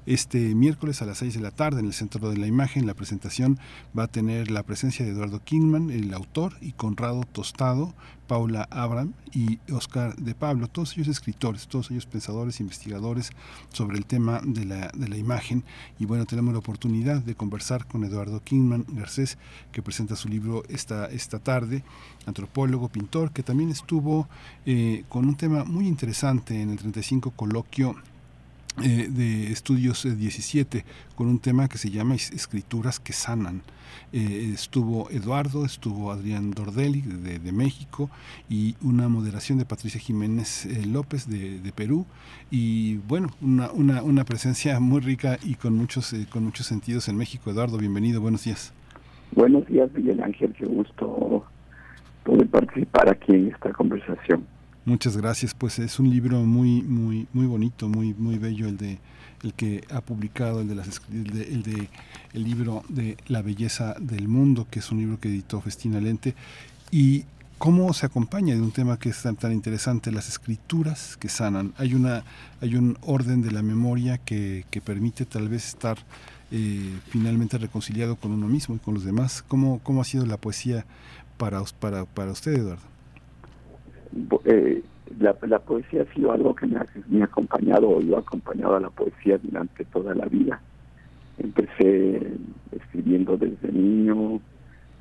Este 0.07 0.55
miércoles 0.55 1.03
a 1.03 1.05
las 1.05 1.19
6 1.19 1.35
de 1.35 1.41
la 1.41 1.51
tarde 1.51 1.79
en 1.79 1.85
el 1.85 1.93
Centro 1.93 2.31
de 2.31 2.37
la 2.37 2.47
Imagen, 2.47 2.87
la 2.87 2.95
presentación 2.95 3.59
va 3.97 4.03
a 4.05 4.07
tener 4.07 4.49
la 4.49 4.63
presencia 4.63 5.05
de 5.05 5.11
Eduardo 5.11 5.43
Kingman, 5.43 5.91
el 5.91 6.11
autor, 6.15 6.53
y 6.59 6.71
Conrado 6.71 7.21
Tostado, 7.31 7.93
Paula 8.25 8.67
Abram 8.71 9.13
y 9.31 9.59
Oscar 9.71 10.15
de 10.15 10.33
Pablo, 10.33 10.67
todos 10.67 10.93
ellos 10.93 11.07
escritores, 11.07 11.67
todos 11.67 11.91
ellos 11.91 12.07
pensadores, 12.07 12.61
investigadores 12.61 13.29
sobre 13.69 13.97
el 13.97 14.07
tema 14.07 14.41
de 14.43 14.65
la, 14.65 14.89
de 14.95 15.07
la 15.07 15.17
imagen. 15.17 15.63
Y 15.99 16.05
bueno, 16.05 16.25
tenemos 16.25 16.53
la 16.53 16.59
oportunidad 16.59 17.21
de 17.21 17.35
conversar 17.35 17.85
con 17.85 18.03
Eduardo 18.03 18.41
Kingman 18.43 18.85
Garcés, 18.87 19.37
que 19.71 19.83
presenta 19.83 20.15
su 20.15 20.29
libro 20.29 20.63
esta, 20.67 21.05
esta 21.07 21.37
tarde, 21.37 21.83
antropólogo, 22.25 22.89
pintor, 22.89 23.31
que 23.33 23.43
también 23.43 23.69
estuvo 23.69 24.27
eh, 24.65 25.03
con 25.09 25.27
un 25.27 25.35
tema 25.35 25.63
muy 25.63 25.87
interesante 25.87 26.59
en 26.59 26.71
el 26.71 26.77
35 26.77 27.31
coloquio 27.31 27.95
eh, 28.81 29.09
de 29.09 29.51
Estudios 29.51 30.03
17 30.03 30.77
eh, 30.77 30.83
con 31.15 31.27
un 31.27 31.39
tema 31.39 31.67
que 31.67 31.77
se 31.77 31.89
llama 31.89 32.15
Escrituras 32.15 33.01
que 33.01 33.11
sanan. 33.11 33.63
Eh, 34.13 34.51
estuvo 34.53 35.09
Eduardo, 35.11 35.65
estuvo 35.65 36.09
Adrián 36.09 36.51
Dordelli 36.51 37.01
de, 37.01 37.51
México 37.51 38.09
y 38.49 38.75
una 38.81 39.09
moderación 39.09 39.57
de 39.57 39.65
Patricia 39.65 39.99
Jiménez 39.99 40.67
López 40.87 41.29
de, 41.29 41.71
Perú 41.75 42.05
y 42.49 42.97
bueno, 43.09 43.29
una, 43.41 43.71
una, 43.71 44.03
una, 44.03 44.23
presencia 44.23 44.79
muy 44.79 45.01
rica 45.01 45.37
y 45.43 45.55
con 45.55 45.75
muchos, 45.75 46.15
con 46.31 46.45
muchos 46.45 46.65
sentidos 46.65 47.09
en 47.09 47.17
México. 47.17 47.51
Eduardo, 47.51 47.77
bienvenido, 47.77 48.21
buenos 48.21 48.45
días. 48.45 48.73
Buenos 49.33 49.65
días, 49.67 49.89
Miguel 49.93 50.21
Ángel, 50.23 50.53
qué 50.57 50.65
gusto 50.65 51.45
poder 52.23 52.47
participar 52.47 53.09
aquí 53.09 53.33
en 53.33 53.47
esta 53.49 53.73
conversación. 53.73 54.45
Muchas 54.83 55.15
gracias, 55.15 55.53
pues 55.53 55.77
es 55.77 55.99
un 55.99 56.09
libro 56.09 56.39
muy 56.41 56.81
muy 56.81 57.27
muy 57.33 57.45
bonito, 57.45 57.87
muy 57.87 58.15
muy 58.15 58.39
bello 58.39 58.67
el 58.67 58.77
de 58.77 58.97
el 59.43 59.53
que 59.53 59.83
ha 59.91 60.01
publicado 60.01 60.61
el 60.61 60.67
de 60.69 60.75
las 60.75 61.01
el 61.11 61.63
de, 61.63 61.89
el, 62.33 62.43
libro 62.43 62.83
de 62.89 63.15
La 63.27 63.43
belleza 63.43 63.95
del 63.99 64.27
mundo, 64.27 64.65
que 64.71 64.79
es 64.79 64.91
un 64.91 64.97
libro 64.97 65.19
que 65.19 65.29
editó 65.29 65.61
Festina 65.61 66.01
Lente 66.01 66.33
y 66.89 67.25
cómo 67.59 67.93
se 67.93 68.07
acompaña 68.07 68.55
de 68.55 68.61
un 68.61 68.71
tema 68.71 68.97
que 68.97 69.09
es 69.09 69.21
tan, 69.21 69.35
tan 69.35 69.53
interesante, 69.53 70.11
las 70.11 70.27
escrituras 70.27 71.15
que 71.15 71.29
sanan. 71.29 71.73
Hay 71.77 71.93
una 71.93 72.23
hay 72.59 72.75
un 72.75 72.97
orden 73.01 73.43
de 73.43 73.51
la 73.51 73.61
memoria 73.61 74.17
que, 74.17 74.65
que 74.71 74.81
permite 74.81 75.25
tal 75.25 75.47
vez 75.47 75.67
estar 75.67 75.99
eh, 76.49 76.97
finalmente 77.09 77.59
reconciliado 77.59 78.15
con 78.15 78.31
uno 78.31 78.47
mismo 78.47 78.75
y 78.75 78.79
con 78.79 78.95
los 78.95 79.03
demás. 79.03 79.43
¿Cómo, 79.47 79.79
cómo 79.83 80.01
ha 80.01 80.05
sido 80.05 80.25
la 80.25 80.37
poesía 80.37 80.85
para, 81.37 81.63
para, 81.79 82.05
para 82.05 82.31
usted, 82.31 82.53
Eduardo? 82.53 82.90
Eh, 84.45 84.83
la, 85.19 85.59
poesía 85.59 86.03
ha 86.03 86.13
sido 86.13 86.31
algo 86.31 86.55
que 86.55 86.67
me 86.67 86.77
ha, 86.77 87.23
acompañado 87.23 87.89
o 87.89 88.01
yo 88.01 88.15
he 88.15 88.19
acompañado 88.19 88.75
a 88.75 88.79
la 88.79 88.89
poesía 88.89 89.37
durante 89.37 89.85
toda 89.85 90.15
la 90.15 90.25
vida. 90.25 90.61
Empecé 91.37 92.21
escribiendo 92.71 93.37
desde 93.37 93.71
niño 93.71 94.39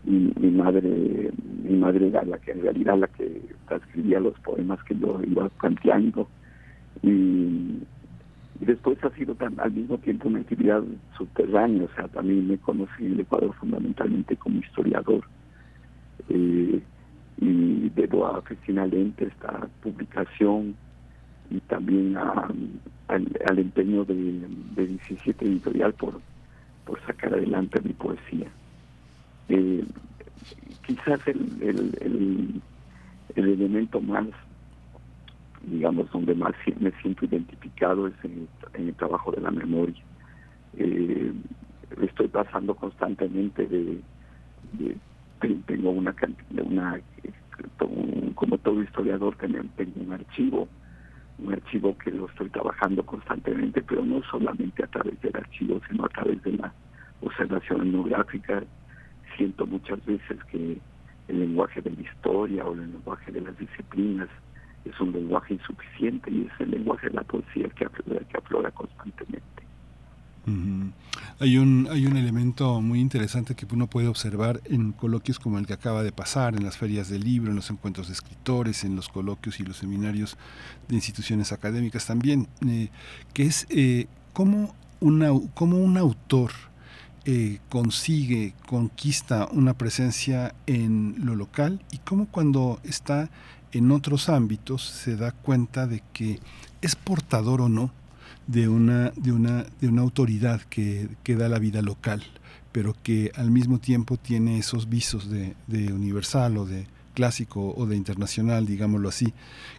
y 0.05 0.33
mi 0.39 0.51
madre 0.51 1.31
mi 1.63 1.77
madre 1.77 2.09
era 2.09 2.25
la 2.25 2.39
que 2.39 2.53
en 2.53 2.63
realidad 2.63 2.99
la 2.99 3.07
que 3.09 3.43
escribía 3.71 4.19
los 4.19 4.39
poemas 4.41 4.83
que 4.85 4.97
yo 4.97 5.21
iba 5.27 5.49
planteando 5.51 6.29
y, 7.03 7.83
después 8.61 9.03
ha 9.05 9.11
sido 9.11 9.37
al 9.41 9.73
mismo 9.73 9.99
tiempo 9.99 10.29
una 10.29 10.41
actividad 10.41 10.83
subterránea, 11.17 11.85
o 11.85 11.95
sea, 11.95 12.09
también 12.09 12.47
me 12.47 12.59
conocí 12.59 13.07
en 13.07 13.13
el 13.13 13.21
Ecuador 13.21 13.55
fundamentalmente 13.55 14.37
como 14.37 14.59
historiador. 14.59 15.25
Eh, 16.29 16.81
y 17.39 17.89
debo 17.91 18.27
a 18.27 18.43
Lente 18.87 19.27
esta 19.27 19.69
publicación 19.83 20.75
y 21.51 21.59
también 21.61 22.17
al, 22.17 23.59
empeño 23.59 24.05
de, 24.05 24.47
17 24.77 25.45
Editorial 25.45 25.93
por, 25.95 26.21
por 26.85 27.01
sacar 27.07 27.35
adelante 27.35 27.81
mi 27.83 27.93
poesía. 27.93 28.49
Eh, 29.49 29.85
quizás 30.87 31.21
el, 31.27 31.41
el, 31.61 32.63
el, 33.35 33.49
elemento 33.49 34.01
más, 34.01 34.27
digamos, 35.63 36.11
donde 36.13 36.35
más 36.35 36.53
me 36.79 36.93
siento 37.03 37.25
identificado 37.25 38.07
es 38.07 38.15
en, 38.23 38.49
el 38.75 38.95
trabajo 38.95 39.33
de 39.33 39.41
la 39.41 39.51
memoria. 39.51 40.03
Eh, 40.77 41.33
estoy 42.03 42.29
pasando 42.29 42.75
constantemente 42.77 43.67
de 43.67 44.01
tengo 45.67 45.91
una 45.91 46.15
una 46.65 47.01
como 48.35 48.59
todo 48.59 48.83
historiador 48.83 49.37
tengo 49.37 50.01
un 50.01 50.13
archivo 50.13 50.69
un 51.39 51.53
archivo 51.53 51.97
que 51.99 52.11
lo 52.11 52.27
estoy 52.27 52.49
trabajando 52.51 53.05
constantemente 53.05 53.83
pero 53.83 54.05
no 54.05 54.23
solamente 54.31 54.85
a 54.85 54.89
través 54.89 55.21
del 55.21 55.37
archivo 55.37 55.81
sino 55.89 56.05
a 56.05 56.09
través 56.09 56.43
de 56.43 56.53
la 56.53 56.73
observación 57.21 57.87
etnográfica. 57.89 58.63
Siento 59.37 59.67
muchas 59.67 60.05
veces 60.05 60.43
que 60.51 60.81
el 61.29 61.41
lenguaje 61.41 61.81
de 61.81 61.91
la 61.91 62.01
historia 62.01 62.65
o 62.65 62.75
el 62.75 62.81
lenguaje 62.93 63.31
de 63.33 63.41
las 63.41 63.57
disciplinas 63.59 64.29
es 64.85 64.99
un 65.01 65.13
lenguaje 65.13 65.55
insuficiente 65.55 66.31
y 66.31 66.43
es 66.43 66.61
el 66.61 66.71
lenguaje 66.71 67.09
de 67.09 67.15
la 67.15 67.23
poesía 67.23 67.69
que 67.71 67.87
que 68.29 68.39
aflora 68.39 68.71
constantemente 68.73 69.70
hay, 71.39 71.59
un, 71.59 71.89
hay 71.91 72.07
un 72.07 72.17
elemento 72.17 72.81
muy 72.81 73.01
interesante 73.01 73.55
que 73.55 73.67
uno 73.73 73.87
puede 73.87 74.09
observar 74.09 74.61
en 74.65 74.93
coloquios 74.93 75.39
como 75.39 75.59
el 75.59 75.67
que 75.67 75.73
acaba 75.73 76.03
de 76.03 76.13
pasar, 76.13 76.55
en 76.55 76.65
las 76.65 76.77
ferias 76.77 77.09
del 77.09 77.25
libro, 77.25 77.51
en 77.51 77.57
los 77.57 77.71
encuentros 77.71 78.09
de 78.09 78.15
escritores, 78.15 78.85
en 78.85 78.97
los 78.97 79.09
coloquios 79.09 79.61
y 79.61 79.65
los 79.65 79.77
seminarios 79.77 80.37
de 80.89 80.95
instituciones 80.95 81.53
académicas 81.53 82.07
también, 82.07 82.49
eh, 82.67 82.89
que 83.33 83.45
es 83.45 83.67
eh, 83.71 84.07
cómo, 84.33 84.75
una, 85.01 85.33
un 85.33 85.97
autor 85.99 86.53
eh, 87.27 87.59
consigue, 87.69 88.55
conquista 88.67 89.47
una 89.53 89.75
presencia 89.75 90.55
en 90.67 91.17
lo 91.19 91.35
local 91.35 91.85
y 91.93 91.99
cómo 91.99 92.27
cuando 92.27 92.81
está 92.83 93.31
en 93.73 93.91
otros 93.91 94.29
ámbitos 94.29 94.83
se 94.83 95.17
da 95.17 95.33
cuenta 95.33 95.87
de 95.87 96.03
que 96.13 96.41
es 96.81 96.97
portador 96.97 97.61
o 97.61 97.69
no 97.69 97.93
de 98.51 98.69
una, 98.69 99.13
de 99.17 99.33
una, 99.33 99.65
de 99.81 99.89
una 99.89 100.03
autoridad 100.03 100.61
que, 100.63 101.09
que 101.23 101.37
da 101.37 101.49
la 101.49 101.61
vida 101.61 101.83
local, 101.83 102.25
pero 102.73 102.97
que 103.03 103.31
al 103.37 103.51
mismo 103.51 103.79
tiempo 103.79 104.17
tiene 104.17 104.59
esos 104.59 104.89
visos 104.89 105.31
de, 105.31 105.55
de 105.69 105.93
universal 105.93 106.57
o 106.57 106.67
de 106.67 106.87
clásico 107.15 107.75
o 107.77 107.87
de 107.87 107.97
internacional, 107.97 108.67
digámoslo 108.67 109.09
así. 109.09 109.33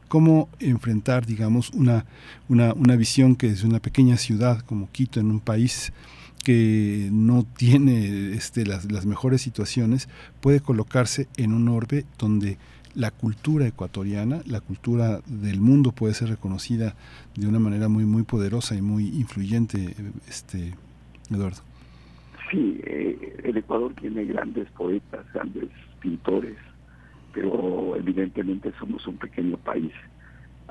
¿Cómo 0.07 0.48
enfrentar, 0.60 1.26
digamos, 1.26 1.72
una, 1.72 2.06
una, 2.48 2.73
una 2.73 2.95
visión 2.95 3.35
que 3.35 3.49
desde 3.49 3.68
una 3.68 3.80
pequeña 3.80 4.15
ciudad 4.18 4.61
como 4.61 4.89
Quito, 4.91 5.19
en 5.19 5.31
un 5.31 5.41
país 5.41 5.91
que 6.43 7.10
no 7.11 7.43
tiene 7.43 8.31
este, 8.34 8.65
las, 8.65 8.89
las 8.89 9.06
mejores 9.06 9.41
situaciones, 9.41 10.07
puede 10.39 10.61
colocarse 10.61 11.27
en 11.35 11.52
un 11.52 11.68
orbe 11.68 12.06
donde 12.18 12.57
la 12.96 13.12
cultura 13.12 13.68
ecuatoriana, 13.68 14.42
la 14.46 14.62
cultura 14.62 15.22
del 15.26 15.62
mundo 15.62 15.92
puede 15.92 16.14
ser 16.14 16.30
reconocida 16.30 16.96
de 17.36 17.48
una 17.48 17.60
manera 17.60 17.88
muy 17.88 18.06
muy 18.06 18.24
poderosa 18.24 18.76
y 18.76 18.82
muy 18.82 19.08
influyente, 19.08 19.96
este 20.28 20.74
Eduardo. 21.30 21.62
Sí, 22.50 22.82
eh, 22.84 23.38
el 23.44 23.58
Ecuador 23.58 23.94
tiene 24.00 24.26
grandes 24.26 24.70
poetas, 24.72 25.26
grandes 25.34 25.70
pintores, 26.02 26.58
pero 27.34 27.96
evidentemente 27.96 28.74
somos 28.78 29.08
un 29.08 29.16
pequeño 29.18 29.58
país. 29.58 29.94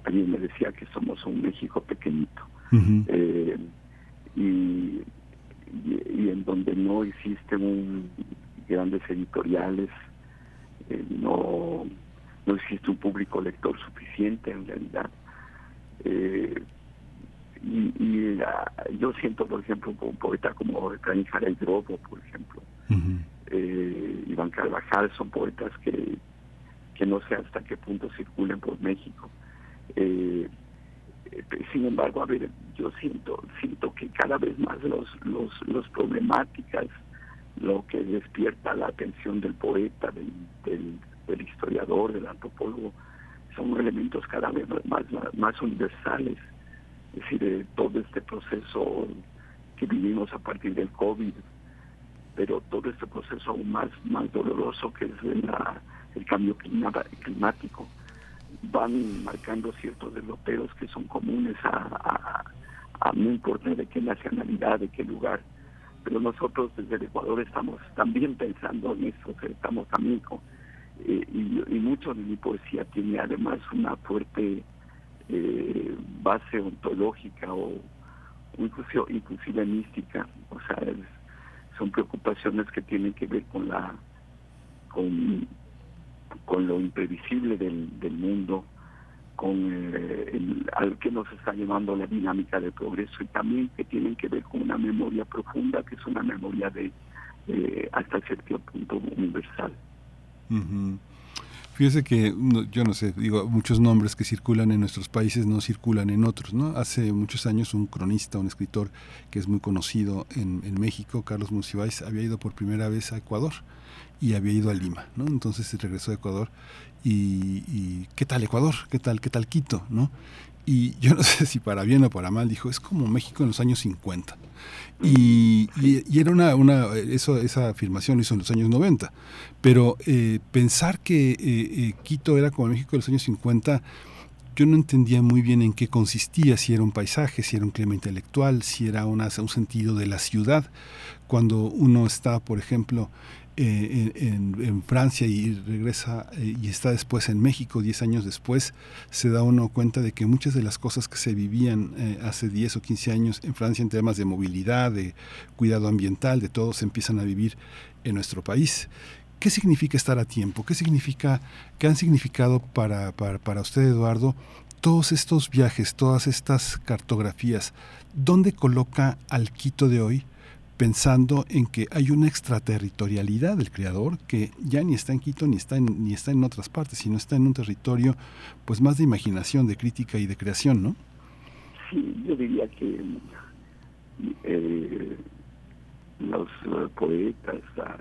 Alguien 0.05 0.31
me 0.31 0.39
decía 0.39 0.73
que 0.73 0.87
somos 0.93 1.25
un 1.25 1.41
México 1.41 1.81
pequeñito. 1.81 2.43
Eh, 3.09 3.57
y, 4.37 5.01
y, 5.85 6.29
en 6.29 6.45
donde 6.45 6.75
no 6.77 7.03
existe 7.03 7.57
un 7.57 8.09
grandes 8.69 9.03
editoriales, 9.09 9.89
eh, 10.89 11.05
no, 11.11 11.87
no 12.47 12.55
existe 12.55 12.91
un 12.91 12.97
público 12.97 13.41
lector 13.41 13.79
suficiente 13.81 14.51
en 14.51 14.67
realidad. 14.67 15.11
Eh, 16.05 16.63
y, 17.63 18.39
yo 18.99 19.13
siento, 19.21 19.47
por 19.47 19.61
ejemplo, 19.61 19.95
un 20.01 20.17
poeta 20.17 20.53
como 20.55 20.93
Efraín 20.93 21.25
Jaray 21.25 21.55
Drobo, 21.55 21.99
por 21.99 22.19
ejemplo, 22.21 22.63
eh, 23.51 24.25
Iván 24.27 24.51
Carvajal, 24.51 25.11
son 25.17 25.31
poetas 25.31 25.71
que, 25.85 26.17
que 26.95 27.07
no 27.07 27.21
sé 27.29 27.35
hasta 27.35 27.61
qué 27.61 27.77
punto 27.77 28.09
circulen 28.17 28.61
por 28.61 28.81
México. 28.81 29.31
Eh, 29.97 30.49
sin 31.73 31.87
embargo, 31.87 32.23
a 32.23 32.27
ver, 32.27 32.49
yo 32.77 32.91
siento, 33.01 33.43
siento 33.61 33.95
que 33.95 34.09
cada 34.09 34.39
vez 34.39 34.59
más 34.59 34.83
los, 34.83 35.07
los, 35.25 35.51
los 35.69 35.89
problemáticas, 35.91 36.87
lo 37.61 37.87
que 37.87 38.03
despierta 38.03 38.75
la 38.75 38.89
atención 38.89 39.41
del 39.41 39.55
poeta, 39.55 40.11
del, 40.11 40.33
del, 40.65 40.99
historiador, 41.43 42.13
del 42.13 42.27
antropólogo, 42.27 42.93
son 43.55 43.79
elementos 43.79 44.27
cada 44.29 44.51
vez 44.51 44.67
más, 44.85 45.05
más 45.35 45.61
universales. 45.61 46.39
Es 47.15 47.21
decir, 47.23 47.67
todo 47.75 48.01
este 48.01 48.21
proceso 48.21 49.09
que 49.77 49.87
vivimos 49.87 50.33
a 50.33 50.39
partir 50.39 50.75
del 50.75 50.89
COVID, 50.91 51.33
pero 52.37 52.61
todo 52.71 52.89
este 52.89 53.07
proceso 53.07 53.51
aún 53.51 53.71
más, 53.71 53.89
más 54.05 54.33
doloroso 54.33 54.93
que 54.95 55.07
es 55.07 55.13
el 56.15 56.25
cambio 56.25 56.57
climático 56.57 57.87
van 58.63 59.25
marcando 59.25 59.73
ciertos 59.75 60.15
derroteros 60.15 60.73
que 60.75 60.87
son 60.89 61.05
comunes 61.05 61.57
a, 61.65 62.45
a, 63.01 63.13
no 63.13 63.31
importa 63.31 63.71
de 63.71 63.87
qué 63.87 64.01
nacionalidad, 64.01 64.81
de 64.81 64.89
qué 64.89 65.05
lugar. 65.05 65.41
Pero 66.05 66.21
nosotros 66.21 66.71
desde 66.77 66.97
el 66.97 67.03
Ecuador 67.05 67.41
estamos 67.41 67.81
también 67.95 68.35
pensando 68.35 68.93
en 68.95 69.05
eso, 69.05 69.35
estamos 69.43 69.89
también 69.89 70.21
con, 70.21 70.41
eh, 71.07 71.27
y, 71.33 71.79
mucho 71.79 72.15
de 72.15 72.23
mi 72.23 72.37
poesía 72.37 72.85
tiene 72.87 73.19
además 73.19 73.59
una 73.73 73.97
fuerte 73.97 74.63
eh, 75.29 75.97
base 76.23 76.61
ontológica 76.61 77.53
o, 77.53 77.73
incluso, 78.59 79.07
inclusive 79.09 79.65
mística, 79.65 80.27
o 80.51 80.59
sea, 80.61 80.79
son 81.79 81.91
preocupaciones 81.91 82.71
que 82.71 82.83
tienen 82.83 83.13
que 83.15 83.27
ver 83.27 83.45
con 83.45 83.69
la 83.69 83.95
con 84.89 85.47
con 86.45 86.67
lo 86.67 86.81
imprevisible 86.81 87.57
del, 87.57 88.13
mundo, 88.13 88.65
con 89.35 89.95
eh, 89.95 90.31
el, 90.33 90.67
al 90.77 90.97
que 90.99 91.11
nos 91.11 91.31
está 91.33 91.53
llevando 91.53 91.97
la 91.97 92.07
dinámica 92.07 92.61
del 92.61 92.73
progreso 92.73 93.23
y 93.23 93.27
también 93.27 93.69
que 93.77 93.85
tienen 93.85 94.15
que 94.15 94.29
ver 94.29 94.43
con 94.45 94.63
una 94.63 94.79
memoria 94.79 95.25
profunda, 95.25 95.83
que 95.83 95.97
es 95.97 96.07
una 96.07 96.23
memoria 96.23 96.71
de 96.71 96.93
hasta 97.93 98.21
cierto 98.21 98.59
punto 98.61 98.97
universal. 99.17 99.73
Fíjese 101.75 102.05
que 102.05 102.35
yo 102.71 102.85
no 102.85 102.93
sé, 102.93 103.13
digo, 103.17 103.49
muchos 103.49 103.81
nombres 103.81 104.15
que 104.15 104.25
circulan 104.25 104.71
en 104.71 104.81
nuestros 104.81 105.09
países 105.09 105.47
no 105.47 105.63
circulan 105.63 106.11
en 106.11 106.25
otros, 106.25 106.53
¿no? 106.53 106.77
Hace 106.77 107.11
muchos 107.13 107.47
años 107.47 107.73
un 107.73 107.87
cronista, 107.87 108.39
un 108.39 108.49
escritor 108.49 108.91
que 109.31 109.39
es 109.39 109.49
muy 109.49 109.61
conocido 109.61 110.27
en, 110.37 110.61
en 110.65 110.79
México, 110.79 111.23
Carlos 111.23 111.51
Monsiváis, 111.51 112.03
había 112.03 112.23
ido 112.23 112.39
por 112.39 112.53
primera 112.53 112.91
vez 112.91 113.13
a 113.13 113.17
Ecuador 113.17 113.53
y 114.21 114.35
había 114.35 114.53
ido 114.53 114.69
a 114.69 114.75
Lima, 114.75 115.07
¿no? 115.17 115.27
Entonces 115.27 115.67
se 115.67 115.79
regresó 115.79 116.11
a 116.11 116.15
Ecuador 116.15 116.51
y, 117.03 118.07
¿qué 118.15 118.27
tal 118.27 118.43
Ecuador? 118.43 118.75
¿Qué 118.91 118.99
tal, 118.99 119.21
qué 119.21 119.31
tal 119.31 119.47
Quito? 119.47 119.83
¿no? 119.89 120.11
Y 120.71 120.95
yo 121.01 121.17
no 121.17 121.23
sé 121.25 121.47
si 121.47 121.59
para 121.59 121.83
bien 121.83 122.05
o 122.05 122.11
para 122.11 122.31
mal, 122.31 122.49
dijo, 122.49 122.71
es 122.71 122.79
como 122.79 123.09
México 123.09 123.43
en 123.43 123.49
los 123.49 123.59
años 123.59 123.81
50. 123.81 124.37
Y, 125.03 125.69
era 126.17 126.31
una, 126.31 126.55
una 126.55 126.95
eso, 126.95 127.39
esa 127.39 127.71
afirmación 127.71 128.19
lo 128.19 128.23
hizo 128.23 128.35
en 128.35 128.39
los 128.39 128.51
años 128.53 128.69
90. 128.69 129.13
Pero 129.61 129.97
eh, 130.07 130.39
pensar 130.53 131.01
que 131.01 131.33
eh, 131.33 131.37
eh, 131.41 131.95
Quito 132.05 132.39
era 132.39 132.53
como 132.53 132.69
México 132.69 132.91
en 132.93 132.99
los 132.99 133.09
años 133.09 133.25
50, 133.25 133.83
yo 134.55 134.67
no 134.67 134.77
entendía 134.77 135.23
muy 135.23 135.43
bien 135.43 135.61
en 135.61 135.73
qué 135.73 135.89
consistía, 135.89 136.57
si 136.57 136.73
era 136.73 136.85
un 136.85 136.93
paisaje, 136.93 137.43
si 137.43 137.57
era 137.57 137.65
un 137.65 137.73
clima 137.73 137.97
intelectual, 137.97 138.63
si 138.63 138.87
era 138.87 139.07
un 139.07 139.49
sentido 139.49 139.97
de 139.97 140.07
la 140.07 140.21
ciudad. 140.21 140.71
Cuando 141.27 141.63
uno 141.63 142.07
está, 142.07 142.39
por 142.39 142.61
ejemplo, 142.61 143.11
eh, 143.63 144.13
en, 144.17 144.83
Francia 144.83 145.27
y 145.27 145.53
regresa 145.55 146.31
eh, 146.33 146.57
y 146.63 146.69
está 146.69 146.93
después 146.93 147.29
en 147.29 147.43
México, 147.43 147.83
10 147.83 148.01
años 148.01 148.25
después, 148.25 148.73
se 149.11 149.29
da 149.29 149.43
uno 149.43 149.69
cuenta 149.69 150.01
de 150.01 150.13
que 150.13 150.25
muchas 150.25 150.55
de 150.55 150.63
las 150.63 150.79
cosas 150.79 151.09
que 151.09 151.19
se 151.19 151.35
vivían 151.35 151.93
eh, 151.99 152.19
hace 152.23 152.49
10 152.49 152.77
o 152.77 152.81
15 152.81 153.13
años 153.13 153.41
en 153.45 153.55
Francia 153.55 153.83
en 153.83 153.91
temas 153.91 154.17
de 154.17 154.25
movilidad, 154.25 154.93
de 154.93 155.15
cuidado 155.57 155.89
ambiental, 155.89 156.41
de 156.41 156.49
todo, 156.49 156.73
se 156.73 156.87
empiezan 156.87 157.21
a 157.21 157.25
vivir 157.25 157.59
en 158.03 158.15
nuestro 158.15 158.43
país. 158.43 158.89
¿Qué 159.39 159.51
significa 159.51 159.99
estar 159.99 160.19
a 160.19 160.25
tiempo? 160.25 160.65
¿Qué 160.65 160.75
significa, 160.75 161.43
qué 161.79 161.87
han 161.87 161.97
significado 161.97 162.61
para, 162.61 163.13
para, 163.13 163.39
para 163.39 163.61
usted, 163.61 163.83
Eduardo, 163.83 164.35
todos 164.81 165.13
estos 165.13 165.51
viajes, 165.51 165.95
todas 165.95 166.27
estas 166.27 166.79
cartografías? 166.79 167.75
¿Dónde 168.15 168.55
coloca 168.55 169.19
al 169.29 169.53
Quito 169.53 169.91
de 169.91 170.01
hoy? 170.01 170.25
Pensando 170.81 171.45
en 171.51 171.67
que 171.67 171.87
hay 171.91 172.11
una 172.11 172.27
extraterritorialidad 172.27 173.59
del 173.59 173.71
creador 173.71 174.17
que 174.27 174.51
ya 174.65 174.83
ni 174.83 174.95
está 174.95 175.13
en 175.13 175.19
Quito 175.19 175.47
ni 175.47 175.57
está 175.57 175.77
en, 175.77 176.05
ni 176.05 176.15
está 176.15 176.31
en 176.31 176.43
otras 176.43 176.71
partes, 176.71 177.01
sino 177.01 177.19
está 177.19 177.37
en 177.37 177.47
un 177.47 177.53
territorio 177.53 178.15
pues 178.65 178.81
más 178.81 178.97
de 178.97 179.05
imaginación, 179.05 179.67
de 179.67 179.77
crítica 179.77 180.17
y 180.17 180.25
de 180.25 180.39
creación, 180.39 180.83
¿no? 180.83 180.97
Sí, 181.91 182.23
yo 182.25 182.35
diría 182.35 182.67
que 182.69 182.99
eh, 184.45 185.17
los 186.19 186.49
poetas, 186.95 187.61
ah, 187.77 187.99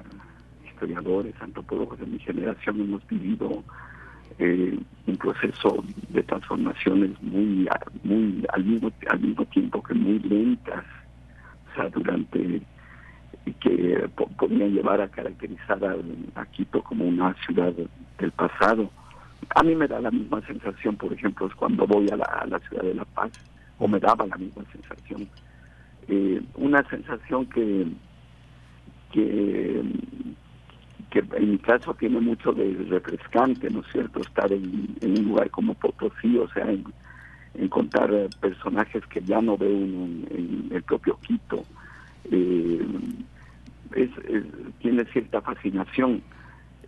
historiadores, 0.65 1.35
antropólogos 1.41 1.99
de 1.99 2.06
mi 2.06 2.19
generación 2.19 2.80
hemos 2.80 3.06
vivido 3.07 3.61
eh, 4.38 4.80
un 5.06 5.18
proceso 5.18 5.84
de 6.11 6.23
transformaciones 6.23 7.11
muy, 7.22 7.68
muy 8.06 8.45
al 8.53 8.64
mismo 8.64 8.89
al 9.10 9.19
mismo 9.19 9.43
tiempo 9.47 9.84
que 9.84 9.95
muy 9.95 10.19
lentas 10.19 10.85
durante 11.88 12.61
que 13.60 14.10
podrían 14.38 14.73
llevar 14.73 15.01
a 15.01 15.07
caracterizar 15.07 15.80
a, 16.35 16.45
Quito 16.47 16.84
como 16.84 17.06
una 17.06 17.34
ciudad 17.45 17.73
del 18.18 18.31
pasado. 18.31 18.89
A 19.56 19.64
mí 19.64 19.76
me 19.76 19.88
da 19.88 19.99
la 19.99 20.11
misma 20.11 20.41
sensación, 20.45 20.95
por 20.97 21.14
ejemplo, 21.14 21.49
cuando 21.56 21.88
voy 21.88 22.07
a 22.11 22.18
la, 22.18 22.60
ciudad 22.68 22.84
de 22.84 22.93
La 22.93 23.06
Paz, 23.06 23.31
o 23.77 23.88
me 23.88 23.99
daba 23.99 24.27
la 24.27 24.35
misma 24.38 24.64
sensación. 24.72 25.27
Eh, 26.07 26.41
una 26.56 26.84
sensación 26.89 27.45
que, 27.47 27.88
que, 29.11 29.84
que 31.10 31.23
en 31.38 31.51
mi 31.51 31.57
caso 31.60 31.93
tiene 31.93 32.19
mucho 32.19 32.51
de 32.51 32.73
refrescante, 32.89 33.69
¿no 33.69 33.81
es 33.81 33.88
cierto? 33.91 34.19
Estar 34.22 34.51
en, 34.51 34.97
un 35.01 35.23
lugar 35.23 35.49
como 35.49 35.73
Potosí, 35.76 36.38
o 36.38 36.49
sea, 36.49 36.69
en, 36.69 36.84
encontrar 37.55 38.11
personajes 38.39 39.05
que 39.07 39.21
ya 39.21 39.41
no 39.41 39.57
veo 39.57 39.69
en 39.69 40.69
el 40.71 40.84
propio 40.84 41.17
Quito 41.26 41.65
eh, 42.31 42.85
es, 43.95 44.09
tiene 44.80 45.05
cierta 45.05 45.41
fascinación. 45.41 46.21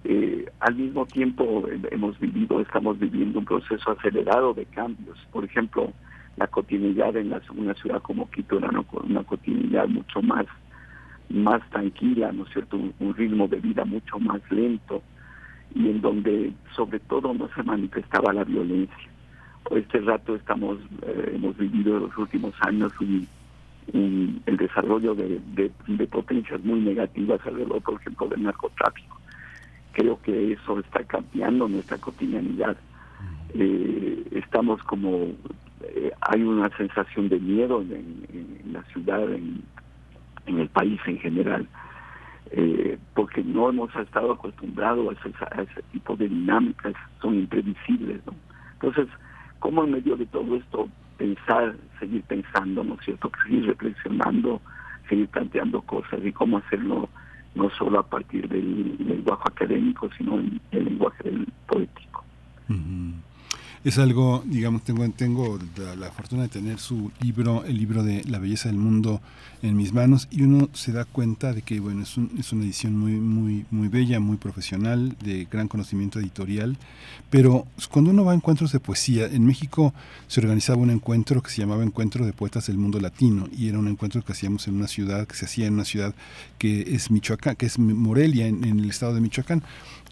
Eh, 0.03 0.45
al 0.59 0.75
mismo 0.75 1.05
tiempo 1.05 1.65
hemos 1.91 2.19
vivido, 2.19 2.59
estamos 2.59 2.99
viviendo 2.99 3.39
un 3.39 3.45
proceso 3.45 3.91
acelerado 3.91 4.53
de 4.53 4.65
cambios. 4.65 5.17
Por 5.31 5.45
ejemplo, 5.45 5.91
la 6.37 6.47
cotidianidad 6.47 7.15
en 7.17 7.29
la, 7.29 7.41
una 7.55 7.73
ciudad 7.75 8.01
como 8.01 8.29
Quito 8.29 8.57
era 8.57 8.69
una, 8.69 8.83
una 9.03 9.23
cotidianidad 9.23 9.87
mucho 9.87 10.21
más, 10.21 10.45
más 11.29 11.61
tranquila, 11.69 12.31
¿no 12.31 12.45
es 12.45 12.53
cierto? 12.53 12.77
Un, 12.77 13.15
ritmo 13.15 13.47
de 13.47 13.57
vida 13.57 13.85
mucho 13.85 14.19
más 14.19 14.41
lento 14.49 15.03
y 15.75 15.89
en 15.89 16.01
donde 16.01 16.51
sobre 16.75 16.99
todo 16.99 17.33
no 17.33 17.49
se 17.55 17.63
manifestaba 17.63 18.33
la 18.33 18.43
violencia. 18.43 19.10
Este 19.69 19.99
rato 19.99 20.35
estamos, 20.35 20.79
eh, 21.03 21.33
hemos 21.35 21.55
vivido 21.57 21.97
en 21.97 22.03
los 22.03 22.17
últimos 22.17 22.53
años 22.61 22.91
un 22.99 23.27
el 23.93 24.57
desarrollo 24.57 25.15
de, 25.15 25.71
potencias 26.09 26.63
muy 26.63 26.79
negativas 26.79 27.39
alrededor, 27.45 27.81
por 27.81 27.99
ejemplo, 27.99 28.27
del 28.27 28.43
narcotráfico. 28.43 29.19
Creo 29.93 30.21
que 30.21 30.53
eso 30.53 30.79
está 30.79 31.03
cambiando 31.03 31.67
nuestra 31.67 31.97
cotidianidad. 31.97 32.77
Eh, 33.53 34.25
estamos 34.31 34.81
como, 34.83 35.27
eh, 35.83 36.11
hay 36.21 36.43
una 36.43 36.69
sensación 36.77 37.27
de 37.29 37.39
miedo 37.39 37.81
en, 37.81 38.61
la 38.71 38.83
ciudad, 38.83 39.23
en, 39.33 39.63
el 40.47 40.69
país 40.69 40.99
en 41.05 41.17
general, 41.19 41.67
porque 43.13 43.43
no 43.43 43.69
hemos 43.69 43.93
estado 43.95 44.33
acostumbrados 44.33 45.15
a 45.25 45.61
ese, 45.61 45.81
tipo 45.91 46.15
de 46.15 46.27
dinámicas, 46.27 46.93
son 47.21 47.35
imprevisibles. 47.35 48.21
Entonces, 48.73 49.07
¿cómo 49.61 49.83
en 49.85 49.91
medio 49.91 50.17
de 50.17 50.25
todo 50.25 50.55
esto 50.57 50.89
pensar, 51.17 51.75
seguir 51.99 52.23
pensando, 52.23 52.83
¿no 52.83 52.95
es 52.95 53.05
cierto? 53.05 53.31
Seguir 53.43 53.67
reflexionando, 53.67 54.59
seguir 55.07 55.27
planteando 55.29 55.81
cosas 55.83 56.19
y 56.25 56.33
cómo 56.33 56.57
hacerlo 56.57 57.07
no 57.53 57.69
solo 57.77 57.99
a 57.99 58.03
partir 58.03 58.49
del 58.49 58.97
lenguaje 59.07 59.43
académico, 59.45 60.09
sino 60.17 60.39
en 60.39 60.59
el 60.71 60.85
lenguaje 60.85 61.23
del 61.23 61.47
poético. 61.67 62.25
Es 63.83 63.97
algo, 63.97 64.43
digamos, 64.45 64.83
tengo, 64.83 65.07
tengo 65.09 65.57
la, 65.97 66.11
fortuna 66.11 66.43
de 66.43 66.49
tener 66.49 66.77
su 66.79 67.11
libro, 67.19 67.63
el 67.65 67.77
libro 67.77 68.03
de 68.03 68.23
La 68.25 68.37
belleza 68.37 68.69
del 68.69 68.77
mundo 68.77 69.21
en 69.63 69.75
mis 69.75 69.91
manos 69.91 70.27
y 70.29 70.43
uno 70.43 70.69
se 70.73 70.91
da 70.91 71.05
cuenta 71.05 71.51
de 71.51 71.63
que, 71.63 71.79
bueno, 71.79 72.03
es, 72.03 72.15
es 72.37 72.51
una 72.51 72.63
edición 72.63 72.95
muy, 72.95 73.13
muy, 73.13 73.65
muy 73.71 73.87
bella, 73.87 74.19
muy 74.19 74.37
profesional, 74.37 75.15
de 75.23 75.47
gran 75.49 75.67
conocimiento 75.67 76.19
editorial, 76.19 76.77
pero 77.31 77.65
cuando 77.89 78.11
uno 78.11 78.23
va 78.23 78.33
a 78.33 78.35
encuentros 78.35 78.71
de 78.71 78.79
poesía, 78.79 79.25
en 79.25 79.45
México 79.45 79.95
se 80.27 80.41
organizaba 80.41 80.79
un 80.79 80.91
encuentro 80.91 81.41
que 81.41 81.49
se 81.49 81.61
llamaba 81.61 81.83
Encuentro 81.83 82.25
de 82.25 82.33
Poetas 82.33 82.67
del 82.67 82.77
Mundo 82.77 82.99
Latino 82.99 83.47
y 83.51 83.67
era 83.67 83.79
un 83.79 83.87
encuentro 83.87 84.23
que 84.23 84.33
hacíamos 84.33 84.67
en 84.67 84.75
una 84.75 84.87
ciudad, 84.87 85.25
que 85.25 85.35
se 85.35 85.45
hacía 85.45 85.65
en 85.65 85.73
una 85.73 85.85
ciudad 85.85 86.13
que 86.59 86.93
es 86.93 87.09
Michoacán, 87.09 87.55
que 87.55 87.65
es 87.65 87.79
Morelia, 87.79 88.45
en, 88.45 88.63
en 88.63 88.79
el 88.79 88.89
estado 88.91 89.15
de 89.15 89.21
Michoacán. 89.21 89.63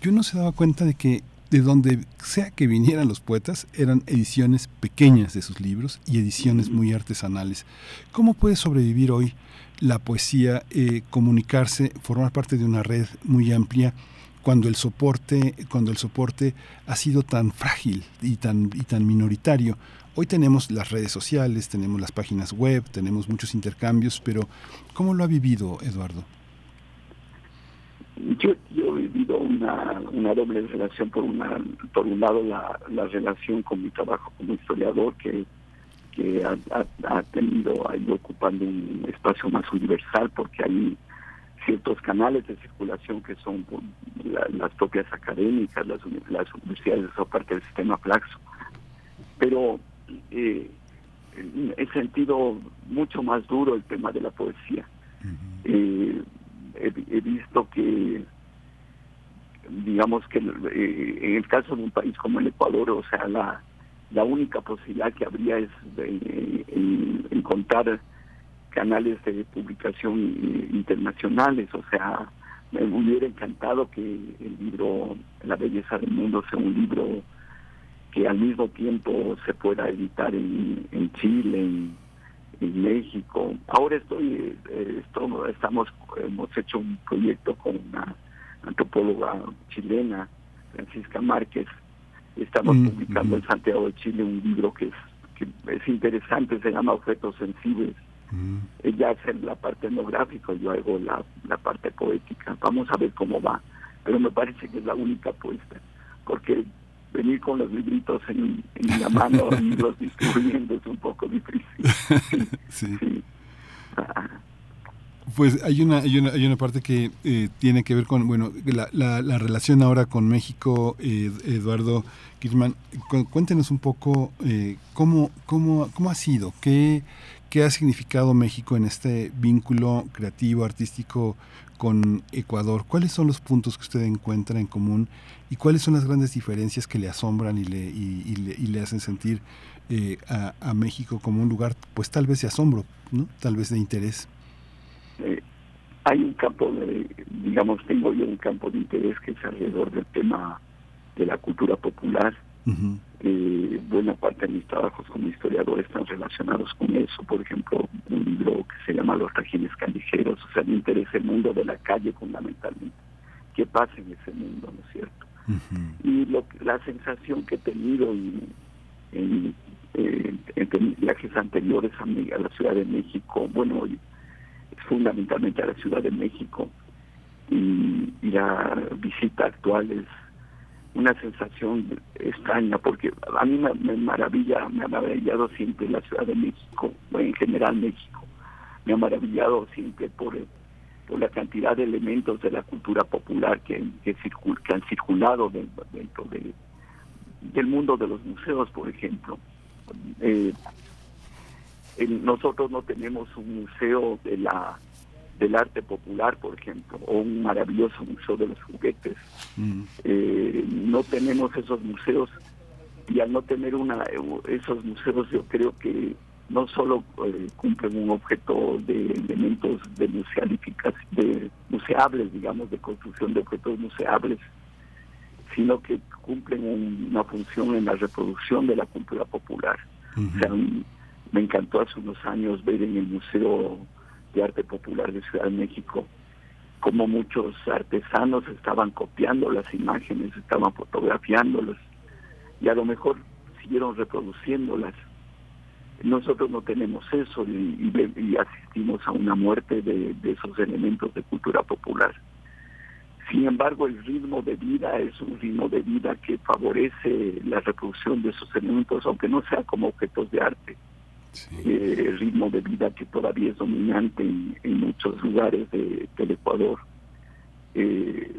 Y 0.02 0.08
uno 0.08 0.24
se 0.24 0.38
daba 0.38 0.54
cuenta 0.54 0.86
de 0.86 0.96
que 0.96 1.24
de 1.50 1.62
donde 1.62 2.06
sea 2.24 2.52
que 2.52 2.68
vinieran 2.68 3.08
los 3.08 3.20
poetas, 3.20 3.68
eran 3.74 4.04
ediciones 4.06 4.70
pequeñas 4.80 5.34
de 5.34 5.42
sus 5.42 5.60
libros 5.60 6.00
y 6.06 6.20
ediciones 6.20 6.70
muy 6.70 6.94
artesanales. 6.94 7.66
¿Cómo 8.12 8.34
puede 8.34 8.56
sobrevivir 8.56 9.12
hoy 9.12 9.34
la 9.80 9.98
poesía, 10.00 10.64
eh, 10.70 11.02
comunicarse, 11.10 11.92
formar 12.02 12.32
parte 12.32 12.58
de 12.58 12.66
una 12.66 12.84
red 12.84 13.08
muy 13.24 13.52
amplia? 13.52 13.94
cuando 14.42 14.70
el 14.70 14.76
soporte 14.76 15.54
cuando 15.70 15.92
el 15.92 15.98
soporte 15.98 16.56
ha 16.88 16.96
sido 16.96 17.24
tan 17.24 17.52
frágil 17.52 18.06
y 18.22 18.38
tan 18.38 18.70
y 18.74 18.84
tan 18.84 19.06
minoritario 19.06 19.78
hoy 20.16 20.28
tenemos 20.28 20.72
las 20.72 20.92
redes 20.92 21.12
sociales 21.12 21.68
tenemos 21.68 22.00
las 22.00 22.14
páginas 22.14 22.54
web 22.54 22.84
tenemos 22.90 23.28
muchos 23.28 23.54
intercambios 23.54 24.22
pero 24.24 24.48
cómo 24.94 25.14
lo 25.14 25.26
ha 25.26 25.28
vivido 25.28 25.78
Eduardo 25.82 26.24
yo, 28.40 28.54
yo 28.72 28.98
he 28.98 29.02
vivido 29.02 29.38
una, 29.38 30.02
una 30.12 30.34
doble 30.34 30.62
relación, 30.68 31.10
por 31.10 31.24
una 31.24 31.58
por 31.94 32.06
un 32.06 32.20
lado 32.20 32.44
la, 32.44 32.78
la 32.90 33.06
relación 33.06 33.64
con 33.64 33.82
mi 33.84 33.90
trabajo 33.92 34.32
como 34.38 34.54
historiador, 34.54 35.14
que, 35.16 35.46
que 36.12 36.44
ha, 36.44 36.86
ha, 37.08 37.24
tenido, 37.24 37.90
ha 37.90 37.96
ido 37.96 38.16
ocupando 38.16 38.66
un 38.66 39.06
espacio 39.08 39.50
más 39.50 39.72
universal, 39.72 40.30
porque 40.36 40.64
hay 40.64 40.98
ciertos 41.66 42.02
canales 42.02 42.46
de 42.48 42.56
circulación 42.58 43.22
que 43.24 43.36
son 43.36 43.66
las 44.52 44.72
propias 44.76 45.06
académicas, 45.14 45.86
las, 45.88 46.00
las 46.30 46.54
universidades, 46.56 47.10
son 47.16 47.26
parte 47.28 47.54
del 47.56 47.64
sistema 47.64 47.98
Flaxo. 47.98 48.38
Pero 49.38 49.80
eh, 50.32 50.70
he 51.78 51.86
sentido 51.88 52.58
mucho 52.88 53.24
más 53.24 53.48
duro 53.48 53.76
el 53.76 53.84
tema 53.84 54.12
de 54.12 54.22
la 54.22 54.32
poesía 54.32 54.86
he, 56.80 57.22
visto 57.22 57.68
que 57.70 58.24
digamos 59.70 60.28
que 60.28 60.40
eh, 60.40 61.20
en 61.22 61.36
el 61.36 61.48
caso 61.48 61.76
de 61.76 61.84
un 61.84 61.92
país 61.92 62.18
como 62.18 62.40
el 62.40 62.48
Ecuador, 62.48 62.90
o 62.90 63.04
sea, 63.10 63.28
la, 63.28 63.62
la 64.12 64.24
única 64.24 64.62
posibilidad 64.62 65.14
que 65.14 65.26
habría 65.26 65.58
es 65.58 65.70
de, 65.96 66.66
encontrar 67.32 68.00
canales 68.70 69.24
de 69.26 69.44
publicación 69.46 70.36
eh, 70.42 70.70
internacionales, 70.72 71.70
o 71.74 71.84
sea, 71.90 72.30
me 72.72 72.84
hubiera 72.84 73.28
encantado 73.28 73.90
que 73.90 74.02
el 74.02 74.58
libro 74.60 75.18
La 75.44 75.56
belleza 75.56 75.98
del 75.98 76.12
mundo 76.12 76.44
sea 76.50 76.60
un 76.60 76.74
libro 76.74 77.24
que 78.12 78.28
al 78.28 78.38
mismo 78.38 78.68
tiempo 78.70 79.36
se 79.46 79.54
pueda 79.54 79.88
editar 79.90 80.34
en, 80.34 80.88
en 80.92 81.12
Chile, 81.14 81.62
en 81.62 81.96
México. 82.68 83.56
Ahora 83.68 83.98
estoy, 83.98 84.56
eh, 84.70 85.04
estamos, 85.50 85.90
hemos 86.18 86.58
hecho 86.58 86.80
un 86.80 86.98
proyecto 87.08 87.56
con 87.56 87.78
una 87.90 88.16
antropóloga 88.64 89.42
chilena, 89.70 90.28
Francisca 90.74 91.22
Márquez. 91.22 91.68
Estamos 92.36 92.76
mm, 92.76 92.90
publicando 92.90 93.36
en 93.38 93.44
Santiago 93.44 93.88
de 93.88 93.96
Chile 93.96 94.24
un 94.24 94.42
libro 94.44 94.74
que 94.74 94.86
es, 94.86 94.94
que 95.36 95.48
es 95.74 95.88
interesante, 95.88 96.60
se 96.60 96.72
llama 96.72 96.94
Objetos 96.94 97.36
Sensibles. 97.38 97.96
Mm. 98.32 98.58
Ella 98.84 99.12
hace 99.12 99.34
la 99.34 99.56
parte 99.56 99.88
etnográfica, 99.88 100.54
yo 100.54 100.72
hago 100.72 101.00
la, 101.00 101.24
la 101.48 101.58
parte 101.58 101.92
poética. 101.92 102.58
Vamos 102.62 102.88
a 102.92 102.98
ver 102.98 103.12
cómo 103.14 103.42
va. 103.42 103.62
Pero 104.04 104.20
me 104.20 104.32
parece 104.32 104.68
que 104.68 104.78
es 104.80 104.86
la 104.86 104.96
única 104.96 105.32
apuesta, 105.32 105.80
porque 106.26 106.64
venir 107.14 107.40
con 107.40 107.60
los 107.60 107.72
libritos 107.72 108.22
en, 108.28 108.64
la 109.00 109.10
mano 109.10 109.50
y 109.60 109.72
los 109.78 109.98
distribuyendo 110.00 110.76
es 110.76 110.86
un 110.86 110.98
poco 110.98 111.28
difícil. 111.28 111.66
sí. 112.70 113.24
Pues 115.36 115.64
hay 115.64 115.82
una, 115.82 116.00
hay 116.00 116.18
una, 116.18 116.32
hay 116.32 116.46
una 116.46 116.58
parte 116.58 116.82
que 116.82 117.12
eh, 117.24 117.50
tiene 117.60 117.84
que 117.84 117.94
ver 117.96 118.06
con, 118.06 118.28
bueno, 118.28 118.52
la, 118.66 118.90
la, 118.92 119.38
relación 119.38 119.82
ahora 119.84 120.06
con 120.06 120.28
México, 120.28 120.96
eh, 121.00 121.32
Eduardo 121.46 122.04
Kirchman. 122.40 122.76
Cuéntenos 123.30 123.70
un 123.70 123.80
poco 123.80 124.32
eh, 124.44 124.78
cómo, 124.94 125.30
cómo, 125.46 125.90
cómo 125.94 126.10
ha 126.10 126.16
sido, 126.16 126.54
qué, 126.62 127.04
qué 127.50 127.64
ha 127.64 127.70
significado 127.70 128.34
México 128.34 128.76
en 128.76 128.86
este 128.86 129.32
vínculo 129.40 130.06
creativo, 130.14 130.66
artístico 130.66 131.38
con 131.80 132.22
Ecuador. 132.34 132.84
¿Cuáles 132.88 133.14
son 133.14 133.26
los 133.26 133.40
puntos 133.40 133.78
que 133.78 133.84
usted 133.84 134.02
encuentra 134.02 134.60
en 134.60 134.68
común 134.68 135.08
y 135.50 135.56
cuáles 135.56 135.82
son 135.82 135.96
las 135.96 136.06
grandes 136.06 136.34
diferencias 136.34 136.86
que 136.86 137.00
le 137.00 137.08
asombran 137.08 137.58
y 137.58 137.64
le, 137.64 137.78
y, 137.78 138.68
le, 138.68 138.82
hacen 138.82 139.00
sentir 139.00 139.40
eh, 139.90 140.18
a, 140.28 140.74
México 140.74 141.20
como 141.24 141.42
un 141.42 141.50
lugar, 141.50 141.74
pues 141.94 142.12
tal 142.12 142.28
vez 142.28 142.42
de 142.42 142.50
asombro, 142.50 142.84
¿no? 143.12 143.28
tal 143.40 143.56
vez 143.56 143.70
de 143.70 143.78
interés? 143.78 144.28
Eh, 145.20 145.42
hay 146.04 146.22
un 146.22 146.34
campo, 146.34 146.70
de, 146.72 147.10
digamos, 147.44 147.80
tengo 147.88 148.14
yo 148.14 148.26
un 148.26 148.38
campo 148.38 148.70
de 148.70 148.80
interés 148.80 149.18
que 149.22 149.32
es 149.32 149.46
alrededor 149.46 149.90
del 149.90 150.06
tema 150.08 150.60
de 151.16 151.26
la 151.26 151.38
cultura 151.38 151.78
popular. 151.78 152.36
Eh, 153.22 153.82
buena 153.90 154.14
parte 154.14 154.48
de 154.48 154.54
mis 154.54 154.66
trabajos 154.68 155.06
como 155.08 155.28
historiador 155.28 155.80
están 155.80 156.06
relacionados 156.06 156.74
con 156.76 156.96
eso. 156.96 157.24
Por 157.24 157.42
ejemplo, 157.42 157.88
un 158.10 158.24
libro 158.24 158.66
que 158.68 158.86
se 158.86 158.94
llama 158.94 159.16
Los 159.16 159.34
regímenes 159.34 159.76
callejeros, 159.76 160.40
o 160.44 160.54
sea, 160.54 160.64
me 160.64 160.76
interesa 160.76 161.18
el 161.18 161.26
mundo 161.26 161.54
de 161.54 161.66
la 161.66 161.78
calle 161.78 162.14
fundamentalmente. 162.14 162.96
¿Qué 163.56 163.66
pasa 163.66 163.94
en 163.98 164.14
ese 164.14 164.32
mundo, 164.32 164.72
no 164.74 164.80
es 164.86 164.92
cierto? 164.94 165.26
Y 166.04 166.26
lo, 166.26 166.46
la 166.62 166.78
sensación 166.86 167.44
que 167.44 167.56
he 167.56 167.58
tenido 167.58 168.12
en, 168.12 168.54
en, 169.12 169.56
viajes 171.00 171.36
anteriores 171.36 171.92
a, 172.00 172.04
a, 172.04 172.40
la 172.40 172.50
Ciudad 172.50 172.76
de 172.76 172.86
México, 172.86 173.50
bueno, 173.52 173.84
fundamentalmente 174.88 175.62
a 175.64 175.68
la 175.68 175.74
Ciudad 175.76 176.04
de 176.04 176.12
México, 176.12 176.70
y, 177.50 178.14
la 178.22 178.78
visita 178.98 179.48
actual 179.48 179.92
es 179.92 180.06
una 180.96 181.14
sensación 181.22 182.00
extraña, 182.16 182.78
porque 182.78 183.12
a 183.38 183.46
mí 183.46 183.58
me, 183.58 183.96
maravilla, 183.96 184.68
me 184.70 184.84
ha 184.84 184.88
maravillado 184.88 185.48
siempre 185.50 185.88
la 185.88 186.02
Ciudad 186.02 186.26
de 186.26 186.36
México, 186.36 186.92
o 187.12 187.20
en 187.20 187.34
general 187.36 187.76
México, 187.76 188.26
me 188.86 188.94
ha 188.94 188.98
maravillado 188.98 189.68
siempre 189.74 190.10
por 190.10 190.38
por 191.10 191.20
la 191.20 191.30
cantidad 191.30 191.76
de 191.76 191.84
elementos 191.84 192.40
de 192.40 192.52
la 192.52 192.62
cultura 192.62 193.04
popular 193.04 193.60
que, 193.62 193.84
que, 194.04 194.16
han 194.72 194.84
circulado 194.88 195.50
dentro, 195.50 196.24
de, 196.26 196.54
del 197.42 197.66
mundo 197.66 197.98
de 197.98 198.08
los 198.08 198.24
museos, 198.24 198.70
por 198.70 198.88
ejemplo. 198.88 199.40
Eh, 200.22 200.54
nosotros 202.08 202.70
no 202.70 202.84
tenemos 202.84 203.28
un 203.36 203.64
museo 203.64 204.20
de 204.24 204.38
la 204.38 204.78
del 205.40 205.56
arte 205.56 205.82
popular, 205.82 206.38
por 206.38 206.60
ejemplo, 206.60 207.00
o 207.08 207.20
un 207.20 207.42
maravilloso 207.42 208.04
museo 208.04 208.38
de 208.38 208.48
los 208.48 208.62
juguetes. 208.64 209.16
Mm. 209.56 209.84
Eh, 210.04 210.66
no 210.70 211.04
tenemos 211.04 211.56
esos 211.56 211.82
museos 211.82 212.30
y 213.08 213.22
al 213.22 213.32
no 213.32 213.42
tener 213.42 213.74
una 213.74 214.04
esos 214.48 214.84
museos 214.86 215.28
yo 215.32 215.44
creo 215.46 215.74
que 215.80 216.16
no 216.50 216.68
solo 216.68 217.04
eh, 217.26 217.48
cumplen 217.56 217.98
un 217.98 218.10
objeto 218.12 218.80
de 218.86 219.08
elementos 219.12 219.82
de 219.96 220.08
de 221.12 221.50
museables, 221.70 222.34
digamos, 222.34 222.70
de 222.70 222.78
construcción 222.78 223.34
de 223.34 223.42
objetos 223.42 223.80
museables, 223.80 224.40
sino 225.56 225.82
que 225.82 226.00
cumplen 226.22 227.08
una 227.10 227.24
función 227.24 227.76
en 227.76 227.86
la 227.86 227.94
reproducción 227.94 228.68
de 228.68 228.76
la 228.76 228.86
cultura 228.86 229.26
popular. 229.26 229.78
o 230.18 230.40
sea, 230.40 230.52
me 231.32 231.42
encantó 231.42 231.82
hace 231.82 232.00
unos 232.00 232.18
años 232.26 232.64
ver 232.66 232.82
en 232.82 232.98
el 232.98 233.08
Museo 233.08 233.78
de 234.34 234.44
Arte 234.44 234.64
Popular 234.64 235.12
de 235.12 235.22
Ciudad 235.24 235.46
de 235.46 235.52
México 235.52 236.08
cómo 236.80 237.08
muchos 237.08 237.56
artesanos 237.68 238.48
estaban 238.48 238.92
copiando 238.92 239.52
las 239.52 239.72
imágenes, 239.74 240.36
estaban 240.38 240.74
fotografiándolas 240.74 241.78
y 242.62 242.70
a 242.70 242.74
lo 242.74 242.86
mejor 242.86 243.18
siguieron 243.62 243.96
reproduciéndolas 243.96 244.94
nosotros 246.04 246.50
no 246.50 246.62
tenemos 246.62 247.04
eso 247.12 247.46
y, 247.46 248.38
asistimos 248.38 249.02
a 249.06 249.12
una 249.12 249.36
muerte 249.36 249.82
de, 249.82 250.16
esos 250.24 250.58
elementos 250.60 251.14
de 251.14 251.24
cultura 251.24 251.62
popular. 251.64 252.14
Sin 253.30 253.46
embargo, 253.46 253.88
el 253.88 254.04
ritmo 254.06 254.42
de 254.42 254.56
vida 254.56 254.98
es 254.98 255.20
un 255.22 255.40
ritmo 255.40 255.70
de 255.70 255.82
vida 255.82 256.16
que 256.16 256.38
favorece 256.40 257.42
la 257.44 257.60
reproducción 257.60 258.22
de 258.22 258.30
esos 258.30 258.50
elementos, 258.56 259.06
aunque 259.06 259.28
no 259.28 259.44
sea 259.50 259.64
como 259.64 259.88
objetos 259.88 260.32
de 260.32 260.42
arte. 260.42 260.78
Eh, 261.64 261.96
el 261.98 262.20
ritmo 262.20 262.50
de 262.50 262.62
vida 262.62 262.90
que 262.92 263.06
todavía 263.06 263.52
es 263.52 263.58
dominante 263.58 264.24
en, 264.24 264.80
muchos 264.80 265.22
lugares 265.24 265.70
del 265.72 266.32
Ecuador. 266.32 266.80
Eh, 267.76 268.32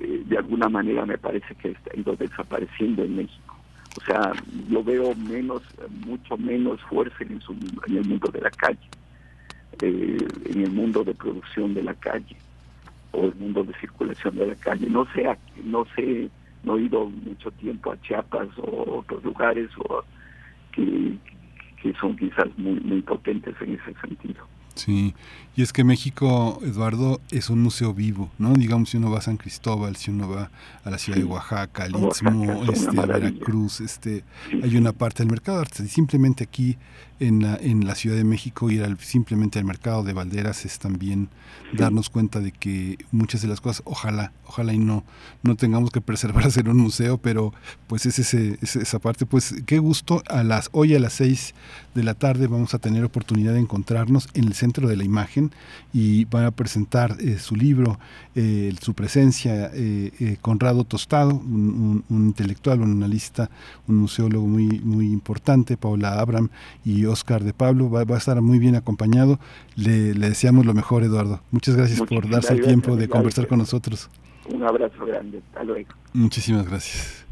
eh, 0.00 0.22
de 0.26 0.38
alguna 0.38 0.68
manera 0.68 1.04
me 1.04 1.18
parece 1.18 1.54
que 1.56 1.68
ha 1.68 1.98
ido 1.98 2.16
desapareciendo 2.16 3.04
en 3.04 3.16
México. 3.16 3.56
O 4.00 4.04
sea, 4.04 4.32
yo 4.68 4.82
veo 4.82 5.14
menos, 5.14 5.62
mucho 6.06 6.36
menos 6.38 6.80
fuerza 6.82 7.16
en, 7.20 7.40
su, 7.40 7.52
en 7.86 7.96
el 7.96 8.04
mundo 8.04 8.30
de 8.30 8.40
la 8.40 8.50
calle, 8.50 8.78
eh, 9.82 10.18
en 10.46 10.60
el 10.62 10.70
mundo 10.70 11.02
de 11.04 11.14
producción 11.14 11.74
de 11.74 11.82
la 11.82 11.94
calle 11.94 12.36
o 13.12 13.26
el 13.26 13.34
mundo 13.34 13.64
de 13.64 13.74
circulación 13.74 14.36
de 14.36 14.46
la 14.46 14.54
calle. 14.54 14.88
No 14.88 15.06
sé, 15.12 15.26
no 15.64 15.84
sé, 15.96 16.30
no 16.62 16.78
he 16.78 16.82
ido 16.82 17.06
mucho 17.06 17.50
tiempo 17.52 17.92
a 17.92 18.00
Chiapas 18.00 18.48
o 18.58 19.00
otros 19.00 19.24
lugares 19.24 19.68
o 19.78 20.04
que, 20.72 21.18
que 21.82 21.92
son 21.94 22.16
quizás 22.16 22.46
muy, 22.56 22.78
muy 22.80 23.02
potentes 23.02 23.54
en 23.60 23.74
ese 23.74 23.94
sentido. 24.00 24.46
Sí, 24.74 25.14
y 25.56 25.62
es 25.62 25.72
que 25.72 25.84
México, 25.84 26.58
Eduardo, 26.62 27.20
es 27.30 27.50
un 27.50 27.60
museo 27.60 27.92
vivo, 27.92 28.30
¿no? 28.38 28.54
Digamos, 28.54 28.90
si 28.90 28.96
uno 28.96 29.10
va 29.10 29.18
a 29.18 29.22
San 29.22 29.36
Cristóbal, 29.36 29.96
si 29.96 30.10
uno 30.10 30.28
va 30.28 30.50
a 30.84 30.90
la 30.90 30.96
ciudad 30.96 31.18
de 31.18 31.24
Oaxaca, 31.24 31.84
al 31.84 31.96
Istmo, 31.96 32.64
este, 32.64 32.98
a 32.98 33.06
Veracruz, 33.06 33.80
este, 33.80 34.24
hay 34.62 34.76
una 34.76 34.92
parte 34.92 35.22
del 35.22 35.30
mercado 35.30 35.64
simplemente 35.86 36.44
aquí 36.44 36.78
en 37.20 37.42
la, 37.42 37.56
en 37.56 37.86
la 37.86 37.94
Ciudad 37.94 38.16
de 38.16 38.24
México 38.24 38.70
ir 38.70 38.82
al, 38.82 38.98
simplemente 38.98 39.58
al 39.58 39.64
mercado 39.66 40.02
de 40.02 40.14
Valderas 40.14 40.64
es 40.64 40.78
también 40.78 41.28
darnos 41.72 42.10
cuenta 42.10 42.40
de 42.40 42.50
que 42.50 42.98
muchas 43.12 43.42
de 43.42 43.48
las 43.48 43.60
cosas, 43.60 43.82
ojalá, 43.84 44.32
ojalá 44.46 44.72
y 44.72 44.78
no, 44.78 45.04
no 45.42 45.54
tengamos 45.54 45.90
que 45.90 46.00
preservar 46.00 46.44
hacer 46.46 46.68
un 46.68 46.78
museo, 46.78 47.18
pero 47.18 47.52
pues 47.86 48.06
es, 48.06 48.18
ese, 48.18 48.58
esa 48.62 48.98
parte, 48.98 49.26
pues 49.26 49.54
qué 49.66 49.78
gusto, 49.78 50.22
a 50.28 50.42
las, 50.42 50.68
hoy 50.72 50.94
a 50.94 50.98
las 50.98 51.12
seis 51.12 51.54
de 51.94 52.02
la 52.02 52.14
tarde 52.14 52.46
vamos 52.46 52.74
a 52.74 52.78
tener 52.78 53.04
oportunidad 53.04 53.52
de 53.52 53.60
encontrarnos 53.60 54.28
en 54.34 54.44
el 54.44 54.54
centro 54.54 54.88
de 54.88 54.96
la 54.96 55.04
imagen 55.04 55.52
y 55.92 56.24
van 56.26 56.44
a 56.44 56.50
presentar 56.50 57.16
eh, 57.20 57.38
su 57.38 57.56
libro, 57.56 57.98
eh, 58.34 58.74
su 58.80 58.94
presencia, 58.94 59.70
eh, 59.74 60.36
Conrado 60.40 60.84
Tostado, 60.84 61.34
un, 61.34 62.04
intelectual, 62.08 62.80
un 62.80 62.92
analista, 62.92 63.50
un 63.86 63.96
museólogo 63.96 64.46
muy, 64.46 64.80
muy 64.80 65.06
importante, 65.06 65.76
Paula 65.76 66.20
Abram 66.20 66.48
y 66.84 67.04
Oscar 67.10 67.44
de 67.44 67.52
Pablo, 67.52 67.90
va, 67.90 68.02
a 68.02 68.18
estar 68.18 68.40
muy 68.40 68.58
bien 68.58 68.76
acompañado. 68.76 69.38
Le, 69.76 70.14
deseamos 70.14 70.66
lo 70.66 70.74
mejor, 70.74 71.02
Eduardo. 71.04 71.40
Muchas 71.50 71.76
gracias 71.76 72.00
por 72.02 72.28
darse 72.28 72.54
el 72.54 72.62
tiempo 72.62 72.96
de 72.96 73.08
conversar 73.08 73.46
con 73.46 73.58
nosotros. 73.58 74.10
Un 74.48 74.62
abrazo 74.62 75.04
grande. 75.06 75.42
Hasta 75.48 75.64
luego. 75.64 75.90
Muchísimas 76.12 76.68
gracias. 76.68 77.26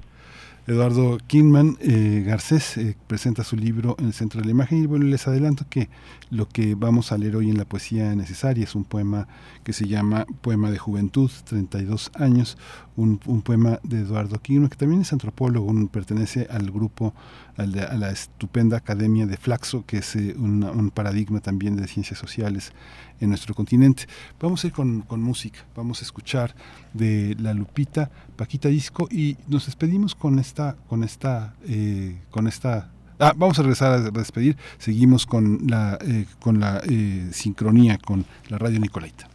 Eduardo 0.68 1.16
Kinman 1.26 1.78
eh, 1.80 2.22
Garcés 2.26 2.76
eh, 2.76 2.94
presenta 3.06 3.42
su 3.42 3.56
libro 3.56 3.96
en 3.98 4.08
el 4.08 4.12
centro 4.12 4.42
de 4.42 4.44
la 4.44 4.50
imagen 4.50 4.82
y 4.82 4.86
bueno, 4.86 5.06
les 5.06 5.26
adelanto 5.26 5.64
que 5.70 5.88
lo 6.28 6.46
que 6.46 6.74
vamos 6.74 7.10
a 7.10 7.16
leer 7.16 7.36
hoy 7.36 7.48
en 7.48 7.56
la 7.56 7.64
poesía 7.64 8.14
necesaria 8.14 8.64
es 8.64 8.74
un 8.74 8.84
poema 8.84 9.28
que 9.64 9.72
se 9.72 9.86
llama 9.86 10.26
Poema 10.42 10.70
de 10.70 10.76
Juventud, 10.76 11.30
32 11.46 12.10
años, 12.16 12.58
un, 12.96 13.16
poema 13.16 13.80
de 13.82 14.00
Eduardo 14.00 14.40
Kinman 14.42 14.68
que 14.68 14.76
también 14.76 15.00
es 15.00 15.12
antropólogo, 15.14 15.72
pertenece 15.88 16.46
al 16.50 16.70
grupo, 16.70 17.14
a 17.58 17.66
la 17.66 18.10
estupenda 18.10 18.76
Academia 18.76 19.26
de 19.26 19.36
Flaxo, 19.36 19.84
que 19.84 19.98
es 19.98 20.16
eh, 20.16 20.34
un 20.38 20.90
paradigma 20.94 21.40
también 21.40 21.76
de 21.76 21.86
ciencias 21.88 22.18
sociales 22.18 22.72
en 23.20 23.30
nuestro 23.30 23.54
continente. 23.54 24.04
Vamos 24.40 24.64
a 24.64 24.68
ir 24.68 24.72
con, 24.72 25.04
música, 25.20 25.60
vamos 25.74 26.00
a 26.00 26.04
escuchar 26.04 26.54
de 26.94 27.36
La 27.38 27.52
Lupita, 27.54 28.10
Paquita 28.36 28.68
Disco 28.68 29.08
y 29.10 29.36
nos 29.48 29.66
despedimos 29.66 30.14
con 30.14 30.38
esta, 30.38 30.76
con 30.88 31.02
esta, 31.04 31.54
eh, 31.66 32.16
con 32.30 32.46
esta 32.46 32.90
Ah, 33.20 33.32
vamos 33.36 33.58
a 33.58 33.62
regresar 33.62 33.92
a 33.92 34.10
despedir. 34.10 34.56
Seguimos 34.78 35.26
con 35.26 35.62
la, 35.66 35.98
eh, 36.02 36.26
con 36.40 36.60
la 36.60 36.80
eh, 36.88 37.28
sincronía 37.32 37.98
con 37.98 38.24
la 38.48 38.58
radio 38.58 38.78
Nicolaita. 38.78 39.28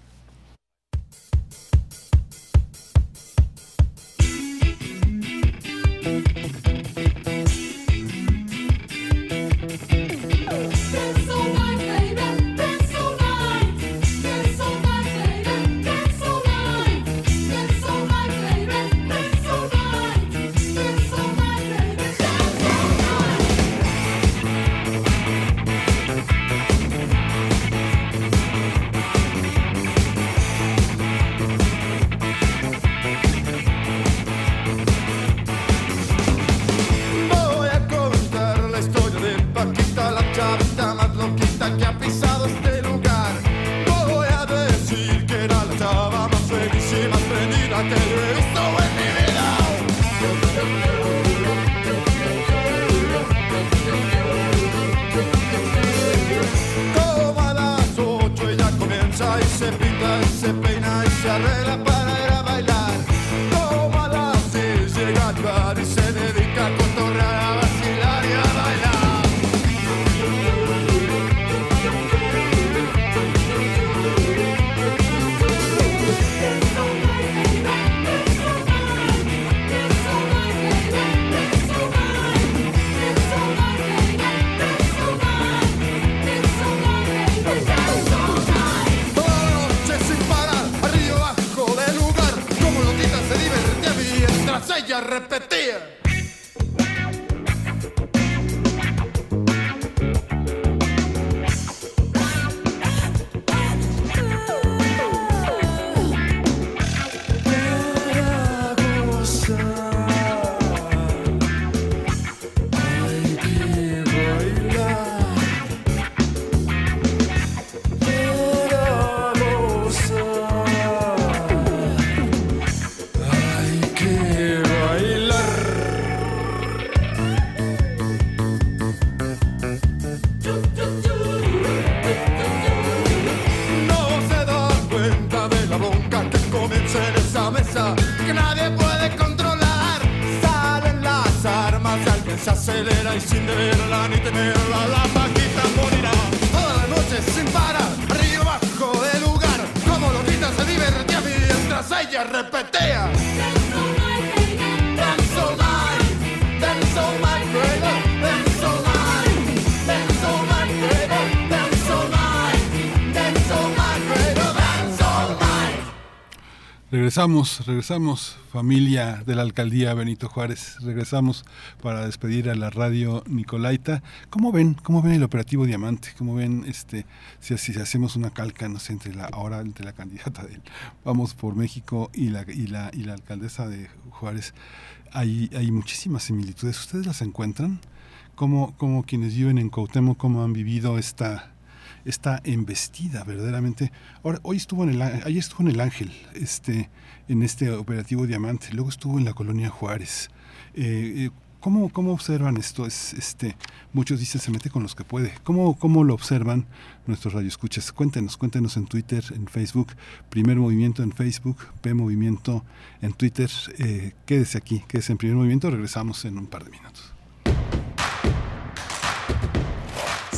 respetar. 95.13 95.52
Regresamos, 167.13 167.67
regresamos, 167.67 168.37
familia 168.51 169.21
de 169.23 169.35
la 169.35 169.43
alcaldía 169.43 169.93
Benito 169.93 170.29
Juárez, 170.29 170.77
regresamos 170.81 171.45
para 171.79 172.07
despedir 172.07 172.49
a 172.49 172.55
la 172.55 172.71
radio 172.71 173.23
Nicolaita. 173.27 174.01
¿Cómo 174.31 174.51
ven, 174.51 174.73
cómo 174.73 175.03
ven 175.03 175.13
el 175.13 175.23
operativo 175.23 175.67
Diamante? 175.67 176.09
¿Cómo 176.17 176.33
ven 176.33 176.63
este 176.65 177.05
si, 177.39 177.55
si 177.59 177.79
hacemos 177.79 178.15
una 178.15 178.31
calca, 178.31 178.67
no 178.67 178.79
sé, 178.79 178.93
entre 178.93 179.13
la 179.13 179.25
ahora 179.25 179.59
entre 179.59 179.85
la 179.85 179.93
candidata 179.93 180.43
del 180.43 180.63
Vamos 181.05 181.35
por 181.35 181.55
México 181.55 182.09
y 182.15 182.29
la 182.29 182.45
y 182.47 182.65
la 182.65 182.89
y 182.91 183.03
la 183.03 183.13
alcaldesa 183.13 183.67
de 183.67 183.89
Juárez? 184.09 184.55
Hay 185.11 185.51
hay 185.55 185.71
muchísimas 185.71 186.23
similitudes. 186.23 186.79
¿Ustedes 186.79 187.05
las 187.05 187.21
encuentran? 187.21 187.79
¿Cómo, 188.33 188.73
cómo 188.79 189.03
quienes 189.03 189.35
viven 189.35 189.59
en 189.59 189.69
Cuauhtémoc 189.69 190.17
cómo 190.17 190.43
han 190.43 190.53
vivido 190.53 190.97
esta 190.97 191.53
esta 192.05 192.41
embestida 192.43 193.23
verdaderamente. 193.23 193.91
Hoy 194.21 194.57
estuvo 194.57 194.83
en 194.83 194.89
el, 194.89 195.01
ayer 195.01 195.37
estuvo 195.37 195.61
en 195.67 195.73
el 195.73 195.79
Ángel, 195.79 196.11
este, 196.33 196.89
en 197.27 197.43
este 197.43 197.71
operativo 197.71 198.27
Diamante, 198.27 198.69
luego 198.73 198.89
estuvo 198.89 199.17
en 199.17 199.25
la 199.25 199.33
colonia 199.33 199.69
Juárez. 199.69 200.29
Eh, 200.73 201.13
eh, 201.25 201.29
¿Cómo, 201.59 201.87
¿Cómo, 201.87 202.11
observan 202.11 202.57
esto? 202.57 202.85
Es, 202.85 203.13
este, 203.13 203.55
muchos 203.93 204.19
dicen 204.19 204.41
se 204.41 204.51
mete 204.51 204.69
con 204.69 204.83
los 204.83 204.95
que 204.95 205.05
puede. 205.05 205.33
¿Cómo, 205.45 205.79
cómo 205.79 206.03
lo 206.03 206.13
observan 206.13 206.65
nuestros 207.07 207.33
radioescuchas? 207.33 207.93
Cuéntenos, 207.93 208.35
cuéntenos 208.35 208.75
en 208.75 208.85
Twitter, 208.85 209.23
en 209.33 209.47
Facebook, 209.47 209.93
Primer 210.29 210.57
Movimiento 210.57 211.03
en 211.03 211.13
Facebook, 211.13 211.57
P 211.81 211.93
Movimiento 211.93 212.65
en 213.01 213.13
Twitter. 213.13 213.49
Eh, 213.77 214.11
quédese 214.25 214.57
aquí, 214.57 214.83
quédese 214.89 215.13
en 215.13 215.17
Primer 215.17 215.37
Movimiento, 215.37 215.71
regresamos 215.71 216.25
en 216.25 216.37
un 216.37 216.47
par 216.47 216.65
de 216.65 216.71
minutos. 216.71 217.13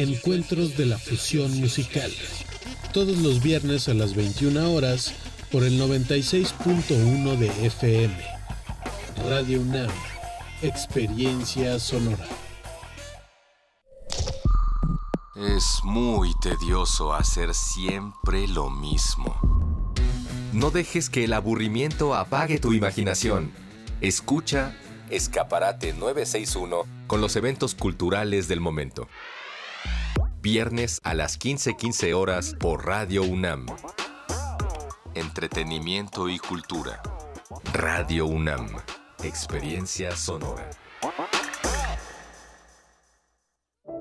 Encuentros 0.00 0.78
de 0.78 0.86
la 0.86 0.98
fusión 0.98 1.60
musical. 1.60 2.10
Todos 2.94 3.18
los 3.18 3.42
viernes 3.42 3.86
a 3.86 3.92
las 3.92 4.14
21 4.14 4.72
horas 4.72 5.12
por 5.52 5.62
el 5.62 5.78
96.1 5.78 7.36
de 7.36 7.66
FM. 7.66 8.16
Radio 9.28 9.60
UNAM. 9.60 9.90
Experiencia 10.62 11.78
sonora. 11.78 12.26
Es 15.36 15.80
muy 15.84 16.32
tedioso 16.40 17.12
hacer 17.12 17.52
siempre 17.52 18.48
lo 18.48 18.70
mismo. 18.70 19.92
No 20.54 20.70
dejes 20.70 21.10
que 21.10 21.24
el 21.24 21.34
aburrimiento 21.34 22.14
apague 22.14 22.58
tu 22.58 22.72
imaginación. 22.72 23.52
Escucha 24.00 24.74
Escaparate 25.10 25.92
961 25.92 26.86
con 27.06 27.20
los 27.20 27.36
eventos 27.36 27.74
culturales 27.74 28.48
del 28.48 28.60
momento. 28.60 29.08
Viernes 30.42 31.02
a 31.04 31.12
las 31.12 31.38
15:15 31.38 32.14
horas 32.14 32.56
por 32.58 32.86
Radio 32.86 33.22
UNAM. 33.22 33.66
Entretenimiento 35.14 36.30
y 36.30 36.38
cultura. 36.38 37.02
Radio 37.74 38.24
UNAM. 38.24 38.68
Experiencia 39.22 40.16
sonora. 40.16 40.70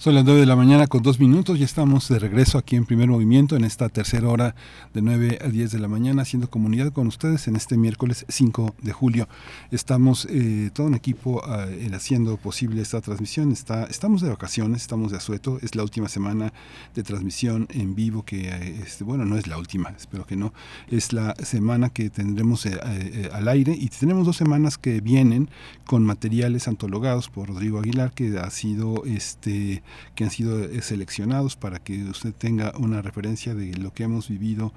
Son 0.00 0.14
las 0.14 0.24
9 0.24 0.40
de 0.40 0.46
la 0.46 0.56
mañana 0.56 0.86
con 0.86 1.02
dos 1.02 1.20
minutos, 1.20 1.58
ya 1.58 1.66
estamos 1.66 2.08
de 2.08 2.18
regreso 2.18 2.56
aquí 2.56 2.74
en 2.74 2.86
Primer 2.86 3.10
Movimiento 3.10 3.54
en 3.54 3.64
esta 3.64 3.90
tercera 3.90 4.30
hora 4.30 4.54
de 4.94 5.02
9 5.02 5.40
a 5.44 5.48
10 5.48 5.72
de 5.72 5.78
la 5.78 5.88
mañana 5.88 6.22
haciendo 6.22 6.48
comunidad 6.48 6.90
con 6.90 7.06
ustedes 7.06 7.48
en 7.48 7.56
este 7.56 7.76
miércoles 7.76 8.24
5 8.26 8.76
de 8.80 8.92
julio. 8.94 9.28
Estamos 9.70 10.26
eh, 10.30 10.70
todo 10.72 10.86
un 10.86 10.94
equipo 10.94 11.42
eh, 11.46 11.90
haciendo 11.92 12.38
posible 12.38 12.80
esta 12.80 13.02
transmisión, 13.02 13.52
Está, 13.52 13.84
estamos 13.84 14.22
de 14.22 14.30
vacaciones, 14.30 14.80
estamos 14.80 15.10
de 15.10 15.18
asueto, 15.18 15.58
es 15.60 15.74
la 15.74 15.82
última 15.82 16.08
semana 16.08 16.54
de 16.94 17.02
transmisión 17.02 17.68
en 17.68 17.94
vivo 17.94 18.24
que, 18.24 18.48
eh, 18.48 18.80
este, 18.82 19.04
bueno, 19.04 19.26
no 19.26 19.36
es 19.36 19.48
la 19.48 19.58
última, 19.58 19.90
espero 19.90 20.24
que 20.24 20.34
no, 20.34 20.54
es 20.88 21.12
la 21.12 21.34
semana 21.42 21.90
que 21.90 22.08
tendremos 22.08 22.64
eh, 22.64 23.28
al 23.34 23.48
aire 23.48 23.76
y 23.78 23.90
tenemos 23.90 24.24
dos 24.24 24.38
semanas 24.38 24.78
que 24.78 25.02
vienen 25.02 25.50
con 25.84 26.06
materiales 26.06 26.68
antologados 26.68 27.28
por 27.28 27.48
Rodrigo 27.48 27.78
Aguilar 27.80 28.12
que 28.12 28.38
ha 28.38 28.48
sido 28.48 29.04
este 29.04 29.82
que 30.14 30.24
han 30.24 30.30
sido 30.30 30.64
eh, 30.64 30.82
seleccionados 30.82 31.56
para 31.56 31.78
que 31.78 32.04
usted 32.04 32.32
tenga 32.34 32.72
una 32.78 33.02
referencia 33.02 33.54
de 33.54 33.74
lo 33.76 33.92
que 33.92 34.04
hemos 34.04 34.28
vivido 34.28 34.72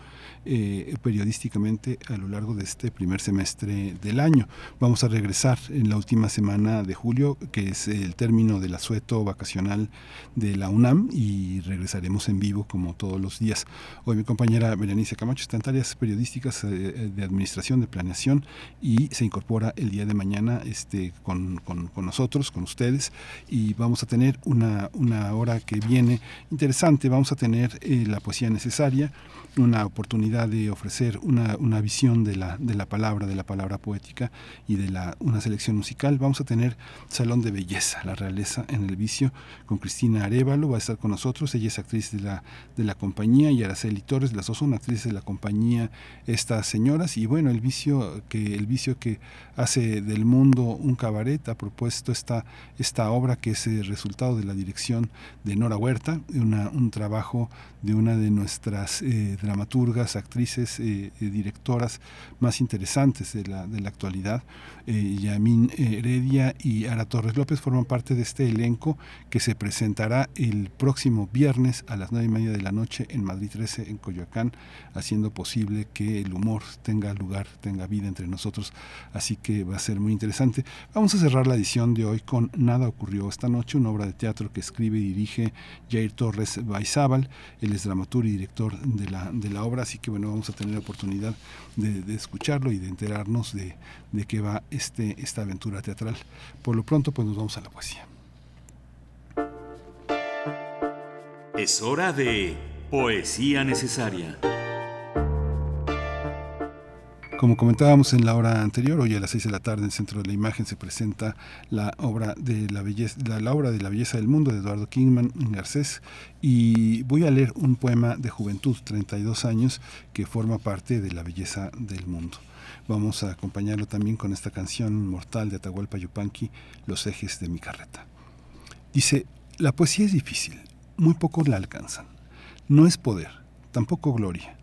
eh, 0.45 0.95
periodísticamente 1.01 1.99
a 2.07 2.17
lo 2.17 2.27
largo 2.27 2.55
de 2.55 2.63
este 2.63 2.91
primer 2.91 3.21
semestre 3.21 3.95
del 4.01 4.19
año. 4.19 4.47
Vamos 4.79 5.03
a 5.03 5.07
regresar 5.07 5.59
en 5.69 5.89
la 5.89 5.97
última 5.97 6.29
semana 6.29 6.83
de 6.83 6.93
julio, 6.93 7.37
que 7.51 7.69
es 7.69 7.87
el 7.87 8.15
término 8.15 8.59
del 8.59 8.75
asueto 8.75 9.23
vacacional 9.23 9.89
de 10.35 10.55
la 10.55 10.69
UNAM, 10.69 11.09
y 11.11 11.61
regresaremos 11.61 12.29
en 12.29 12.39
vivo 12.39 12.65
como 12.65 12.93
todos 12.93 13.19
los 13.19 13.39
días. 13.39 13.65
Hoy 14.05 14.17
mi 14.17 14.23
compañera 14.23 14.75
Berenice 14.75 15.15
Camacho 15.15 15.43
está 15.43 15.57
en 15.57 15.61
tareas 15.61 15.95
periodísticas 15.95 16.63
eh, 16.63 17.11
de 17.15 17.23
administración, 17.23 17.81
de 17.81 17.87
planeación, 17.87 18.45
y 18.81 19.07
se 19.11 19.25
incorpora 19.25 19.73
el 19.75 19.91
día 19.91 20.05
de 20.05 20.13
mañana 20.13 20.61
este, 20.65 21.13
con, 21.23 21.57
con, 21.57 21.87
con 21.87 22.05
nosotros, 22.05 22.51
con 22.51 22.63
ustedes, 22.63 23.11
y 23.49 23.73
vamos 23.73 24.03
a 24.03 24.07
tener 24.07 24.39
una 24.45 24.63
una 24.63 24.89
hora 25.33 25.59
que 25.59 25.79
viene 25.79 26.19
interesante. 26.51 27.09
Vamos 27.09 27.31
a 27.31 27.35
tener 27.35 27.77
eh, 27.81 28.05
la 28.07 28.19
poesía 28.19 28.49
necesaria, 28.49 29.11
una 29.57 29.85
oportunidad 29.85 30.47
de 30.49 30.71
ofrecer 30.71 31.19
una, 31.21 31.55
una 31.57 31.79
visión 31.81 32.23
de 32.23 32.35
la, 32.35 32.57
de 32.57 32.73
la 32.73 32.85
palabra, 32.87 33.27
de 33.27 33.35
la 33.35 33.43
palabra 33.43 33.77
poética 33.77 34.31
y 34.67 34.75
de 34.75 34.89
la, 34.89 35.15
una 35.19 35.41
selección 35.41 35.75
musical. 35.75 36.17
Vamos 36.17 36.41
a 36.41 36.43
tener 36.43 36.77
Salón 37.07 37.41
de 37.41 37.51
Belleza, 37.51 38.03
la 38.03 38.15
realeza 38.15 38.65
en 38.69 38.89
el 38.89 38.95
vicio, 38.95 39.31
con 39.65 39.77
Cristina 39.77 40.25
Arevalo, 40.25 40.69
va 40.69 40.77
a 40.77 40.79
estar 40.79 40.97
con 40.97 41.11
nosotros. 41.11 41.53
Ella 41.55 41.67
es 41.67 41.79
actriz 41.79 42.11
de 42.11 42.21
la, 42.21 42.43
de 42.75 42.83
la 42.83 42.95
compañía 42.95 43.51
y 43.51 43.63
Araceli 43.63 44.01
Torres, 44.01 44.33
las 44.33 44.47
dos 44.47 44.57
son 44.57 44.73
actrices 44.73 45.05
de 45.05 45.13
la 45.13 45.21
compañía, 45.21 45.91
estas 46.25 46.65
señoras. 46.67 47.17
Y 47.17 47.25
bueno, 47.25 47.51
el 47.51 47.61
vicio 47.61 48.23
que, 48.29 48.55
el 48.55 48.65
vicio 48.65 48.97
que 48.97 49.19
hace 49.55 50.01
del 50.01 50.25
mundo 50.25 50.63
un 50.63 50.95
cabaret 50.95 51.47
ha 51.47 51.55
propuesto 51.55 52.11
esta, 52.11 52.45
esta 52.79 53.11
obra 53.11 53.35
que 53.35 53.51
es 53.51 53.67
el 53.67 53.85
resultado 53.85 54.35
de 54.37 54.45
la 54.45 54.53
dirección 54.53 55.11
de 55.43 55.55
Nora 55.55 55.77
Huerta, 55.77 56.19
un 56.33 56.89
trabajo 56.91 57.49
de 57.83 57.93
una 57.93 58.15
de 58.15 58.31
nuestras 58.31 59.01
eh, 59.01 59.37
dramaturgas, 59.41 60.15
actrices, 60.15 60.79
eh, 60.79 61.11
eh, 61.19 61.25
directoras 61.25 61.99
más 62.39 62.61
interesantes 62.61 63.33
de 63.33 63.43
la, 63.45 63.67
de 63.67 63.81
la 63.81 63.89
actualidad. 63.89 64.41
Yamín 64.85 65.71
Heredia 65.77 66.55
y 66.59 66.87
Ara 66.87 67.05
Torres 67.05 67.37
López 67.37 67.61
forman 67.61 67.85
parte 67.85 68.15
de 68.15 68.21
este 68.21 68.49
elenco 68.49 68.97
que 69.29 69.39
se 69.39 69.55
presentará 69.55 70.29
el 70.35 70.71
próximo 70.71 71.29
viernes 71.31 71.85
a 71.87 71.95
las 71.95 72.11
nueve 72.11 72.27
y 72.27 72.29
media 72.29 72.51
de 72.51 72.61
la 72.61 72.73
noche 72.73 73.05
en 73.09 73.23
Madrid 73.23 73.49
13, 73.49 73.89
en 73.89 73.97
Coyoacán, 73.97 74.51
haciendo 74.93 75.33
posible 75.33 75.87
que 75.93 76.19
el 76.19 76.33
humor 76.33 76.63
tenga 76.81 77.13
lugar, 77.13 77.47
tenga 77.61 77.87
vida 77.87 78.09
entre 78.09 78.27
nosotros. 78.27 78.73
Así 79.13 79.37
que 79.37 79.63
va 79.63 79.77
a 79.77 79.79
ser 79.79 80.01
muy 80.01 80.11
interesante. 80.11 80.65
Vamos 80.93 81.15
a 81.15 81.19
cerrar 81.19 81.47
la 81.47 81.55
edición 81.55 81.93
de 81.93 82.03
hoy 82.03 82.19
con 82.19 82.51
Nada 82.57 82.89
ocurrió 82.89 83.29
esta 83.29 83.47
noche, 83.47 83.77
una 83.77 83.89
obra 83.89 84.05
de 84.05 84.13
teatro 84.13 84.51
que 84.51 84.59
escribe 84.59 84.97
y 84.97 85.13
dirige 85.13 85.53
Jair 85.89 86.11
Torres 86.11 86.59
Baizábal. 86.65 87.29
Es 87.73 87.83
dramaturgo 87.83 88.27
y 88.27 88.31
director 88.33 88.77
de 88.79 89.09
la, 89.09 89.31
de 89.31 89.49
la 89.49 89.63
obra, 89.63 89.83
así 89.83 89.97
que 89.97 90.11
bueno, 90.11 90.29
vamos 90.29 90.49
a 90.49 90.53
tener 90.53 90.73
la 90.73 90.79
oportunidad 90.79 91.33
de, 91.75 92.01
de 92.01 92.13
escucharlo 92.13 92.71
y 92.71 92.77
de 92.77 92.87
enterarnos 92.87 93.53
de, 93.53 93.75
de 94.11 94.25
qué 94.25 94.41
va 94.41 94.63
este, 94.69 95.15
esta 95.21 95.41
aventura 95.41 95.81
teatral. 95.81 96.15
Por 96.61 96.75
lo 96.75 96.83
pronto, 96.83 97.11
pues 97.11 97.27
nos 97.27 97.35
vamos 97.35 97.57
a 97.57 97.61
la 97.61 97.69
poesía. 97.69 98.05
Es 101.57 101.81
hora 101.81 102.13
de 102.13 102.57
Poesía 102.89 103.63
Necesaria. 103.63 104.37
Como 107.43 107.57
comentábamos 107.57 108.13
en 108.13 108.25
la 108.25 108.35
hora 108.35 108.61
anterior, 108.61 109.01
hoy 109.01 109.15
a 109.15 109.19
las 109.19 109.31
6 109.31 109.43
de 109.43 109.51
la 109.51 109.59
tarde 109.59 109.79
en 109.81 109.87
el 109.87 109.91
Centro 109.91 110.21
de 110.21 110.27
la 110.27 110.33
Imagen 110.33 110.65
se 110.65 110.77
presenta 110.77 111.35
la 111.69 111.93
obra 111.97 112.35
de 112.37 112.69
la 112.69 112.81
belleza, 112.81 113.17
la, 113.27 113.39
de 113.41 113.81
la 113.81 113.89
belleza 113.89 114.15
del 114.15 114.29
mundo 114.29 114.53
de 114.53 114.59
Eduardo 114.59 114.87
Kingman 114.87 115.29
Garcés 115.51 116.01
y 116.41 117.03
voy 117.03 117.25
a 117.25 117.31
leer 117.31 117.51
un 117.55 117.75
poema 117.75 118.15
de 118.15 118.29
juventud, 118.29 118.77
32 118.81 119.43
años, 119.43 119.81
que 120.13 120.25
forma 120.25 120.57
parte 120.57 121.01
de 121.01 121.11
la 121.11 121.21
belleza 121.21 121.69
del 121.77 122.07
mundo. 122.07 122.37
Vamos 122.87 123.23
a 123.23 123.31
acompañarlo 123.31 123.87
también 123.87 124.15
con 124.15 124.31
esta 124.31 124.49
canción 124.49 125.05
mortal 125.05 125.49
de 125.49 125.57
Atahualpa 125.57 125.97
Yupanqui, 125.97 126.49
Los 126.85 127.07
ejes 127.07 127.41
de 127.41 127.49
mi 127.49 127.59
carreta. 127.59 128.05
Dice, 128.93 129.25
la 129.57 129.73
poesía 129.73 130.05
es 130.05 130.13
difícil, 130.13 130.61
muy 130.95 131.15
pocos 131.15 131.49
la 131.49 131.57
alcanzan. 131.57 132.05
No 132.69 132.87
es 132.87 132.97
poder, 132.97 133.31
tampoco 133.73 134.13
gloria 134.13 134.55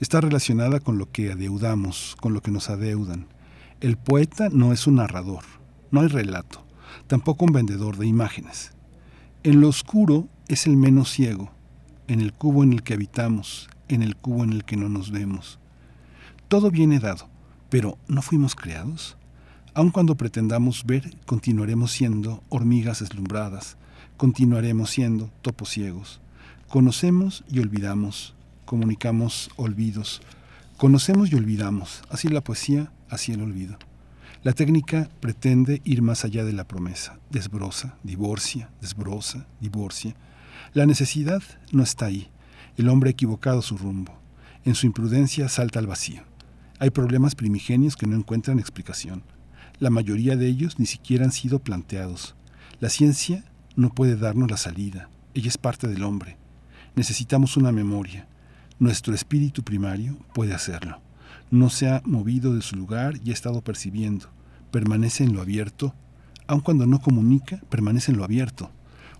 está 0.00 0.20
relacionada 0.20 0.80
con 0.80 0.98
lo 0.98 1.10
que 1.10 1.32
adeudamos, 1.32 2.16
con 2.20 2.34
lo 2.34 2.42
que 2.42 2.50
nos 2.50 2.70
adeudan. 2.70 3.26
El 3.80 3.96
poeta 3.96 4.48
no 4.50 4.72
es 4.72 4.86
un 4.86 4.96
narrador, 4.96 5.44
no 5.90 6.00
hay 6.00 6.08
relato, 6.08 6.64
tampoco 7.06 7.44
un 7.44 7.52
vendedor 7.52 7.96
de 7.96 8.06
imágenes. 8.06 8.72
En 9.42 9.60
lo 9.60 9.68
oscuro 9.68 10.28
es 10.48 10.66
el 10.66 10.76
menos 10.76 11.10
ciego, 11.10 11.50
en 12.08 12.20
el 12.20 12.32
cubo 12.32 12.62
en 12.62 12.72
el 12.72 12.82
que 12.82 12.94
habitamos, 12.94 13.68
en 13.88 14.02
el 14.02 14.16
cubo 14.16 14.44
en 14.44 14.52
el 14.52 14.64
que 14.64 14.76
no 14.76 14.88
nos 14.88 15.10
vemos. 15.10 15.58
Todo 16.48 16.70
viene 16.70 16.98
dado, 16.98 17.28
pero 17.68 17.98
¿no 18.08 18.22
fuimos 18.22 18.54
creados? 18.54 19.16
Aun 19.74 19.90
cuando 19.90 20.14
pretendamos 20.14 20.84
ver, 20.84 21.16
continuaremos 21.26 21.90
siendo 21.90 22.42
hormigas 22.48 23.00
deslumbradas, 23.00 23.76
continuaremos 24.16 24.90
siendo 24.90 25.30
topos 25.42 25.70
ciegos. 25.70 26.20
Conocemos 26.68 27.44
y 27.50 27.58
olvidamos, 27.58 28.33
comunicamos 28.64 29.50
olvidos. 29.56 30.22
Conocemos 30.76 31.30
y 31.30 31.36
olvidamos, 31.36 32.02
así 32.10 32.28
la 32.28 32.42
poesía, 32.42 32.90
así 33.08 33.32
el 33.32 33.42
olvido. 33.42 33.78
La 34.42 34.52
técnica 34.52 35.08
pretende 35.20 35.80
ir 35.84 36.02
más 36.02 36.24
allá 36.24 36.44
de 36.44 36.52
la 36.52 36.64
promesa, 36.68 37.18
desbroza, 37.30 37.96
divorcia, 38.02 38.68
desbroza, 38.80 39.46
divorcia. 39.60 40.14
La 40.74 40.84
necesidad 40.84 41.42
no 41.72 41.82
está 41.82 42.06
ahí, 42.06 42.28
el 42.76 42.88
hombre 42.88 43.08
ha 43.08 43.12
equivocado 43.12 43.62
su 43.62 43.78
rumbo, 43.78 44.12
en 44.64 44.74
su 44.74 44.86
imprudencia 44.86 45.48
salta 45.48 45.78
al 45.78 45.86
vacío. 45.86 46.22
Hay 46.78 46.90
problemas 46.90 47.34
primigenios 47.34 47.96
que 47.96 48.06
no 48.06 48.16
encuentran 48.16 48.58
explicación. 48.58 49.22
La 49.78 49.90
mayoría 49.90 50.36
de 50.36 50.46
ellos 50.46 50.78
ni 50.78 50.86
siquiera 50.86 51.24
han 51.24 51.32
sido 51.32 51.60
planteados. 51.60 52.34
La 52.80 52.90
ciencia 52.90 53.44
no 53.76 53.90
puede 53.90 54.16
darnos 54.16 54.50
la 54.50 54.56
salida, 54.56 55.08
ella 55.34 55.48
es 55.48 55.56
parte 55.56 55.88
del 55.88 56.02
hombre. 56.02 56.36
Necesitamos 56.96 57.56
una 57.56 57.72
memoria, 57.72 58.26
nuestro 58.84 59.14
espíritu 59.14 59.64
primario 59.64 60.18
puede 60.34 60.54
hacerlo. 60.54 61.00
No 61.50 61.70
se 61.70 61.88
ha 61.88 62.02
movido 62.04 62.54
de 62.54 62.60
su 62.60 62.76
lugar 62.76 63.14
y 63.24 63.30
ha 63.30 63.32
estado 63.32 63.62
percibiendo. 63.62 64.28
Permanece 64.70 65.24
en 65.24 65.32
lo 65.32 65.40
abierto. 65.40 65.94
Aun 66.46 66.60
cuando 66.60 66.86
no 66.86 67.00
comunica, 67.00 67.62
permanece 67.70 68.12
en 68.12 68.18
lo 68.18 68.24
abierto. 68.24 68.70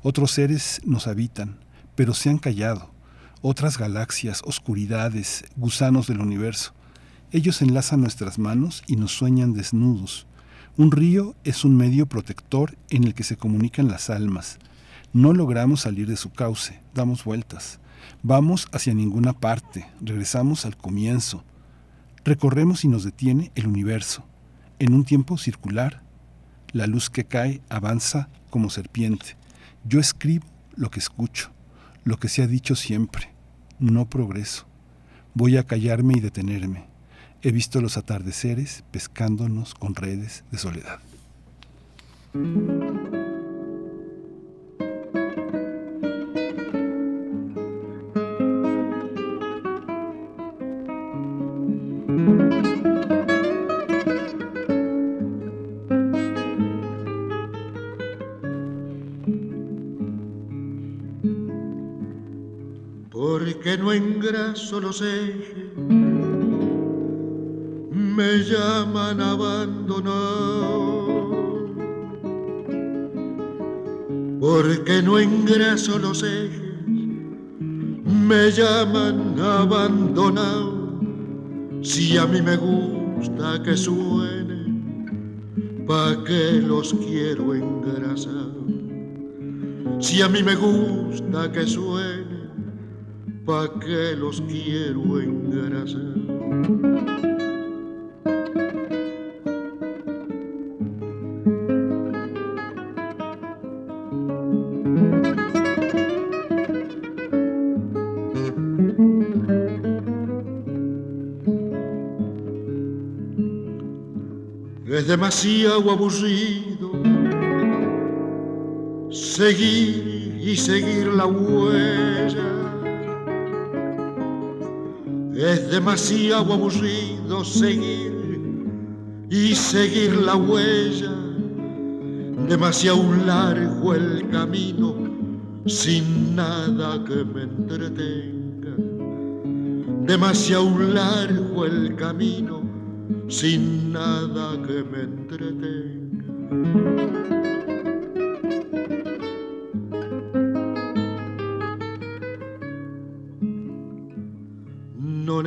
Otros 0.02 0.32
seres 0.32 0.82
nos 0.84 1.06
habitan, 1.06 1.56
pero 1.94 2.12
se 2.12 2.28
han 2.28 2.36
callado. 2.36 2.90
Otras 3.40 3.78
galaxias, 3.78 4.42
oscuridades, 4.44 5.46
gusanos 5.56 6.08
del 6.08 6.20
universo. 6.20 6.74
Ellos 7.32 7.62
enlazan 7.62 8.02
nuestras 8.02 8.38
manos 8.38 8.84
y 8.86 8.96
nos 8.96 9.12
sueñan 9.12 9.54
desnudos. 9.54 10.26
Un 10.76 10.90
río 10.90 11.34
es 11.42 11.64
un 11.64 11.74
medio 11.74 12.04
protector 12.04 12.76
en 12.90 13.04
el 13.04 13.14
que 13.14 13.24
se 13.24 13.38
comunican 13.38 13.88
las 13.88 14.10
almas. 14.10 14.58
No 15.14 15.32
logramos 15.32 15.80
salir 15.80 16.06
de 16.06 16.16
su 16.16 16.32
cauce, 16.32 16.82
damos 16.92 17.24
vueltas. 17.24 17.80
Vamos 18.22 18.68
hacia 18.72 18.94
ninguna 18.94 19.32
parte, 19.32 19.86
regresamos 20.01 20.64
al 20.64 20.76
comienzo. 20.76 21.44
Recorremos 22.24 22.85
y 22.85 22.89
nos 22.89 23.05
detiene 23.05 23.52
el 23.55 23.66
universo. 23.66 24.24
En 24.78 24.94
un 24.94 25.05
tiempo 25.05 25.39
circular, 25.39 26.02
la 26.72 26.86
luz 26.86 27.10
que 27.10 27.24
cae 27.24 27.60
avanza 27.68 28.28
como 28.51 28.70
serpiente. 28.70 29.36
Yo 29.85 30.01
escribo 30.01 30.47
lo 30.76 30.90
que 30.90 31.01
escucho, 31.01 31.51
lo 32.05 32.18
que 32.18 32.28
se 32.28 32.43
ha 32.43 32.47
dicho 32.47 32.74
siempre. 32.74 33.31
No 33.78 34.09
progreso. 34.09 34.66
Voy 35.35 35.56
a 35.56 35.64
callarme 35.64 36.14
y 36.16 36.20
detenerme. 36.20 36.86
He 37.43 37.52
visto 37.52 37.81
los 37.81 37.97
atardeceres 37.97 38.85
pescándonos 38.90 39.74
con 39.74 39.94
redes 39.94 40.44
de 40.51 40.59
soledad. 40.59 41.01
Porque 63.64 63.78
no 63.78 63.92
engraso 63.94 64.78
los 64.78 65.00
ejes, 65.00 65.72
me 67.90 68.38
llaman 68.44 69.22
abandonado. 69.22 70.04
Porque 74.38 75.00
no 75.02 75.18
engraso 75.18 75.98
los 75.98 76.22
ejes, 76.22 76.86
me 78.06 78.50
llaman 78.50 79.40
abandonado. 79.40 81.00
Si 81.80 82.18
a 82.18 82.26
mí 82.26 82.42
me 82.42 82.58
gusta 82.58 83.62
que 83.62 83.78
suene, 83.78 84.74
¿pa' 85.86 86.22
qué 86.26 86.60
los 86.60 86.92
quiero 86.92 87.54
engrasar? 87.54 88.52
Si 90.00 90.20
a 90.20 90.28
mí 90.28 90.42
me 90.42 90.54
gusta 90.54 91.50
que 91.50 91.66
suene, 91.66 92.23
¿pa' 93.44 93.68
qué 93.80 94.16
los 94.16 94.40
quiero 94.42 95.20
engrasar? 95.20 96.14
Es 114.86 115.08
demasiado 115.08 115.90
aburrido 115.90 116.92
seguir 119.10 120.38
y 120.40 120.56
seguir 120.56 121.08
la 121.08 121.26
huella. 121.26 122.63
Demasiado 125.70 126.52
aburrido 126.52 127.44
seguir 127.44 128.12
y 129.30 129.54
seguir 129.54 130.16
la 130.16 130.36
huella. 130.36 131.12
Demasiado 132.48 133.02
largo 133.24 133.94
el 133.94 134.28
camino 134.30 134.94
sin 135.66 136.36
nada 136.36 137.02
que 137.04 137.24
me 137.24 137.42
entretenga. 137.42 138.76
Demasiado 140.06 140.78
largo 140.78 141.64
el 141.64 141.96
camino 141.96 142.62
sin 143.28 143.92
nada 143.92 144.60
que 144.66 144.84
me 144.84 145.02
entretenga. 145.02 146.24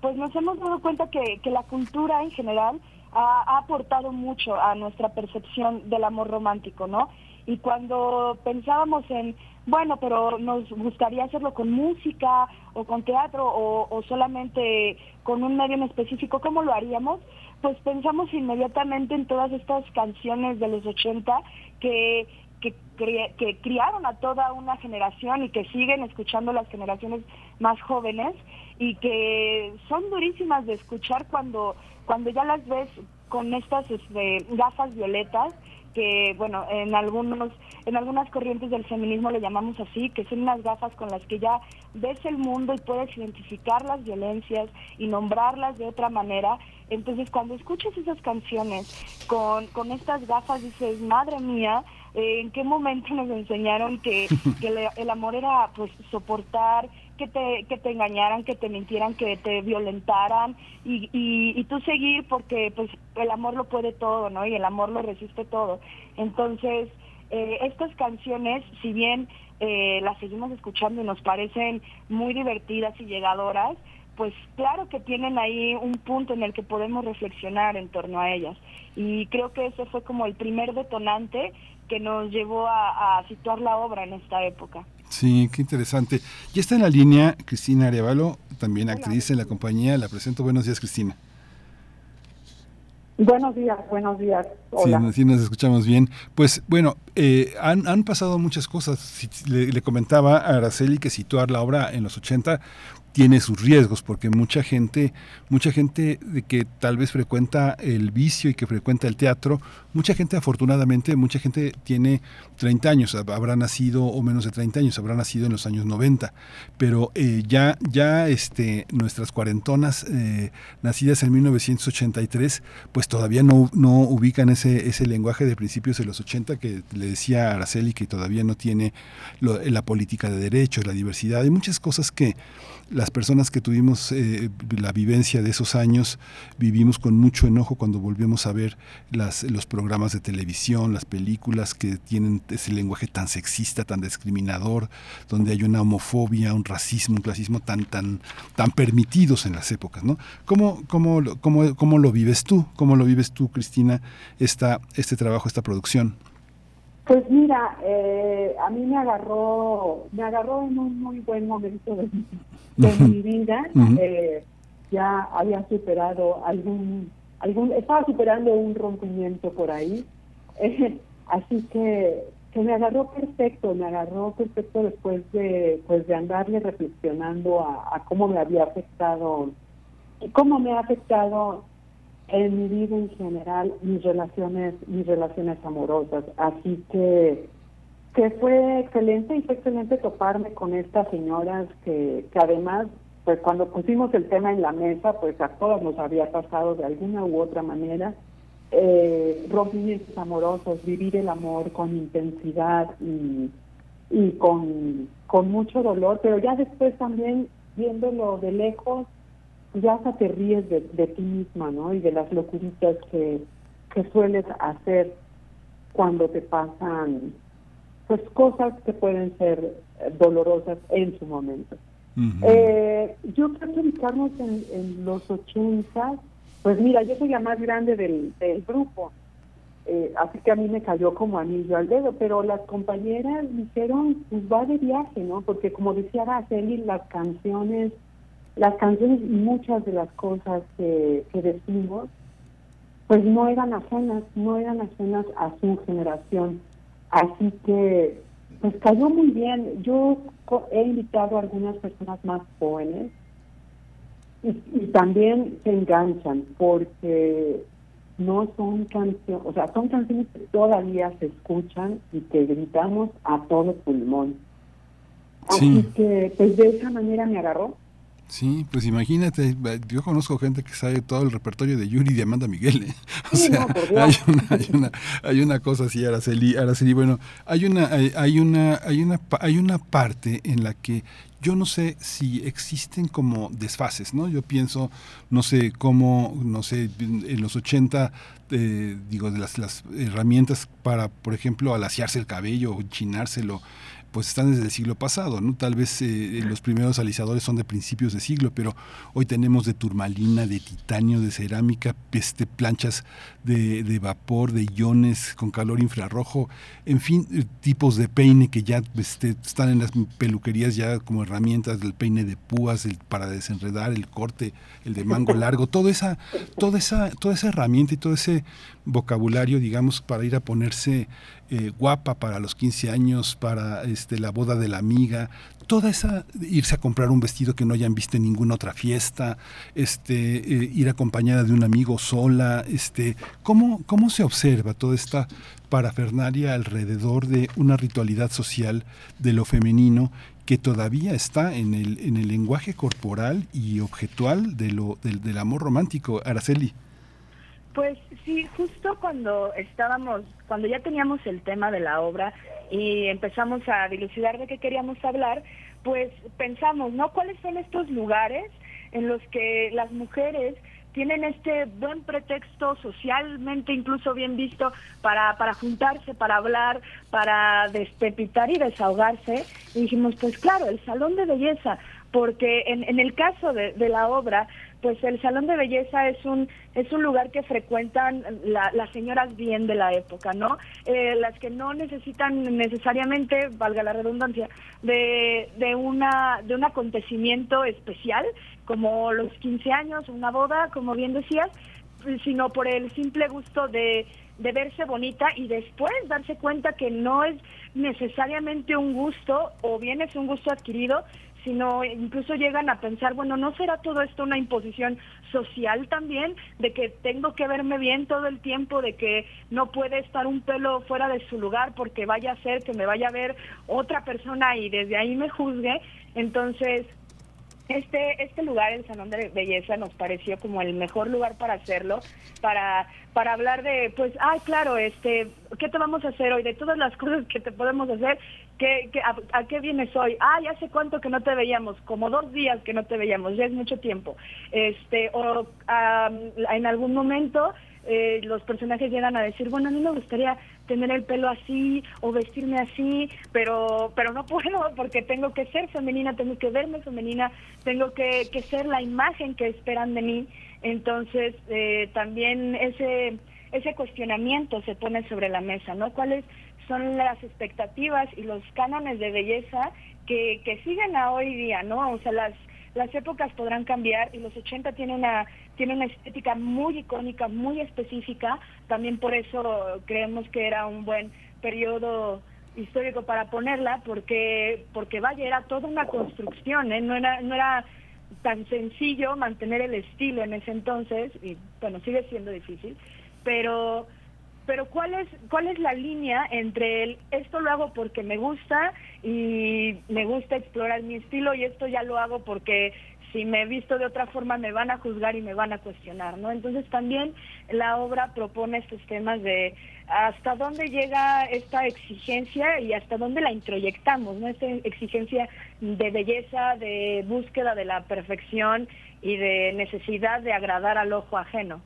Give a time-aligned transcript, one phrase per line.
[0.00, 2.80] pues nos hemos dado cuenta que, que la cultura en general
[3.12, 7.08] ha, ha, aportado mucho a nuestra percepción del amor romántico, ¿no?
[7.46, 13.88] Y cuando pensábamos en, bueno, pero nos gustaría hacerlo con música o con teatro o,
[13.88, 17.20] o solamente con un medio en específico, ¿cómo lo haríamos?
[17.64, 21.40] pues pensamos inmediatamente en todas estas canciones de los 80
[21.80, 22.26] que,
[22.60, 22.74] que,
[23.38, 27.22] que criaron a toda una generación y que siguen escuchando las generaciones
[27.60, 28.34] más jóvenes
[28.78, 31.74] y que son durísimas de escuchar cuando,
[32.04, 32.90] cuando ya las ves
[33.30, 35.54] con estas este, gafas violetas
[35.94, 37.52] que bueno en algunos
[37.86, 41.38] en algunas corrientes del feminismo le llamamos así que son unas gafas con las que
[41.38, 41.60] ya
[41.94, 44.68] ves el mundo y puedes identificar las violencias
[44.98, 46.58] y nombrarlas de otra manera.
[46.90, 48.86] Entonces cuando escuchas esas canciones
[49.26, 51.84] con, con estas gafas dices madre mía
[52.14, 54.28] eh, en qué momento nos enseñaron que,
[54.96, 59.62] el amor era pues soportar que te, que te engañaran, que te mintieran, que te
[59.62, 64.46] violentaran y, y, tú seguir porque pues el amor lo puede todo, ¿no?
[64.46, 65.80] Y el amor lo resiste todo.
[66.16, 66.88] Entonces,
[67.30, 69.28] eh, estas canciones, si bien
[69.60, 73.76] eh, las seguimos escuchando y nos parecen muy divertidas y llegadoras,
[74.16, 78.30] pues claro que tienen ahí un punto en el que podemos reflexionar en torno a
[78.32, 78.56] ellas.
[78.96, 81.52] Y creo que ese fue como el primer detonante
[81.88, 84.84] que nos llevó a, a situar la obra en esta época.
[85.08, 86.20] Sí, qué interesante.
[86.52, 89.96] Ya está en la línea Cristina Arevalo, también actriz en la compañía.
[89.98, 90.42] La presento.
[90.42, 91.16] Buenos días, Cristina.
[93.16, 94.44] Buenos días, buenos días.
[94.70, 95.00] Hola.
[95.06, 96.10] Sí, sí nos escuchamos bien.
[96.34, 99.28] Pues bueno, eh, han, han, pasado muchas cosas.
[99.46, 102.60] Le, le, comentaba a Araceli que situar la obra en los 80
[103.14, 105.14] tiene sus riesgos porque mucha gente
[105.48, 106.18] mucha gente
[106.48, 109.60] que tal vez frecuenta el vicio y que frecuenta el teatro
[109.92, 112.22] mucha gente afortunadamente mucha gente tiene
[112.56, 116.34] 30 años habrá nacido o menos de 30 años habrá nacido en los años 90
[116.76, 120.50] pero eh, ya ya este nuestras cuarentonas eh,
[120.82, 126.18] nacidas en 1983 pues todavía no, no ubican ese ese lenguaje de principios de los
[126.18, 128.92] 80 que le decía Araceli que todavía no tiene
[129.40, 132.34] la política de derechos la diversidad y muchas cosas que
[132.94, 134.50] las personas que tuvimos eh,
[134.80, 136.20] la vivencia de esos años
[136.58, 138.78] vivimos con mucho enojo cuando volvimos a ver
[139.10, 144.88] las, los programas de televisión, las películas que tienen ese lenguaje tan sexista, tan discriminador,
[145.28, 148.20] donde hay una homofobia, un racismo, un clasismo tan, tan,
[148.54, 150.04] tan permitidos en las épocas.
[150.04, 150.16] ¿no?
[150.44, 152.66] ¿Cómo, cómo, cómo, cómo lo vives tú?
[152.76, 154.02] ¿Cómo lo vives tú, Cristina,
[154.38, 156.14] esta, este trabajo, esta producción?
[157.06, 162.04] Pues mira, eh, a mí me agarró, me agarró en un muy buen momento de,
[162.04, 162.24] mi
[162.76, 163.64] vida.
[164.00, 164.42] Eh,
[164.90, 167.10] ya había superado algún,
[167.40, 170.04] algún, estaba superando un rompimiento por ahí.
[171.26, 177.60] así que, que me agarró perfecto, me agarró perfecto después de, pues de andarle reflexionando
[177.60, 179.50] a, a cómo me había afectado
[180.20, 181.64] y cómo me ha afectado
[182.28, 187.48] en mi vida en general mis relaciones mis relaciones amorosas así que
[188.14, 192.86] que fue excelente y fue excelente toparme con estas señoras que, que además
[193.24, 196.84] pues cuando pusimos el tema en la mesa pues a todos nos había pasado de
[196.84, 198.14] alguna u otra manera
[198.70, 203.50] eh, rompimientos amorosos vivir el amor con intensidad y,
[204.10, 209.06] y con, con mucho dolor pero ya después también viéndolo de lejos
[209.74, 211.92] ya hasta te ríes de, ti misma, ¿no?
[211.92, 213.40] Y de las locuritas que,
[213.92, 215.14] que sueles hacer
[215.92, 217.34] cuando te pasan,
[218.06, 221.76] pues cosas que pueden ser eh, dolorosas en su momento.
[222.42, 226.12] eh, yo creo que ubicarnos en, en los 80,
[226.62, 229.12] pues mira, yo soy la más grande del, del grupo,
[229.86, 234.24] eh, así que a mí me cayó como anillo al dedo, pero las compañeras dijeron,
[234.30, 235.42] pues va de viaje, ¿no?
[235.42, 237.92] Porque como decía Araceli, las canciones
[238.56, 242.08] las canciones y muchas de las cosas que, decimos,
[243.06, 246.60] pues no eran ajenas, no eran ajenas a su generación.
[247.14, 248.20] Así que,
[248.60, 249.82] pues cayó muy bien.
[249.84, 250.18] Yo
[250.72, 253.12] he invitado a algunas personas más jóvenes
[254.42, 257.62] y, también se enganchan porque
[258.18, 263.40] no son canciones, o sea, son canciones que todavía se escuchan y que gritamos a
[263.44, 264.34] todo pulmón.
[265.48, 267.76] Así que, pues de esa manera me agarró
[268.28, 269.56] Sí, pues imagínate,
[269.86, 272.84] yo conozco gente que sabe todo el repertorio de Yuri y de Amanda Miguel.
[272.84, 272.94] ¿eh?
[273.32, 274.92] O sea, hay, una, hay, una,
[275.22, 279.78] hay una cosa así, Araceli, Araceli, bueno, hay una, hay, una, hay una, hay una
[279.78, 281.04] parte en la que
[281.44, 284.28] yo no sé si existen como desfases, ¿no?
[284.28, 284.90] Yo pienso,
[285.28, 288.12] no sé, cómo, no sé, en los 80,
[288.50, 293.60] eh, digo, de las, las herramientas para, por ejemplo, alaciarse el cabello, chinárselo,
[294.14, 295.56] pues están desde el siglo pasado, ¿no?
[295.56, 298.76] Tal vez eh, los primeros alisadores son de principios de siglo, pero
[299.12, 303.04] hoy tenemos de turmalina, de titanio, de cerámica, este, planchas
[303.42, 306.48] de, de vapor, de iones con calor infrarrojo,
[306.86, 311.24] en fin, eh, tipos de peine que ya este, están en las peluquerías ya como
[311.24, 314.54] herramientas del peine de púas, el, para desenredar, el corte,
[314.84, 316.18] el de mango largo, toda esa,
[316.56, 318.44] toda esa, toda esa herramienta y todo ese
[318.84, 321.08] vocabulario, digamos, para ir a ponerse
[321.54, 325.30] eh, guapa para los 15 años, para este, la boda de la amiga,
[325.68, 329.38] toda esa irse a comprar un vestido que no hayan visto en ninguna otra fiesta,
[329.76, 335.28] este, eh, ir acompañada de un amigo sola, este, ¿cómo, cómo se observa toda esta
[335.68, 338.84] parafernalia alrededor de una ritualidad social
[339.20, 340.10] de lo femenino
[340.46, 345.38] que todavía está en el, en el lenguaje corporal y objetual de lo, del, del
[345.38, 346.74] amor romántico, Araceli.
[347.74, 352.32] Pues sí, justo cuando estábamos, cuando ya teníamos el tema de la obra
[352.70, 355.42] y empezamos a dilucidar de qué queríamos hablar,
[355.82, 357.10] pues pensamos, ¿no?
[357.10, 358.50] ¿Cuáles son estos lugares
[358.92, 360.54] en los que las mujeres
[360.92, 364.72] tienen este buen pretexto socialmente incluso bien visto
[365.02, 366.80] para, para juntarse, para hablar,
[367.10, 369.46] para despepitar y desahogarse.
[369.74, 371.78] Y dijimos, pues claro, el salón de belleza,
[372.12, 374.46] porque en, en el caso de, de la obra,
[374.84, 379.66] pues el salón de belleza es un es un lugar que frecuentan las señoras bien
[379.66, 380.58] de la época, ¿no?
[380.84, 384.46] Eh, las que no necesitan necesariamente, valga la redundancia,
[384.82, 388.26] de, de una de un acontecimiento especial
[388.66, 391.48] como los 15 años, una boda, como bien decías,
[392.22, 394.06] sino por el simple gusto de
[394.36, 397.36] de verse bonita y después darse cuenta que no es
[397.74, 401.04] necesariamente un gusto o bien es un gusto adquirido,
[401.44, 404.98] sino incluso llegan a pensar, bueno, ¿no será todo esto una imposición
[405.30, 406.34] social también?
[406.58, 410.40] De que tengo que verme bien todo el tiempo, de que no puede estar un
[410.40, 414.04] pelo fuera de su lugar porque vaya a ser que me vaya a ver otra
[414.04, 415.80] persona y desde ahí me juzgue.
[416.14, 416.86] Entonces,
[417.68, 422.00] este, este lugar, el Salón de Belleza, nos pareció como el mejor lugar para hacerlo,
[422.42, 426.42] para, para hablar de, pues, ay, claro, este, ¿qué te vamos a hacer hoy?
[426.42, 428.18] De todas las cosas que te podemos hacer,
[428.58, 430.16] ¿qué, qué, a, qué vienes hoy?
[430.42, 433.46] Ya sé cuánto que no te veíamos, como dos días que no te veíamos, ya
[433.46, 434.16] es mucho tiempo.
[434.52, 435.46] Este, o
[436.50, 437.52] en algún momento
[437.86, 441.84] eh, los personajes llegan a decir, bueno, a mí me gustaría tener el pelo así
[442.00, 446.80] o vestirme así, pero pero no puedo porque tengo que ser femenina, tengo que verme
[446.80, 447.30] femenina,
[447.62, 450.28] tengo que, que ser la imagen que esperan de mí.
[450.62, 453.18] Entonces, eh, también ese
[453.52, 455.92] ese cuestionamiento se pone sobre la mesa, ¿no?
[455.92, 456.24] ¿Cuáles
[456.66, 459.72] son las expectativas y los cánones de belleza
[460.06, 461.92] que, que siguen a hoy día, ¿no?
[461.92, 462.34] O sea, las
[462.74, 465.26] las épocas podrán cambiar y los 80 tienen una
[465.56, 471.12] tiene una estética muy icónica, muy específica, también por eso creemos que era un buen
[471.40, 472.20] periodo
[472.56, 476.80] histórico para ponerla, porque porque vaya, era toda una construcción, ¿eh?
[476.80, 477.64] no era no era
[478.22, 482.76] tan sencillo mantener el estilo en ese entonces y bueno, sigue siendo difícil,
[483.22, 483.86] pero
[484.46, 488.72] pero cuál es cuál es la línea entre el esto lo hago porque me gusta
[489.02, 492.72] y me gusta explorar mi estilo y esto ya lo hago porque
[493.14, 495.58] si me he visto de otra forma me van a juzgar y me van a
[495.58, 496.32] cuestionar, ¿no?
[496.32, 497.14] Entonces también
[497.48, 499.54] la obra propone estos temas de
[499.86, 504.26] hasta dónde llega esta exigencia y hasta dónde la introyectamos, ¿no?
[504.26, 505.28] Esta exigencia
[505.60, 508.68] de belleza, de búsqueda de la perfección
[509.00, 511.62] y de necesidad de agradar al ojo ajeno.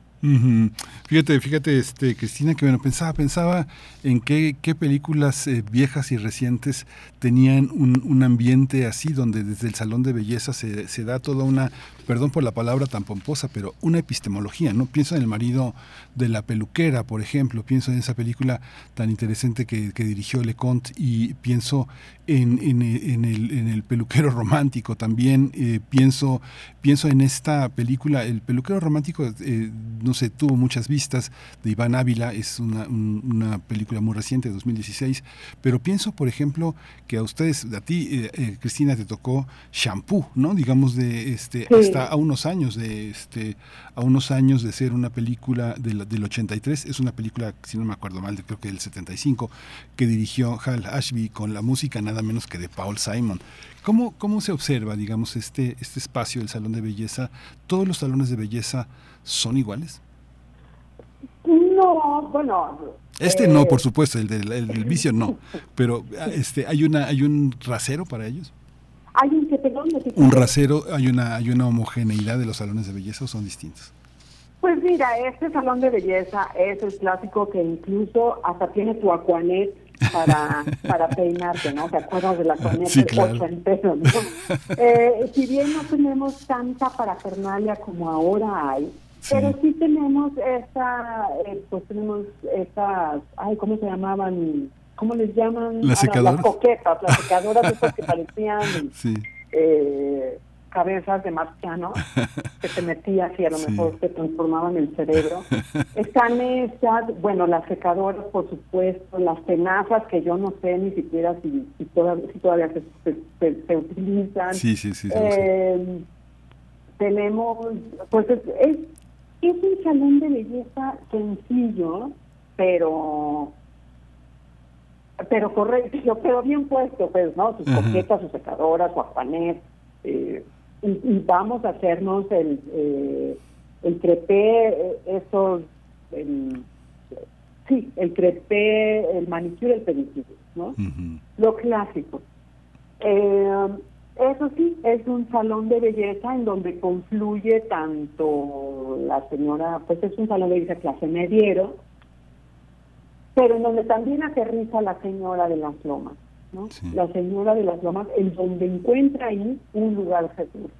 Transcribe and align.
Fíjate, 1.07 1.39
fíjate, 1.39 1.79
este, 1.79 2.15
Cristina, 2.15 2.53
que 2.53 2.65
bueno, 2.65 2.81
pensaba, 2.81 3.13
pensaba 3.13 3.67
en 4.03 4.19
qué, 4.19 4.57
qué 4.61 4.75
películas 4.75 5.47
eh, 5.47 5.63
viejas 5.71 6.11
y 6.11 6.17
recientes 6.17 6.85
tenían 7.19 7.69
un, 7.71 8.01
un, 8.03 8.23
ambiente 8.23 8.85
así, 8.85 9.13
donde 9.13 9.43
desde 9.45 9.69
el 9.69 9.75
salón 9.75 10.03
de 10.03 10.11
belleza 10.11 10.51
se, 10.51 10.89
se, 10.89 11.05
da 11.05 11.19
toda 11.19 11.45
una, 11.45 11.71
perdón 12.09 12.31
por 12.31 12.41
la 12.41 12.55
palabra 12.55 12.87
tan 12.87 13.03
pomposa, 13.03 13.49
pero 13.49 13.75
una 13.81 13.99
epistemología, 13.99 14.73
¿no? 14.73 14.87
Pienso 14.87 15.15
en 15.15 15.21
el 15.21 15.27
marido 15.27 15.75
de 16.15 16.27
la 16.27 16.41
peluquera, 16.41 17.03
por 17.03 17.21
ejemplo, 17.21 17.63
pienso 17.63 17.91
en 17.91 17.99
esa 17.99 18.15
película 18.15 18.61
tan 18.95 19.11
interesante 19.11 19.67
que, 19.67 19.91
que 19.91 20.03
dirigió 20.03 20.41
Leconte 20.41 20.91
y 20.97 21.35
pienso 21.35 21.87
en, 22.25 22.59
en, 22.63 22.81
en, 22.81 23.25
el, 23.25 23.51
en 23.51 23.67
el 23.67 23.83
peluquero 23.83 24.31
romántico 24.31 24.95
también, 24.95 25.51
eh, 25.53 25.81
pienso, 25.87 26.41
pienso 26.81 27.09
en 27.09 27.21
esta 27.21 27.69
película, 27.69 28.23
el 28.23 28.41
peluquero 28.41 28.79
romántico, 28.79 29.31
eh, 29.41 29.69
no 30.03 30.15
sé, 30.15 30.31
tuvo 30.31 30.55
muchas 30.55 30.87
vistas, 30.87 31.31
de 31.63 31.69
Iván 31.69 31.93
Ávila, 31.93 32.33
es 32.33 32.59
una, 32.59 32.87
un, 32.87 33.21
una 33.23 33.59
película 33.59 34.01
muy 34.01 34.15
reciente, 34.15 34.49
de 34.49 34.55
2016, 34.55 35.23
pero 35.61 35.77
pienso, 35.77 36.11
por 36.11 36.27
ejemplo, 36.27 36.75
que 37.05 37.17
a 37.17 37.23
ustedes, 37.23 37.65
a 37.65 37.81
ti, 37.81 38.29
eh, 38.33 38.57
Cristina, 38.59 38.95
te 38.95 39.05
tocó 39.05 39.47
Shampoo, 39.71 40.27
¿no? 40.33 40.55
Digamos 40.55 40.95
de 40.95 41.33
este 41.33 41.67
sí. 41.67 41.75
hasta 41.75 41.98
a 42.05 42.15
unos 42.15 42.45
años 42.45 42.75
de 42.75 43.09
este 43.09 43.57
a 43.95 44.01
unos 44.01 44.31
años 44.31 44.63
de 44.63 44.71
ser 44.71 44.93
una 44.93 45.09
película 45.09 45.75
de 45.77 45.93
la, 45.93 46.05
del 46.05 46.23
83, 46.23 46.85
es 46.85 46.99
una 46.99 47.11
película, 47.11 47.53
si 47.63 47.77
no 47.77 47.85
me 47.85 47.93
acuerdo 47.93 48.21
mal, 48.21 48.35
de, 48.35 48.43
creo 48.43 48.59
que 48.59 48.69
del 48.69 48.79
75, 48.79 49.49
que 49.95 50.07
dirigió 50.07 50.57
Hal 50.63 50.85
Ashby 50.85 51.29
con 51.29 51.53
la 51.53 51.61
música 51.61 52.01
nada 52.01 52.21
menos 52.21 52.47
que 52.47 52.57
de 52.57 52.69
Paul 52.69 52.97
Simon. 52.97 53.39
¿Cómo, 53.83 54.11
cómo 54.17 54.41
se 54.41 54.51
observa, 54.51 54.95
digamos, 54.95 55.35
este, 55.35 55.75
este 55.79 55.99
espacio, 55.99 56.41
el 56.41 56.49
salón 56.49 56.71
de 56.71 56.81
belleza? 56.81 57.29
¿Todos 57.67 57.87
los 57.87 57.97
salones 57.97 58.29
de 58.29 58.35
belleza 58.35 58.87
son 59.23 59.57
iguales? 59.57 60.01
No, 61.45 62.29
bueno. 62.31 62.77
Este 63.19 63.45
eh, 63.45 63.47
no, 63.47 63.65
por 63.65 63.81
supuesto, 63.81 64.19
el 64.19 64.27
del, 64.27 64.51
el 64.51 64.67
del 64.67 64.85
vicio 64.85 65.11
no. 65.11 65.37
Pero 65.75 66.05
este, 66.33 66.67
hay 66.67 66.83
una, 66.83 67.05
hay 67.05 67.23
un 67.23 67.55
rasero 67.61 68.05
para 68.05 68.27
ellos. 68.27 68.53
Hay 69.21 69.29
un, 69.29 69.47
perdón, 69.47 69.89
un 70.15 70.31
rasero, 70.31 70.83
hay 70.93 71.07
una, 71.07 71.35
hay 71.35 71.49
una 71.49 71.67
homogeneidad 71.67 72.37
de 72.37 72.45
los 72.45 72.57
salones 72.57 72.87
de 72.87 72.93
belleza 72.93 73.25
o 73.25 73.27
son 73.27 73.43
distintos. 73.43 73.91
Pues 74.61 74.81
mira, 74.83 75.17
este 75.27 75.49
salón 75.51 75.79
de 75.79 75.89
belleza 75.89 76.47
es 76.57 76.81
el 76.83 76.97
clásico 76.97 77.49
que 77.49 77.61
incluso 77.61 78.39
hasta 78.43 78.67
tiene 78.71 78.95
tu 78.95 79.11
aquanet 79.11 79.73
para, 80.11 80.63
para 80.87 81.09
peinarte, 81.09 81.73
¿no? 81.73 81.89
¿Te 81.89 81.97
acuerdas 81.97 82.37
de 82.37 82.43
la 82.45 82.53
aquanet 82.53 82.87
sí, 82.87 83.03
claro. 83.03 83.33
ochentero, 83.33 83.95
¿no? 83.95 84.09
eh, 84.77 85.31
si 85.33 85.47
bien 85.47 85.73
no 85.73 85.83
tenemos 85.83 86.45
tanta 86.45 86.89
parafernalia 86.89 87.75
como 87.77 88.09
ahora 88.09 88.71
hay, 88.71 88.91
Sí. 89.21 89.35
Pero 89.35 89.53
sí 89.61 89.73
tenemos 89.73 90.31
esta, 90.37 91.27
eh, 91.45 91.61
pues 91.69 91.83
tenemos 91.87 92.25
estas, 92.55 93.21
ay, 93.35 93.55
¿cómo 93.57 93.77
se 93.77 93.85
llamaban? 93.85 94.69
¿Cómo 94.99 95.15
les 95.15 95.33
llaman? 95.33 95.79
¿Las 95.87 96.01
secadoras? 96.01 96.33
Las 96.33 96.43
coquetas, 96.43 97.01
las 97.01 97.17
secadoras 97.21 97.71
esas 97.71 97.93
que 97.93 98.03
parecían 98.05 98.91
sí. 98.91 99.13
eh, 99.53 100.37
cabezas 100.71 101.23
de 101.23 101.31
marciano 101.31 101.93
que 102.61 102.67
te 102.67 102.81
metías 102.81 103.31
y 103.39 103.45
a 103.45 103.49
lo 103.49 103.59
mejor 103.59 103.95
te 104.01 104.09
transformaban 104.09 104.75
el 104.75 104.93
cerebro. 104.97 105.41
Están 105.95 106.41
estas, 106.41 107.17
bueno, 107.21 107.47
las 107.47 107.65
secadoras, 107.69 108.25
por 108.25 108.49
supuesto, 108.49 109.19
las 109.19 109.41
tenazas 109.45 110.05
que 110.07 110.21
yo 110.21 110.37
no 110.37 110.53
sé 110.61 110.77
ni 110.77 110.91
siquiera 110.91 111.33
si, 111.43 111.65
si, 111.77 111.85
todavía, 111.85 112.69
se, 113.05 113.77
utilizan. 113.77 114.53
Sí, 114.53 114.75
sí, 114.75 114.93
sí. 114.93 115.09
Eh, 115.15 116.01
tenemos, 116.97 117.67
pues 118.09 118.29
es, 118.29 118.39
es, 118.59 118.77
es 119.43 119.55
un 119.63 119.81
salón 119.81 120.19
de 120.19 120.27
belleza 120.27 120.97
sencillo, 121.09 122.11
pero 122.57 123.53
pero 125.27 125.53
correcto, 125.53 126.17
pero 126.21 126.41
bien 126.41 126.67
puesto, 126.67 127.09
pues, 127.09 127.35
¿no? 127.35 127.57
Sus 127.57 127.69
coquetas, 127.69 128.21
sus 128.21 128.31
secadoras, 128.31 128.93
su 128.93 128.99
apanet, 128.99 129.61
eh, 130.03 130.43
y, 130.81 131.19
vamos 131.25 131.63
a 131.65 131.69
hacernos 131.69 132.31
el, 132.31 132.59
eh, 132.71 133.37
el 133.83 133.99
crepé, 133.99 134.69
eh, 134.69 134.97
esos, 135.07 135.61
el, 136.11 136.63
sí, 137.67 137.91
el 137.95 138.13
crepé, 138.13 139.17
el 139.17 139.27
manicure, 139.27 139.75
el 139.75 139.81
pedicure, 139.81 140.25
¿no? 140.55 140.73
Lo 141.37 141.55
clásico. 141.55 142.21
Eh, 143.01 143.67
eso 144.19 144.49
sí, 144.57 144.77
es 144.83 145.07
un 145.07 145.29
salón 145.31 145.69
de 145.69 145.79
belleza 145.79 146.35
en 146.35 146.43
donde 146.43 146.79
confluye 146.79 147.61
tanto 147.61 148.97
la 149.05 149.27
señora, 149.29 149.79
pues 149.87 150.01
es 150.03 150.17
un 150.17 150.27
salón 150.27 150.49
de 150.49 150.55
belleza 150.55 150.75
clase 150.75 151.07
mediero, 151.07 151.75
pero 153.35 153.55
en 153.55 153.63
donde 153.63 153.83
también 153.83 154.23
aterriza 154.23 154.81
la 154.81 154.99
señora 155.01 155.47
de 155.47 155.57
las 155.57 155.73
lomas. 155.83 156.13
La 156.93 157.07
señora 157.07 157.53
de 157.53 157.63
las 157.63 157.81
lomas, 157.83 158.07
en 158.17 158.33
donde 158.33 158.65
encuentra 158.65 159.27
ahí 159.27 159.59
un 159.73 159.95
lugar 159.95 160.31
seguro. 160.35 160.73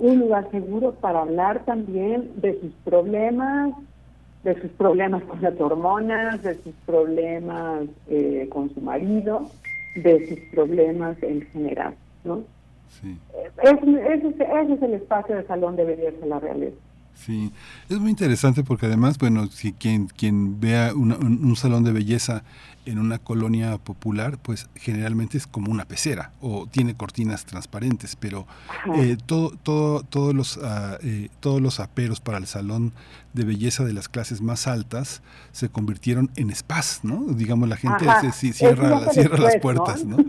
Un 0.00 0.18
lugar 0.18 0.50
seguro 0.50 0.92
para 0.92 1.22
hablar 1.22 1.64
también 1.64 2.30
de 2.36 2.60
sus 2.60 2.72
problemas, 2.84 3.72
de 4.44 4.60
sus 4.60 4.70
problemas 4.72 5.22
con 5.22 5.40
las 5.40 5.58
hormonas, 5.60 6.42
de 6.42 6.54
sus 6.62 6.74
problemas 6.84 7.84
eh, 8.08 8.48
con 8.50 8.74
su 8.74 8.80
marido, 8.80 9.48
de 9.94 10.28
sus 10.28 10.38
problemas 10.50 11.22
en 11.22 11.42
general, 11.42 11.94
¿no? 12.24 12.42
Sí. 12.88 13.16
ese, 13.62 14.28
es 14.74 14.82
el 14.82 14.94
espacio 14.94 15.36
de 15.36 15.46
salón 15.46 15.76
de 15.76 15.84
belleza 15.84 16.26
la 16.26 16.40
realidad. 16.40 16.72
Sí, 17.14 17.52
es 17.88 17.98
muy 17.98 18.10
interesante 18.10 18.64
porque 18.64 18.86
además, 18.86 19.16
bueno, 19.18 19.46
si 19.46 19.72
quien, 19.72 20.08
quien 20.08 20.60
vea 20.60 20.92
un, 20.94 21.54
salón 21.56 21.84
de 21.84 21.92
belleza 21.92 22.42
en 22.84 22.98
una 22.98 23.18
colonia 23.18 23.78
popular, 23.78 24.38
pues 24.38 24.68
generalmente 24.74 25.38
es 25.38 25.46
como 25.46 25.70
una 25.70 25.84
pecera 25.84 26.32
o 26.40 26.66
tiene 26.66 26.94
cortinas 26.96 27.44
transparentes, 27.46 28.16
pero 28.16 28.46
eh, 28.96 29.16
todo, 29.24 29.50
todo, 29.62 30.02
todos 30.02 30.34
los, 30.34 30.58
eh, 31.02 31.28
todos 31.38 31.60
los 31.60 31.78
aperos 31.78 32.20
para 32.20 32.38
el 32.38 32.48
salón 32.48 32.92
de 33.32 33.44
belleza 33.44 33.84
de 33.84 33.92
las 33.92 34.08
clases 34.08 34.42
más 34.42 34.66
altas 34.66 35.22
se 35.52 35.68
convirtieron 35.68 36.30
en 36.36 36.54
spas, 36.54 37.00
¿no? 37.02 37.24
Digamos, 37.32 37.68
la 37.68 37.76
gente 37.76 38.04
cierra, 38.32 39.10
cierra 39.12 39.38
las 39.38 39.56
puertas, 39.56 40.04
¿no? 40.04 40.18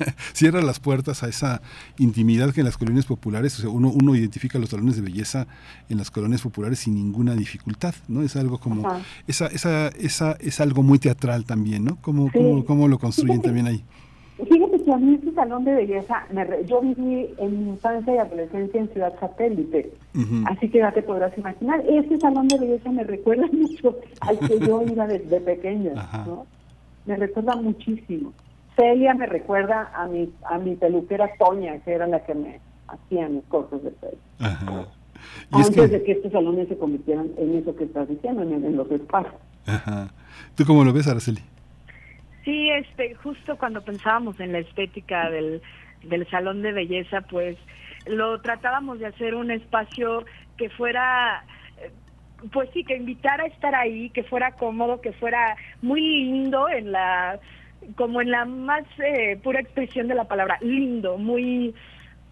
cierra 0.32 0.60
las 0.60 0.80
puertas 0.80 1.22
a 1.22 1.28
esa 1.28 1.62
intimidad 1.98 2.52
que 2.52 2.60
en 2.60 2.66
las 2.66 2.76
colonias 2.76 3.06
populares, 3.06 3.58
o 3.58 3.62
sea, 3.62 3.70
uno, 3.70 3.88
uno 3.88 4.16
identifica 4.16 4.58
los 4.58 4.70
salones 4.70 4.96
de 4.96 5.02
belleza 5.02 5.46
en 5.88 5.98
las 5.98 6.10
colonias 6.10 6.42
populares 6.42 6.80
sin 6.80 6.94
ninguna 6.94 7.34
dificultad, 7.34 7.94
¿no? 8.08 8.22
Es 8.22 8.36
algo 8.36 8.58
como, 8.58 8.88
esa, 9.26 9.46
esa, 9.46 9.88
esa, 9.88 10.36
es 10.40 10.60
algo 10.60 10.82
muy 10.82 10.98
teatral 10.98 11.44
también, 11.44 11.84
¿no? 11.84 12.00
¿Cómo, 12.00 12.30
cómo, 12.66 12.88
lo 12.88 12.98
construyen 12.98 13.42
también 13.42 13.66
ahí? 13.66 13.84
Que 14.90 14.94
a 14.94 14.98
mí 14.98 15.14
este 15.14 15.32
salón 15.34 15.62
de 15.62 15.72
belleza, 15.72 16.26
yo 16.66 16.80
viví 16.80 17.32
en 17.38 17.64
mi 17.64 17.70
infancia 17.70 18.12
y 18.12 18.18
adolescencia 18.18 18.80
en 18.80 18.88
Ciudad 18.88 19.14
Satélite, 19.20 19.92
así 20.46 20.68
que 20.68 20.78
ya 20.78 20.90
te 20.90 21.00
podrás 21.00 21.38
imaginar, 21.38 21.80
este 21.88 22.18
salón 22.18 22.48
de 22.48 22.58
belleza 22.58 22.90
me 22.90 23.04
recuerda 23.04 23.46
mucho 23.52 24.00
al 24.20 24.36
que 24.40 24.58
yo 24.58 24.82
iba 24.82 25.06
desde 25.06 25.40
pequeña, 25.42 25.92
¿no? 26.26 26.44
Me 27.06 27.14
recuerda 27.14 27.54
muchísimo. 27.54 28.32
Celia 28.74 29.14
me 29.14 29.26
recuerda 29.26 29.92
a 29.94 30.08
mi, 30.08 30.28
a 30.42 30.58
mi 30.58 30.74
peluquera 30.74 31.30
Toña, 31.38 31.78
que 31.84 31.92
era 31.92 32.08
la 32.08 32.24
que 32.24 32.34
me 32.34 32.58
hacía 32.88 33.28
mis 33.28 33.44
cortes 33.44 33.84
de 33.84 33.92
pelo. 33.92 34.18
Antes 35.52 35.88
de 35.92 36.02
que 36.02 36.12
estos 36.12 36.32
salones 36.32 36.66
se 36.66 36.76
convirtieran 36.76 37.28
en 37.38 37.58
eso 37.58 37.76
que 37.76 37.84
estás 37.84 38.08
diciendo, 38.08 38.42
en, 38.42 38.76
los 38.76 38.90
espacios. 38.90 39.36
¿Tú 40.56 40.64
cómo 40.64 40.82
lo 40.82 40.92
ves, 40.92 41.06
Araceli? 41.06 41.42
Sí, 42.44 42.70
este, 42.70 43.14
justo 43.14 43.56
cuando 43.56 43.82
pensábamos 43.82 44.40
en 44.40 44.52
la 44.52 44.60
estética 44.60 45.30
del, 45.30 45.60
del 46.02 46.28
salón 46.30 46.62
de 46.62 46.72
belleza, 46.72 47.20
pues 47.22 47.56
lo 48.06 48.40
tratábamos 48.40 48.98
de 48.98 49.06
hacer 49.06 49.34
un 49.34 49.50
espacio 49.50 50.24
que 50.56 50.70
fuera 50.70 51.44
eh, 51.82 51.90
pues 52.52 52.70
sí, 52.72 52.84
que 52.84 52.96
invitara 52.96 53.44
a 53.44 53.48
estar 53.48 53.74
ahí, 53.74 54.10
que 54.10 54.24
fuera 54.24 54.52
cómodo, 54.52 55.00
que 55.00 55.12
fuera 55.12 55.56
muy 55.82 56.00
lindo 56.00 56.68
en 56.68 56.92
la, 56.92 57.38
como 57.96 58.20
en 58.22 58.30
la 58.30 58.44
más 58.44 58.84
eh, 58.98 59.38
pura 59.42 59.60
expresión 59.60 60.08
de 60.08 60.14
la 60.14 60.24
palabra, 60.24 60.58
lindo, 60.62 61.18
muy, 61.18 61.74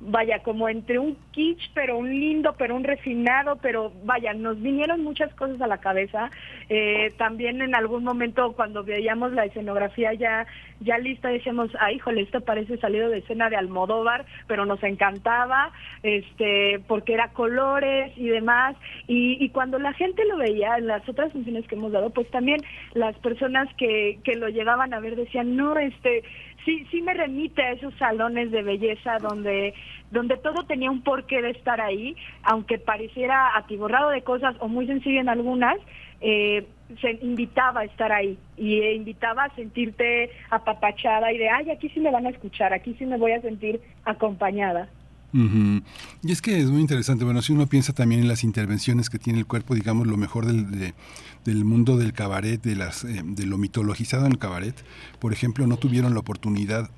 vaya, 0.01 0.41
como 0.43 0.69
entre 0.69 0.99
un 0.99 1.17
kitsch, 1.33 1.71
pero 1.75 1.99
un 1.99 2.09
lindo, 2.09 2.55
pero 2.57 2.77
un 2.77 2.85
refinado, 2.85 3.57
pero 3.57 3.93
vaya, 4.05 4.33
nos 4.33 4.61
vinieron 4.61 5.03
muchas 5.03 5.33
cosas 5.35 5.61
a 5.61 5.67
la 5.67 5.79
cabeza. 5.79 6.31
Eh, 6.69 7.13
también 7.17 7.63
en 7.63 7.75
algún 7.75 8.05
momento 8.05 8.53
cuando 8.53 8.85
veíamos 8.85 9.33
la 9.33 9.45
escenografía 9.45 10.13
ya, 10.15 10.47
ya 10.81 10.99
lista, 10.99 11.29
decíamos, 11.29 11.71
ah, 11.81 11.93
híjole, 11.93 12.23
esto 12.23 12.41
parece 12.41 12.79
salido 12.79 13.09
de 13.09 13.19
escena 13.19 13.51
de 13.51 13.57
Almodóvar, 13.57 14.25
pero 14.47 14.67
nos 14.67 14.83
encantaba, 14.83 15.73
este, 16.03 16.81
porque 16.87 17.15
era 17.15 17.33
colores 17.33 18.13
y 18.17 18.29
demás. 18.29 18.77
Y, 19.09 19.43
y 19.45 19.49
cuando 19.51 19.79
la 19.79 19.93
gente 19.95 20.25
lo 20.27 20.37
veía 20.37 20.77
en 20.77 20.87
las 20.87 21.09
otras 21.09 21.33
funciones 21.33 21.67
que 21.67 21.75
hemos 21.75 21.93
dado, 21.93 22.11
pues 22.11 22.31
también 22.31 22.61
las 22.95 23.17
personas 23.19 23.69
que, 23.75 24.21
que 24.23 24.37
lo 24.37 24.49
llegaban 24.49 24.95
a 24.95 25.01
ver 25.01 25.17
decían, 25.17 25.57
no, 25.57 25.77
este, 25.77 26.23
sí, 26.69 26.87
sí 26.91 27.01
me 27.01 27.15
remite 27.15 27.63
a 27.63 27.73
esos 27.73 27.95
salones 27.95 28.51
de 28.51 28.63
belleza 28.63 29.17
donde, 29.23 29.73
donde 30.11 30.37
todo 30.37 30.65
tenía 30.65 30.91
un 30.91 31.03
porqué 31.03 31.41
de 31.41 31.51
estar 31.51 31.81
ahí, 31.81 32.15
aunque 32.43 32.79
pareciera 32.79 33.57
atiborrado 33.57 34.11
de 34.11 34.21
cosas 34.21 34.55
o 34.61 34.69
muy 34.69 34.87
sencillo 34.87 35.21
en 35.21 35.31
algunas, 35.31 35.79
eh, 36.21 36.67
se 37.01 37.13
invitaba 37.23 37.81
a 37.81 37.85
estar 37.85 38.13
ahí 38.13 38.39
y 38.59 38.83
invitaba 38.83 39.45
a 39.45 39.55
sentirte 39.55 40.31
apapachada 40.51 41.33
y 41.33 41.39
de, 41.39 41.49
ay, 41.49 41.71
aquí 41.71 41.89
sí 41.89 42.01
me 42.01 42.11
van 42.11 42.27
a 42.27 42.31
escuchar, 42.31 42.75
aquí 42.75 42.95
sí 42.99 43.07
me 43.07 43.17
voy 43.17 43.33
a 43.33 43.41
sentir 43.41 43.81
acompañada. 44.05 44.89
Y 45.33 46.33
es 46.33 46.41
que 46.41 46.59
es 46.59 46.71
muy 46.71 46.81
interesante, 46.81 47.25
bueno, 47.25 47.43
si 47.43 47.53
uno 47.53 47.67
piensa 47.67 47.93
también 47.93 48.23
en 48.23 48.29
las 48.29 48.45
intervenciones 48.45 49.11
que 49.11 49.19
tiene 49.19 49.39
el 49.39 49.47
cuerpo, 49.47 49.75
digamos, 49.75 50.07
lo 50.07 50.17
mejor 50.17 50.47
del, 50.47 50.95
del 51.45 51.65
mundo 51.65 51.97
del 51.97 52.13
cabaret, 52.13 52.63
de, 52.63 52.77
las, 52.77 53.05
eh, 53.05 53.23
de 53.25 53.47
lo 53.47 53.59
mitologizado 53.59 54.25
en 54.27 54.33
el 54.33 54.39
cabaret, 54.39 54.75
por 55.19 55.33
ejemplo, 55.33 55.67
no 55.67 55.77
tuvieron 55.77 56.15
la 56.15 56.21
oportunidad 56.21 56.91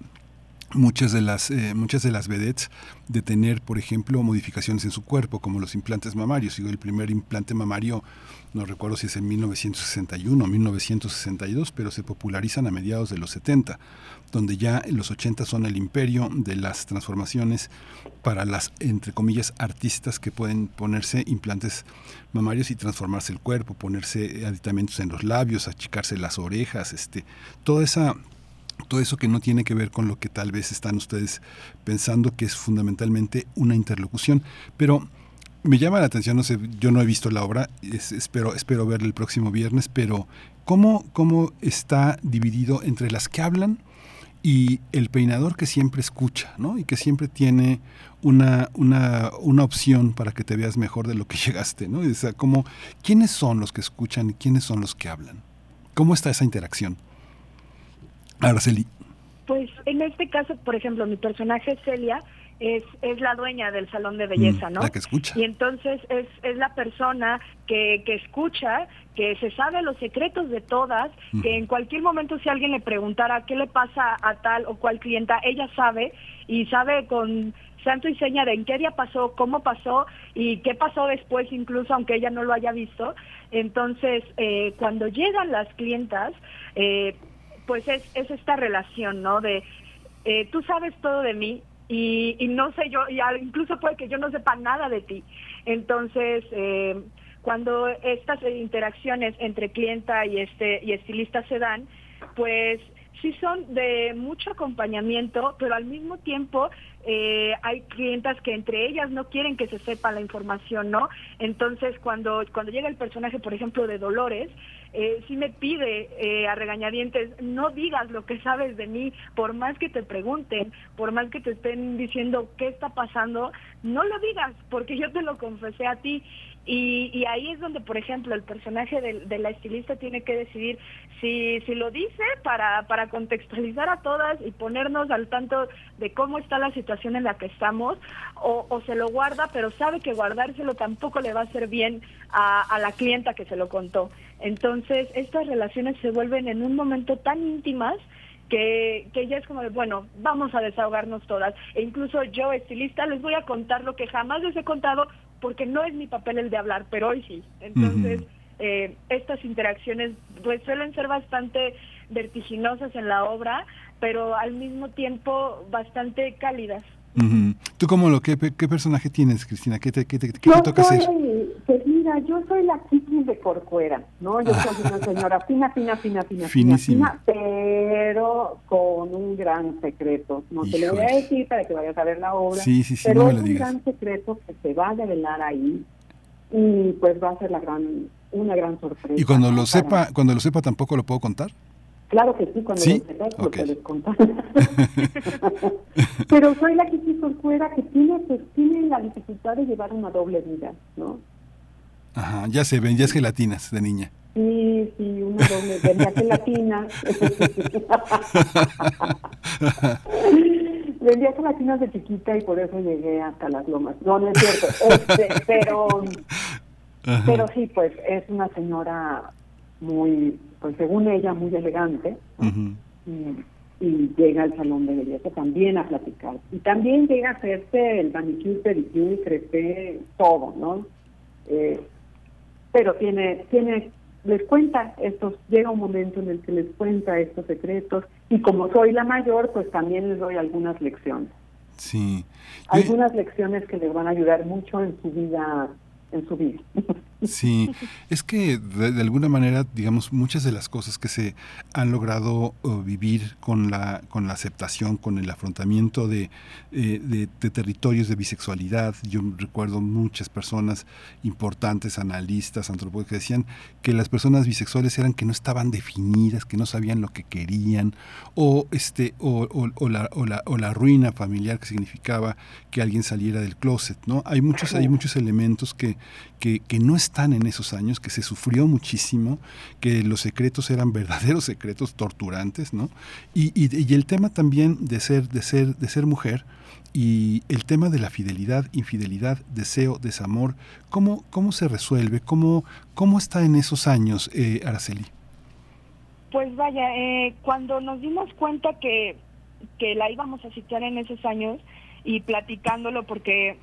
muchas 0.75 1.13
de 1.13 1.21
las 1.21 1.51
eh, 1.51 1.75
muchas 1.75 2.03
de 2.03 2.13
las 2.13 2.29
vedettes 2.29 2.71
de 3.09 3.23
tener 3.23 3.61
por 3.61 3.79
ejemplo 3.79 4.23
modificaciones 4.23 4.85
en 4.85 4.91
su 4.91 5.03
cuerpo 5.03 5.41
como 5.41 5.61
los 5.61 5.75
implantes 5.75 6.15
mamarios. 6.15 6.59
El 6.59 6.79
primer 6.79 7.11
implante 7.11 7.55
mamario 7.55 8.05
no 8.53 8.65
recuerdo 8.65 8.97
si 8.97 9.07
es 9.07 9.17
en 9.17 9.27
1961 9.29 10.45
o 10.45 10.47
1962 10.47 11.73
pero 11.73 11.91
se 11.91 12.03
popularizan 12.03 12.67
a 12.67 12.71
mediados 12.71 13.11
de 13.11 13.19
los 13.19 13.31
70 13.31 13.79
donde 14.33 14.57
ya 14.57 14.83
los 14.89 15.11
80 15.11 15.45
son 15.45 15.67
el 15.67 15.77
imperio 15.77 16.29
de 16.33 16.57
las 16.57 16.87
transformaciones 16.87 17.71
para 18.23 18.45
las 18.45 18.73
entre 18.79 19.13
comillas 19.13 19.55
artistas 19.59 20.19
que 20.19 20.31
pueden 20.31 20.69
ponerse 20.69 21.25
implantes 21.27 21.85
mamarios 22.33 22.71
y 22.71 22.77
transformarse 22.77 23.33
el 23.33 23.41
cuerpo 23.41 23.75
ponerse 23.75 24.47
aditamentos 24.47 25.01
en 25.01 25.09
los 25.09 25.25
labios 25.25 25.67
achicarse 25.67 26.17
las 26.17 26.39
orejas 26.39 26.93
este 26.93 27.25
toda 27.65 27.83
esa 27.83 28.15
todo 28.87 29.01
eso 29.01 29.17
que 29.17 29.29
no 29.29 29.41
tiene 29.41 29.65
que 29.65 29.75
ver 29.75 29.91
con 29.91 30.09
lo 30.09 30.19
que 30.19 30.29
tal 30.29 30.53
vez 30.53 30.73
están 30.73 30.97
ustedes 30.97 31.43
pensando 31.85 32.35
que 32.37 32.45
es 32.45 32.57
fundamentalmente 32.57 33.47
una 33.55 33.75
interlocución. 33.75 34.43
Pero 34.77 35.09
me 35.63 35.79
llama 35.79 36.01
la 36.01 36.07
atención, 36.07 36.37
no 36.37 36.43
sé, 36.43 36.59
yo 36.79 36.91
no 36.91 37.01
he 37.01 37.07
visto 37.07 37.31
la 37.31 37.45
obra, 37.45 37.69
espero, 37.83 38.55
espero 38.55 38.87
verla 38.87 39.07
el 39.07 39.15
próximo 39.15 39.51
viernes, 39.51 39.89
pero 39.89 40.27
¿cómo, 40.65 41.05
¿cómo 41.13 41.53
está 41.61 42.19
dividido 42.23 42.83
entre 42.83 43.11
las 43.11 43.29
que 43.29 43.43
hablan 43.43 43.79
y 44.43 44.81
el 44.93 45.11
peinador 45.11 45.57
que 45.57 45.67
siempre 45.67 46.01
escucha, 46.01 46.55
¿no? 46.57 46.79
Y 46.79 46.85
que 46.85 46.97
siempre 46.97 47.29
tiene 47.29 47.81
una, 48.23 48.71
una, 48.73 49.31
una 49.41 49.65
opción 49.65 50.15
para 50.15 50.33
que 50.33 50.45
te 50.45 50.57
veas 50.57 50.79
mejor 50.79 51.07
de 51.07 51.15
lo 51.15 51.27
que 51.27 51.37
llegaste, 51.47 51.89
¿no? 51.89 52.01
O 52.01 52.15
sea, 52.15 52.33
como, 52.33 52.65
¿quiénes 53.03 53.31
son 53.31 53.61
los 53.61 53.73
que 53.73 53.83
escuchan 53.83 54.31
y 54.31 54.35
quiénes 54.35 54.65
son 54.65 54.81
los 54.81 54.95
que 54.95 55.09
hablan? 55.09 55.43
¿Cómo 55.95 56.15
está 56.15 56.31
esa 56.31 56.45
interacción? 56.45 56.97
Araceli. 58.41 58.87
Pues 59.47 59.71
en 59.87 60.03
este 60.03 60.29
caso, 60.29 60.57
por 60.65 60.75
ejemplo, 60.75 61.07
mi 61.07 61.17
personaje 61.17 61.77
Celia 61.85 62.23
es, 62.61 62.85
es 63.03 63.21
la 63.21 63.35
dueña 63.35 63.71
del 63.71 63.91
salón 63.91 64.19
de 64.19 64.27
belleza, 64.27 64.69
Mm, 64.69 64.73
¿no? 64.75 64.81
la 64.83 64.91
que 64.91 64.99
escucha. 64.99 65.35
Y 65.37 65.45
entonces 65.45 66.01
es, 66.09 66.27
es 66.43 66.57
la 66.57 66.75
persona 66.75 67.41
que, 67.67 68.03
que 68.05 68.15
escucha, 68.17 68.87
que 69.17 69.35
se 69.37 69.51
sabe 69.53 69.83
los 69.83 69.97
secretos 69.97 70.51
de 70.51 70.61
todas, 70.61 71.11
que 71.43 71.57
en 71.57 71.67
cualquier 71.67 72.03
momento 72.03 72.39
si 72.39 72.49
alguien 72.49 72.73
le 72.73 72.81
preguntara 72.81 73.45
qué 73.47 73.57
le 73.57 73.67
pasa 73.67 74.17
a 74.23 74.35
tal 74.37 74.67
o 74.67 74.77
cual 74.77 75.01
clienta, 75.01 75.41
ella 75.43 75.69
sabe 75.75 76.13
y 76.47 76.67
sabe 76.67 77.07
con 77.07 77.55
santo 77.83 78.09
y 78.09 78.15
seña 78.17 78.45
de 78.45 78.53
en 78.53 78.65
qué 78.67 78.77
día 78.79 78.91
pasó, 78.91 79.33
cómo 79.37 79.61
pasó 79.61 80.07
y 80.35 80.59
qué 80.59 80.75
pasó 80.75 81.07
después, 81.07 81.51
incluso 81.51 81.95
aunque 81.95 82.17
ella 82.17 82.31
no 82.31 82.45
lo 82.45 82.53
haya 82.53 82.73
visto. 82.73 83.15
Entonces, 83.51 84.23
eh, 84.37 84.75
cuando 84.79 85.09
llegan 85.09 85.51
las 85.51 85.67
clientas, 85.75 86.33
eh, 86.77 87.17
pues 87.67 87.87
es, 87.89 88.03
es 88.15 88.31
esta 88.31 88.57
relación, 88.57 89.23
¿no? 89.23 89.41
De 89.41 89.65
eh, 90.25 90.49
tú 90.53 90.63
sabes 90.63 90.95
todo 91.01 91.23
de 91.23 91.35
mí 91.35 91.63
y, 91.89 92.37
no 92.49 92.73
sé 92.73 92.89
yo, 92.89 93.01
y 93.09 93.19
incluso 93.41 93.81
puede 93.81 93.97
que 93.97 94.09
yo 94.09 94.17
no 94.17 94.31
sepa 94.31 94.55
nada 94.55 94.89
de 94.89 95.01
ti. 95.01 95.25
Entonces, 95.65 96.45
eh, 96.53 97.03
cuando 97.43 97.89
estas 97.89 98.41
interacciones 98.43 99.35
entre 99.41 99.73
clienta 99.73 100.25
y 100.25 100.41
este 100.41 100.81
y 100.85 100.93
estilista 100.93 101.43
se 101.49 101.59
dan, 101.59 101.89
pues 102.37 102.81
sí 103.21 103.35
son 103.41 103.75
de 103.75 104.15
mucho 104.15 104.51
acompañamiento, 104.51 105.57
pero 105.59 105.75
al 105.75 105.85
mismo 105.85 106.19
tiempo 106.19 106.71
eh, 107.05 107.55
hay 107.63 107.83
clientas 107.83 108.41
que 108.43 108.55
entre 108.55 108.87
ellas 108.87 109.11
no 109.11 109.29
quieren 109.29 109.57
que 109.57 109.69
se 109.69 109.79
sepa 109.81 110.13
la 110.13 110.21
información, 110.21 110.91
¿no? 110.91 111.09
Entonces, 111.39 111.99
cuando, 112.01 112.45
cuando 112.53 112.73
llega 112.73 112.89
el 112.89 112.97
personaje, 112.97 113.39
por 113.39 113.55
ejemplo, 113.55 113.87
de 113.87 113.99
Dolores, 113.99 114.51
eh, 114.93 115.25
me 115.31 115.51
pide 115.51 116.09
eh, 116.19 116.49
a 116.49 116.55
regañadientes, 116.55 117.31
no 117.41 117.71
digas 117.71 118.11
lo 118.11 118.27
que 118.27 118.41
sabes 118.41 118.77
de 118.77 118.87
mí, 118.87 119.13
por 119.35 119.55
más 119.55 119.79
que 119.79 119.89
te 119.89 120.03
pregunten, 120.03 120.73
por 120.97 121.13
más 121.13 121.31
que 121.31 121.41
te 121.41 121.53
estén 121.53 121.97
diciendo 121.97 122.49
qué 122.59 122.69
está 122.69 122.91
pasando, 122.91 123.53
no 123.83 124.05
lo 124.05 124.19
digas, 124.19 124.53
porque 124.69 124.99
yo 124.99 125.11
te 125.13 125.23
lo 125.23 125.39
confesé 125.39 125.87
a 125.87 125.97
ti. 125.97 126.23
Y, 126.67 127.11
y 127.15 127.25
ahí 127.25 127.51
es 127.51 127.59
donde, 127.59 127.81
por 127.81 127.97
ejemplo, 127.97 128.35
el 128.35 128.43
personaje 128.43 129.01
de, 129.01 129.39
la 129.39 129.49
estilista 129.49 129.97
tiene 129.97 130.21
que 130.21 130.37
decidir 130.37 130.79
si, 131.21 131.59
si 131.63 131.75
lo 131.75 131.91
dice 131.91 132.23
para, 132.45 132.87
para 132.87 133.09
contextualizar 133.09 133.89
a 133.89 134.03
todas 134.03 134.39
y 134.43 134.51
ponernos 134.51 135.11
al 135.11 135.29
tanto 135.29 135.69
de 135.97 136.13
cómo 136.13 136.39
está 136.39 136.59
la 136.59 136.71
situación 136.73 137.17
en 137.17 137.25
la 137.25 137.39
que 137.39 137.47
estamos, 137.47 137.99
o, 138.35 138.67
o 138.69 138.83
se 138.83 138.95
lo 138.95 139.09
guarda, 139.09 139.49
pero 139.53 139.71
sabe 139.73 140.01
que 140.01 140.13
guardárselo 140.13 140.75
tampoco 140.75 141.21
le 141.21 141.33
va 141.33 141.41
a 141.41 141.45
hacer 141.45 141.67
bien 141.67 142.03
a, 142.31 142.63
a 142.63 142.79
la 142.79 142.93
clienta 142.93 143.33
que 143.33 143.47
se 143.47 143.57
lo 143.57 143.71
contó. 143.71 144.11
Entonces, 144.41 145.09
estas 145.15 145.47
relaciones 145.47 145.97
se 146.01 146.11
vuelven 146.11 146.49
en 146.49 146.63
un 146.63 146.75
momento 146.75 147.17
tan 147.17 147.41
íntimas 147.41 147.97
que, 148.49 149.09
que 149.13 149.27
ya 149.29 149.39
es 149.39 149.47
como 149.47 149.63
de, 149.63 149.69
bueno, 149.69 150.07
vamos 150.19 150.55
a 150.55 150.61
desahogarnos 150.61 151.27
todas. 151.27 151.55
E 151.75 151.83
incluso 151.83 152.23
yo, 152.25 152.53
estilista, 152.53 153.07
les 153.07 153.23
voy 153.23 153.35
a 153.35 153.43
contar 153.43 153.85
lo 153.85 153.97
que 153.97 154.07
jamás 154.07 154.43
les 154.43 154.57
he 154.57 154.65
contado 154.65 155.07
porque 155.41 155.67
no 155.67 155.85
es 155.85 155.95
mi 155.95 156.07
papel 156.07 156.39
el 156.39 156.51
de 156.51 156.59
hablar, 156.59 156.87
pero 156.91 157.09
hoy 157.09 157.23
sí. 157.23 157.43
Entonces, 157.61 158.23
eh, 158.59 158.95
estas 159.09 159.43
interacciones 159.45 160.13
pues 160.43 160.63
suelen 160.65 160.95
ser 160.95 161.09
bastante 161.09 161.75
vertiginosas 162.11 162.95
en 162.95 163.09
la 163.09 163.25
obra, 163.25 163.65
pero 164.01 164.37
al 164.37 164.53
mismo 164.53 164.91
tiempo 164.91 165.65
bastante 165.71 166.35
cálidas. 166.35 166.85
Ujú. 167.17 167.55
¿Tú 167.77 167.87
cómo 167.89 168.09
lo 168.09 168.21
qué, 168.21 168.37
qué 168.39 168.69
personaje 168.69 169.11
tienes, 169.11 169.45
Cristina? 169.45 169.79
¿Qué 169.79 169.91
te, 169.91 170.05
qué 170.07 170.19
te- 170.19 170.33
qué 170.33 170.51
te 170.51 170.63
toca 170.63 170.85
soy, 170.85 170.99
hacer? 170.99 171.09
pues 171.67 171.85
mira, 171.87 172.19
yo 172.21 172.41
soy 172.47 172.63
la 172.63 172.79
Kiki 172.89 173.25
de 173.25 173.39
Corcuera, 173.41 174.03
¿no? 174.21 174.41
Yo 174.41 174.53
soy 174.55 174.77
una 174.85 174.99
señora 175.05 175.41
fina, 175.41 175.71
fina, 175.71 175.97
fina, 175.97 176.23
fina, 176.23 176.47
Finísima. 176.49 177.11
fina, 177.11 177.23
pero 177.27 178.59
con 178.67 179.13
un 179.15 179.37
gran 179.37 179.81
secreto. 179.81 180.45
No 180.51 180.63
te 180.63 180.79
lo 180.79 180.95
voy 180.95 181.05
a 181.05 181.17
decir 181.17 181.49
para 181.49 181.65
que 181.67 181.75
vayas 181.75 181.99
a 181.99 182.05
ver 182.05 182.19
la 182.21 182.35
obra, 182.35 182.63
Sí, 182.63 182.85
sí, 182.85 182.95
sí, 182.97 183.03
pero 183.09 183.21
no 183.23 183.27
me 183.27 183.33
es 183.33 183.37
lo 183.39 183.45
un 183.45 183.55
gran 183.55 183.85
secreto 183.85 184.39
que 184.47 184.55
se 184.63 184.73
va 184.75 184.91
a 184.91 184.95
develar 184.95 185.43
ahí 185.43 185.85
y 186.53 186.93
pues 187.01 187.23
va 187.23 187.31
a 187.31 187.39
ser 187.39 187.51
la 187.51 187.61
gran, 187.61 188.07
una 188.33 188.55
gran 188.55 188.81
sorpresa. 188.81 189.21
Y 189.21 189.25
cuando 189.25 189.51
lo 189.51 189.67
sepa, 189.67 190.09
cuando 190.13 190.33
lo 190.35 190.41
sepa 190.41 190.63
tampoco 190.63 190.97
lo 190.97 191.03
puedo 191.03 191.19
contar. 191.21 191.51
Claro 192.11 192.35
que 192.37 192.45
sí, 192.47 192.63
cuando 192.63 192.83
¿Sí? 192.83 192.99
lo 192.99 193.05
sepas 193.07 193.35
Ok. 193.39 193.43
lo 193.45 193.51
puedes 193.51 193.79
contar. 193.79 194.17
Pero 196.29 196.55
soy 196.57 196.75
la 196.75 196.87
Kiki 196.91 197.15
Corcuera 197.21 197.71
que 197.75 197.83
tiene, 197.83 198.19
pues, 198.27 198.41
tiene 198.57 198.89
la 198.89 199.01
dificultad 199.01 199.55
de 199.57 199.65
llevar 199.67 199.93
una 199.93 200.11
doble 200.11 200.41
vida, 200.41 200.73
¿no? 200.97 201.19
Ajá, 202.15 202.47
ya 202.49 202.65
se 202.65 202.81
ven, 202.81 202.97
ya 202.97 203.05
es 203.05 203.13
gelatinas 203.13 203.71
de 203.71 203.81
niña. 203.81 204.11
Sí, 204.35 204.93
sí, 204.99 205.23
una 205.23 205.47
doble 205.47 205.79
vendía 205.85 206.11
gelatina. 206.13 206.89
vendía 211.01 211.33
gelatinas 211.33 211.79
de 211.81 211.93
chiquita 211.93 212.37
y 212.37 212.41
por 212.43 212.59
eso 212.59 212.81
llegué 212.81 213.23
hasta 213.23 213.49
las 213.51 213.69
lomas. 213.69 213.95
No, 214.05 214.19
no 214.19 214.29
es 214.31 214.39
cierto. 214.39 214.67
Este, 214.89 215.29
pero, 215.47 215.87
Ajá. 217.07 217.23
pero 217.25 217.47
sí, 217.55 217.71
pues 217.73 217.93
es 218.09 218.25
una 218.29 218.49
señora 218.49 219.31
muy, 219.81 220.39
pues 220.61 220.77
según 220.77 221.09
ella, 221.09 221.35
muy 221.35 221.55
elegante. 221.55 222.17
Y, 223.07 223.45
y 223.81 224.13
llega 224.17 224.43
al 224.43 224.55
salón 224.57 224.87
de 224.87 224.95
belleza 224.95 225.31
también 225.31 225.79
a 225.79 225.89
platicar. 225.89 226.37
Y 226.53 226.59
también 226.59 227.07
llega 227.07 227.31
a 227.31 227.33
hacerse 227.33 228.01
el 228.01 228.13
manicure, 228.13 228.61
pedicure, 228.61 229.21
crepé, 229.25 230.01
todo, 230.19 230.55
¿no? 230.57 230.87
Eh, 231.49 231.81
pero 232.73 232.95
tiene, 232.97 233.47
tiene, 233.51 233.91
les 234.25 234.43
cuenta 234.45 234.95
estos, 234.99 235.35
llega 235.49 235.71
un 235.71 235.81
momento 235.81 236.21
en 236.21 236.29
el 236.29 236.41
que 236.41 236.53
les 236.53 236.67
cuenta 236.77 237.19
estos 237.19 237.47
secretos 237.47 238.05
y 238.29 238.41
como 238.41 238.71
soy 238.71 238.93
la 238.93 239.05
mayor, 239.05 239.51
pues 239.53 239.71
también 239.71 240.11
les 240.11 240.19
doy 240.19 240.37
algunas 240.37 240.81
lecciones. 240.81 241.31
Sí. 241.77 242.25
Algunas 242.69 243.15
lecciones 243.15 243.67
que 243.67 243.79
les 243.79 243.93
van 243.93 244.07
a 244.07 244.11
ayudar 244.11 244.45
mucho 244.45 244.85
en 244.85 244.97
su 245.01 245.11
vida, 245.11 245.69
en 246.13 246.29
su 246.29 246.37
vida. 246.37 246.61
Sí, 247.27 247.71
es 248.09 248.23
que 248.23 248.59
de, 248.59 248.93
de 248.93 249.01
alguna 249.03 249.29
manera, 249.29 249.67
digamos, 249.75 250.13
muchas 250.13 250.43
de 250.43 250.53
las 250.53 250.69
cosas 250.69 250.99
que 250.99 251.09
se 251.09 251.35
han 251.75 251.91
logrado 251.91 252.55
uh, 252.63 252.83
vivir 252.83 253.37
con 253.41 253.71
la, 253.71 254.01
con 254.09 254.27
la 254.27 254.33
aceptación, 254.33 254.97
con 254.97 255.19
el 255.19 255.29
afrontamiento 255.31 256.09
de, 256.09 256.31
eh, 256.73 257.01
de, 257.03 257.29
de 257.41 257.51
territorios 257.51 258.09
de 258.09 258.15
bisexualidad, 258.17 258.95
yo 259.03 259.21
recuerdo 259.37 259.81
muchas 259.81 260.29
personas 260.29 260.87
importantes, 261.23 261.99
analistas, 261.99 262.71
antropólogos, 262.71 263.09
que 263.11 263.17
decían 263.17 263.47
que 263.83 263.93
las 263.93 264.09
personas 264.09 264.47
bisexuales 264.47 264.99
eran 264.99 265.13
que 265.13 265.25
no 265.25 265.33
estaban 265.33 265.71
definidas, 265.71 266.45
que 266.45 266.57
no 266.57 266.67
sabían 266.67 267.01
lo 267.01 267.09
que 267.09 267.25
querían, 267.25 267.95
o, 268.35 268.67
este, 268.71 269.15
o, 269.19 269.43
o- 269.51 269.71
o 269.75 269.89
la, 269.89 270.09
o, 270.13 270.27
la, 270.27 270.43
o 270.47 270.57
la 270.57 270.73
ruina 270.73 271.13
familiar 271.13 271.59
que 271.59 271.67
significaba 271.67 272.37
que 272.71 272.83
alguien 272.83 273.03
saliera 273.03 273.41
del 273.41 273.57
closet, 273.57 273.99
¿no? 274.07 274.23
Hay 274.27 274.41
muchos, 274.41 274.75
hay 274.75 274.89
muchos 274.89 275.17
elementos 275.17 275.75
que, 275.75 275.97
que, 276.41 276.79
no 276.81 276.97
están 276.97 277.33
en 277.33 277.47
esos 277.47 277.73
años, 277.75 278.01
que 278.01 278.11
se 278.11 278.23
sufrió 278.23 278.67
muchísimo, 278.67 279.39
que 279.79 280.03
los 280.03 280.23
secretos 280.23 280.71
eran 280.71 280.93
verdaderos 280.93 281.45
secretos 281.45 281.95
torturantes, 281.95 282.73
¿no? 282.73 282.89
Y, 283.35 283.53
y, 283.55 283.69
y 283.71 283.95
el 283.95 284.07
tema 284.07 284.31
también 284.31 284.79
de 284.81 284.99
ser, 285.01 285.29
de 285.29 285.43
ser, 285.43 285.77
de 285.77 285.89
ser 285.89 286.07
mujer 286.07 286.45
y 286.93 287.43
el 287.49 287.65
tema 287.65 287.89
de 287.89 287.99
la 287.99 288.11
fidelidad, 288.11 288.67
infidelidad, 288.73 289.39
deseo, 289.55 289.99
desamor, 289.99 290.55
¿cómo, 290.89 291.25
cómo 291.31 291.53
se 291.53 291.69
resuelve? 291.69 292.21
¿Cómo, 292.21 292.65
cómo 292.95 293.19
está 293.19 293.45
en 293.45 293.55
esos 293.55 293.87
años, 293.87 294.31
eh, 294.35 294.61
Araceli? 294.67 295.05
Pues 296.33 296.55
vaya, 296.57 296.97
eh, 296.97 297.35
cuando 297.43 297.81
nos 297.81 298.01
dimos 298.01 298.33
cuenta 298.35 298.79
que, 298.81 299.17
que 299.79 299.95
la 299.95 300.11
íbamos 300.11 300.45
a 300.45 300.51
citar 300.51 300.83
en 300.83 300.99
esos 300.99 301.25
años 301.25 301.61
y 302.03 302.21
platicándolo 302.21 303.05
porque 303.05 303.57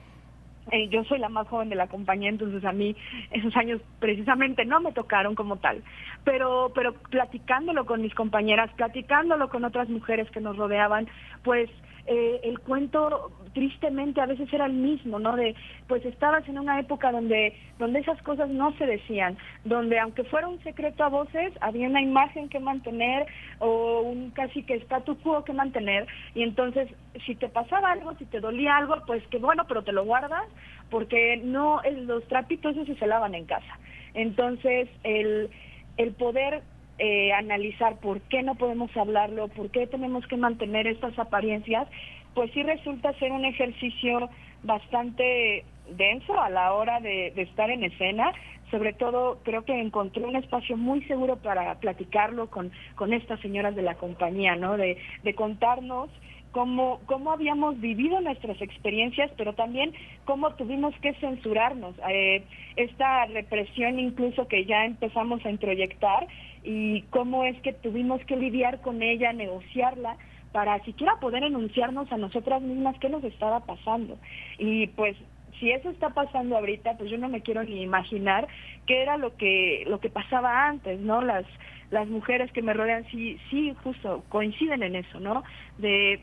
eh, 0.71 0.87
yo 0.89 1.03
soy 1.05 1.19
la 1.19 1.29
más 1.29 1.47
joven 1.47 1.69
de 1.69 1.75
la 1.75 1.87
compañía, 1.87 2.29
entonces 2.29 2.63
a 2.65 2.71
mí 2.71 2.95
esos 3.31 3.55
años 3.55 3.81
precisamente 3.99 4.65
no 4.65 4.79
me 4.81 4.91
tocaron 4.91 5.35
como 5.35 5.57
tal, 5.57 5.83
pero 6.23 6.71
pero 6.75 6.93
platicándolo 6.93 7.85
con 7.85 8.01
mis 8.01 8.13
compañeras, 8.13 8.71
platicándolo 8.75 9.49
con 9.49 9.65
otras 9.65 9.89
mujeres 9.89 10.29
que 10.31 10.41
nos 10.41 10.57
rodeaban, 10.57 11.07
pues 11.43 11.69
eh, 12.07 12.39
el 12.43 12.59
cuento 12.59 13.31
tristemente 13.53 14.21
a 14.21 14.25
veces 14.25 14.51
era 14.53 14.65
el 14.65 14.73
mismo, 14.73 15.19
¿no? 15.19 15.35
De 15.35 15.55
pues 15.87 16.05
estabas 16.05 16.47
en 16.47 16.57
una 16.57 16.79
época 16.79 17.11
donde 17.11 17.53
donde 17.79 17.99
esas 17.99 18.21
cosas 18.23 18.49
no 18.49 18.71
se 18.77 18.85
decían, 18.85 19.37
donde 19.65 19.99
aunque 19.99 20.23
fuera 20.23 20.47
un 20.47 20.61
secreto 20.63 21.03
a 21.03 21.09
voces, 21.09 21.53
había 21.61 21.87
una 21.87 22.01
imagen 22.01 22.49
que 22.49 22.59
mantener 22.59 23.27
o 23.59 24.01
un 24.01 24.31
casi 24.31 24.63
que 24.63 24.75
statu 24.75 25.17
quo 25.17 25.43
que 25.43 25.53
mantener 25.53 26.07
y 26.33 26.43
entonces 26.43 26.89
si 27.25 27.35
te 27.35 27.49
pasaba 27.49 27.91
algo, 27.91 28.13
si 28.15 28.25
te 28.25 28.39
dolía 28.39 28.77
algo, 28.77 28.95
pues 29.05 29.25
que 29.27 29.37
bueno, 29.37 29.65
pero 29.67 29.83
te 29.83 29.91
lo 29.91 30.05
guardas 30.05 30.45
porque 30.89 31.37
no 31.43 31.81
los 32.05 32.23
trapitos 32.27 32.75
esos 32.77 32.97
se 32.97 33.07
lavan 33.07 33.35
en 33.35 33.45
casa. 33.45 33.79
Entonces, 34.13 34.89
el 35.03 35.49
el 35.97 36.13
poder 36.13 36.61
eh, 36.99 37.31
analizar 37.33 37.97
por 37.99 38.21
qué 38.21 38.43
no 38.43 38.55
podemos 38.55 38.95
hablarlo, 38.97 39.47
por 39.49 39.69
qué 39.71 39.87
tenemos 39.87 40.25
que 40.27 40.37
mantener 40.37 40.87
estas 40.87 41.17
apariencias, 41.19 41.87
pues 42.33 42.51
sí 42.53 42.63
resulta 42.63 43.13
ser 43.19 43.31
un 43.31 43.45
ejercicio 43.45 44.29
bastante 44.63 45.63
denso 45.91 46.39
a 46.39 46.49
la 46.49 46.73
hora 46.73 46.99
de, 46.99 47.31
de 47.35 47.41
estar 47.43 47.69
en 47.69 47.83
escena. 47.83 48.31
sobre 48.71 48.93
todo 48.93 49.39
creo 49.43 49.63
que 49.63 49.79
encontré 49.79 50.23
un 50.25 50.35
espacio 50.35 50.75
muy 50.75 51.01
seguro 51.03 51.37
para 51.37 51.75
platicarlo 51.79 52.49
con, 52.49 52.71
con 52.95 53.13
estas 53.13 53.39
señoras 53.39 53.75
de 53.75 53.81
la 53.81 53.95
compañía, 53.95 54.55
¿no? 54.55 54.75
De, 54.77 54.97
de 55.23 55.33
contarnos 55.33 56.09
cómo, 56.57 56.99
cómo 57.05 57.31
habíamos 57.31 57.79
vivido 57.79 58.19
nuestras 58.19 58.59
experiencias, 58.63 59.29
pero 59.37 59.53
también 59.53 59.93
cómo 60.25 60.55
tuvimos 60.55 60.91
que 61.03 61.13
censurarnos. 61.13 61.93
Eh, 62.09 62.43
esta 62.75 63.27
represión 63.27 63.99
incluso 63.99 64.47
que 64.47 64.65
ya 64.65 64.83
empezamos 64.83 65.45
a 65.45 65.51
introyectar 65.51 66.25
y 66.63 67.03
cómo 67.11 67.43
es 67.43 67.55
que 67.61 67.73
tuvimos 67.73 68.25
que 68.25 68.37
lidiar 68.37 68.81
con 68.81 69.03
ella, 69.03 69.33
negociarla 69.33 70.17
para 70.51 70.83
siquiera 70.83 71.19
poder 71.19 71.43
enunciarnos 71.43 72.11
a 72.11 72.17
nosotras 72.17 72.63
mismas 72.63 72.97
qué 72.97 73.09
nos 73.09 73.23
estaba 73.23 73.59
pasando. 73.59 74.17
Y 74.57 74.87
pues 74.87 75.15
si 75.59 75.69
eso 75.69 75.91
está 75.91 76.09
pasando 76.09 76.57
ahorita, 76.57 76.97
pues 76.97 77.11
yo 77.11 77.19
no 77.19 77.29
me 77.29 77.41
quiero 77.41 77.63
ni 77.65 77.83
imaginar 77.83 78.47
qué 78.87 79.03
era 79.03 79.17
lo 79.17 79.37
que 79.37 79.83
lo 79.85 79.99
que 79.99 80.09
pasaba 80.09 80.67
antes, 80.67 80.99
¿no? 81.01 81.21
Las 81.21 81.45
las 81.91 82.07
mujeres 82.07 82.51
que 82.51 82.63
me 82.63 82.73
rodean 82.73 83.05
sí 83.11 83.37
sí 83.51 83.75
justo 83.83 84.23
coinciden 84.29 84.81
en 84.81 84.95
eso, 84.95 85.19
¿no? 85.19 85.43
De 85.77 86.19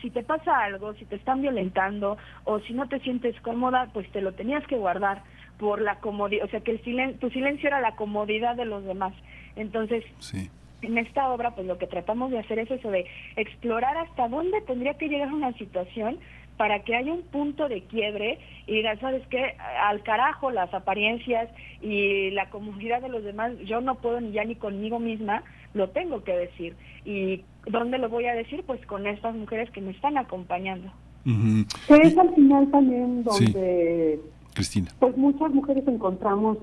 si 0.00 0.10
te 0.10 0.22
pasa 0.22 0.64
algo, 0.64 0.94
si 0.94 1.04
te 1.04 1.16
están 1.16 1.42
violentando 1.42 2.16
o 2.44 2.60
si 2.60 2.72
no 2.72 2.88
te 2.88 3.00
sientes 3.00 3.40
cómoda, 3.40 3.88
pues 3.92 4.10
te 4.12 4.20
lo 4.20 4.32
tenías 4.32 4.66
que 4.66 4.76
guardar 4.76 5.22
por 5.58 5.80
la 5.80 5.96
comodidad, 5.96 6.44
o 6.44 6.48
sea 6.48 6.60
que 6.60 6.70
el 6.70 6.84
silen 6.84 7.18
tu 7.18 7.30
silencio 7.30 7.68
era 7.68 7.80
la 7.80 7.96
comodidad 7.96 8.54
de 8.56 8.64
los 8.64 8.84
demás. 8.84 9.12
Entonces, 9.56 10.04
en 10.82 10.98
esta 10.98 11.30
obra, 11.30 11.50
pues 11.56 11.66
lo 11.66 11.78
que 11.78 11.88
tratamos 11.88 12.30
de 12.30 12.38
hacer 12.38 12.60
es 12.60 12.70
eso 12.70 12.90
de 12.90 13.06
explorar 13.36 13.96
hasta 13.96 14.28
dónde 14.28 14.60
tendría 14.62 14.94
que 14.94 15.08
llegar 15.08 15.32
una 15.32 15.52
situación 15.54 16.18
para 16.56 16.80
que 16.80 16.94
haya 16.94 17.12
un 17.12 17.22
punto 17.22 17.68
de 17.68 17.82
quiebre 17.82 18.38
y 18.66 18.74
diga, 18.74 18.96
¿sabes 18.98 19.26
qué? 19.28 19.56
Al 19.80 20.02
carajo 20.02 20.50
las 20.50 20.72
apariencias 20.74 21.48
y 21.80 22.30
la 22.30 22.50
comodidad 22.50 23.00
de 23.00 23.08
los 23.08 23.24
demás, 23.24 23.52
yo 23.64 23.80
no 23.80 23.96
puedo 23.96 24.20
ni 24.20 24.32
ya 24.32 24.44
ni 24.44 24.56
conmigo 24.56 24.98
misma, 24.98 25.44
lo 25.74 25.90
tengo 25.90 26.24
que 26.24 26.36
decir. 26.36 26.76
¿Y 27.04 27.44
dónde 27.70 27.98
lo 27.98 28.08
voy 28.08 28.26
a 28.26 28.34
decir? 28.34 28.62
Pues 28.66 28.84
con 28.86 29.06
estas 29.06 29.34
mujeres 29.34 29.70
que 29.70 29.80
me 29.80 29.92
están 29.92 30.18
acompañando. 30.18 30.90
es 31.24 32.18
al 32.18 32.34
final 32.34 32.70
también 32.70 33.24
donde 33.24 34.20
Cristina. 34.54 34.90
pues 34.98 35.16
muchas 35.16 35.52
mujeres 35.52 35.86
encontramos 35.86 36.58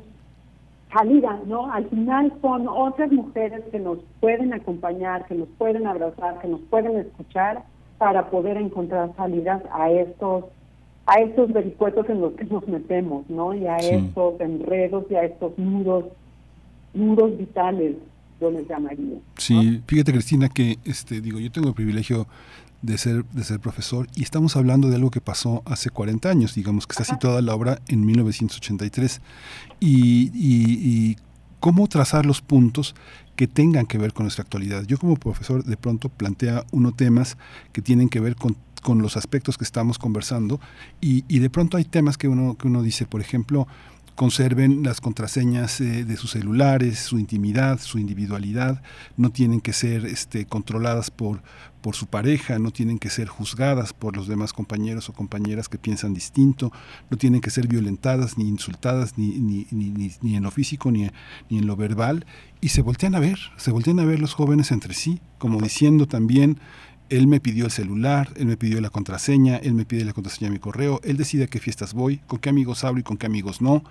salida, 0.92 1.40
¿no? 1.46 1.72
Al 1.72 1.88
final 1.90 2.34
son 2.42 2.68
otras 2.68 3.12
mujeres 3.12 3.64
que 3.72 3.80
nos 3.80 4.00
pueden 4.20 4.54
acompañar, 4.54 5.26
que 5.26 5.36
nos 5.36 5.50
pueden 5.58 5.86
abrazar, 5.88 6.40
que 6.40 6.48
nos 6.48 6.62
pueden 6.62 6.98
escuchar 6.98 7.64
para 7.98 8.30
poder 8.30 8.58
encontrar 8.58 9.16
salidas 9.16 9.62
a 9.72 9.90
estos 9.92 10.46
a 11.08 11.20
estos 11.20 11.54
vericuetos 11.54 12.10
en 12.10 12.22
los 12.22 12.34
que 12.34 12.46
nos 12.46 12.68
metemos, 12.68 13.30
¿no? 13.30 13.54
Y 13.54 13.68
a 13.68 13.78
estos 13.78 14.40
enredos 14.42 15.06
y 15.10 15.16
a 15.16 15.24
estos 15.26 15.56
nudos, 15.58 16.06
nudos 16.96 17.38
vitales, 17.38 17.98
yo 18.40 18.52
les 18.52 18.68
llamaría. 18.68 19.20
Sí, 19.38 19.82
fíjate 19.88 20.12
Cristina 20.12 20.50
que, 20.50 20.80
este, 20.86 21.22
digo, 21.22 21.40
yo 21.40 21.52
tengo 21.52 21.70
el 21.70 21.74
privilegio 21.74 22.28
de 22.82 22.98
ser, 22.98 23.26
de 23.26 23.44
ser 23.44 23.60
profesor 23.60 24.08
y 24.16 24.24
estamos 24.24 24.56
hablando 24.56 24.90
de 24.90 24.96
algo 24.96 25.12
que 25.12 25.22
pasó 25.22 25.64
hace 25.66 25.90
40 25.90 26.30
años, 26.30 26.56
digamos 26.56 26.86
que 26.86 26.94
está 26.94 27.04
situada 27.04 27.42
la 27.42 27.56
obra 27.56 27.80
en 27.88 28.06
1983 28.06 29.22
y, 29.80 30.32
y 30.34 31.18
cómo 31.60 31.88
trazar 31.88 32.26
los 32.26 32.42
puntos 32.42 32.94
que 33.36 33.48
tengan 33.48 33.86
que 33.86 33.98
ver 33.98 34.14
con 34.14 34.26
nuestra 34.26 34.44
actualidad. 34.44 34.84
Yo 34.86 34.98
como 34.98 35.16
profesor 35.16 35.64
de 35.64 35.78
pronto 35.78 36.10
plantea 36.10 36.64
uno 36.72 36.94
temas 36.94 37.38
que 37.74 37.82
tienen 37.82 38.08
que 38.10 38.20
ver 38.20 38.36
con, 38.36 38.56
con 38.82 39.02
los 39.02 39.18
aspectos 39.18 39.58
que 39.58 39.64
estamos 39.64 39.98
conversando 39.98 40.60
y, 41.02 41.26
y, 41.28 41.40
de 41.40 41.50
pronto 41.50 41.78
hay 41.78 41.86
temas 41.86 42.18
que 42.18 42.28
uno, 42.28 42.56
que 42.56 42.68
uno 42.68 42.84
dice, 42.84 43.06
por 43.06 43.20
ejemplo, 43.20 43.68
conserven 44.16 44.84
las 44.84 45.02
contraseñas 45.02 45.82
eh, 45.82 46.06
de 46.06 46.18
sus 46.18 46.32
celulares, 46.32 47.00
su 47.00 47.20
intimidad, 47.20 47.80
su 47.80 48.00
individualidad, 48.00 48.82
no 49.18 49.30
tienen 49.30 49.62
que 49.62 49.74
ser 49.74 50.06
este, 50.06 50.46
controladas 50.46 51.12
por, 51.12 51.44
por 51.82 51.96
su 51.96 52.08
pareja, 52.08 52.58
no 52.58 52.72
tienen 52.72 52.98
que 52.98 53.10
ser 53.10 53.28
juzgadas 53.28 53.94
por 53.94 54.16
los 54.16 54.28
demás 54.28 54.54
compañeros 54.54 55.10
o 55.10 55.14
compañeras 55.14 55.68
que 55.68 55.78
piensan 55.78 56.14
distinto, 56.14 56.72
no 57.10 57.18
tienen 57.18 57.42
que 57.42 57.50
ser 57.50 57.68
violentadas 57.68 58.38
ni 58.38 58.48
insultadas 58.48 59.18
ni, 59.18 59.40
ni, 59.40 59.68
ni, 59.72 60.12
ni 60.22 60.36
en 60.36 60.44
lo 60.44 60.52
físico 60.52 60.92
ni, 60.92 61.10
ni 61.50 61.58
en 61.60 61.68
lo 61.68 61.76
verbal, 61.76 62.26
y 62.62 62.70
se 62.70 62.82
voltean 62.82 63.16
a 63.16 63.20
ver, 63.20 63.38
se 63.58 63.72
voltean 63.72 64.00
a 64.00 64.06
ver 64.06 64.20
los 64.20 64.34
jóvenes 64.34 64.72
entre 64.72 64.94
sí, 64.94 65.20
como 65.38 65.60
diciendo 65.60 66.08
también, 66.08 66.58
él 67.16 67.28
me 67.28 67.40
pidió 67.40 67.66
el 67.66 67.72
celular, 67.72 68.30
él 68.36 68.46
me 68.46 68.58
pidió 68.58 68.80
la 68.82 68.90
contraseña, 68.90 69.58
él 69.58 69.74
me 69.74 69.86
pide 69.86 70.06
la 70.06 70.14
contraseña 70.14 70.50
de 70.50 70.54
mi 70.54 70.60
correo, 70.60 71.00
él 71.04 71.18
decide 71.18 71.46
a 71.46 71.48
qué 71.48 71.60
fiestas 71.60 71.94
voy, 71.94 72.18
con 72.28 72.40
qué 72.40 72.50
amigos 72.50 72.84
hablo 72.84 73.00
y 73.00 73.04
con 73.04 73.18
qué 73.18 73.26
amigos 73.26 73.62
no. 73.62 73.84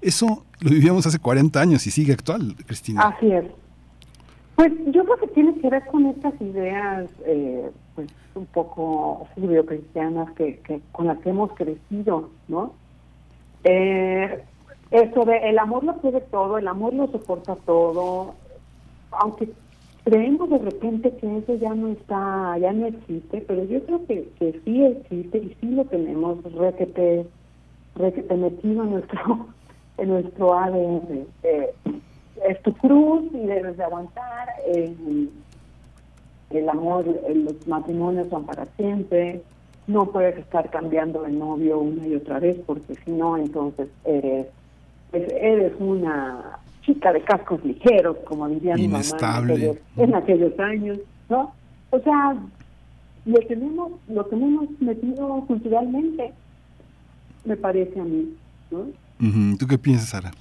Eso 0.00 0.44
lo 0.60 0.70
vivíamos 0.70 1.06
hace 1.06 1.18
40 1.18 1.60
años 1.60 1.86
y 1.86 1.90
sigue 1.90 2.12
actual, 2.12 2.54
Cristina. 2.66 3.02
Así 3.02 3.30
es. 3.30 3.44
Pues 4.56 4.72
yo 4.86 5.04
creo 5.04 5.16
que 5.16 5.28
tiene 5.28 5.54
que 5.58 5.68
ver 5.68 5.84
con 5.86 6.06
estas 6.06 6.34
ideas 6.40 7.10
eh, 7.26 7.70
pues 7.94 8.08
un 8.34 8.46
poco 8.46 9.26
judio-cristianas 9.34 10.30
que, 10.32 10.58
que, 10.60 10.80
con 10.92 11.06
las 11.06 11.18
que 11.18 11.30
hemos 11.30 11.52
crecido, 11.52 12.30
¿no? 12.48 12.74
Eh, 13.64 14.42
eso 14.90 15.24
de 15.24 15.38
el 15.48 15.58
amor 15.58 15.84
lo 15.84 15.96
puede 15.98 16.20
todo, 16.20 16.58
el 16.58 16.68
amor 16.68 16.92
lo 16.92 17.06
soporta 17.08 17.56
todo, 17.56 18.34
aunque 19.10 19.50
creemos 20.04 20.50
de 20.50 20.58
repente 20.58 21.16
que 21.16 21.38
eso 21.38 21.54
ya 21.54 21.74
no 21.74 21.88
está, 21.88 22.58
ya 22.58 22.72
no 22.72 22.86
existe, 22.86 23.44
pero 23.46 23.64
yo 23.64 23.82
creo 23.84 24.06
que, 24.06 24.28
que 24.38 24.60
sí 24.64 24.84
existe 24.84 25.38
y 25.38 25.56
sí 25.60 25.66
lo 25.68 25.84
tenemos 25.84 26.42
requete, 26.54 27.26
requete 27.94 28.36
metido 28.36 28.82
en 28.84 28.90
nuestro, 28.90 29.46
en 29.98 30.08
nuestro 30.08 30.54
ADN. 30.54 31.26
Eh, 31.44 31.74
es 32.48 32.62
tu 32.62 32.72
cruz 32.74 33.24
y 33.32 33.46
debes 33.46 33.76
de 33.76 33.84
aguantar. 33.84 34.48
Eh, 34.66 34.94
el 36.50 36.68
amor, 36.68 37.06
los 37.34 37.66
matrimonios 37.66 38.28
son 38.28 38.44
para 38.44 38.66
siempre. 38.76 39.42
No 39.86 40.06
puedes 40.06 40.36
estar 40.36 40.70
cambiando 40.70 41.22
de 41.22 41.32
novio 41.32 41.78
una 41.78 42.06
y 42.06 42.14
otra 42.14 42.40
vez 42.40 42.58
porque 42.66 42.94
si 43.04 43.10
no, 43.12 43.36
entonces 43.36 43.88
eres, 44.04 44.46
pues, 45.10 45.32
eres 45.32 45.72
una 45.78 46.58
chica 46.82 47.12
de 47.12 47.22
cascos 47.22 47.64
ligeros, 47.64 48.16
como 48.24 48.48
dirían 48.48 48.76
mi 48.76 48.88
mamá 48.88 49.02
en 49.96 50.14
aquellos, 50.14 50.58
años, 50.58 50.98
¿no? 51.28 51.54
O 51.90 52.00
sea, 52.00 52.36
lo 53.24 53.38
tenemos, 53.46 53.92
lo 54.08 54.24
tenemos 54.26 54.68
metido 54.80 55.44
culturalmente, 55.46 56.32
me 57.44 57.56
parece 57.56 58.00
a 58.00 58.04
mí, 58.04 58.34
¿no? 58.70 58.86
¿Tú 59.56 59.66
qué 59.66 59.78
piensas, 59.78 60.08
Sara? 60.08 60.32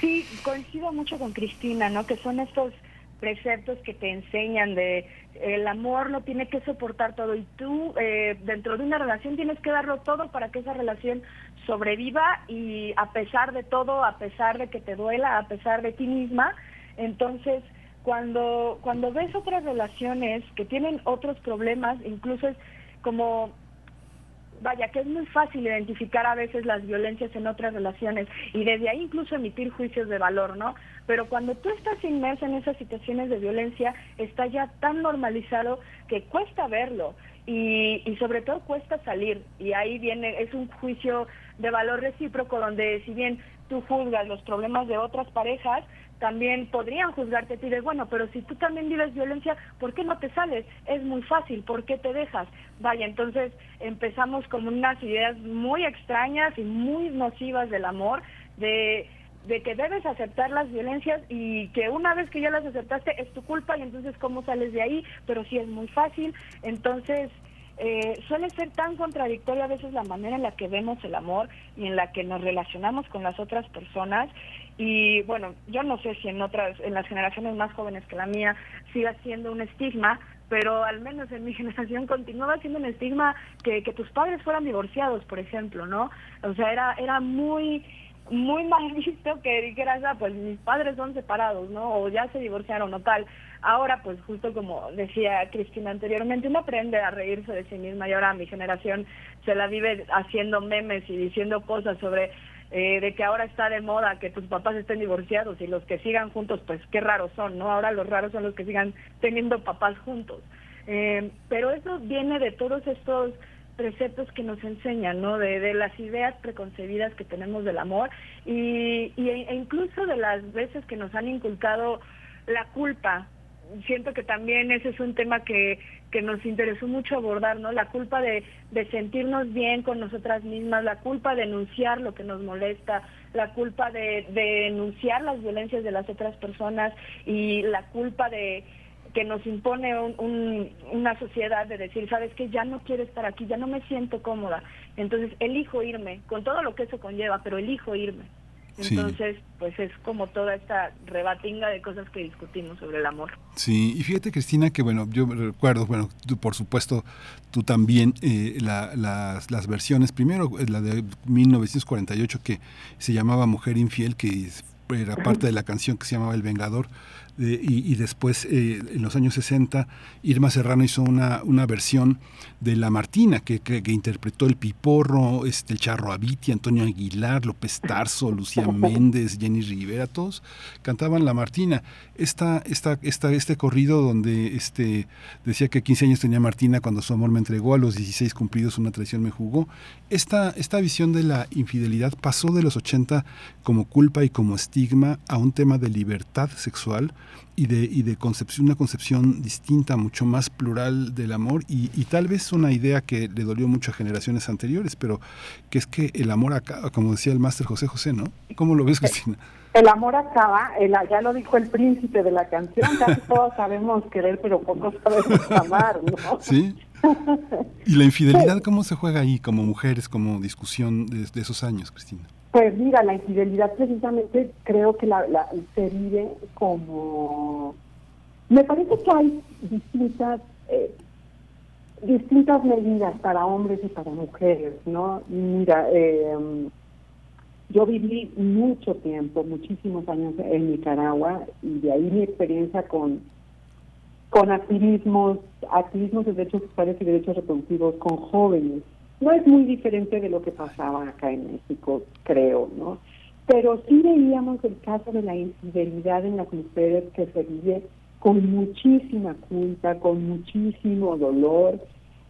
Sí, 0.00 0.24
coincido 0.42 0.92
mucho 0.92 1.18
con 1.18 1.32
Cristina, 1.32 1.88
¿no? 1.88 2.06
Que 2.06 2.16
son 2.18 2.40
estos 2.40 2.72
preceptos 3.20 3.78
que 3.84 3.94
te 3.94 4.10
enseñan 4.10 4.74
de 4.74 5.06
el 5.40 5.66
amor 5.68 6.10
lo 6.10 6.22
tiene 6.22 6.48
que 6.48 6.60
soportar 6.62 7.14
todo 7.14 7.34
y 7.34 7.46
tú 7.56 7.94
eh, 8.00 8.36
dentro 8.42 8.76
de 8.76 8.84
una 8.84 8.98
relación 8.98 9.36
tienes 9.36 9.60
que 9.60 9.70
darlo 9.70 9.98
todo 9.98 10.30
para 10.30 10.50
que 10.50 10.58
esa 10.58 10.74
relación 10.74 11.22
sobreviva 11.66 12.40
y 12.48 12.92
a 12.96 13.12
pesar 13.12 13.52
de 13.52 13.62
todo, 13.62 14.04
a 14.04 14.18
pesar 14.18 14.58
de 14.58 14.68
que 14.68 14.80
te 14.80 14.96
duela, 14.96 15.38
a 15.38 15.46
pesar 15.46 15.82
de 15.82 15.92
ti 15.92 16.06
misma, 16.06 16.54
entonces 16.96 17.62
cuando 18.02 18.78
cuando 18.82 19.12
ves 19.12 19.34
otras 19.34 19.62
relaciones 19.64 20.42
que 20.56 20.64
tienen 20.64 21.00
otros 21.04 21.38
problemas, 21.40 21.98
incluso 22.04 22.48
es 22.48 22.56
como 23.02 23.52
vaya, 24.60 24.88
que 24.88 25.00
es 25.00 25.06
muy 25.06 25.26
fácil 25.26 25.66
identificar 25.66 26.26
a 26.26 26.34
veces 26.34 26.64
las 26.64 26.86
violencias 26.86 27.34
en 27.34 27.46
otras 27.46 27.74
relaciones 27.74 28.28
y 28.52 28.64
desde 28.64 28.88
ahí 28.88 29.02
incluso 29.02 29.34
emitir 29.34 29.70
juicios 29.70 30.08
de 30.08 30.18
valor, 30.18 30.56
¿no? 30.56 30.74
Pero 31.06 31.28
cuando 31.28 31.54
tú 31.56 31.70
estás 31.70 32.02
inmersa 32.04 32.46
en 32.46 32.54
esas 32.54 32.76
situaciones 32.76 33.30
de 33.30 33.38
violencia, 33.38 33.94
está 34.18 34.46
ya 34.46 34.70
tan 34.80 35.02
normalizado 35.02 35.80
que 36.08 36.22
cuesta 36.24 36.68
verlo 36.68 37.14
y, 37.46 38.02
y 38.04 38.16
sobre 38.16 38.42
todo 38.42 38.60
cuesta 38.60 39.02
salir. 39.04 39.42
Y 39.58 39.72
ahí 39.72 39.98
viene, 39.98 40.40
es 40.42 40.52
un 40.54 40.68
juicio 40.68 41.26
de 41.58 41.70
valor 41.70 42.00
recíproco 42.00 42.58
donde 42.58 43.02
si 43.04 43.14
bien 43.14 43.42
tú 43.68 43.82
juzgas 43.82 44.26
los 44.28 44.42
problemas 44.42 44.88
de 44.88 44.98
otras 44.98 45.28
parejas, 45.30 45.84
también 46.20 46.66
podrían 46.66 47.12
juzgarte 47.12 47.54
a 47.54 47.56
ti 47.56 47.68
bueno, 47.82 48.06
pero 48.06 48.28
si 48.28 48.42
tú 48.42 48.54
también 48.54 48.88
vives 48.88 49.12
violencia, 49.14 49.56
¿por 49.80 49.94
qué 49.94 50.04
no 50.04 50.18
te 50.18 50.30
sales? 50.30 50.64
Es 50.86 51.02
muy 51.02 51.22
fácil, 51.22 51.62
¿por 51.62 51.84
qué 51.84 51.96
te 51.96 52.12
dejas? 52.12 52.46
Vaya, 52.78 53.06
entonces 53.06 53.52
empezamos 53.80 54.46
con 54.48 54.68
unas 54.68 55.02
ideas 55.02 55.36
muy 55.38 55.84
extrañas 55.84 56.56
y 56.58 56.62
muy 56.62 57.08
nocivas 57.08 57.70
del 57.70 57.86
amor, 57.86 58.22
de, 58.58 59.08
de 59.46 59.62
que 59.62 59.74
debes 59.74 60.04
aceptar 60.04 60.50
las 60.50 60.70
violencias 60.70 61.22
y 61.30 61.68
que 61.68 61.88
una 61.88 62.14
vez 62.14 62.28
que 62.30 62.42
ya 62.42 62.50
las 62.50 62.66
aceptaste 62.66 63.20
es 63.20 63.32
tu 63.32 63.42
culpa 63.42 63.78
y 63.78 63.82
entonces 63.82 64.14
cómo 64.18 64.44
sales 64.44 64.72
de 64.74 64.82
ahí, 64.82 65.04
pero 65.26 65.44
sí 65.44 65.58
es 65.58 65.66
muy 65.66 65.88
fácil, 65.88 66.34
entonces... 66.62 67.30
Eh, 67.82 68.20
suele 68.28 68.50
ser 68.50 68.68
tan 68.72 68.96
contradictoria 68.96 69.64
a 69.64 69.68
veces 69.68 69.94
la 69.94 70.02
manera 70.02 70.36
en 70.36 70.42
la 70.42 70.50
que 70.50 70.68
vemos 70.68 71.02
el 71.02 71.14
amor 71.14 71.48
y 71.78 71.86
en 71.86 71.96
la 71.96 72.12
que 72.12 72.22
nos 72.24 72.42
relacionamos 72.42 73.08
con 73.08 73.22
las 73.22 73.40
otras 73.40 73.66
personas 73.70 74.28
y 74.82 75.20
bueno, 75.24 75.54
yo 75.66 75.82
no 75.82 75.98
sé 75.98 76.14
si 76.22 76.28
en 76.28 76.40
otras, 76.40 76.80
en 76.80 76.94
las 76.94 77.06
generaciones 77.06 77.54
más 77.54 77.70
jóvenes 77.74 78.02
que 78.06 78.16
la 78.16 78.24
mía 78.24 78.56
siga 78.94 79.14
siendo 79.22 79.52
un 79.52 79.60
estigma, 79.60 80.18
pero 80.48 80.84
al 80.84 81.02
menos 81.02 81.30
en 81.32 81.44
mi 81.44 81.52
generación 81.60 82.06
continuaba 82.06 82.56
siendo 82.60 82.78
un 82.78 82.86
estigma 82.86 83.36
que, 83.62 83.82
que 83.82 83.92
tus 83.92 84.08
padres 84.12 84.42
fueran 84.42 84.64
divorciados, 84.64 85.22
por 85.26 85.38
ejemplo, 85.38 85.84
¿no? 85.84 86.10
O 86.42 86.54
sea, 86.54 86.72
era, 86.72 86.94
era 86.94 87.20
muy 87.20 87.84
muy 88.30 88.64
mal 88.64 88.92
visto 88.92 89.42
que 89.42 89.60
dijeras, 89.60 90.02
ah, 90.04 90.14
pues 90.18 90.32
mis 90.32 90.58
padres 90.60 90.96
son 90.96 91.12
separados, 91.12 91.68
¿no? 91.68 91.96
O 91.96 92.08
ya 92.08 92.28
se 92.28 92.38
divorciaron 92.38 92.94
o 92.94 93.00
tal. 93.00 93.26
Ahora, 93.60 94.00
pues 94.02 94.18
justo 94.22 94.54
como 94.54 94.90
decía 94.92 95.50
Cristina 95.50 95.90
anteriormente, 95.90 96.48
uno 96.48 96.60
aprende 96.60 96.96
a 96.98 97.10
reírse 97.10 97.52
de 97.52 97.64
sí 97.64 97.74
misma 97.74 98.08
y 98.08 98.12
ahora 98.14 98.32
mi 98.32 98.46
generación 98.46 99.04
se 99.44 99.54
la 99.54 99.66
vive 99.66 100.06
haciendo 100.14 100.62
memes 100.62 101.04
y 101.10 101.16
diciendo 101.16 101.60
cosas 101.62 101.98
sobre 101.98 102.30
eh, 102.70 103.00
de 103.00 103.14
que 103.14 103.24
ahora 103.24 103.44
está 103.44 103.68
de 103.68 103.80
moda 103.80 104.18
que 104.20 104.30
tus 104.30 104.44
papás 104.44 104.76
estén 104.76 105.00
divorciados 105.00 105.60
y 105.60 105.66
los 105.66 105.82
que 105.84 105.98
sigan 105.98 106.30
juntos, 106.30 106.60
pues 106.66 106.80
qué 106.92 107.00
raros 107.00 107.32
son, 107.34 107.58
¿no? 107.58 107.70
Ahora 107.70 107.90
los 107.90 108.08
raros 108.08 108.30
son 108.32 108.44
los 108.44 108.54
que 108.54 108.64
sigan 108.64 108.94
teniendo 109.20 109.64
papás 109.64 109.98
juntos. 109.98 110.42
Eh, 110.86 111.30
pero 111.48 111.70
eso 111.70 111.98
viene 112.00 112.38
de 112.38 112.52
todos 112.52 112.86
estos 112.86 113.32
preceptos 113.76 114.30
que 114.32 114.42
nos 114.42 114.62
enseñan, 114.62 115.20
¿no? 115.20 115.38
De, 115.38 115.74
las 115.74 115.98
ideas 115.98 116.34
preconcebidas 116.42 117.14
que 117.14 117.24
tenemos 117.24 117.64
del 117.64 117.78
amor 117.78 118.10
y, 118.44 119.12
e 119.16 119.54
incluso 119.54 120.06
de 120.06 120.16
las 120.16 120.52
veces 120.52 120.84
que 120.84 120.96
nos 120.96 121.14
han 121.14 121.28
inculcado 121.28 122.00
la 122.46 122.66
culpa. 122.66 123.26
Siento 123.86 124.12
que 124.12 124.22
también 124.22 124.70
ese 124.70 124.90
es 124.90 125.00
un 125.00 125.14
tema 125.14 125.44
que, 125.44 125.78
que 126.10 126.22
nos 126.22 126.44
interesó 126.44 126.86
mucho 126.88 127.16
abordar, 127.16 127.60
¿no? 127.60 127.72
La 127.72 127.86
culpa 127.86 128.20
de, 128.20 128.44
de 128.70 128.86
sentirnos 128.90 129.52
bien 129.52 129.82
con 129.82 130.00
nosotras 130.00 130.42
mismas, 130.42 130.84
la 130.84 130.96
culpa 130.96 131.34
de 131.34 131.42
denunciar 131.42 132.00
lo 132.00 132.14
que 132.14 132.24
nos 132.24 132.42
molesta, 132.42 133.02
la 133.32 133.52
culpa 133.52 133.90
de, 133.90 134.26
de 134.30 134.68
denunciar 134.70 135.22
las 135.22 135.40
violencias 135.40 135.84
de 135.84 135.92
las 135.92 136.08
otras 136.08 136.36
personas 136.36 136.92
y 137.26 137.62
la 137.62 137.82
culpa 137.90 138.28
de, 138.28 138.64
que 139.12 139.24
nos 139.24 139.44
impone 139.46 139.98
una 140.92 141.18
sociedad 141.18 141.66
de 141.66 141.78
decir, 141.78 142.08
sabes 142.08 142.32
que 142.34 142.48
ya 142.48 142.64
no 142.64 142.80
quiero 142.80 143.02
estar 143.02 143.26
aquí, 143.26 143.46
ya 143.46 143.56
no 143.56 143.66
me 143.66 143.80
siento 143.82 144.22
cómoda, 144.22 144.62
entonces 144.96 145.32
elijo 145.40 145.82
irme, 145.82 146.20
con 146.26 146.44
todo 146.44 146.62
lo 146.62 146.74
que 146.74 146.84
eso 146.84 147.00
conlleva, 147.00 147.40
pero 147.42 147.58
elijo 147.58 147.94
irme. 147.94 148.24
Entonces, 148.88 149.36
pues 149.58 149.78
es 149.78 149.92
como 150.04 150.26
toda 150.28 150.54
esta 150.54 150.92
rebatinga 151.06 151.68
de 151.68 151.82
cosas 151.82 152.08
que 152.10 152.20
discutimos 152.20 152.78
sobre 152.78 152.98
el 152.98 153.06
amor. 153.06 153.32
Sí, 153.56 153.94
y 153.96 154.02
fíjate 154.02 154.32
Cristina 154.32 154.70
que 154.70 154.82
bueno, 154.82 155.06
yo 155.10 155.26
recuerdo, 155.26 155.86
bueno, 155.86 156.08
tú, 156.26 156.36
por 156.36 156.54
supuesto, 156.54 157.04
tú 157.50 157.62
también, 157.62 158.14
eh, 158.22 158.58
las, 158.60 159.50
las 159.50 159.66
versiones, 159.66 160.12
primero 160.12 160.58
eh, 160.58 160.66
la 160.66 160.80
de 160.80 161.04
1948 161.26 162.40
que 162.42 162.60
se 162.98 163.12
llamaba 163.12 163.46
Mujer 163.46 163.76
Infiel, 163.76 164.16
que 164.16 164.48
era 164.94 165.16
parte 165.16 165.46
de 165.46 165.52
la 165.52 165.62
canción 165.62 165.96
que 165.96 166.06
se 166.06 166.16
llamaba 166.16 166.34
El 166.34 166.42
Vengador, 166.42 166.88
y, 167.42 167.94
después, 167.94 168.44
eh, 168.44 168.82
en 168.92 169.00
los 169.00 169.16
años 169.16 169.34
60, 169.34 169.88
Irma 170.22 170.50
Serrano 170.50 170.84
hizo 170.84 171.02
una, 171.02 171.40
una 171.42 171.64
versión 171.64 172.18
de 172.60 172.76
La 172.76 172.90
Martina, 172.90 173.40
que, 173.40 173.60
que, 173.60 173.82
interpretó 173.90 174.44
el 174.44 174.56
Piporro, 174.56 175.46
este, 175.46 175.72
el 175.72 175.80
Charro 175.80 176.12
Abiti, 176.12 176.52
Antonio 176.52 176.84
Aguilar, 176.84 177.46
López 177.46 177.80
Tarso, 177.80 178.30
Lucía 178.30 178.66
Méndez, 178.72 179.38
Jenny 179.40 179.62
Rivera, 179.62 180.06
todos 180.06 180.42
cantaban 180.82 181.24
La 181.24 181.32
Martina. 181.32 181.82
Esta, 182.14 182.58
esta, 182.66 182.98
esta, 183.00 183.32
este 183.32 183.56
corrido 183.56 184.02
donde 184.02 184.54
este, 184.54 185.08
decía 185.46 185.68
que 185.68 185.82
15 185.82 186.04
años 186.04 186.20
tenía 186.20 186.40
Martina 186.40 186.80
cuando 186.80 187.00
su 187.00 187.14
amor 187.14 187.30
me 187.30 187.38
entregó, 187.38 187.72
a 187.74 187.78
los 187.78 187.96
16 187.96 188.34
cumplidos 188.34 188.76
una 188.76 188.90
traición 188.90 189.22
me 189.22 189.30
jugó. 189.30 189.66
Esta, 190.10 190.50
esta 190.50 190.78
visión 190.80 191.12
de 191.12 191.22
la 191.22 191.46
infidelidad 191.52 192.12
pasó 192.20 192.48
de 192.52 192.62
los 192.62 192.76
80 192.76 193.24
como 193.62 193.86
culpa 193.86 194.24
y 194.24 194.30
como 194.30 194.54
estigma 194.56 195.18
a 195.28 195.38
un 195.38 195.52
tema 195.52 195.78
de 195.78 195.88
libertad 195.88 196.50
sexual 196.50 197.14
y 197.60 197.66
de, 197.66 197.80
y 197.82 198.02
de 198.02 198.16
concepción, 198.16 198.64
una 198.68 198.74
concepción 198.74 199.42
distinta, 199.42 199.98
mucho 199.98 200.24
más 200.24 200.48
plural 200.48 201.14
del 201.14 201.30
amor 201.30 201.62
y, 201.68 201.88
tal 202.06 202.26
vez 202.26 202.54
una 202.54 202.72
idea 202.72 203.02
que 203.02 203.28
le 203.28 203.44
dolió 203.44 203.68
mucho 203.68 203.90
a 203.90 203.94
generaciones 203.94 204.48
anteriores, 204.48 204.96
pero 204.96 205.20
que 205.68 205.76
es 205.76 205.86
que 205.86 206.10
el 206.14 206.30
amor 206.30 206.54
acaba, 206.54 206.88
como 206.88 207.10
decía 207.10 207.34
el 207.34 207.38
máster 207.38 207.66
José 207.66 207.86
José, 207.86 208.14
¿no? 208.14 208.24
¿Cómo 208.56 208.74
lo 208.74 208.86
ves, 208.86 208.98
Cristina? 208.98 209.36
El 209.74 209.88
amor 209.88 210.16
acaba, 210.16 210.70
el, 210.80 210.94
ya 211.10 211.20
lo 211.20 211.34
dijo 211.34 211.58
el 211.58 211.68
príncipe 211.68 212.22
de 212.22 212.30
la 212.30 212.48
canción, 212.48 212.88
casi 212.98 213.20
todos 213.28 213.54
sabemos 213.56 214.04
querer, 214.10 214.40
pero 214.40 214.62
pocos 214.62 214.94
sabemos 215.04 215.50
amar, 215.50 216.00
¿no? 216.02 216.40
Sí. 216.40 216.74
¿Y 217.84 217.96
la 217.96 218.04
infidelidad 218.04 218.62
cómo 218.62 218.84
se 218.84 218.94
juega 218.94 219.20
ahí 219.20 219.38
como 219.38 219.64
mujeres, 219.64 220.08
como 220.08 220.40
discusión 220.40 221.04
de 221.06 221.40
esos 221.42 221.62
años, 221.62 221.90
Cristina? 221.90 222.26
Pues 222.52 222.76
mira, 222.76 223.02
la 223.04 223.14
infidelidad 223.14 223.72
precisamente 223.74 224.50
creo 224.64 224.96
que 224.96 225.06
la, 225.06 225.24
se 225.74 225.88
vive 225.88 226.28
como... 226.54 227.74
Me 228.48 228.64
parece 228.64 228.98
que 229.02 229.10
hay 229.12 229.40
distintas 229.62 230.40
eh, 230.68 230.92
distintas 232.02 232.64
medidas 232.64 233.14
para 233.20 233.46
hombres 233.46 233.80
y 233.82 233.88
para 233.88 234.10
mujeres, 234.10 234.74
¿no? 234.86 235.22
Mira, 235.28 235.86
eh, 235.92 236.68
yo 237.68 237.86
viví 237.86 238.32
mucho 238.36 238.96
tiempo, 238.96 239.44
muchísimos 239.44 240.08
años 240.08 240.34
en 240.38 240.72
Nicaragua 240.72 241.42
y 241.62 241.78
de 241.78 241.92
ahí 241.92 242.10
mi 242.10 242.22
experiencia 242.22 242.82
con 242.82 243.20
con 244.30 244.52
activismos, 244.52 245.38
activismos 245.72 246.24
de 246.24 246.32
derechos 246.32 246.62
sexuales 246.62 246.96
y 247.00 247.04
derechos 247.04 247.34
reproductivos 247.34 247.96
con 247.96 248.16
jóvenes 248.16 248.82
no 249.20 249.32
es 249.32 249.46
muy 249.46 249.64
diferente 249.64 250.18
de 250.18 250.30
lo 250.30 250.40
que 250.40 250.50
pasaba 250.50 251.08
acá 251.08 251.30
en 251.30 251.52
México, 251.52 252.02
creo, 252.24 252.70
¿no? 252.76 252.98
Pero 253.46 253.82
sí 253.86 254.00
veíamos 254.02 254.64
el 254.64 254.78
caso 254.80 255.12
de 255.12 255.22
la 255.22 255.36
infidelidad 255.36 256.24
en 256.24 256.38
las 256.38 256.50
mujeres 256.52 257.04
que 257.14 257.26
se 257.26 257.42
vive 257.42 257.82
con 258.18 258.50
muchísima 258.50 259.34
culpa, 259.48 259.96
con 259.96 260.26
muchísimo 260.26 261.16
dolor. 261.16 261.80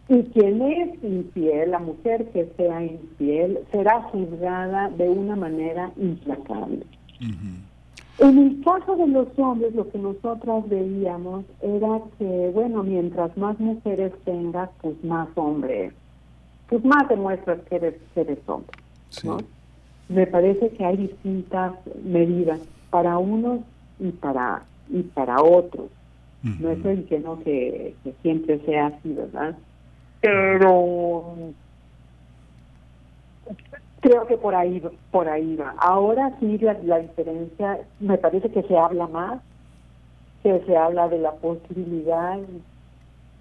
Y 0.09 0.23
quien 0.23 0.61
es 0.61 1.03
infiel, 1.03 1.71
la 1.71 1.79
mujer 1.79 2.25
que 2.31 2.49
sea 2.57 2.83
infiel, 2.83 3.59
será 3.71 4.01
juzgada 4.01 4.89
de 4.89 5.07
una 5.07 5.35
manera 5.35 5.91
implacable. 5.95 6.85
En 8.19 8.37
el 8.37 8.61
caso 8.63 8.97
de 8.97 9.07
los 9.07 9.27
hombres, 9.37 9.73
lo 9.73 9.89
que 9.89 9.97
nosotras 9.97 10.67
veíamos 10.67 11.45
era 11.61 12.01
que, 12.17 12.51
bueno, 12.53 12.83
mientras 12.83 13.35
más 13.37 13.57
mujeres 13.59 14.11
tengas, 14.25 14.69
pues 14.81 15.01
más 15.03 15.29
hombres 15.35 15.93
pues 16.71 16.85
más 16.85 17.09
demuestras 17.09 17.59
que 17.69 17.75
eres, 17.75 17.95
eres 18.15 18.39
hombre. 18.47 18.77
¿no? 19.25 19.39
Me 20.07 20.25
parece 20.25 20.69
que 20.69 20.85
hay 20.85 20.95
distintas 20.95 21.73
medidas 22.01 22.61
para 22.89 23.17
unos 23.17 23.59
y 23.99 24.11
para 24.11 24.63
y 24.89 25.01
para 25.03 25.41
otros. 25.41 25.89
No 26.43 26.71
estoy 26.71 26.95
diciendo 26.95 27.39
que, 27.43 27.93
que 28.03 28.13
siempre 28.23 28.59
sea 28.65 28.87
así, 28.87 29.13
¿verdad? 29.13 29.55
Pero 30.21 31.35
creo 33.99 34.25
que 34.25 34.37
por 34.37 34.55
ahí 34.55 34.81
por 35.11 35.27
ahí 35.27 35.55
va. 35.57 35.75
Ahora 35.77 36.35
sí 36.39 36.57
la, 36.57 36.73
la 36.83 36.99
diferencia, 36.99 37.79
me 37.99 38.17
parece 38.17 38.49
que 38.49 38.63
se 38.63 38.77
habla 38.77 39.07
más, 39.07 39.41
que 40.41 40.61
se 40.65 40.75
habla 40.75 41.09
de 41.09 41.19
la 41.19 41.33
posibilidad, 41.33 42.39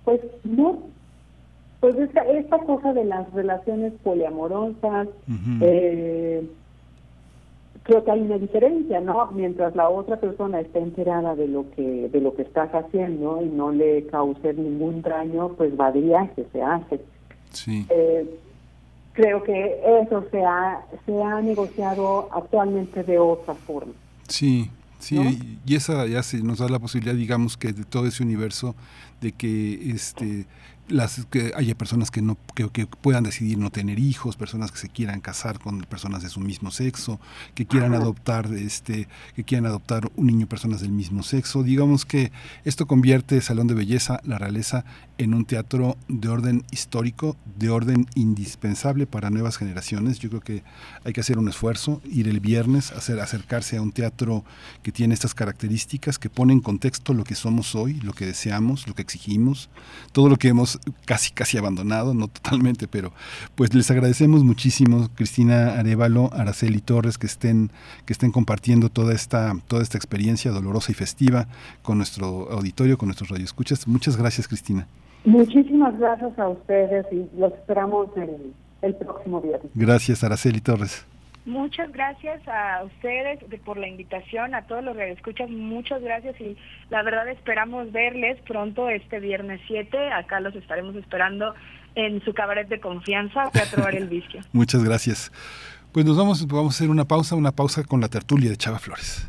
pues 0.04 0.20
no 0.44 0.82
pues 1.80 1.96
esta, 1.96 2.22
esta 2.22 2.58
cosa 2.58 2.92
de 2.92 3.04
las 3.04 3.32
relaciones 3.32 3.94
poliamorosas, 4.02 5.08
eh, 5.62 6.46
creo 7.84 8.04
que 8.04 8.10
hay 8.10 8.20
una 8.20 8.36
diferencia, 8.38 9.00
¿no? 9.00 9.30
Mientras 9.32 9.74
la 9.74 9.88
otra 9.88 10.20
persona 10.20 10.60
está 10.60 10.78
enterada 10.78 11.34
de 11.34 11.48
lo 11.48 11.70
que 11.70 12.08
de 12.10 12.20
lo 12.20 12.34
que 12.34 12.42
estás 12.42 12.70
haciendo 12.74 13.42
y 13.42 13.48
no 13.48 13.72
le 13.72 14.06
cause 14.06 14.52
ningún 14.52 15.00
daño, 15.00 15.54
pues 15.56 15.72
va 15.78 15.90
de 15.90 16.02
viaje, 16.02 16.46
se 16.52 16.62
hace. 16.62 17.00
Sí. 17.50 17.86
Eh, 17.88 18.28
creo 19.12 19.42
que 19.42 19.80
eso 20.02 20.24
se 20.30 20.44
ha, 20.44 20.82
se 21.06 21.22
ha 21.22 21.40
negociado 21.40 22.28
actualmente 22.32 23.02
de 23.02 23.18
otra 23.18 23.54
forma. 23.54 23.92
Sí, 24.28 24.70
sí, 24.98 25.58
y 25.66 25.74
esa 25.74 26.06
ya 26.06 26.22
se 26.22 26.42
nos 26.42 26.58
da 26.58 26.68
la 26.68 26.78
posibilidad, 26.78 27.14
digamos, 27.14 27.56
que 27.56 27.72
de 27.72 27.84
todo 27.84 28.06
ese 28.06 28.22
universo 28.22 28.74
de 29.20 29.32
que 29.32 29.90
este 29.90 30.46
las 30.90 31.26
que 31.30 31.52
haya 31.56 31.74
personas 31.74 32.10
que 32.10 32.22
no 32.22 32.36
que, 32.54 32.86
puedan 32.86 33.24
decidir 33.24 33.58
no 33.58 33.70
tener 33.70 33.98
hijos, 33.98 34.36
personas 34.36 34.72
que 34.72 34.78
se 34.78 34.88
quieran 34.88 35.20
casar 35.20 35.58
con 35.58 35.82
personas 35.82 36.22
de 36.22 36.28
su 36.28 36.40
mismo 36.40 36.70
sexo, 36.70 37.20
que 37.54 37.66
quieran 37.66 37.94
adoptar 37.94 38.52
este 38.52 39.08
que 39.34 39.44
quieran 39.44 39.66
adoptar 39.66 40.10
un 40.16 40.26
niño 40.26 40.46
personas 40.46 40.80
del 40.80 40.92
mismo 40.92 41.22
sexo. 41.22 41.62
Digamos 41.62 42.04
que 42.04 42.32
esto 42.64 42.86
convierte 42.86 43.40
Salón 43.40 43.66
de 43.66 43.74
Belleza, 43.74 44.20
la 44.24 44.38
realeza 44.38 44.84
en 45.20 45.34
un 45.34 45.44
teatro 45.44 45.98
de 46.08 46.30
orden 46.30 46.64
histórico, 46.70 47.36
de 47.58 47.68
orden 47.68 48.06
indispensable 48.14 49.06
para 49.06 49.28
nuevas 49.28 49.58
generaciones. 49.58 50.18
Yo 50.18 50.30
creo 50.30 50.40
que 50.40 50.62
hay 51.04 51.12
que 51.12 51.20
hacer 51.20 51.36
un 51.36 51.46
esfuerzo, 51.46 52.00
ir 52.10 52.26
el 52.26 52.40
viernes, 52.40 52.90
hacer 52.92 53.20
acercarse 53.20 53.76
a 53.76 53.82
un 53.82 53.92
teatro 53.92 54.44
que 54.82 54.92
tiene 54.92 55.12
estas 55.12 55.34
características, 55.34 56.18
que 56.18 56.30
pone 56.30 56.54
en 56.54 56.60
contexto 56.60 57.12
lo 57.12 57.24
que 57.24 57.34
somos 57.34 57.74
hoy, 57.74 58.00
lo 58.00 58.14
que 58.14 58.24
deseamos, 58.24 58.88
lo 58.88 58.94
que 58.94 59.02
exigimos, 59.02 59.68
todo 60.12 60.30
lo 60.30 60.36
que 60.36 60.48
hemos 60.48 60.78
casi 61.04 61.32
casi 61.32 61.58
abandonado, 61.58 62.14
no 62.14 62.28
totalmente, 62.40 62.88
pero 62.88 63.12
pues 63.56 63.74
les 63.74 63.90
agradecemos 63.90 64.42
muchísimo 64.42 65.10
Cristina 65.14 65.78
Arevalo, 65.78 66.30
Araceli 66.32 66.80
Torres 66.80 67.18
que 67.18 67.26
estén 67.26 67.70
que 68.06 68.14
estén 68.14 68.32
compartiendo 68.32 68.88
toda 68.88 69.12
esta 69.12 69.54
toda 69.68 69.82
esta 69.82 69.98
experiencia 69.98 70.50
dolorosa 70.50 70.92
y 70.92 70.94
festiva 70.94 71.46
con 71.82 71.98
nuestro 71.98 72.50
auditorio, 72.50 72.96
con 72.96 73.08
nuestros 73.08 73.28
radioescuchas. 73.28 73.86
Muchas 73.86 74.16
gracias, 74.16 74.48
Cristina. 74.48 74.88
Muchísimas 75.24 75.98
gracias 75.98 76.38
a 76.38 76.48
ustedes 76.48 77.06
y 77.12 77.28
los 77.38 77.52
esperamos 77.52 78.08
el, 78.16 78.54
el 78.82 78.94
próximo 78.96 79.40
viernes. 79.40 79.70
Gracias, 79.74 80.24
Araceli 80.24 80.60
Torres. 80.60 81.06
Muchas 81.46 81.90
gracias 81.90 82.46
a 82.46 82.84
ustedes 82.84 83.40
por 83.64 83.78
la 83.78 83.88
invitación, 83.88 84.54
a 84.54 84.66
todos 84.66 84.84
los 84.84 84.94
que 84.94 85.10
escuchan, 85.10 85.54
muchas 85.56 86.02
gracias 86.02 86.38
y 86.38 86.56
la 86.90 87.02
verdad 87.02 87.28
esperamos 87.28 87.90
verles 87.92 88.38
pronto 88.46 88.90
este 88.90 89.20
viernes 89.20 89.60
7, 89.66 90.12
acá 90.12 90.40
los 90.40 90.54
estaremos 90.54 90.94
esperando 90.96 91.54
en 91.94 92.22
su 92.24 92.34
cabaret 92.34 92.68
de 92.68 92.78
confianza, 92.78 93.50
Teatro 93.52 93.82
Bar 93.82 93.94
El 93.94 94.08
Vicio. 94.08 94.40
muchas 94.52 94.84
gracias. 94.84 95.32
Pues 95.92 96.04
nos 96.04 96.16
vamos, 96.16 96.46
vamos 96.46 96.74
a 96.74 96.76
hacer 96.76 96.90
una 96.90 97.06
pausa, 97.06 97.34
una 97.34 97.52
pausa 97.52 97.84
con 97.84 98.00
la 98.00 98.08
tertulia 98.08 98.50
de 98.50 98.56
Chava 98.56 98.78
Flores. 98.78 99.28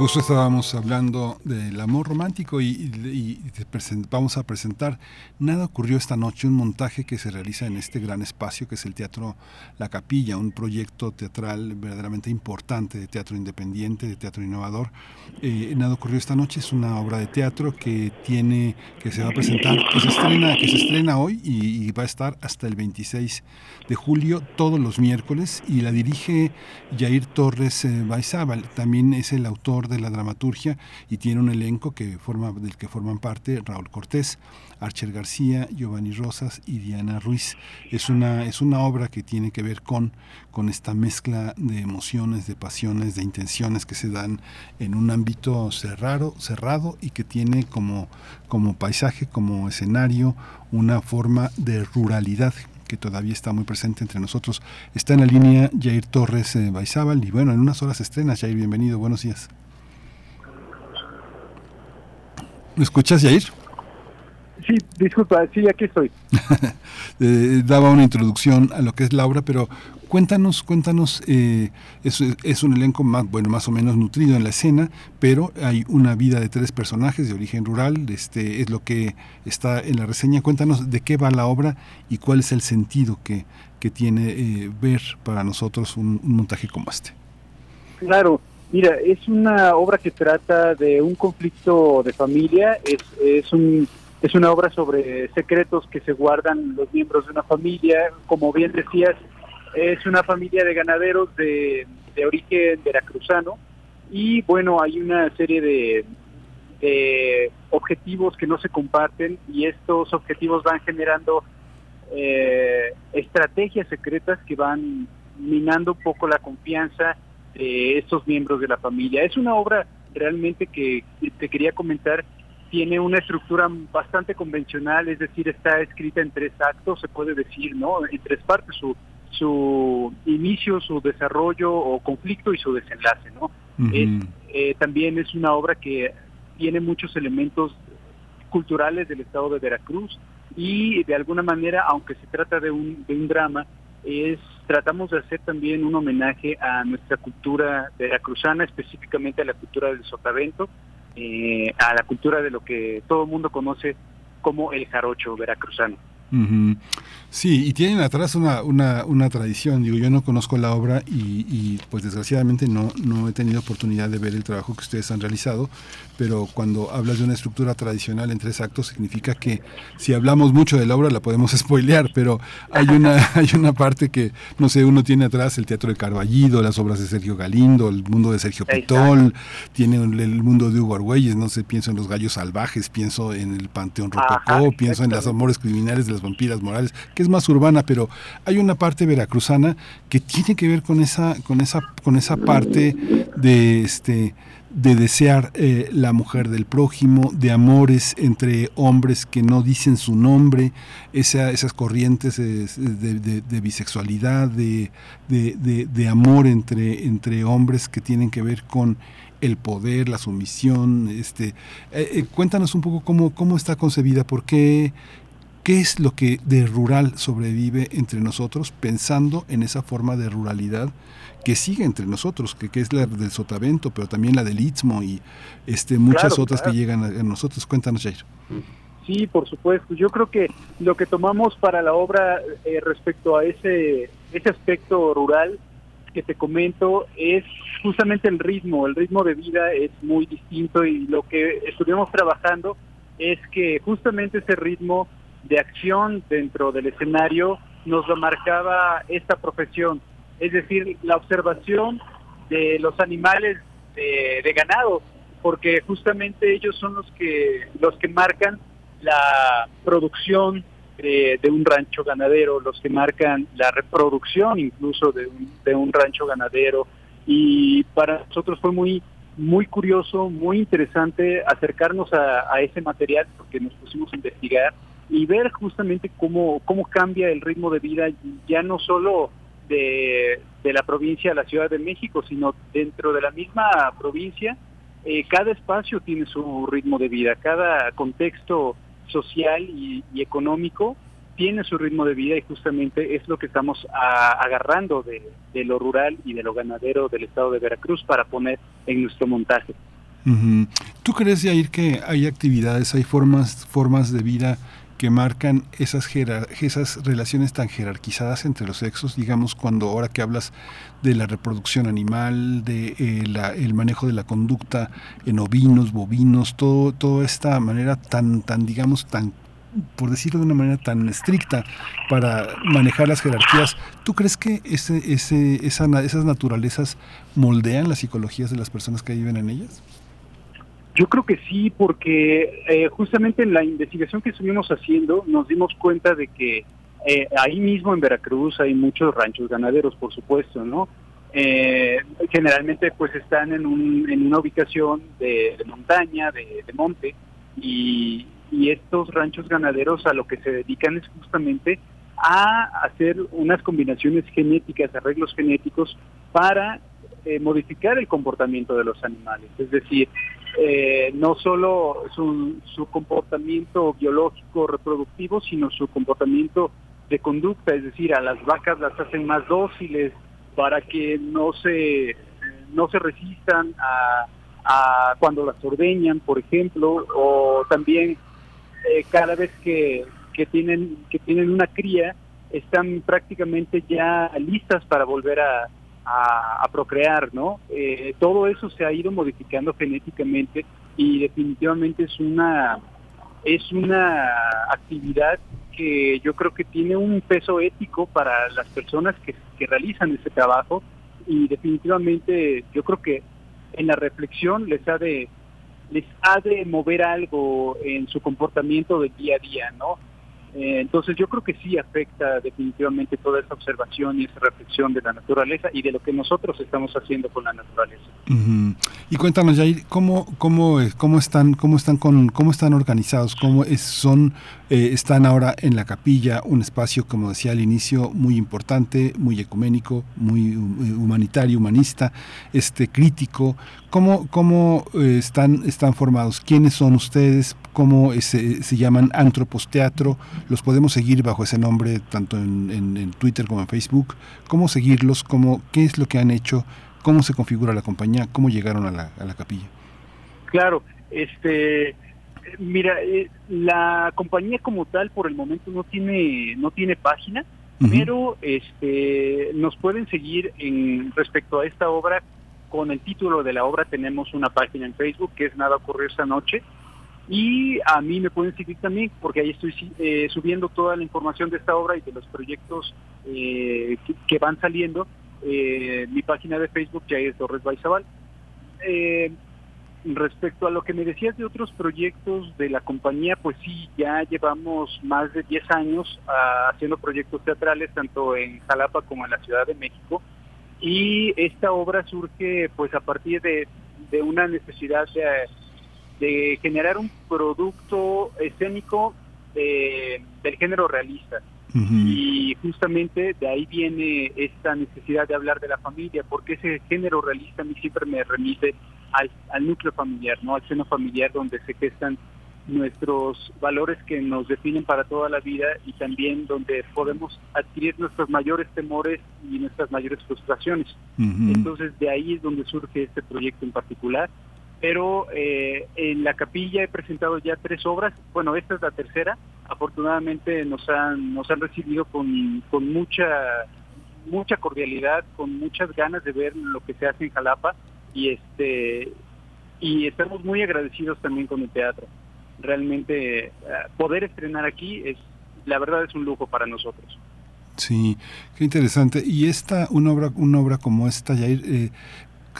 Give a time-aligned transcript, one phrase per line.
[0.00, 3.38] Justo estábamos hablando del amor romántico y,
[4.08, 4.98] vamos a presentar
[5.38, 8.86] Nada ocurrió esta noche, un montaje que se realiza en este gran espacio que es
[8.86, 9.36] el Teatro
[9.78, 14.90] La Capilla, un proyecto teatral verdaderamente importante de teatro independiente, de teatro innovador.
[15.42, 19.28] Eh, Nada ocurrió esta noche es una obra de teatro que tiene, que se va
[19.28, 22.76] a presentar, que se estrena, que se estrena hoy y, va a estar hasta el
[22.76, 23.42] 26
[23.88, 26.52] de julio todos los miércoles y la dirige
[26.96, 30.78] Jair Torres eh, Baizábal, también es el autor de la dramaturgia
[31.10, 34.38] y tiene un elenco que forma, del que forman parte Raúl Cortés,
[34.80, 37.56] Archer García, Giovanni Rosas y Diana Ruiz.
[37.90, 40.12] Es una, es una obra que tiene que ver con,
[40.50, 44.40] con esta mezcla de emociones, de pasiones, de intenciones que se dan
[44.78, 48.08] en un ámbito cerrado, cerrado y que tiene como,
[48.48, 50.34] como paisaje, como escenario,
[50.72, 52.54] una forma de ruralidad
[52.90, 54.62] que todavía está muy presente entre nosotros.
[54.94, 58.40] Está en la línea Jair Torres eh, Baizábal y bueno, en unas horas estrenas.
[58.40, 59.48] Jair, bienvenido, buenos días.
[62.80, 63.42] ¿Me escuchas, Jair?
[64.66, 66.10] Sí, disculpa, sí, aquí estoy.
[67.22, 69.68] Eh, daba una introducción a lo que es la obra, pero
[70.08, 71.70] Cuéntanos, cuéntanos, eh,
[72.02, 75.84] es, es, un elenco más, bueno, más o menos nutrido en la escena, pero hay
[75.88, 80.06] una vida de tres personajes de origen rural, este es lo que está en la
[80.06, 80.40] reseña.
[80.40, 81.76] Cuéntanos de qué va la obra
[82.08, 83.44] y cuál es el sentido que,
[83.78, 87.10] que tiene eh, ver para nosotros un, un montaje como este.
[87.98, 88.40] Claro,
[88.72, 93.88] Mira, es una obra que trata de un conflicto de familia, es, es, un,
[94.22, 98.70] es una obra sobre secretos que se guardan los miembros de una familia, como bien
[98.70, 99.16] decías,
[99.74, 101.84] es una familia de ganaderos de,
[102.14, 103.58] de origen veracruzano
[104.08, 106.04] y bueno, hay una serie de,
[106.80, 111.42] de, objetivos que no se comparten y estos objetivos van generando
[112.12, 115.08] eh, estrategias secretas que van
[115.38, 117.16] minando un poco la confianza
[117.54, 119.22] de estos miembros de la familia.
[119.24, 121.04] Es una obra realmente que
[121.38, 122.24] te quería comentar,
[122.70, 127.74] tiene una estructura bastante convencional, es decir, está escrita en tres actos, se puede decir,
[127.74, 128.06] ¿no?
[128.06, 128.96] En tres partes, su,
[129.30, 133.50] su inicio, su desarrollo o conflicto y su desenlace, ¿no?
[134.52, 136.12] eh, también es una obra que
[136.58, 137.74] tiene muchos elementos
[138.50, 140.18] culturales del estado de Veracruz
[140.56, 143.66] y de alguna manera, aunque se trata de un, de un drama,
[144.04, 149.88] es tratamos de hacer también un homenaje a nuestra cultura veracruzana, específicamente a la cultura
[149.88, 150.68] del sotavento,
[151.16, 153.96] eh, a la cultura de lo que todo el mundo conoce
[154.40, 155.96] como el jarocho veracruzano.
[157.30, 159.84] Sí, y tienen atrás una, una, una, tradición.
[159.84, 164.08] Digo, yo no conozco la obra y, y, pues desgraciadamente no, no he tenido oportunidad
[164.08, 165.70] de ver el trabajo que ustedes han realizado,
[166.20, 169.62] pero cuando hablas de una estructura tradicional en tres actos significa que
[169.96, 174.10] si hablamos mucho de la obra la podemos spoilear, pero hay una, hay una parte
[174.10, 177.88] que, no sé, uno tiene atrás el Teatro de Carballido, las obras de Sergio Galindo,
[177.88, 179.32] el mundo de Sergio Pitol,
[179.72, 183.54] tiene el mundo de Hugo Argüelles, no sé, pienso en los gallos salvajes, pienso en
[183.54, 187.84] el Panteón Rococó, pienso en las amores criminales de las vampiras morales, es más urbana,
[187.84, 188.08] pero
[188.44, 189.76] hay una parte veracruzana
[190.08, 192.96] que tiene que ver con esa, con esa, con esa parte
[193.36, 194.34] de este
[194.70, 200.14] de desear eh, la mujer del prójimo, de amores entre hombres que no dicen su
[200.14, 200.72] nombre,
[201.12, 204.90] esa, esas corrientes de, de, de bisexualidad, de,
[205.28, 208.96] de, amor entre, entre hombres que tienen que ver con
[209.40, 211.08] el poder, la sumisión.
[211.08, 211.48] Este,
[211.90, 214.92] eh, eh, cuéntanos un poco cómo, cómo está concebida, por qué,
[215.62, 220.90] qué es lo que de rural sobrevive entre nosotros, pensando en esa forma de ruralidad
[221.44, 225.02] que sigue entre nosotros, que, que, es la del Sotavento, pero también la del Istmo
[225.02, 225.20] y
[225.66, 226.72] este, muchas claro, otras claro.
[226.72, 227.66] que llegan a, a, nosotros.
[227.66, 228.24] Cuéntanos, Jair.
[229.06, 229.94] Sí, por supuesto.
[229.94, 230.48] Yo creo que
[230.78, 235.58] lo que tomamos para la obra eh, respecto a ese, ese aspecto rural
[236.12, 237.44] que te comento es
[237.82, 238.86] justamente el ritmo.
[238.86, 242.76] El ritmo de vida es muy distinto y lo que estuvimos trabajando
[243.18, 245.08] es que justamente ese ritmo
[245.44, 250.00] de acción dentro del escenario nos lo marcaba esta profesión
[250.40, 252.00] es decir, la observación
[252.48, 253.58] de los animales
[253.94, 255.02] de, ganado,
[255.42, 258.58] porque justamente ellos son los que los que marcan
[259.02, 260.64] la producción
[260.96, 265.92] de, de un rancho ganadero, los que marcan la reproducción incluso de un, de un
[265.92, 266.86] rancho ganadero.
[267.26, 269.02] Y para nosotros fue muy
[269.36, 274.74] muy curioso, muy interesante acercarnos a ese material porque nos pusimos a investigar
[275.10, 278.08] y ver justamente cómo cómo cambia el ritmo de vida
[278.48, 279.30] ya no solo
[279.68, 284.56] de, de, la provincia a la Ciudad de México, sino dentro de la misma provincia,
[285.04, 290.96] eh, cada espacio tiene su ritmo de vida, cada contexto social y, y, económico
[291.36, 295.78] tiene su ritmo de vida y justamente es lo que estamos a, agarrando de, lo
[295.78, 299.74] rural y de lo ganadero del estado de Veracruz para poner en nuestro montaje.
[300.26, 300.66] Uh.
[301.02, 304.58] ¿Tú crees, Jair, que hay actividades, hay formas, formas de vida
[305.00, 306.14] que marcan esas,
[306.60, 310.52] esas relaciones tan jerarquizadas entre los sexos, digamos, cuando ahora que hablas
[311.00, 314.90] de la reproducción animal, de eh, la, el manejo de la conducta
[315.24, 319.32] en ovinos, bovinos, todo, toda esta manera tan, tan, digamos, tan
[319.96, 321.64] por decirlo de una manera tan estricta
[322.10, 326.98] para manejar las jerarquías, ¿tú crees que ese, ese, esa, esas naturalezas
[327.36, 329.80] moldean las psicologías de las personas que viven en ellas?
[331.00, 335.74] Yo creo que sí, porque eh, justamente en la investigación que estuvimos haciendo nos dimos
[335.78, 336.66] cuenta de que
[337.06, 340.90] eh, ahí mismo en Veracruz hay muchos ranchos ganaderos, por supuesto, ¿no?
[341.32, 347.14] Eh, generalmente pues están en, un, en una ubicación de, montaña, de, monte,
[347.56, 351.78] y, y, estos ranchos ganaderos a lo que se dedican es justamente
[352.18, 355.96] a hacer unas combinaciones genéticas, arreglos genéticos
[356.30, 356.78] para
[357.40, 359.50] modificar el comportamiento de los animales.
[359.58, 360.08] Es decir,
[360.58, 366.70] eh, no solo su, su, comportamiento biológico reproductivo, sino su comportamiento
[367.08, 370.12] de conducta, es decir, a las vacas las hacen más dóciles
[370.56, 372.16] para que no se
[372.72, 374.26] no se resistan a,
[374.64, 378.16] a cuando las ordeñan, por ejemplo, o también
[378.88, 382.14] eh, cada vez que, que tienen que tienen una cría
[382.50, 385.68] están prácticamente ya listas para volver a,
[386.10, 387.60] a, procrear, ¿no?
[387.68, 390.64] Eh, todo eso se ha ido modificando genéticamente
[390.96, 392.78] y definitivamente es una
[393.44, 394.28] es una
[394.70, 395.38] actividad
[395.76, 400.28] que yo creo que tiene un peso ético para las personas que, que realizan ese
[400.30, 400.82] trabajo
[401.26, 403.22] y definitivamente yo creo que
[403.72, 405.28] en la reflexión les ha de
[405.90, 409.98] les ha de mover algo en su comportamiento del día a día, ¿no?
[410.54, 415.00] Eh, entonces yo creo que sí afecta definitivamente toda esa observación y esa reflexión de
[415.00, 418.02] la naturaleza y de lo que nosotros estamos haciendo con la naturaleza.
[419.10, 423.80] Y cuéntanos, Jair, ¿cómo, cómo, cómo están, cómo están con, cómo están organizados, cómo es,
[423.80, 424.32] son,
[424.70, 429.40] eh, están ahora en la capilla, un espacio, como decía al inicio, muy importante, muy
[429.40, 432.12] ecuménico, muy humanitario, humanista,
[432.52, 433.56] este crítico.
[433.90, 436.40] ¿Cómo, cómo eh, están, están formados?
[436.40, 437.56] ¿Quiénes son ustedes?
[437.72, 440.16] ¿Cómo se, se llaman Antropos Teatro?
[440.48, 444.14] ¿Los podemos seguir bajo ese nombre tanto en, en, Twitter como en Facebook?
[444.46, 445.24] ¿Cómo seguirlos?
[445.24, 446.64] ¿Cómo, ¿Qué es lo que han hecho?
[447.02, 448.28] ¿Cómo se configura la compañía?
[448.30, 449.66] ¿Cómo llegaron a la, a la capilla?
[450.46, 451.96] Claro, este,
[452.58, 457.44] mira, eh, la compañía como tal por el momento no tiene no tiene página,
[457.90, 462.22] pero este nos pueden seguir en respecto a esta obra
[462.70, 466.06] con el título de la obra tenemos una página en Facebook que es Nada ocurrió
[466.06, 466.62] esta noche.
[467.28, 471.50] Y a mí me pueden seguir también porque ahí estoy eh, subiendo toda la información
[471.50, 472.94] de esta obra y de los proyectos
[473.26, 473.96] eh,
[474.26, 475.06] que, van saliendo.
[475.42, 478.04] Eh, mi página de Facebook ya es Torres Baizabal.
[480.04, 484.22] Respecto a lo que me decías de otros proyectos de la compañía, pues sí, ya
[484.22, 489.38] llevamos más de 10 años ah, haciendo proyectos teatrales tanto en Jalapa como en la
[489.38, 490.22] Ciudad de México
[490.80, 493.68] y esta obra surge pues a partir de,
[494.22, 495.06] una necesidad
[496.18, 499.14] de, generar un producto escénico
[499.54, 501.40] del género realista.
[501.74, 507.20] Y justamente de ahí viene esta necesidad de hablar de la familia, porque ese género
[507.20, 508.74] realista a mí siempre me remite
[509.12, 512.18] al, al núcleo familiar, no al seno familiar donde se gestan
[512.66, 518.30] nuestros valores que nos definen para toda la vida y también donde podemos adquirir nuestros
[518.30, 520.86] mayores temores y nuestras mayores frustraciones.
[521.18, 524.30] Entonces de ahí es donde surge este proyecto en particular.
[524.80, 529.36] Pero eh, en la capilla he presentado ya tres obras, bueno, esta es la tercera,
[529.70, 533.24] afortunadamente nos han, nos han recibido con, con mucha,
[534.26, 537.74] mucha cordialidad, con muchas ganas de ver lo que se hace en Jalapa
[538.12, 539.12] y este
[539.80, 542.06] y estamos muy agradecidos también con el teatro
[542.60, 543.52] realmente eh,
[543.96, 545.16] poder estrenar aquí es
[545.66, 547.18] la verdad es un lujo para nosotros.
[547.76, 548.16] Sí,
[548.56, 549.22] qué interesante.
[549.24, 551.90] Y esta, una obra, una obra como esta, Jair, eh,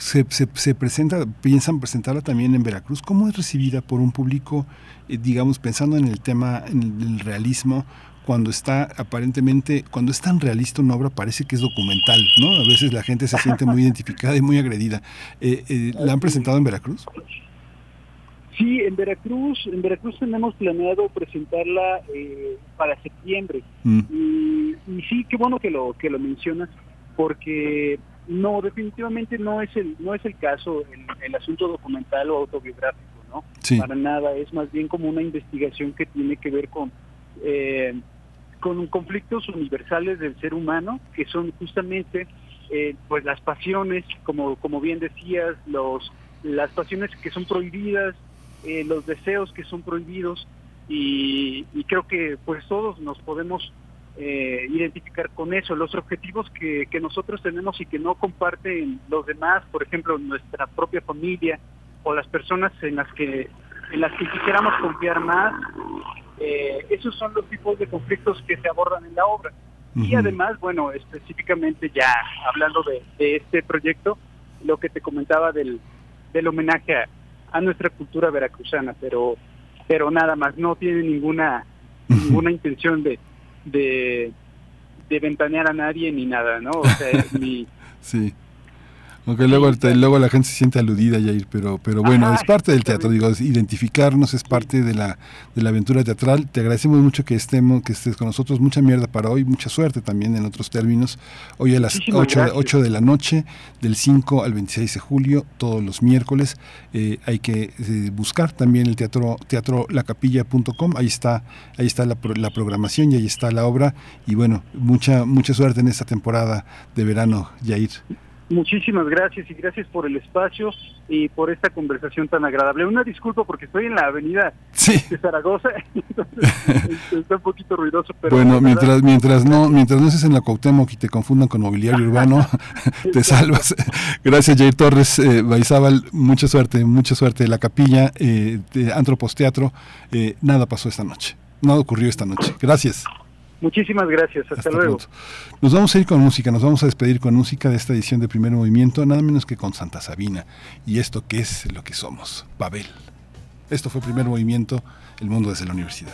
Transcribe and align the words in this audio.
se, 0.01 0.25
se, 0.55 0.73
presenta, 0.73 1.27
piensan 1.43 1.79
presentarla 1.79 2.21
también 2.21 2.55
en 2.55 2.63
Veracruz. 2.63 3.03
¿Cómo 3.03 3.27
es 3.27 3.37
recibida 3.37 3.81
por 3.81 3.99
un 3.99 4.11
público, 4.11 4.65
eh, 5.07 5.19
digamos, 5.21 5.59
pensando 5.59 5.95
en 5.95 6.07
el 6.07 6.21
tema, 6.21 6.63
en 6.65 6.99
el, 6.99 7.19
realismo, 7.19 7.85
cuando 8.25 8.49
está 8.49 8.89
aparentemente, 8.97 9.85
cuando 9.91 10.11
es 10.11 10.19
tan 10.19 10.39
realista 10.39 10.81
una 10.81 10.95
obra, 10.95 11.11
parece 11.11 11.45
que 11.45 11.55
es 11.55 11.61
documental, 11.61 12.19
¿no? 12.39 12.55
A 12.55 12.67
veces 12.67 12.91
la 12.91 13.03
gente 13.03 13.27
se 13.27 13.37
siente 13.37 13.63
muy 13.63 13.81
identificada 13.83 14.35
y 14.35 14.41
muy 14.41 14.57
agredida. 14.57 15.03
¿La 15.39 16.13
han 16.13 16.19
presentado 16.19 16.57
en 16.57 16.63
Veracruz? 16.63 17.05
Sí, 18.57 18.79
en 18.79 18.95
Veracruz, 18.95 19.59
en 19.71 19.83
Veracruz 19.83 20.17
tenemos 20.17 20.55
planeado 20.55 21.09
presentarla 21.09 22.01
eh, 22.13 22.57
para 22.75 22.99
septiembre. 23.03 23.61
Mm. 23.83 23.99
Y, 24.09 25.01
sí, 25.09 25.25
qué 25.29 25.37
bueno 25.37 25.59
que 25.59 25.69
lo 25.69 25.93
que 25.93 26.09
lo 26.09 26.17
mencionas, 26.17 26.69
porque 27.15 27.99
no, 28.27 28.61
definitivamente 28.61 29.37
no 29.37 29.61
es 29.61 29.75
el 29.75 29.95
no 29.99 30.13
es 30.13 30.23
el 30.25 30.37
caso 30.37 30.83
el, 30.91 31.05
el 31.21 31.35
asunto 31.35 31.67
documental 31.67 32.29
o 32.29 32.37
autobiográfico, 32.37 33.05
¿no? 33.29 33.43
Para 33.79 33.95
nada, 33.95 34.35
es 34.35 34.53
más 34.53 34.71
bien 34.71 34.87
como 34.87 35.09
una 35.09 35.21
investigación 35.21 35.93
que 35.93 36.05
tiene 36.05 36.37
que 36.37 36.51
ver 36.51 36.69
con 36.69 36.91
eh, 37.43 37.99
con 38.59 38.85
conflictos 38.87 39.49
universales 39.49 40.19
del 40.19 40.39
ser 40.39 40.53
humano, 40.53 40.99
que 41.15 41.25
son 41.25 41.51
justamente 41.53 42.27
eh, 42.69 42.95
pues 43.07 43.25
las 43.25 43.41
pasiones, 43.41 44.05
como 44.23 44.55
como 44.57 44.79
bien 44.79 44.99
decías, 44.99 45.55
los 45.65 46.11
las 46.43 46.71
pasiones 46.71 47.11
que 47.21 47.31
son 47.31 47.45
prohibidas, 47.45 48.15
eh, 48.63 48.83
los 48.83 49.05
deseos 49.05 49.51
que 49.53 49.63
son 49.63 49.81
prohibidos 49.81 50.47
y, 50.87 51.65
creo 51.87 52.07
que 52.07 52.37
pues 52.45 52.65
todos 52.67 52.99
nos 52.99 53.17
podemos 53.19 53.71
eh, 54.17 54.67
identificar 54.69 55.29
con 55.29 55.53
eso, 55.53 55.75
los 55.75 55.95
objetivos 55.95 56.49
que, 56.51 56.85
que 56.91 56.99
nosotros 56.99 57.41
tenemos 57.41 57.79
y 57.79 57.85
que 57.85 57.99
no 57.99 58.15
comparten 58.15 58.99
los 59.09 59.25
demás, 59.25 59.63
por 59.71 59.83
ejemplo 59.83 60.17
nuestra 60.17 60.67
propia 60.67 61.01
familia 61.01 61.59
o 62.03 62.13
las 62.13 62.27
personas 62.27 62.71
en 62.81 62.95
las 62.97 63.11
que 63.13 63.49
en 63.91 63.99
las 63.99 64.11
que 64.13 64.29
quisiéramos 64.29 64.73
confiar 64.81 65.19
más, 65.19 65.53
eh, 66.39 66.85
esos 66.89 67.13
son 67.17 67.33
los 67.33 67.45
tipos 67.49 67.77
de 67.77 67.87
conflictos 67.87 68.41
que 68.47 68.55
se 68.55 68.69
abordan 68.69 69.05
en 69.05 69.15
la 69.15 69.25
obra. 69.25 69.51
Y 69.93 70.15
además, 70.15 70.57
bueno, 70.61 70.93
específicamente 70.93 71.91
ya 71.93 72.09
hablando 72.47 72.81
de, 72.83 73.03
de, 73.17 73.35
este 73.35 73.61
proyecto, 73.61 74.17
lo 74.63 74.77
que 74.77 74.87
te 74.87 75.01
comentaba 75.01 75.51
del, 75.51 75.81
del 76.31 76.47
homenaje 76.47 76.95
a, 76.95 77.09
a 77.51 77.59
nuestra 77.59 77.89
cultura 77.89 78.29
veracruzana, 78.29 78.95
pero 79.01 79.35
pero 79.87 80.09
nada 80.09 80.37
más, 80.37 80.57
no 80.57 80.77
tiene 80.77 81.03
ninguna 81.03 81.65
ninguna 82.07 82.49
intención 82.49 83.03
de, 83.03 83.19
de, 83.65 84.31
ventanear 85.09 85.69
a 85.69 85.73
nadie 85.73 86.11
ni 86.11 86.25
nada, 86.25 86.59
¿no? 86.59 86.71
O 86.71 86.85
sea, 86.85 87.25
Sí. 88.01 88.33
Aunque 89.27 89.47
luego, 89.47 89.69
luego 89.69 90.17
la 90.17 90.29
gente 90.29 90.47
se 90.47 90.55
siente 90.55 90.79
aludida, 90.79 91.19
Yair, 91.19 91.45
pero, 91.49 91.77
pero 91.77 92.01
bueno, 92.01 92.33
es 92.33 92.43
parte 92.43 92.71
del 92.71 92.83
teatro, 92.83 93.09
digo, 93.09 93.29
identificarnos 93.39 94.33
es 94.33 94.43
parte 94.43 94.81
de 94.81 94.95
la, 94.95 95.19
de 95.55 95.61
la 95.61 95.69
aventura 95.69 96.03
teatral. 96.03 96.47
Te 96.47 96.61
agradecemos 96.61 96.99
mucho 96.99 97.23
que 97.23 97.35
estemos, 97.35 97.83
que 97.83 97.93
estés 97.93 98.17
con 98.17 98.27
nosotros. 98.27 98.59
Mucha 98.59 98.81
mierda 98.81 99.05
para 99.05 99.29
hoy, 99.29 99.45
mucha 99.45 99.69
suerte 99.69 100.01
también 100.01 100.35
en 100.35 100.45
otros 100.45 100.71
términos. 100.71 101.19
Hoy 101.59 101.75
a 101.75 101.79
las 101.79 101.99
8, 102.11 102.51
8, 102.53 102.81
de 102.81 102.89
la 102.89 102.99
noche, 102.99 103.45
del 103.79 103.95
5 103.95 104.43
al 104.43 104.53
26 104.53 104.93
de 104.95 104.99
julio, 104.99 105.45
todos 105.57 105.83
los 105.83 106.01
miércoles. 106.01 106.57
Eh, 106.93 107.19
hay 107.25 107.37
que 107.37 107.73
eh, 107.77 108.09
buscar 108.11 108.51
también 108.51 108.87
el 108.87 108.95
teatro, 108.95 109.37
teatrolacapilla.com, 109.47 110.93
ahí 110.97 111.07
está, 111.07 111.43
ahí 111.77 111.85
está 111.85 112.07
la, 112.07 112.17
la 112.35 112.49
programación 112.49 113.11
y 113.11 113.15
ahí 113.17 113.27
está 113.27 113.51
la 113.51 113.65
obra. 113.65 113.93
Y 114.25 114.33
bueno, 114.33 114.63
mucha, 114.73 115.25
mucha 115.25 115.53
suerte 115.53 115.81
en 115.81 115.89
esta 115.89 116.05
temporada 116.05 116.65
de 116.95 117.03
verano, 117.03 117.51
Yair. 117.61 117.91
Muchísimas 118.51 119.07
gracias 119.07 119.49
y 119.49 119.53
gracias 119.53 119.87
por 119.87 120.05
el 120.05 120.17
espacio 120.17 120.71
y 121.07 121.29
por 121.29 121.51
esta 121.51 121.69
conversación 121.69 122.27
tan 122.27 122.43
agradable. 122.43 122.85
Una 122.85 123.03
disculpa 123.03 123.43
porque 123.45 123.65
estoy 123.65 123.85
en 123.85 123.95
la 123.95 124.07
avenida 124.07 124.53
de 125.09 125.17
Zaragoza, 125.17 125.69
está 127.11 127.35
un 127.35 127.41
poquito 127.41 127.75
ruidoso. 127.75 128.13
Pero 128.21 128.35
bueno, 128.35 128.59
mientras 128.59 129.01
mientras 129.01 129.45
no 129.45 129.69
mientras 129.69 130.01
no 130.01 130.07
estés 130.07 130.25
en 130.25 130.33
la 130.33 130.41
Cuauhtémoc 130.41 130.91
y 130.91 130.97
te 130.97 131.09
confundan 131.09 131.47
con 131.47 131.61
mobiliario 131.61 132.05
urbano, 132.05 132.45
te 133.13 133.23
salvas. 133.23 133.73
Gracias, 134.23 134.57
Jair 134.57 134.75
Torres 134.75 135.19
eh, 135.19 135.41
Baizábal. 135.41 136.03
Mucha 136.11 136.47
suerte, 136.47 136.83
mucha 136.83 137.15
suerte. 137.15 137.47
La 137.47 137.57
capilla 137.57 138.11
eh, 138.15 138.59
de 138.73 138.93
Antropos 138.93 139.33
Teatro, 139.33 139.71
eh, 140.11 140.35
nada 140.41 140.65
pasó 140.65 140.89
esta 140.89 141.03
noche. 141.03 141.37
Nada 141.61 141.79
ocurrió 141.79 142.09
esta 142.09 142.25
noche. 142.25 142.53
Gracias. 142.59 143.05
Muchísimas 143.61 144.07
gracias, 144.09 144.51
hasta, 144.51 144.71
luego. 144.71 144.97
Nos 145.61 145.73
vamos 145.73 145.95
a 145.95 145.99
ir 145.99 146.05
con 146.07 146.19
música, 146.19 146.51
nos 146.51 146.63
vamos 146.63 146.81
a 146.81 146.87
despedir 146.87 147.19
con 147.19 147.35
música 147.35 147.69
de 147.69 147.75
esta 147.75 147.93
edición 147.93 148.19
de 148.19 148.27
Primer 148.27 148.51
Movimiento, 148.51 149.05
nada 149.05 149.21
menos 149.21 149.45
que 149.45 149.55
con 149.55 149.73
Santa 149.73 150.01
Sabina 150.01 150.47
y 150.85 150.97
esto 150.97 151.23
que 151.27 151.39
es 151.39 151.71
lo 151.71 151.83
que 151.83 151.93
somos, 151.93 152.47
Babel. 152.57 152.87
Esto 153.69 153.91
fue 153.91 154.01
Primer 154.01 154.25
Movimiento, 154.25 154.83
el 155.19 155.29
mundo 155.29 155.51
desde 155.51 155.65
la 155.65 155.73
universidad. 155.73 156.13